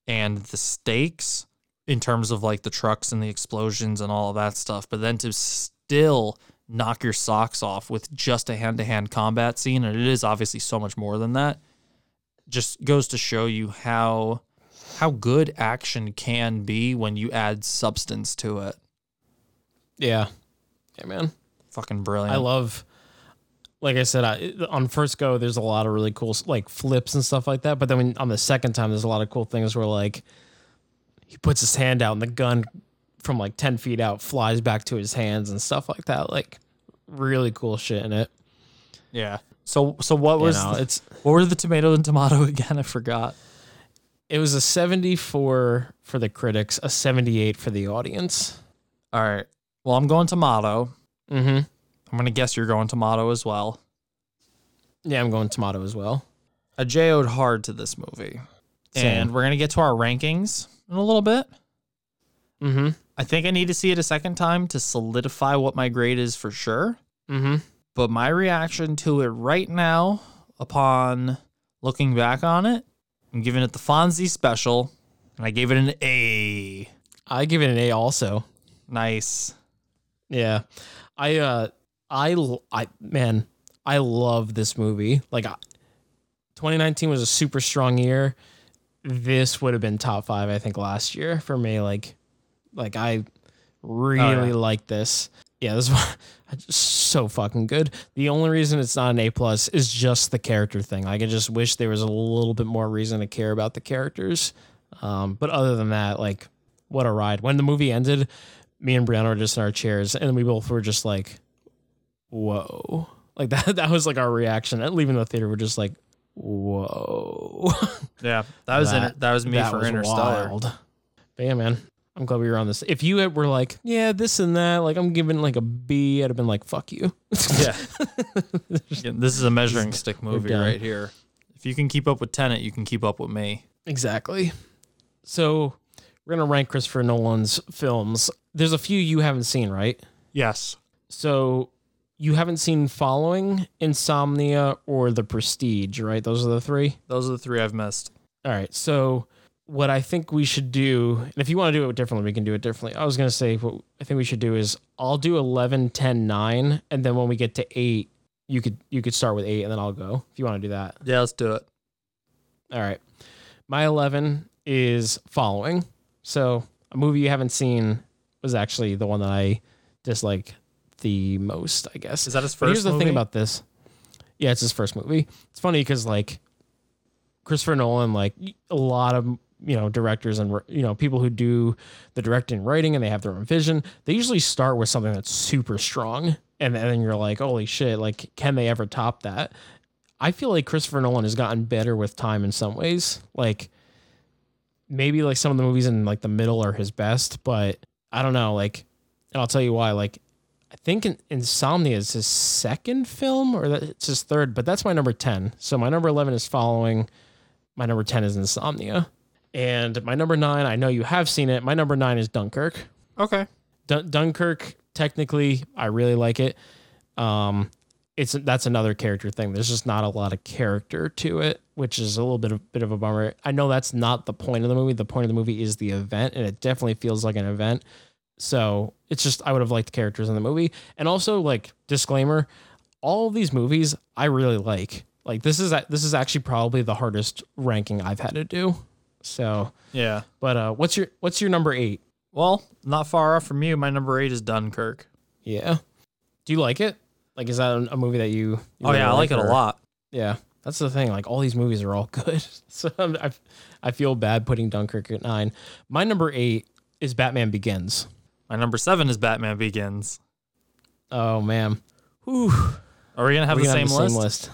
and 0.07 0.38
the 0.38 0.57
stakes 0.57 1.45
in 1.88 1.99
terms 1.99 2.31
of 2.31 2.43
like 2.43 2.63
the 2.63 2.69
trucks 2.69 3.11
and 3.11 3.23
the 3.23 3.30
explosions 3.30 4.01
and 4.01 4.11
all 4.11 4.30
of 4.30 4.35
that 4.35 4.57
stuff, 4.57 4.88
but 4.89 5.01
then 5.01 5.18
to 5.19 5.31
still 5.31 6.38
knock 6.72 7.03
your 7.03 7.14
socks 7.14 7.61
off 7.61 7.89
with 7.89 8.11
just 8.14 8.49
a 8.49 8.56
hand 8.56 8.77
to 8.77 8.84
hand 8.84 9.11
combat 9.11 9.60
scene, 9.60 9.84
and 9.84 9.99
it 9.99 10.07
is 10.07 10.23
obviously 10.23 10.60
so 10.60 10.80
much 10.80 10.98
more 10.98 11.18
than 11.18 11.34
that, 11.34 11.60
just 12.49 12.84
goes 12.84 13.07
to 13.10 13.18
show 13.18 13.45
you 13.45 13.69
how 13.69 14.41
how 14.98 15.10
good 15.10 15.53
action 15.57 16.11
can 16.14 16.61
be 16.61 16.93
when 16.95 17.15
you 17.15 17.31
add 17.31 17.64
substance 17.64 18.35
to 18.35 18.60
it. 18.60 18.76
yeah 19.98 20.27
yeah 20.99 21.06
man 21.06 21.31
Fucking 21.72 22.03
brilliant. 22.03 22.34
I 22.34 22.38
love, 22.38 22.84
like 23.80 23.95
I 23.95 24.03
said, 24.03 24.26
I, 24.26 24.65
on 24.69 24.89
first 24.89 25.18
go, 25.18 25.38
there's 25.38 25.57
a 25.57 25.61
lot 25.61 25.88
of 25.88 25.93
really 25.93 26.11
cool 26.11 26.35
like 26.45 26.68
flips 26.68 27.15
and 27.15 27.23
stuff 27.23 27.48
like 27.48 27.61
that. 27.61 27.80
But 27.80 27.88
then 27.88 27.98
when, 27.98 28.18
on 28.18 28.27
the 28.27 28.38
second 28.38 28.73
time, 28.73 28.89
there's 28.89 29.06
a 29.06 29.07
lot 29.07 29.22
of 29.22 29.30
cool 29.30 29.45
things 29.45 29.76
where 29.76 29.85
like 29.85 30.23
he 31.26 31.38
puts 31.38 31.61
his 31.61 31.76
hand 31.77 32.02
out 32.02 32.11
and 32.11 32.22
the 32.22 32.27
gun 32.27 32.65
from 33.23 33.38
like 33.38 33.56
ten 33.57 33.77
feet 33.77 33.99
out 33.99 34.22
flies 34.22 34.61
back 34.61 34.84
to 34.85 34.95
his 34.95 35.14
hands 35.14 35.49
and 35.49 35.61
stuff 35.61 35.88
like 35.89 36.06
that. 36.06 36.30
Like 36.30 36.57
really 37.07 37.52
cool 37.52 37.77
shit 37.77 38.03
in 38.06 38.11
it. 38.14 38.30
Yeah. 39.11 39.38
So 39.65 39.95
so 40.02 40.15
what 40.15 40.35
You 40.38 40.41
was 40.45 40.64
know, 40.64 40.76
the- 40.76 40.81
it's 40.81 41.02
what 41.23 41.31
were 41.34 41.45
the 41.45 41.56
tomato 41.56 41.93
and 41.93 42.03
tomato 42.03 42.43
again? 42.53 42.77
I 42.80 42.84
forgot. 42.84 43.35
it 44.30 44.39
was 44.39 44.53
a 44.53 44.61
74 44.61 45.93
for 46.03 46.19
the 46.19 46.30
critics, 46.30 46.80
a 46.81 46.89
78 46.89 47.57
for 47.57 47.69
the 47.69 47.88
audience. 47.88 48.57
All 49.14 49.22
right. 49.22 49.45
Well, 49.84 49.95
I'm 49.98 50.07
going 50.07 50.27
tomato. 50.27 50.89
Mm-hmm. 51.30 51.57
I'm 52.11 52.18
gonna 52.18 52.31
guess 52.31 52.56
you're 52.57 52.65
going 52.65 52.88
tomato 52.88 53.30
as 53.31 53.45
well. 53.45 53.80
Yeah, 55.03 55.19
I'm 55.22 55.31
going 55.31 55.49
tomato 55.49 55.81
as 55.84 55.95
well. 55.95 56.23
I 56.77 56.84
JO'd 56.84 57.26
hard 57.27 57.64
to 57.65 57.73
this 57.73 57.98
movie. 57.98 58.39
Same. 58.93 59.06
And 59.06 59.34
we're 59.34 59.43
gonna 59.43 59.57
get 59.57 59.72
to 59.72 59.81
our 59.81 59.91
rankings 59.93 60.68
in 60.89 60.95
a 60.95 61.03
little 61.03 61.22
bit. 61.22 61.45
Mm-hmm. 62.61 62.89
I 63.22 63.23
think 63.23 63.45
I 63.45 63.52
need 63.52 63.68
to 63.68 63.76
see 63.76 63.91
it 63.91 63.99
a 63.99 64.03
second 64.03 64.34
time 64.34 64.68
to 64.69 64.80
solidify 64.80 65.56
what 65.56 65.76
my 65.76 65.89
grade 65.89 66.18
is 66.18 66.35
for 66.35 66.49
sure. 66.49 66.98
Mm-hmm. 67.30 67.57
But 67.93 68.10
my 68.10 68.30
reaction 68.30 68.95
to 68.95 69.22
it 69.22 69.27
right 69.27 69.69
now, 69.69 70.23
upon 70.60 71.38
looking 71.84 72.15
back 72.15 72.43
on 72.43 72.65
it, 72.65 72.84
I'm 73.31 73.43
giving 73.43 73.61
it 73.61 73.73
the 73.73 73.80
Fonzie 73.80 74.27
special, 74.27 74.91
and 75.38 75.45
I 75.45 75.52
gave 75.52 75.69
it 75.69 75.77
an 75.77 75.93
A. 76.02 76.89
I 77.27 77.45
give 77.45 77.61
it 77.61 77.69
an 77.69 77.77
A 77.77 77.91
also. 77.91 78.43
Nice. 78.88 79.53
Yeah. 80.27 80.64
I 81.15 81.38
uh 81.38 81.68
I. 82.10 82.88
man, 82.99 83.45
I 83.85 83.99
love 83.99 84.56
this 84.56 84.80
movie. 84.80 85.22
Like 85.30 85.45
I, 85.45 85.53
2019 86.56 87.11
was 87.11 87.22
a 87.22 87.27
super 87.27 87.61
strong 87.61 87.99
year. 87.99 88.35
This 89.03 89.61
would 89.61 89.76
have 89.76 89.81
been 89.81 89.99
top 89.99 90.26
five, 90.26 90.49
I 90.49 90.57
think, 90.57 90.76
last 90.76 91.14
year 91.14 91.39
for 91.39 91.56
me. 91.56 91.81
Like, 91.81 92.15
like 92.73 92.95
I 92.95 93.23
really 93.84 94.53
like 94.53 94.88
this. 94.88 95.30
Yeah, 95.60 95.76
this 95.76 95.89
is 96.68 96.76
so 96.76 97.27
fucking 97.27 97.68
good. 97.68 97.91
The 98.15 98.30
only 98.30 98.49
reason 98.49 98.80
it's 98.80 98.95
not 98.95 99.11
an 99.11 99.19
A 99.19 99.30
plus 99.30 99.68
is 99.69 99.91
just 99.93 100.31
the 100.31 100.39
character 100.39 100.81
thing. 100.81 101.03
Like, 101.03 101.22
I 101.22 101.27
just 101.27 101.49
wish 101.52 101.76
there 101.76 101.89
was 101.89 102.02
a 102.02 102.07
little 102.07 102.53
bit 102.56 102.65
more 102.65 102.89
reason 102.89 103.19
to 103.19 103.27
care 103.27 103.52
about 103.52 103.76
the 103.76 103.81
characters. 103.81 104.53
Um, 105.02 105.35
but 105.35 105.49
other 105.52 105.76
than 105.76 105.89
that, 105.89 106.19
like, 106.19 106.48
what 106.88 107.06
a 107.06 107.11
ride! 107.11 107.41
When 107.41 107.57
the 107.57 107.64
movie 107.64 107.91
ended, 107.91 108.27
me 108.80 108.95
and 108.95 109.07
Brianna 109.07 109.26
were 109.30 109.35
just 109.35 109.56
in 109.56 109.64
our 109.64 109.72
chairs, 109.72 110.15
and 110.15 110.35
we 110.35 110.43
both 110.43 110.69
were 110.69 110.81
just 110.81 111.06
like, 111.06 111.39
"Whoa!" 112.30 113.07
Like 113.38 113.49
that. 113.52 113.76
That 113.77 113.89
was 113.89 114.06
like 114.06 114.18
our 114.18 114.30
reaction 114.31 114.81
at 114.81 114.93
leaving 114.93 115.15
the 115.15 115.26
theater. 115.26 115.48
We're 115.48 115.56
just 115.56 115.77
like, 115.77 115.93
"Whoa!" 116.34 117.72
Yeah, 118.22 118.43
that 118.65 118.77
was 118.77 118.91
inter- 118.93 119.14
that 119.18 119.34
was 119.34 119.45
me 119.45 119.53
that 119.53 119.72
for 119.72 119.77
was 119.80 119.88
Interstellar. 119.88 120.49
wild. 120.49 120.72
But 121.35 121.45
yeah, 121.45 121.53
man, 121.56 121.77
I'm 122.15 122.25
glad 122.25 122.39
we 122.41 122.49
were 122.49 122.57
on 122.57 122.67
this. 122.67 122.83
If 122.88 123.03
you 123.03 123.29
were 123.29 123.47
like, 123.47 123.77
"Yeah, 123.83 124.11
this 124.11 124.39
and 124.39 124.55
that," 124.57 124.77
like 124.77 124.97
I'm 124.97 125.13
giving 125.13 125.41
like 125.41 125.55
a 125.55 125.61
B, 125.61 126.23
I'd 126.23 126.29
have 126.29 126.38
been 126.38 126.47
like, 126.47 126.65
"Fuck 126.65 126.91
you." 126.91 127.13
Yeah. 127.57 127.75
Again, 128.91 129.19
this 129.19 129.38
is 129.38 129.43
a 129.43 129.49
measuring 129.49 129.91
stick 129.93 130.21
movie 130.21 130.53
right 130.53 130.79
here. 130.81 131.11
If 131.55 131.65
you 131.65 131.73
can 131.75 131.88
keep 131.88 132.07
up 132.07 132.19
with 132.19 132.31
Tenet, 132.31 132.61
you 132.61 132.71
can 132.71 132.85
keep 132.85 133.03
up 133.03 133.19
with 133.19 133.29
me. 133.29 133.65
Exactly. 133.85 134.51
So 135.23 135.75
we're 136.25 136.35
gonna 136.35 136.45
rank 136.45 136.69
Christopher 136.69 137.03
Nolan's 137.03 137.59
films. 137.71 138.29
There's 138.53 138.73
a 138.73 138.77
few 138.77 138.99
you 138.99 139.19
haven't 139.19 139.43
seen, 139.43 139.69
right? 139.69 140.01
Yes. 140.33 140.75
So 141.09 141.69
you 142.17 142.35
haven't 142.35 142.57
seen 142.57 142.88
Following, 142.88 143.67
Insomnia, 143.79 144.77
or 144.85 145.11
The 145.11 145.23
Prestige, 145.23 145.99
right? 145.99 146.23
Those 146.23 146.45
are 146.45 146.49
the 146.49 146.61
three. 146.61 146.97
Those 147.07 147.27
are 147.27 147.31
the 147.31 147.38
three 147.38 147.59
I've 147.59 147.73
missed. 147.73 148.11
All 148.45 148.51
right. 148.51 148.73
So 148.73 149.27
what 149.72 149.89
I 149.89 150.02
think 150.02 150.34
we 150.34 150.43
should 150.43 150.72
do, 150.72 151.18
and 151.22 151.34
if 151.38 151.48
you 151.48 151.57
want 151.57 151.73
to 151.73 151.80
do 151.80 151.89
it 151.89 151.95
differently, 151.95 152.26
we 152.26 152.34
can 152.34 152.43
do 152.43 152.53
it 152.53 152.61
differently. 152.61 152.99
I 152.99 153.06
was 153.06 153.15
gonna 153.15 153.31
say 153.31 153.56
what 153.56 153.81
I 154.02 154.03
think 154.03 154.18
we 154.18 154.26
should 154.26 154.39
do 154.39 154.56
is 154.56 154.77
I'll 154.99 155.18
do 155.18 155.38
11, 155.38 155.91
10, 155.91 156.27
9, 156.27 156.81
and 156.91 157.06
then 157.06 157.15
when 157.15 157.30
we 157.30 157.38
get 157.38 157.56
to 157.56 157.65
eight, 157.80 158.10
you 158.48 158.61
could 158.61 158.77
you 158.89 159.02
could 159.02 159.14
start 159.14 159.35
with 159.35 159.45
eight, 159.45 159.64
and 159.64 159.72
then 159.72 159.80
I'll 159.80 159.93
go 159.93 160.26
if 160.34 160.39
you 160.39 160.43
want 160.43 160.61
to 160.61 160.68
do 160.68 160.72
that. 160.73 160.98
Yeah, 161.06 161.22
let's 161.22 161.31
do 161.31 161.53
it. 161.53 161.65
All 162.73 162.80
right. 162.81 162.99
My 163.69 163.85
11 163.85 164.49
is 164.65 165.19
Following. 165.30 165.85
So, 166.23 166.64
a 166.91 166.98
movie 166.98 167.22
you 167.22 167.30
haven't 167.30 167.53
seen 167.53 168.03
was 168.41 168.53
actually 168.53 168.95
the 168.95 169.07
one 169.07 169.22
that 169.22 169.30
I 169.30 169.61
dislike 170.03 170.53
the 170.99 171.38
most, 171.38 171.88
I 171.95 171.98
guess. 171.98 172.27
Is 172.27 172.34
that 172.34 172.43
his 172.43 172.56
But 172.56 172.68
here's 172.68 172.84
first 172.84 172.91
the 172.91 172.99
thing 172.99 173.10
about 173.10 173.31
this. 173.31 173.64
Yeah, 174.38 174.52
it's 174.52 174.61
his 174.61 174.72
first 174.72 174.95
movie. 174.95 175.27
It's 175.52 175.60
funny 175.60 175.80
because, 175.80 176.06
like, 176.06 176.39
Christopher 177.43 177.76
Nolan, 177.76 178.14
like, 178.14 178.35
a 178.69 178.76
lot 178.76 179.15
of, 179.15 179.38
you 179.65 179.75
know, 179.75 179.89
directors 179.89 180.39
and, 180.39 180.59
you 180.67 180.81
know, 180.81 180.95
people 180.95 181.19
who 181.19 181.29
do 181.29 181.75
the 182.13 182.21
directing 182.21 182.59
and 182.59 182.67
writing 182.67 182.95
and 182.95 183.03
they 183.03 183.09
have 183.09 183.21
their 183.21 183.33
own 183.33 183.45
vision, 183.45 183.83
they 184.05 184.13
usually 184.13 184.39
start 184.39 184.77
with 184.77 184.89
something 184.89 185.13
that's 185.13 185.31
super 185.31 185.77
strong. 185.77 186.35
And 186.59 186.75
then 186.75 187.01
you're 187.01 187.15
like, 187.15 187.39
holy 187.39 187.65
shit, 187.65 187.99
like, 187.99 188.31
can 188.35 188.55
they 188.55 188.67
ever 188.67 188.85
top 188.85 189.23
that? 189.23 189.53
I 190.19 190.31
feel 190.31 190.49
like 190.49 190.65
Christopher 190.65 191.01
Nolan 191.01 191.23
has 191.23 191.35
gotten 191.35 191.63
better 191.63 191.95
with 191.95 192.15
time 192.15 192.43
in 192.43 192.51
some 192.51 192.75
ways. 192.75 193.21
Like 193.35 193.69
maybe 194.88 195.23
like 195.23 195.38
some 195.38 195.51
of 195.51 195.57
the 195.57 195.63
movies 195.63 195.88
in 195.88 196.05
like 196.05 196.21
the 196.21 196.27
middle 196.27 196.63
are 196.63 196.73
his 196.73 196.91
best, 196.91 197.43
but 197.43 197.85
I 198.11 198.21
don't 198.21 198.33
know. 198.33 198.53
Like, 198.53 198.85
and 199.33 199.41
I'll 199.41 199.47
tell 199.47 199.61
you 199.61 199.73
why. 199.73 199.91
Like, 199.91 200.19
I 200.71 200.75
think 200.83 201.05
Insomnia 201.29 201.97
is 201.97 202.13
his 202.13 202.27
second 202.27 203.07
film, 203.07 203.55
or 203.55 203.67
that 203.67 203.83
it's 203.83 204.07
his 204.07 204.23
third, 204.23 204.53
but 204.53 204.65
that's 204.65 204.85
my 204.85 204.93
number 204.93 205.11
ten. 205.11 205.53
So 205.57 205.77
my 205.77 205.89
number 205.89 206.07
eleven 206.07 206.33
is 206.33 206.47
Following. 206.47 207.09
My 207.75 207.85
number 207.85 208.03
ten 208.03 208.23
is 208.23 208.38
Insomnia, 208.38 209.09
and 209.53 210.01
my 210.03 210.15
number 210.15 210.37
nine. 210.37 210.65
I 210.65 210.75
know 210.75 210.87
you 210.87 211.03
have 211.03 211.29
seen 211.29 211.49
it. 211.49 211.63
My 211.63 211.73
number 211.73 211.95
nine 211.95 212.17
is 212.17 212.27
Dunkirk. 212.29 212.87
Okay. 213.17 213.47
Dun- 213.87 214.09
Dunkirk, 214.09 214.75
technically, 214.93 215.63
I 215.75 215.87
really 215.87 216.15
like 216.15 216.39
it. 216.39 216.57
Um, 217.17 217.69
it's 218.17 218.33
that's 218.33 218.65
another 218.65 218.93
character 218.93 219.29
thing. 219.31 219.53
There's 219.53 219.69
just 219.69 219.85
not 219.85 220.03
a 220.03 220.09
lot 220.09 220.33
of 220.33 220.43
character 220.43 221.09
to 221.09 221.39
it, 221.39 221.61
which 221.75 221.97
is 221.97 222.17
a 222.17 222.21
little 222.21 222.37
bit 222.37 222.51
of 222.51 222.71
bit 222.71 222.83
of 222.83 222.91
a 222.91 222.97
bummer. 222.97 223.33
I 223.43 223.51
know 223.51 223.67
that's 223.67 223.93
not 223.93 224.25
the 224.25 224.33
point 224.33 224.63
of 224.63 224.69
the 224.69 224.75
movie. 224.75 224.93
The 224.93 225.05
point 225.05 225.25
of 225.25 225.27
the 225.29 225.33
movie 225.33 225.61
is 225.61 225.77
the 225.77 225.91
event, 225.91 226.33
and 226.35 226.45
it 226.45 226.59
definitely 226.61 226.95
feels 226.95 227.23
like 227.23 227.35
an 227.35 227.45
event. 227.45 227.83
So 228.37 228.93
it's 229.09 229.23
just 229.23 229.41
I 229.45 229.51
would 229.53 229.61
have 229.61 229.71
liked 229.71 229.87
the 229.87 229.91
characters 229.91 230.29
in 230.29 230.35
the 230.35 230.41
movie, 230.41 230.71
and 230.97 231.07
also 231.07 231.39
like 231.39 231.71
disclaimer, 231.87 232.47
all 233.01 233.29
these 233.29 233.53
movies 233.53 233.95
I 234.17 234.25
really 234.25 234.57
like. 234.57 235.05
Like 235.25 235.43
this 235.43 235.59
is 235.59 235.71
this 235.89 236.03
is 236.03 236.13
actually 236.13 236.41
probably 236.41 236.81
the 236.81 236.95
hardest 236.95 237.43
ranking 237.55 238.01
I've 238.01 238.19
had 238.19 238.35
to 238.35 238.43
do. 238.43 238.75
So 239.23 239.72
Yeah. 239.93 240.22
but 240.39 240.57
uh, 240.57 240.72
what's 240.73 240.98
your 240.98 241.07
what's 241.19 241.41
your 241.41 241.49
number 241.49 241.73
eight? 241.73 242.02
Well, 242.31 242.64
not 242.84 243.07
far 243.07 243.35
off 243.35 243.45
from 243.45 243.61
you. 243.64 243.76
My 243.77 243.89
number 243.89 244.19
eight 244.19 244.31
is 244.31 244.41
Dunkirk. 244.41 245.07
Yeah. 245.43 245.77
Do 246.45 246.53
you 246.53 246.60
like 246.60 246.80
it? 246.80 246.95
Like, 247.35 247.49
is 247.49 247.57
that 247.57 247.88
a 247.91 247.98
movie 247.98 248.18
that 248.19 248.30
you? 248.30 248.49
you 248.52 248.60
Oh 248.84 248.88
really 248.89 248.99
yeah, 248.99 249.11
I 249.11 249.14
like 249.14 249.31
it 249.31 249.38
a 249.39 249.43
lot. 249.43 249.80
Yeah, 250.11 250.35
that's 250.64 250.80
the 250.80 250.89
thing. 250.89 251.10
Like, 251.10 251.27
all 251.27 251.39
these 251.39 251.56
movies 251.56 251.81
are 251.84 251.93
all 251.93 252.07
good. 252.11 252.43
So 252.68 252.91
I, 252.99 253.31
I 253.84 253.91
feel 253.91 254.15
bad 254.15 254.45
putting 254.45 254.69
Dunkirk 254.69 255.10
at 255.11 255.22
nine. 255.22 255.52
My 255.89 256.03
number 256.03 256.31
eight 256.31 256.68
is 256.99 257.14
Batman 257.14 257.49
Begins. 257.52 258.07
My 258.49 258.56
number 258.57 258.77
seven 258.77 259.10
is 259.10 259.18
Batman 259.18 259.57
Begins. 259.57 260.19
Oh 261.11 261.41
man, 261.41 261.81
Whew. 262.26 262.52
Are 263.18 263.26
we 263.27 263.34
gonna 263.34 263.45
have 263.45 263.57
We 263.57 263.68
the 263.68 263.73
can 263.73 263.88
same 263.88 264.15
list? 264.15 264.49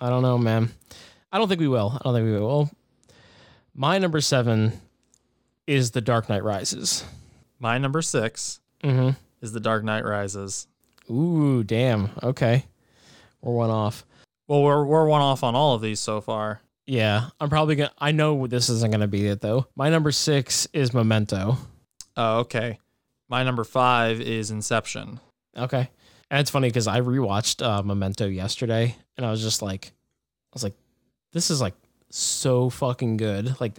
I 0.00 0.08
don't 0.08 0.22
know, 0.22 0.36
man. 0.38 0.70
I 1.32 1.38
don't 1.38 1.48
think 1.48 1.60
we 1.60 1.68
will. 1.68 1.92
I 1.94 2.00
don't 2.04 2.14
think 2.14 2.26
we 2.26 2.32
will. 2.38 2.70
My 3.74 3.98
number 3.98 4.20
seven 4.20 4.80
is 5.66 5.90
The 5.92 6.00
Dark 6.00 6.28
Knight 6.28 6.44
Rises. 6.44 7.04
My 7.58 7.78
number 7.78 8.02
6 8.02 8.60
Mm-hmm. 8.82 9.10
is 9.40 9.52
The 9.52 9.60
Dark 9.60 9.82
Knight 9.82 10.04
Rises. 10.04 10.66
Ooh, 11.10 11.62
damn. 11.64 12.10
Okay, 12.22 12.64
we're 13.40 13.54
one 13.54 13.70
off. 13.70 14.04
Well, 14.46 14.62
we're 14.62 14.84
we're 14.84 15.06
one 15.06 15.22
off 15.22 15.42
on 15.42 15.54
all 15.54 15.74
of 15.74 15.80
these 15.80 16.00
so 16.00 16.20
far. 16.20 16.60
Yeah, 16.86 17.28
I'm 17.40 17.48
probably 17.48 17.76
gonna. 17.76 17.92
I 17.98 18.12
know 18.12 18.46
this 18.46 18.68
isn't 18.68 18.90
gonna 18.90 19.06
be 19.08 19.26
it 19.26 19.40
though. 19.40 19.66
My 19.74 19.88
number 19.88 20.12
six 20.12 20.66
is 20.74 20.92
Memento. 20.92 21.56
Oh, 22.16 22.38
okay. 22.40 22.78
My 23.28 23.42
number 23.42 23.64
five 23.64 24.20
is 24.20 24.50
Inception. 24.50 25.18
Okay, 25.56 25.88
and 26.30 26.40
it's 26.40 26.50
funny 26.50 26.68
because 26.68 26.86
I 26.86 27.00
rewatched 27.00 27.64
uh, 27.64 27.82
Memento 27.82 28.26
yesterday, 28.26 28.94
and 29.16 29.24
I 29.24 29.30
was 29.30 29.40
just 29.42 29.62
like, 29.62 29.86
I 30.52 30.54
was 30.54 30.62
like, 30.64 30.74
this 31.32 31.50
is 31.50 31.60
like 31.62 31.74
so 32.14 32.70
fucking 32.70 33.16
good. 33.16 33.60
Like, 33.60 33.78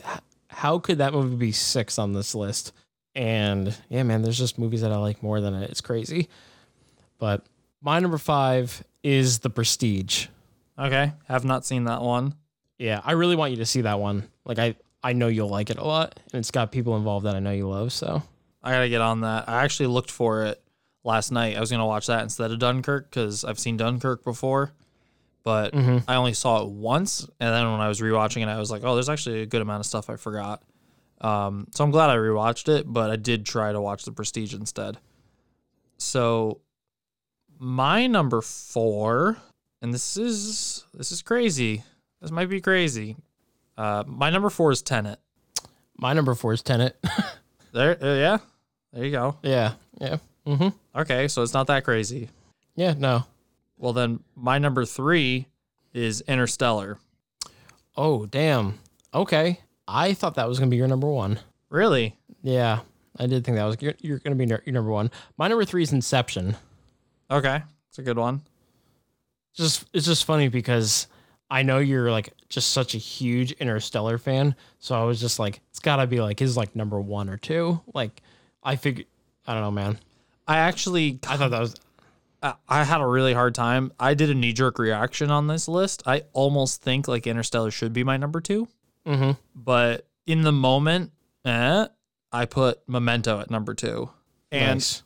how 0.50 0.80
could 0.80 0.98
that 0.98 1.14
movie 1.14 1.36
be 1.36 1.52
six 1.52 1.98
on 1.98 2.14
this 2.14 2.36
list? 2.36 2.74
And 3.16 3.76
yeah, 3.90 4.04
man, 4.04 4.22
there's 4.22 4.38
just 4.38 4.60
movies 4.60 4.82
that 4.82 4.92
I 4.92 4.98
like 4.98 5.24
more 5.24 5.40
than 5.40 5.54
it. 5.54 5.70
It's 5.70 5.82
crazy. 5.82 6.28
But 7.18 7.46
my 7.82 8.00
number 8.00 8.18
five 8.18 8.84
is 9.04 9.40
The 9.40 9.50
Prestige. 9.50 10.28
Okay, 10.78 11.14
have 11.30 11.46
not 11.46 11.66
seen 11.66 11.86
that 11.86 12.02
one. 12.02 12.36
Yeah, 12.78 13.00
I 13.06 13.14
really 13.14 13.38
want 13.38 13.52
you 13.52 13.58
to 13.58 13.66
see 13.66 13.82
that 13.82 14.00
one. 14.00 14.28
Like, 14.44 14.60
I 14.60 14.76
I 15.02 15.14
know 15.14 15.28
you'll 15.28 15.50
like 15.50 15.70
it 15.70 15.78
a 15.78 15.86
lot, 15.86 16.20
and 16.34 16.40
it's 16.40 16.52
got 16.52 16.72
people 16.72 16.98
involved 16.98 17.26
that 17.26 17.36
I 17.36 17.40
know 17.40 17.52
you 17.52 17.70
love. 17.70 17.94
So 17.94 18.22
I 18.62 18.72
gotta 18.72 18.90
get 18.90 19.00
on 19.00 19.22
that. 19.22 19.48
I 19.48 19.64
actually 19.64 19.88
looked 19.88 20.12
for 20.12 20.44
it 20.46 20.62
last 21.06 21.32
night. 21.32 21.56
I 21.56 21.62
was 21.62 21.72
gonna 21.72 21.86
watch 21.86 22.08
that 22.08 22.24
instead 22.24 22.52
of 22.52 22.60
Dunkirk 22.60 23.10
because 23.10 23.46
I've 23.46 23.60
seen 23.60 23.78
Dunkirk 23.78 24.26
before, 24.26 24.74
but 25.46 25.74
Mhm. 25.74 26.04
I 26.08 26.16
only 26.16 26.34
saw 26.34 26.62
it 26.64 26.68
once. 26.70 27.22
And 27.40 27.54
then 27.54 27.72
when 27.72 27.80
I 27.80 27.88
was 27.88 28.02
rewatching 28.02 28.42
it, 28.42 28.50
I 28.50 28.58
was 28.60 28.70
like, 28.72 28.82
oh, 28.84 28.96
there's 28.96 29.08
actually 29.10 29.42
a 29.44 29.46
good 29.46 29.62
amount 29.62 29.80
of 29.80 29.86
stuff 29.86 30.10
I 30.10 30.18
forgot. 30.18 30.62
Um, 31.22 31.68
so 31.74 31.84
I'm 31.86 31.92
glad 31.92 32.10
I 32.10 32.18
rewatched 32.18 32.68
it, 32.68 32.92
but 32.92 33.10
I 33.10 33.16
did 33.16 33.46
try 33.46 33.72
to 33.72 33.80
watch 33.80 34.04
The 34.04 34.12
Prestige 34.12 34.54
instead. 34.54 34.98
So 35.98 36.60
my 37.58 38.08
number 38.08 38.42
four, 38.42 39.38
and 39.82 39.94
this 39.94 40.18
is 40.18 40.86
this 40.94 41.12
is 41.12 41.22
crazy. 41.22 41.84
This 42.22 42.32
might 42.32 42.50
be 42.50 42.60
crazy. 42.60 43.16
Uh, 43.78 44.04
my 44.08 44.30
number 44.30 44.50
four 44.50 44.72
is 44.72 44.82
Tenet. 44.82 45.20
my 45.98 46.12
number 46.14 46.36
four 46.36 46.54
is 46.54 46.62
Tenet. 46.62 46.98
There, 47.72 48.02
uh, 48.02 48.16
yeah, 48.16 48.38
there 48.94 49.04
you 49.04 49.12
go. 49.12 49.36
yeah, 49.44 49.74
yeah, 50.00 50.18
mm-hmm. 50.48 50.70
Okay, 50.98 51.28
so 51.28 51.44
it's 51.44 51.54
not 51.54 51.68
that 51.68 51.84
crazy. 51.84 52.30
yeah. 52.78 52.94
No. 52.98 53.26
Well, 53.78 53.94
then 53.94 54.22
my 54.36 54.58
number 54.58 54.86
three 54.86 55.48
is 55.94 56.22
Interstellar. 56.22 56.98
Oh, 57.98 58.26
damn. 58.26 58.80
Okay. 59.14 59.60
I 59.88 60.14
thought 60.14 60.36
that 60.36 60.48
was 60.48 60.60
gonna 60.60 60.72
be 60.72 60.78
your 60.78 60.88
number 60.88 61.08
one. 61.08 61.40
Really? 61.70 62.18
Yeah, 62.42 62.80
I 63.18 63.28
did 63.28 63.44
think 63.44 63.58
that 63.58 63.66
was 63.66 63.78
you're, 63.82 63.94
you're 64.02 64.20
gonna 64.20 64.36
be 64.36 64.46
your 64.46 64.62
number 64.68 64.92
one. 64.92 65.12
My 65.38 65.48
number 65.48 65.66
three 65.66 65.84
is 65.84 65.94
Inception. 65.94 66.56
Okay, 67.30 67.62
it's 67.90 68.00
a 68.00 68.04
good 68.04 68.18
one. 68.18 68.42
Just 69.54 69.86
it's 69.94 70.06
just 70.06 70.26
funny 70.26 70.48
because 70.48 71.08
I 71.50 71.64
know 71.64 71.80
you're 71.80 72.12
like 72.12 72.34
just 72.50 72.72
such 72.72 72.96
a 72.96 72.98
huge 72.98 73.52
Interstellar 73.54 74.18
fan, 74.18 74.56
so 74.80 74.96
I 75.00 75.04
was 75.04 75.20
just 75.20 75.40
like, 75.40 75.62
it's 75.70 75.80
gotta 75.80 76.08
be 76.08 76.20
like 76.20 76.40
his 76.40 76.58
like 76.58 76.76
number 76.76 77.00
one 77.00 77.30
or 77.30 77.38
two. 77.38 77.80
Like 77.94 78.22
I 78.64 78.76
figured, 78.76 79.08
I 79.46 79.54
don't 79.54 79.64
know, 79.64 79.72
man. 79.72 80.00
I 80.48 80.58
actually, 80.58 81.20
I 81.28 81.38
thought 81.38 81.52
that 81.52 81.60
was 81.60 81.76
I, 82.68 82.84
had 82.84 83.02
a 83.02 83.06
really 83.06 83.34
hard 83.34 83.56
time. 83.56 83.92
I 84.00 84.14
did 84.14 84.30
a 84.30 84.34
knee 84.36 84.54
jerk 84.54 84.78
reaction 84.80 85.32
on 85.32 85.48
this 85.48 85.68
list. 85.68 86.04
I 86.06 86.24
almost 86.34 86.82
think 86.82 87.08
like 87.08 87.26
Interstellar 87.28 87.72
should 87.72 87.94
be 87.94 88.04
my 88.04 88.18
number 88.18 88.42
two, 88.42 88.68
Mm-hmm. 89.06 89.32
but 89.56 90.08
in 90.26 90.42
the 90.42 90.52
moment, 90.52 91.12
eh, 91.46 91.88
I 92.32 92.46
put 92.46 92.80
Memento 92.88 93.40
at 93.40 93.50
number 93.52 93.74
two. 93.74 94.10
And 94.52 94.76
Nice. 94.78 95.04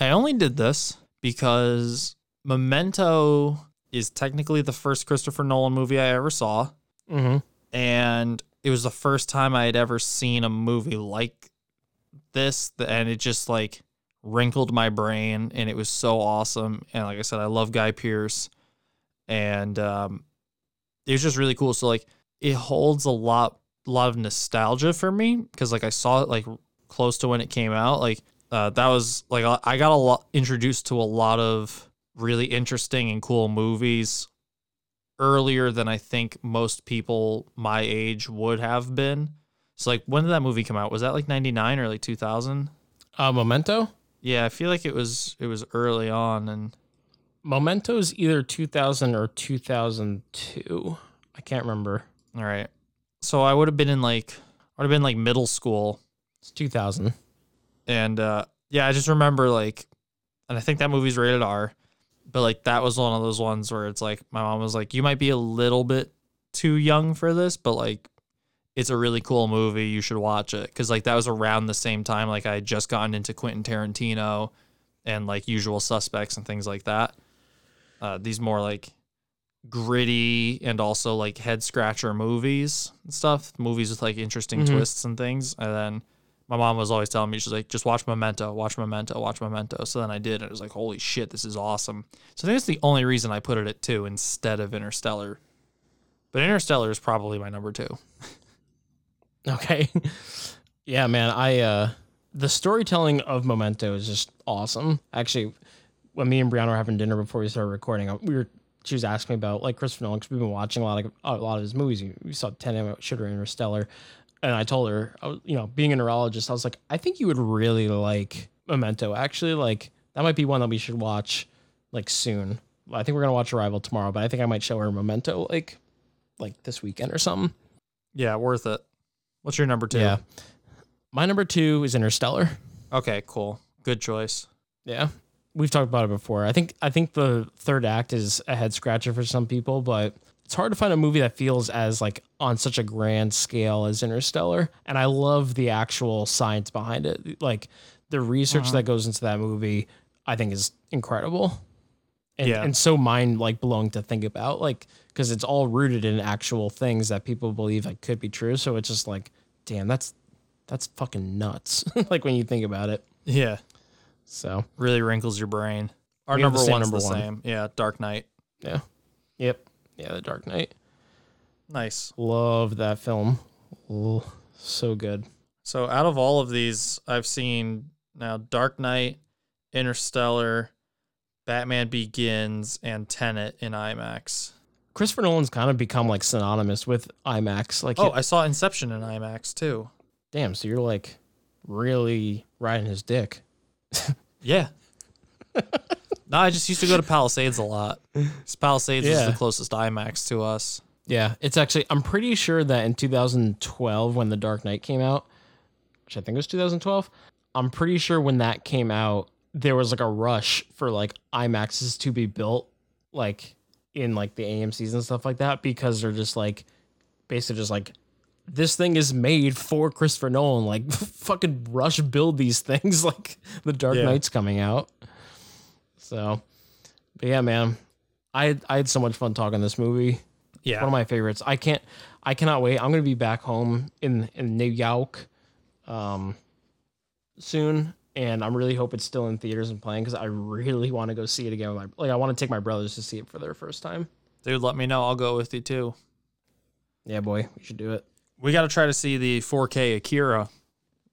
I 0.00 0.10
only 0.10 0.32
did 0.32 0.56
this 0.56 0.96
because 1.20 2.16
Memento 2.44 3.58
is 3.92 4.10
technically 4.10 4.62
the 4.62 4.72
first 4.72 5.06
Christopher 5.06 5.42
Nolan 5.44 5.72
movie 5.72 5.98
I 5.98 6.06
ever 6.14 6.30
saw. 6.30 6.70
Mm-hmm. 7.10 7.38
And 7.76 8.42
it 8.62 8.70
was 8.70 8.82
the 8.82 8.90
first 8.90 9.28
time 9.28 9.54
I 9.54 9.64
had 9.66 9.76
ever 9.76 9.98
seen 9.98 10.44
a 10.44 10.48
movie 10.48 10.96
like 10.96 11.50
this. 12.32 12.72
And 12.78 13.08
it 13.08 13.16
just 13.18 13.48
like 13.48 13.82
wrinkled 14.26 14.72
my 14.72 14.88
brain 14.88 15.52
and 15.54 15.70
it 15.70 15.76
was 15.76 15.88
so 15.88 16.20
awesome. 16.20 16.84
And 16.92 17.04
like 17.04 17.18
I 17.18 17.22
said, 17.22 17.38
I 17.38 17.46
love 17.46 17.70
Guy 17.72 17.92
Pearce 17.92 18.50
And 19.28 19.78
um, 19.78 20.24
it 21.06 21.12
was 21.12 21.22
just 21.22 21.36
really 21.36 21.54
cool. 21.54 21.72
So 21.74 21.86
like 21.86 22.04
it 22.40 22.54
holds 22.54 23.04
a 23.04 23.10
lot 23.10 23.58
lot 23.86 24.08
of 24.08 24.16
nostalgia 24.16 24.92
for 24.92 25.12
me 25.12 25.36
because 25.36 25.70
like 25.72 25.84
I 25.84 25.90
saw 25.90 26.22
it 26.22 26.28
like 26.28 26.44
close 26.88 27.18
to 27.18 27.28
when 27.28 27.40
it 27.40 27.50
came 27.50 27.72
out. 27.72 28.00
Like 28.00 28.20
uh, 28.50 28.70
that 28.70 28.88
was 28.88 29.24
like 29.30 29.44
I- 29.64 29.76
got 29.76 29.92
a 29.92 29.96
lot 29.96 30.26
introduced 30.32 30.86
to 30.86 31.00
a 31.00 31.02
lot 31.02 31.38
of 31.38 31.88
really 32.16 32.46
interesting 32.46 33.10
and 33.10 33.22
cool 33.22 33.48
movies 33.48 34.26
earlier 35.18 35.70
than 35.70 35.88
I 35.88 35.98
think 35.98 36.36
most 36.42 36.84
people 36.84 37.46
my 37.56 37.80
age 37.80 38.28
would 38.28 38.60
have 38.60 38.94
been. 38.94 39.30
So 39.76 39.90
like 39.90 40.02
when 40.06 40.24
did 40.24 40.30
that 40.30 40.40
movie 40.40 40.64
come 40.64 40.76
out? 40.76 40.90
Was 40.92 41.02
that 41.02 41.14
like 41.14 41.28
99 41.28 41.78
or 41.78 41.88
like 41.88 42.00
2000? 42.00 42.70
Uh, 43.18 43.32
Memento. 43.32 43.88
Yeah, 44.26 44.44
I 44.44 44.48
feel 44.48 44.68
like 44.68 44.84
it 44.84 44.92
was 44.92 45.36
it 45.38 45.46
was 45.46 45.64
early 45.72 46.10
on 46.10 46.48
and 46.48 46.76
Memento's 47.44 48.12
either 48.18 48.42
2000 48.42 49.14
or 49.14 49.28
2002. 49.28 50.96
I 51.36 51.40
can't 51.42 51.64
remember. 51.64 52.02
all 52.36 52.42
right. 52.42 52.66
So 53.22 53.42
I 53.42 53.54
would 53.54 53.68
have 53.68 53.76
been 53.76 53.88
in 53.88 54.02
like 54.02 54.32
I 54.76 54.82
would 54.82 54.86
have 54.86 54.90
been 54.90 55.04
like 55.04 55.16
middle 55.16 55.46
school 55.46 56.00
It's 56.40 56.50
2000. 56.50 57.12
and 57.86 58.18
uh 58.18 58.46
yeah, 58.68 58.88
I 58.88 58.92
just 58.92 59.06
remember 59.06 59.48
like 59.48 59.86
and 60.48 60.58
I 60.58 60.60
think 60.60 60.80
that 60.80 60.90
movie's 60.90 61.16
rated 61.16 61.42
R, 61.42 61.72
but 62.28 62.42
like 62.42 62.64
that 62.64 62.82
was 62.82 62.98
one 62.98 63.12
of 63.12 63.22
those 63.22 63.40
ones 63.40 63.70
where 63.70 63.86
it's 63.86 64.02
like 64.02 64.20
my 64.32 64.42
mom 64.42 64.60
was 64.60 64.74
like 64.74 64.92
you 64.92 65.04
might 65.04 65.20
be 65.20 65.30
a 65.30 65.36
little 65.36 65.84
bit 65.84 66.12
too 66.52 66.74
young 66.74 67.14
for 67.14 67.32
this, 67.32 67.56
but 67.56 67.74
like 67.74 68.08
it's 68.76 68.90
a 68.90 68.96
really 68.96 69.20
cool 69.20 69.48
movie. 69.48 69.86
You 69.88 70.00
should 70.02 70.18
watch 70.18 70.54
it 70.54 70.72
cuz 70.74 70.88
like 70.90 71.04
that 71.04 71.14
was 71.14 71.26
around 71.26 71.66
the 71.66 71.74
same 71.74 72.04
time 72.04 72.28
like 72.28 72.46
I 72.46 72.54
had 72.54 72.64
just 72.66 72.88
gotten 72.88 73.14
into 73.14 73.34
Quentin 73.34 73.62
Tarantino 73.64 74.50
and 75.04 75.26
like 75.26 75.48
Usual 75.48 75.80
Suspects 75.80 76.36
and 76.36 76.46
things 76.46 76.66
like 76.66 76.84
that. 76.84 77.14
Uh 78.00 78.18
these 78.20 78.38
more 78.40 78.60
like 78.60 78.90
gritty 79.68 80.60
and 80.62 80.80
also 80.80 81.16
like 81.16 81.38
head 81.38 81.62
scratcher 81.62 82.14
movies 82.14 82.92
and 83.04 83.12
stuff, 83.12 83.52
movies 83.58 83.90
with 83.90 84.02
like 84.02 84.16
interesting 84.16 84.60
Mhm. 84.60 84.70
twists 84.70 85.04
and 85.04 85.16
things. 85.18 85.54
And 85.58 85.74
then 85.74 86.02
my 86.48 86.56
mom 86.56 86.76
was 86.76 86.92
always 86.92 87.08
telling 87.08 87.30
me, 87.30 87.40
she's 87.40 87.52
like, 87.52 87.66
just 87.68 87.84
watch 87.84 88.06
Memento, 88.06 88.52
watch 88.52 88.78
Memento, 88.78 89.18
watch 89.18 89.40
Memento. 89.40 89.82
So 89.84 90.00
then 90.00 90.12
I 90.12 90.18
did, 90.18 90.34
and 90.34 90.44
it 90.44 90.50
was 90.50 90.60
like, 90.60 90.70
holy 90.70 90.98
shit, 91.00 91.30
this 91.30 91.44
is 91.44 91.56
awesome. 91.56 92.04
So 92.36 92.46
I 92.46 92.48
think 92.48 92.54
that's 92.54 92.66
the 92.66 92.78
only 92.84 93.04
reason 93.04 93.32
I 93.32 93.40
put 93.40 93.58
it 93.58 93.66
at 93.66 93.82
two 93.82 94.06
instead 94.06 94.60
of 94.60 94.72
Interstellar. 94.72 95.40
But 96.30 96.42
Interstellar 96.42 96.92
is 96.92 97.00
probably 97.00 97.38
my 97.40 97.48
number 97.48 97.72
two. 97.72 97.88
Okay. 99.54 99.88
yeah, 100.84 101.06
man. 101.06 101.30
I 101.30 101.60
uh 101.60 101.90
the 102.34 102.48
storytelling 102.48 103.20
of 103.22 103.44
Memento 103.44 103.94
is 103.94 104.06
just 104.06 104.30
awesome. 104.46 105.00
Actually, 105.12 105.54
when 106.12 106.28
me 106.28 106.40
and 106.40 106.50
Brianna 106.52 106.68
were 106.68 106.76
having 106.76 106.96
dinner 106.96 107.16
before 107.16 107.40
we 107.40 107.48
started 107.48 107.70
recording, 107.70 108.18
we 108.22 108.34
were 108.34 108.48
she 108.84 108.94
was 108.94 109.04
asking 109.04 109.34
me 109.34 109.38
about 109.38 109.62
like 109.62 109.76
Christopher 109.76 110.04
Nolan 110.04 110.18
because 110.18 110.30
we've 110.30 110.40
been 110.40 110.50
watching 110.50 110.82
a 110.82 110.86
lot 110.86 111.04
of 111.04 111.12
a 111.24 111.36
lot 111.36 111.56
of 111.56 111.62
his 111.62 111.74
movies. 111.74 112.02
We- 112.22 112.32
saw 112.32 112.50
Tenet, 112.50 113.02
Shooter, 113.02 113.26
Interstellar, 113.26 113.88
and 114.42 114.52
I 114.52 114.64
told 114.64 114.90
her, 114.90 115.14
I 115.22 115.28
was, 115.28 115.40
you 115.44 115.56
know, 115.56 115.66
being 115.68 115.92
a 115.92 115.96
neurologist, 115.96 116.50
I 116.50 116.52
was 116.52 116.64
like, 116.64 116.78
I 116.90 116.96
think 116.96 117.20
you 117.20 117.26
would 117.28 117.38
really 117.38 117.88
like 117.88 118.48
Memento. 118.68 119.14
Actually, 119.14 119.54
like 119.54 119.90
that 120.14 120.22
might 120.22 120.36
be 120.36 120.44
one 120.44 120.60
that 120.60 120.68
we 120.68 120.78
should 120.78 121.00
watch 121.00 121.48
like 121.92 122.10
soon. 122.10 122.58
I 122.92 123.02
think 123.02 123.14
we're 123.14 123.22
gonna 123.22 123.32
watch 123.32 123.52
Arrival 123.52 123.80
tomorrow, 123.80 124.12
but 124.12 124.22
I 124.22 124.28
think 124.28 124.42
I 124.42 124.46
might 124.46 124.62
show 124.62 124.78
her 124.78 124.90
Memento 124.90 125.46
like 125.50 125.78
like 126.38 126.62
this 126.64 126.82
weekend 126.82 127.12
or 127.12 127.18
something. 127.18 127.54
Yeah, 128.14 128.36
worth 128.36 128.66
it. 128.66 128.80
What's 129.46 129.58
your 129.58 129.68
number 129.68 129.86
two? 129.86 130.00
Yeah. 130.00 130.16
My 131.12 131.24
number 131.24 131.44
two 131.44 131.84
is 131.84 131.94
Interstellar. 131.94 132.50
Okay, 132.92 133.22
cool. 133.26 133.60
Good 133.84 134.00
choice. 134.00 134.48
Yeah. 134.84 135.06
We've 135.54 135.70
talked 135.70 135.88
about 135.88 136.04
it 136.04 136.08
before. 136.08 136.44
I 136.44 136.50
think 136.50 136.74
I 136.82 136.90
think 136.90 137.12
the 137.12 137.46
third 137.56 137.84
act 137.84 138.12
is 138.12 138.42
a 138.48 138.56
head 138.56 138.74
scratcher 138.74 139.12
for 139.12 139.24
some 139.24 139.46
people, 139.46 139.82
but 139.82 140.16
it's 140.44 140.54
hard 140.54 140.72
to 140.72 140.76
find 140.76 140.92
a 140.92 140.96
movie 140.96 141.20
that 141.20 141.36
feels 141.36 141.70
as 141.70 142.00
like 142.00 142.24
on 142.40 142.56
such 142.56 142.76
a 142.78 142.82
grand 142.82 143.32
scale 143.32 143.84
as 143.84 144.02
Interstellar. 144.02 144.68
And 144.84 144.98
I 144.98 145.04
love 145.04 145.54
the 145.54 145.70
actual 145.70 146.26
science 146.26 146.70
behind 146.70 147.06
it. 147.06 147.40
Like 147.40 147.68
the 148.10 148.20
research 148.20 148.64
Uh-huh. 148.64 148.72
that 148.72 148.82
goes 148.82 149.06
into 149.06 149.20
that 149.20 149.38
movie, 149.38 149.86
I 150.26 150.34
think 150.34 150.52
is 150.52 150.72
incredible. 150.90 151.56
And, 152.36 152.48
Yeah. 152.48 152.64
and 152.64 152.76
so 152.76 152.96
mind 152.96 153.38
like 153.38 153.60
blowing 153.60 153.90
to 153.90 154.02
think 154.02 154.24
about 154.24 154.60
like 154.60 154.88
because 155.06 155.30
it's 155.30 155.44
all 155.44 155.68
rooted 155.68 156.04
in 156.04 156.18
actual 156.18 156.68
things 156.68 157.10
that 157.10 157.24
people 157.24 157.52
believe 157.52 157.86
like 157.86 158.00
could 158.02 158.18
be 158.18 158.28
true 158.28 158.56
so 158.58 158.74
it's 158.76 158.88
just 158.90 159.06
like 159.06 159.30
damn 159.66 159.86
that's 159.86 160.14
that's 160.66 160.86
fucking 160.96 161.36
nuts 161.38 161.84
like 162.10 162.24
when 162.24 162.34
you 162.34 162.42
think 162.44 162.64
about 162.64 162.88
it 162.88 163.04
Yeah. 163.24 163.58
so 164.24 164.64
Really 164.78 165.02
wrinkles 165.02 165.38
your 165.38 165.46
brain. 165.48 165.90
Our 166.26 166.36
We 166.36 166.42
number 166.42 166.58
one's 166.58 166.90
number 166.90 166.98
the 166.98 167.04
one. 167.04 167.14
same. 167.20 167.40
Yeah, 167.44 167.68
Dark 167.76 168.00
Knight. 168.00 168.26
yeah 168.60 168.80
yep 169.38 169.68
yeah 169.96 170.12
the 170.12 170.22
dark 170.22 170.46
knight 170.46 170.74
Nice. 171.68 172.12
love 172.16 172.76
that 172.78 172.98
film 172.98 173.38
Ooh, 173.90 174.22
so 174.56 174.94
good 174.94 175.24
So 175.62 175.88
out 175.88 176.06
of 176.06 176.16
all 176.16 176.40
of 176.40 176.48
these, 176.48 176.98
I've 177.06 177.26
seen 177.26 177.90
now 178.14 178.36
Dark 178.38 178.78
Knight, 178.80 179.18
Interstellar, 179.72 180.70
Batman 181.46 181.88
Begins, 181.88 182.78
and 182.82 183.08
Tenet 183.08 183.56
in 183.60 183.72
IMAX. 183.72 184.52
Christopher 184.96 185.22
nolan's 185.22 185.50
kind 185.50 185.68
of 185.70 185.76
become 185.76 186.08
like 186.08 186.24
synonymous 186.24 186.86
with 186.86 187.10
imax 187.26 187.82
like 187.82 187.98
Oh, 187.98 188.10
I 188.12 188.22
saw 188.22 188.44
Inception 188.44 188.90
in 188.92 189.02
IMAX 189.02 189.52
too. 189.52 189.90
damn 190.32 190.54
so 190.54 190.66
you're 190.68 190.78
like 190.80 191.18
really 191.66 192.46
riding 192.58 192.86
his 192.86 193.02
dick 193.02 193.42
Yeah. 194.42 194.68
no, 196.28 196.38
I 196.38 196.50
just 196.50 196.68
used 196.68 196.80
to 196.82 196.86
go 196.86 196.96
to 196.96 197.02
Palisades 197.02 197.58
a 197.58 197.62
lot. 197.62 197.98
Palisades 198.60 199.06
Yeah. 199.06 199.20
is 199.22 199.26
the 199.26 199.32
closest 199.36 199.72
IMAX 199.72 200.28
to 200.28 200.42
us. 200.42 200.80
Yeah, 201.08 201.34
it's 201.40 201.56
actually. 201.56 201.86
I'm 201.90 202.02
pretty 202.02 202.34
sure 202.34 202.62
that 202.62 202.84
in 202.84 202.94
2012, 202.94 204.14
when 204.16 204.28
The 204.28 204.36
Dark 204.36 204.64
Knight 204.64 204.82
came 204.82 205.00
out, 205.00 205.26
which 206.04 206.16
I 206.16 206.20
think 206.20 206.36
was 206.36 206.46
2012, 206.46 207.10
I'm 207.54 207.70
pretty 207.70 207.98
sure 207.98 208.20
when 208.20 208.38
that 208.38 208.64
came 208.64 208.90
out, 208.90 209.28
there 209.54 209.74
was 209.74 209.90
like 209.90 210.00
a 210.00 210.06
rush 210.06 210.64
for 210.74 210.90
like 210.90 211.14
IMAXs 211.32 211.98
to 212.00 212.12
be 212.12 212.26
built, 212.26 212.68
like 213.12 213.55
in 213.96 214.14
like 214.14 214.34
the 214.34 214.44
AMC's 214.44 214.94
and 214.94 215.02
stuff 215.02 215.24
like 215.24 215.38
that, 215.38 215.62
because 215.62 216.00
they're 216.02 216.12
just 216.12 216.36
like, 216.36 216.64
basically 217.28 217.60
just 217.60 217.70
like, 217.70 217.92
this 218.46 218.76
thing 218.76 218.94
is 218.96 219.12
made 219.12 219.56
for 219.56 219.90
Christopher 219.90 220.30
Nolan. 220.30 220.66
Like, 220.66 220.90
fucking 220.92 221.66
rush 221.70 221.98
build 222.00 222.38
these 222.38 222.60
things. 222.60 223.04
Like, 223.04 223.38
The 223.64 223.72
Dark 223.72 223.96
Yeah. 223.96 224.04
Knight's 224.04 224.28
coming 224.28 224.60
out. 224.60 224.88
So, 225.98 226.40
but 227.18 227.28
yeah, 227.28 227.40
man, 227.40 227.76
I 228.32 228.46
had, 228.46 228.64
I 228.68 228.76
had 228.76 228.88
so 228.88 229.00
much 229.00 229.16
fun 229.16 229.34
talking 229.34 229.60
this 229.60 229.78
movie 229.78 230.20
Yeah. 230.62 230.76
one 230.76 230.84
of 230.88 230.92
my 230.92 231.04
favorites. 231.04 231.42
I 231.44 231.56
can't, 231.56 231.82
I 232.22 232.34
cannot 232.34 232.60
wait. 232.62 232.78
I'm 232.80 232.90
gonna 232.90 233.02
be 233.02 233.14
back 233.14 233.40
home 233.42 233.90
in 234.02 234.28
in 234.34 234.56
New 234.56 234.64
York, 234.70 235.26
um, 235.86 236.36
soon, 237.38 237.94
and 238.16 238.42
I'm 238.42 238.56
really 238.56 238.74
hope 238.74 238.94
it's 238.94 239.04
still 239.04 239.28
in 239.28 239.36
theaters 239.36 239.70
and 239.70 239.80
playing 239.80 240.02
because 240.02 240.14
I 240.14 240.24
really 240.24 240.90
want 240.90 241.10
to 241.10 241.14
go 241.14 241.26
see 241.26 241.46
it 241.46 241.52
again. 241.52 241.68
With 241.74 241.76
my 241.76 241.88
like, 241.98 242.10
I 242.10 242.16
want 242.16 242.36
to 242.36 242.42
take 242.42 242.50
my 242.50 242.58
brothers 242.58 242.94
to 242.96 243.02
see 243.02 243.18
it 243.18 243.28
for 243.28 243.38
their 243.38 243.54
first 243.54 243.82
time. 243.82 244.08
Dude, 244.42 244.62
let 244.62 244.74
me 244.74 244.86
know. 244.86 245.04
I'll 245.04 245.14
go 245.14 245.36
with 245.36 245.52
you 245.52 245.60
too. 245.60 245.94
Yeah, 247.04 247.20
boy, 247.20 247.48
we 247.56 247.62
should 247.62 247.76
do 247.76 247.92
it. 247.92 248.04
We 248.40 248.52
got 248.52 248.62
to 248.62 248.68
try 248.68 248.86
to 248.86 248.92
see 248.92 249.16
the 249.16 249.40
4K 249.40 249.96
Akira 249.96 250.48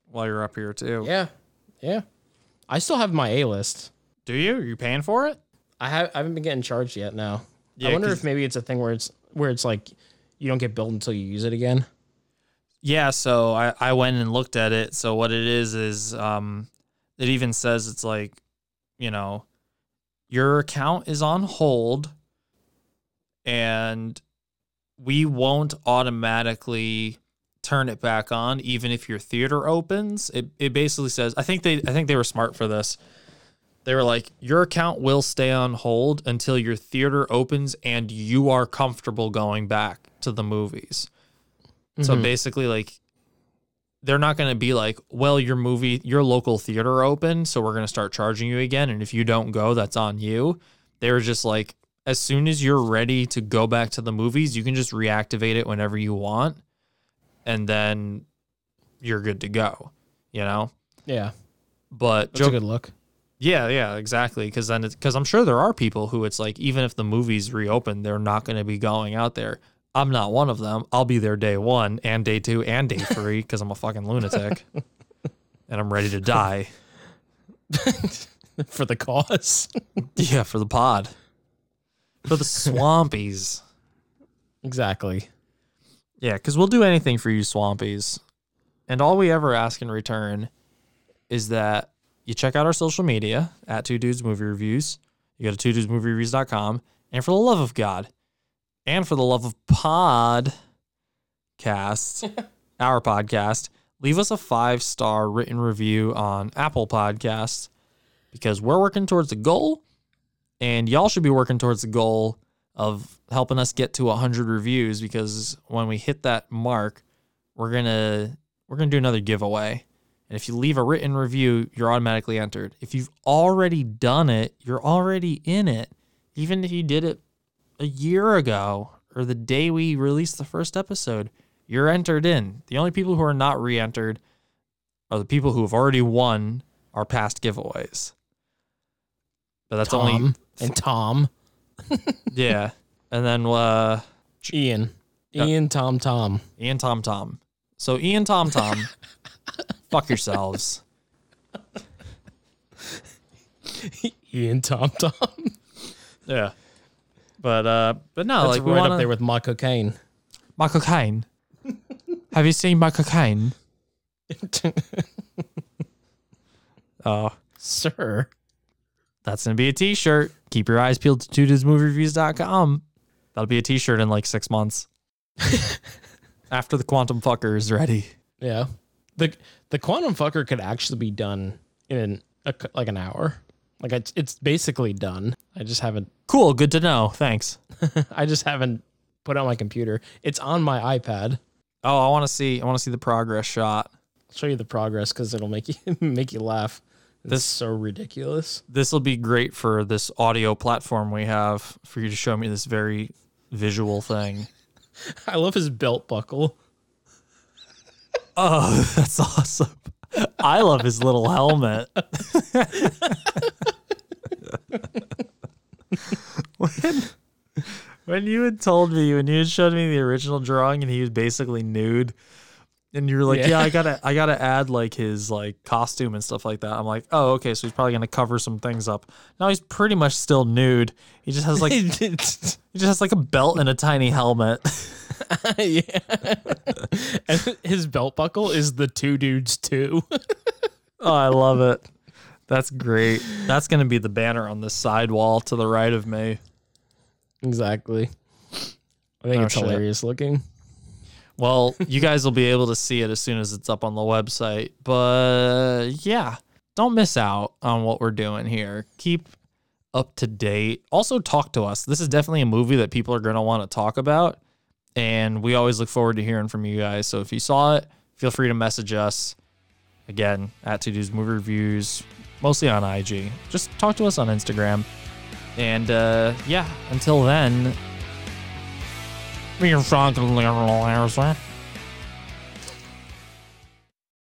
while 0.10 0.26
you're 0.26 0.44
up 0.44 0.56
here 0.56 0.74
too. 0.74 1.04
Yeah, 1.06 1.28
yeah. 1.82 2.02
I 2.68 2.80
still 2.80 2.98
have 2.98 3.14
my 3.14 3.30
A 3.30 3.46
list. 3.46 3.92
Do 4.26 4.34
you? 4.34 4.56
Are 4.56 4.62
you 4.62 4.78
paying 4.78 5.02
for 5.02 5.28
it? 5.28 5.38
I 5.80 5.90
have 5.90 6.12
I 6.16 6.20
haven't 6.20 6.34
been 6.34 6.44
getting 6.44 6.62
charged 6.62 6.96
yet. 6.96 7.14
No. 7.14 7.42
Yeah, 7.76 7.90
I 7.90 7.94
wonder 7.94 8.10
if 8.10 8.24
maybe 8.24 8.44
it's 8.46 8.56
a 8.56 8.62
thing 8.62 8.80
where 8.80 8.94
it's 8.94 9.12
where 9.34 9.50
it's 9.50 9.66
like 9.66 9.90
you 10.38 10.48
don't 10.48 10.58
get 10.58 10.74
billed 10.74 10.94
until 10.94 11.14
you 11.14 11.26
use 11.26 11.44
it 11.44 11.54
again. 11.54 11.86
Yeah, 12.82 13.10
so 13.10 13.54
I, 13.54 13.74
I 13.80 13.94
went 13.94 14.18
and 14.18 14.32
looked 14.32 14.56
at 14.56 14.72
it. 14.72 14.94
So 14.94 15.16
what 15.16 15.32
it 15.32 15.46
is 15.46 15.74
is 15.74 16.14
um 16.14 16.68
it 17.18 17.30
even 17.30 17.54
says 17.54 17.88
it's 17.88 18.04
like, 18.04 18.42
you 18.98 19.12
know, 19.12 19.46
your 20.30 20.60
account 20.60 21.08
is 21.08 21.22
on 21.22 21.44
hold 21.44 22.12
and 23.46 24.22
we 24.98 25.26
won't 25.26 25.74
automatically 25.86 27.18
turn 27.62 27.88
it 27.90 28.02
back 28.02 28.32
on 28.32 28.60
even 28.60 28.92
if 28.92 29.08
your 29.08 29.20
theater 29.20 29.68
opens. 29.68 30.30
It 30.32 30.48
it 30.60 30.74
basically 30.74 31.10
says 31.10 31.34
I 31.38 31.44
think 31.44 31.64
they 31.64 31.78
I 31.78 31.94
think 31.94 32.08
they 32.08 32.16
were 32.16 32.24
smart 32.24 32.56
for 32.56 32.68
this. 32.68 32.98
They 33.86 33.94
were 33.94 34.04
like, 34.04 34.32
your 34.40 34.62
account 34.62 35.02
will 35.02 35.22
stay 35.22 35.52
on 35.52 35.74
hold 35.74 36.22
until 36.26 36.58
your 36.58 36.78
theater 36.78 37.28
opens 37.30 37.76
and 37.84 38.10
you 38.10 38.50
are 38.50 38.66
comfortable 38.66 39.30
going 39.30 39.68
back 39.68 40.08
to 40.22 40.32
the 40.32 40.44
movies. 40.44 41.10
So 42.02 42.16
Mhm. 42.16 42.24
basically, 42.24 42.66
like, 42.66 43.02
they're 44.04 44.20
not 44.20 44.36
going 44.38 44.50
to 44.50 44.56
be 44.56 44.74
like, 44.74 45.00
well, 45.10 45.40
your 45.40 45.56
movie, 45.56 46.02
your 46.04 46.24
local 46.24 46.60
theater 46.60 47.04
opened, 47.04 47.48
so 47.48 47.62
we're 47.62 47.74
going 47.74 47.86
to 47.86 47.88
start 47.88 48.12
charging 48.12 48.50
you 48.50 48.60
again. 48.60 48.90
And 48.90 49.02
if 49.02 49.14
you 49.14 49.24
don't 49.24 49.52
go, 49.52 49.74
that's 49.74 49.96
on 49.96 50.20
you. 50.20 50.60
They 51.00 51.12
were 51.12 51.22
just 51.22 51.46
like, 51.46 51.76
as 52.06 52.20
soon 52.20 52.50
as 52.50 52.62
you're 52.62 52.84
ready 52.84 53.26
to 53.28 53.40
go 53.40 53.66
back 53.66 53.92
to 53.92 54.02
the 54.02 54.12
movies, 54.12 54.58
you 54.58 54.64
can 54.64 54.76
just 54.76 54.92
reactivate 54.92 55.56
it 55.56 55.66
whenever 55.66 55.98
you 55.98 56.14
want. 56.14 56.58
And 57.46 57.68
then 57.68 58.26
you're 59.00 59.22
good 59.22 59.42
to 59.42 59.50
go, 59.50 59.92
you 60.34 60.42
know? 60.42 60.72
Yeah. 61.06 61.32
But 61.90 62.34
That's 62.34 62.48
a 62.48 62.52
good 62.52 62.64
look. 62.64 62.92
Yeah, 63.40 63.68
yeah, 63.70 63.96
exactly. 63.96 64.48
Because 64.48 64.68
then, 64.68 64.82
because 64.82 65.16
I'm 65.16 65.26
sure 65.26 65.46
there 65.46 65.60
are 65.60 65.74
people 65.74 66.08
who 66.08 66.26
it's 66.26 66.40
like, 66.40 66.60
even 66.60 66.84
if 66.84 66.96
the 66.96 67.04
movies 67.04 67.54
reopen, 67.54 68.02
they're 68.02 68.20
not 68.20 68.44
going 68.44 68.58
to 68.58 68.64
be 68.66 68.78
going 68.78 69.16
out 69.16 69.36
there. 69.36 69.60
I'm 69.96 70.10
not 70.10 70.32
one 70.32 70.50
of 70.50 70.58
them. 70.58 70.86
I'll 70.92 71.06
be 71.06 71.20
there 71.20 71.36
day 71.36 71.58
one 71.58 72.00
and 72.04 72.26
day 72.26 72.40
two 72.40 72.64
and 72.64 72.90
day 72.90 72.98
three 72.98 73.42
because 73.42 73.62
I'm 73.62 73.72
a 73.72 73.76
fucking 73.76 74.08
lunatic 74.08 74.66
and 75.70 75.82
I'm 75.82 75.94
ready 75.94 76.10
to 76.10 76.20
die. 76.20 76.68
for 78.68 78.86
the 78.86 78.96
cause. 78.96 79.70
yeah, 80.16 80.44
for 80.44 80.60
the 80.60 80.66
pod, 80.66 81.10
for 82.26 82.36
the 82.36 82.44
swampies. 82.44 83.62
Exactly. 84.64 85.30
Yeah, 86.20 86.34
because 86.34 86.58
we'll 86.58 86.68
do 86.68 86.84
anything 86.84 87.18
for 87.18 87.30
you 87.30 87.42
swampies. 87.42 88.20
And 88.88 89.02
all 89.02 89.18
we 89.18 89.32
ever 89.32 89.54
ask 89.54 89.82
in 89.82 89.92
return 89.92 90.50
is 91.30 91.50
that 91.50 91.92
you 92.26 92.34
check 92.34 92.56
out 92.56 92.66
our 92.66 92.74
social 92.74 93.04
media 93.04 93.52
at 93.68 93.86
Two 93.86 93.98
Dudes 93.98 94.24
Movie 94.24 94.46
Reviews. 94.46 95.00
You 95.38 95.46
go 95.46 95.52
to 95.52 95.58
two 95.58 95.74
dudes 95.74 95.88
movie 95.88 96.12
reviews.com. 96.12 96.82
And 97.12 97.24
for 97.24 97.32
the 97.32 97.38
love 97.38 97.60
of 97.60 97.74
God, 97.74 98.08
and 98.86 99.08
for 99.08 99.16
the 99.16 99.24
love 99.24 99.46
of 99.46 99.56
podcast, 99.68 100.48
our 102.80 103.02
podcast, 103.02 103.70
leave 104.02 104.20
us 104.20 104.32
a 104.32 104.38
five 104.38 104.84
star 104.84 105.30
written 105.30 105.60
review 105.60 106.14
on 106.14 106.52
Apple 106.56 106.88
Podcasts 106.88 107.70
because 108.32 108.62
we're 108.62 108.80
working 108.80 109.06
towards 109.06 109.32
a 109.32 109.36
goal 109.36 109.84
and 110.60 110.90
y'all 110.90 111.10
should 111.10 111.24
be 111.24 111.30
working 111.30 111.58
towards 111.58 111.82
the 111.82 111.88
goal 111.88 112.38
of 112.76 113.20
helping 113.32 113.60
us 113.60 113.74
get 113.74 113.94
to 113.94 114.06
100 114.06 114.48
reviews 114.48 115.02
because 115.02 115.58
when 115.66 115.88
we 115.88 115.98
hit 115.98 116.24
that 116.24 116.52
mark 116.52 117.04
we're 117.56 117.72
going 117.72 117.86
to 117.86 118.36
we're 118.68 118.78
going 118.78 118.90
to 118.90 118.94
do 118.94 118.98
another 118.98 119.20
giveaway. 119.20 119.84
And 120.30 120.36
if 120.36 120.48
you 120.48 120.56
leave 120.56 120.78
a 120.78 120.84
written 120.84 121.14
review 121.14 121.70
you're 121.74 121.92
automatically 121.92 122.40
entered. 122.40 122.76
If 122.82 122.96
you've 122.96 123.10
already 123.26 123.84
done 123.84 124.30
it 124.30 124.56
you're 124.60 124.84
already 124.84 125.42
in 125.46 125.68
it. 125.68 125.92
Even 126.36 126.64
if 126.64 126.72
you 126.72 126.82
did 126.82 127.04
it 127.04 127.20
a 127.84 127.88
year 127.88 128.36
ago 128.36 128.92
or 129.16 129.24
the 129.26 129.36
day 129.36 129.70
we 129.70 129.96
released 129.96 130.38
the 130.38 130.46
first 130.46 130.76
episode 130.76 131.30
you're 131.68 131.90
entered 131.90 132.26
in 132.26 132.62
the 132.68 132.78
only 132.78 132.92
people 132.92 133.16
who 133.16 133.24
are 133.24 133.34
not 133.34 133.62
re-entered 133.62 134.20
are 135.12 135.20
the 135.20 135.26
people 135.26 135.54
who 135.54 135.62
have 135.62 135.74
already 135.74 136.02
won 136.02 136.64
our 136.94 137.06
past 137.06 137.42
giveaways 137.42 138.14
but 139.74 139.78
that's 139.78 139.94
only 139.96 140.14
Tom 140.14 140.36
and 140.62 140.76
Tom. 140.76 141.30
yeah. 142.32 142.70
And 143.10 143.26
then 143.26 143.44
uh 143.48 144.02
Ian. 144.54 144.92
Ian 145.34 145.68
Tom 145.68 145.98
Tom. 145.98 146.42
Ian 146.62 146.78
Tom 146.78 147.02
Tom. 147.02 147.40
So 147.78 147.98
Ian 147.98 148.24
Tom 148.24 148.52
Tom, 148.52 148.88
fuck 149.90 150.10
yourselves. 150.10 150.84
Ian 154.32 154.62
Tom 154.62 154.92
Tom. 155.00 155.12
Yeah. 156.28 156.52
But 157.44 157.68
uh 157.68 157.94
but 158.16 158.26
no, 158.26 158.48
That's 158.48 158.58
like 158.58 158.66
we 158.66 158.72
right 158.72 158.80
wanna, 158.80 158.94
up 158.96 158.98
there 158.98 159.08
with 159.08 159.20
my 159.22 159.40
cocaine. 159.40 159.94
my 160.58 160.68
cocaine. 160.70 161.26
Have 162.34 162.46
you 162.48 162.52
seen 162.54 162.80
my 162.80 162.90
cocaine? 162.90 163.54
Oh, 167.06 167.32
Sir. 167.58 168.30
that's 169.24 169.44
gonna 169.44 169.56
be 169.56 169.68
a 169.68 169.74
t-shirt. 169.74 170.32
Keep 170.52 170.70
your 170.70 170.80
eyes 170.80 170.98
peeled 170.98 171.20
to 171.22 171.46
tudesmoviereviews.com. 171.46 172.82
That'll 173.34 173.46
be 173.46 173.58
a 173.58 173.62
t-shirt 173.62 174.00
in 174.00 174.08
like 174.10 174.26
six 174.26 174.50
months. 174.50 174.88
After 176.52 176.78
the 176.78 176.86
quantum 176.86 177.20
fucker 177.20 177.58
is 177.58 177.72
ready. 177.74 178.06
Yeah. 178.40 178.66
The 179.18 179.34
the 179.70 179.80
quantum 179.80 180.16
fucker 180.16 180.48
could 180.48 180.62
actually 180.62 181.00
be 181.00 181.12
done 181.12 181.60
in 181.90 182.22
a, 182.46 182.54
like 182.74 182.88
an 182.88 182.96
hour. 182.98 183.36
Like 183.84 183.92
it's 183.92 184.12
it's 184.16 184.36
basically 184.40 184.94
done. 184.94 185.36
I 185.56 185.64
just 185.64 185.82
haven't 185.82 186.10
Cool, 186.28 186.54
good 186.56 186.72
to 186.72 186.80
know. 186.80 187.10
Thanks. 187.14 187.60
I 188.12 188.26
just 188.26 188.44
haven't 188.46 188.84
put 189.26 189.38
it 189.38 189.40
on 189.42 189.46
my 189.46 189.56
computer. 189.56 190.02
It's 190.24 190.40
on 190.40 190.64
my 190.64 190.98
iPad. 190.98 191.38
Oh, 191.84 192.00
I 192.00 192.08
want 192.10 192.26
to 192.26 192.34
see 192.34 192.60
I 192.62 192.66
want 192.66 192.78
to 192.78 192.82
see 192.84 192.90
the 192.92 192.98
progress 192.98 193.46
shot. 193.46 193.92
I'll 193.94 194.36
show 194.36 194.48
you 194.48 194.56
the 194.56 194.66
progress 194.66 195.12
because 195.14 195.34
it'll 195.36 195.50
make 195.50 195.68
you 195.68 195.76
make 196.02 196.32
you 196.34 196.40
laugh. 196.40 196.82
It's 197.26 197.30
This- 197.32 197.46
so 197.46 197.68
ridiculous. 197.68 198.64
this 198.68 198.92
will 198.92 199.00
be 199.02 199.16
great 199.18 199.54
for 199.54 199.84
this 199.84 200.10
audio 200.18 200.56
platform 200.56 201.12
we 201.12 201.26
have 201.26 201.78
for 201.86 202.00
you 202.00 202.10
to 202.10 202.16
show 202.16 202.36
me 202.38 202.48
this 202.48 202.66
very 202.66 203.12
visual 203.52 204.02
thing. 204.02 204.48
I 205.28 205.36
love 205.38 205.54
his 205.54 205.70
belt 205.70 206.08
buckle. 206.08 206.58
Oh, 208.36 208.82
that's 208.96 209.20
awesome. 209.20 209.70
I 210.40 210.62
love 210.62 210.82
his 210.82 211.04
little 211.04 211.30
helmet. 211.30 211.90
When, 216.58 217.04
when 218.06 218.28
you 218.28 218.44
had 218.44 218.60
told 218.62 218.92
me, 218.92 219.14
when 219.14 219.28
you 219.28 219.40
had 219.40 219.48
showed 219.48 219.74
me 219.74 219.90
the 219.90 220.00
original 220.00 220.40
drawing 220.40 220.82
and 220.84 220.92
he 220.92 221.02
was 221.02 221.10
basically 221.10 221.64
nude, 221.64 222.14
and 222.96 223.10
you 223.10 223.18
were 223.18 223.26
like, 223.26 223.40
Yeah. 223.40 223.48
yeah. 223.48 223.60
I 223.60 223.70
gotta 223.70 224.00
I 224.04 224.14
gotta 224.14 224.40
add 224.40 224.70
like 224.70 224.94
his 224.94 225.32
like 225.32 225.64
costume 225.64 226.14
and 226.14 226.24
stuff 226.24 226.46
like 226.46 226.60
that. 226.62 226.74
I'm 226.74 226.86
like, 226.86 227.06
oh, 227.12 227.32
okay, 227.34 227.54
so 227.56 227.68
he's 227.68 227.74
probably 227.74 227.94
gonna 227.94 228.08
cover 228.08 228.38
some 228.38 228.60
things 228.60 228.88
up. 228.88 229.12
Now 229.40 229.50
he's 229.50 229.62
pretty 229.62 229.96
much 229.96 230.14
still 230.14 230.46
nude. 230.46 230.94
He 231.24 231.32
just 231.32 231.46
has 231.46 231.62
like 231.62 231.72
he 231.74 231.90
just 231.90 232.60
has 232.76 233.02
like 233.02 233.12
a 233.12 233.18
belt 233.18 233.60
and 233.60 233.68
a 233.68 233.74
tiny 233.74 234.10
helmet. 234.12 234.62
yeah. 235.58 235.82
and 237.28 237.58
his 237.64 237.88
belt 237.88 238.16
buckle 238.16 238.52
is 238.52 238.74
the 238.74 238.88
two 238.88 239.18
dudes 239.18 239.58
too. 239.58 240.04
Oh, 241.00 241.14
I 241.14 241.28
love 241.30 241.62
it. 241.62 241.90
That's 242.48 242.70
great. 242.70 243.24
That's 243.48 243.68
going 243.68 243.80
to 243.80 243.86
be 243.88 243.98
the 243.98 244.10
banner 244.10 244.48
on 244.48 244.62
the 244.62 244.70
sidewall 244.70 245.40
to 245.42 245.56
the 245.56 245.66
right 245.68 245.94
of 245.94 246.06
me. 246.06 246.40
exactly. 247.42 248.10
I 249.24 249.28
think 249.30 249.42
Oh, 249.42 249.46
it's 249.46 249.54
shit. 249.54 249.64
hilarious 249.64 250.04
looking. 250.04 250.42
Well, 251.38 251.76
you 251.88 252.00
guys 252.02 252.24
will 252.26 252.32
be 252.32 252.46
able 252.46 252.68
to 252.68 252.76
see 252.76 253.02
it 253.02 253.10
as 253.10 253.20
soon 253.20 253.40
as 253.40 253.54
it's 253.54 253.70
up 253.70 253.84
on 253.84 253.96
the 253.96 254.02
website. 254.02 254.72
But 254.84 255.92
yeah, 256.06 256.36
don't 256.76 256.94
miss 256.94 257.18
out 257.18 257.54
on 257.62 257.84
what 257.84 258.02
we're 258.02 258.12
doing 258.12 258.46
here. 258.46 258.86
Keep 258.98 259.30
up 259.94 260.16
to 260.18 260.28
date. 260.28 260.84
Also, 260.92 261.20
talk 261.20 261.54
to 261.54 261.64
us. 261.64 261.86
This 261.86 262.02
is 262.02 262.08
definitely 262.08 262.42
a 262.42 262.46
movie 262.46 262.76
that 262.78 262.92
people 262.92 263.16
are 263.16 263.20
going 263.20 263.36
to 263.36 263.42
want 263.42 263.64
to 263.70 263.74
talk 263.74 263.98
about. 263.98 264.40
And 264.96 265.42
we 265.42 265.56
always 265.56 265.80
look 265.80 265.90
forward 265.90 266.18
to 266.18 266.24
hearing 266.24 266.48
from 266.50 266.66
you 266.66 266.78
guys. 266.78 267.08
So 267.08 267.20
if 267.22 267.32
you 267.32 267.40
saw 267.40 267.78
it, 267.78 267.88
feel 268.18 268.30
free 268.30 268.50
to 268.50 268.54
message 268.54 268.94
us. 268.94 269.36
Again, 270.08 270.52
at 270.66 270.82
Two 270.82 270.92
Dudes 270.92 271.12
Movie 271.12 271.32
Reviews, 271.32 272.04
mostly 272.44 272.70
on 272.70 272.84
IG. 272.84 273.32
Just 273.50 273.72
talk 273.80 273.96
to 273.96 274.06
us 274.06 274.20
on 274.20 274.28
Instagram. 274.28 274.84
And 275.58 275.90
uh, 275.90 276.34
yeah, 276.46 276.70
until 276.92 277.24
then, 277.24 277.74
we're 279.60 279.82
talking 279.82 280.36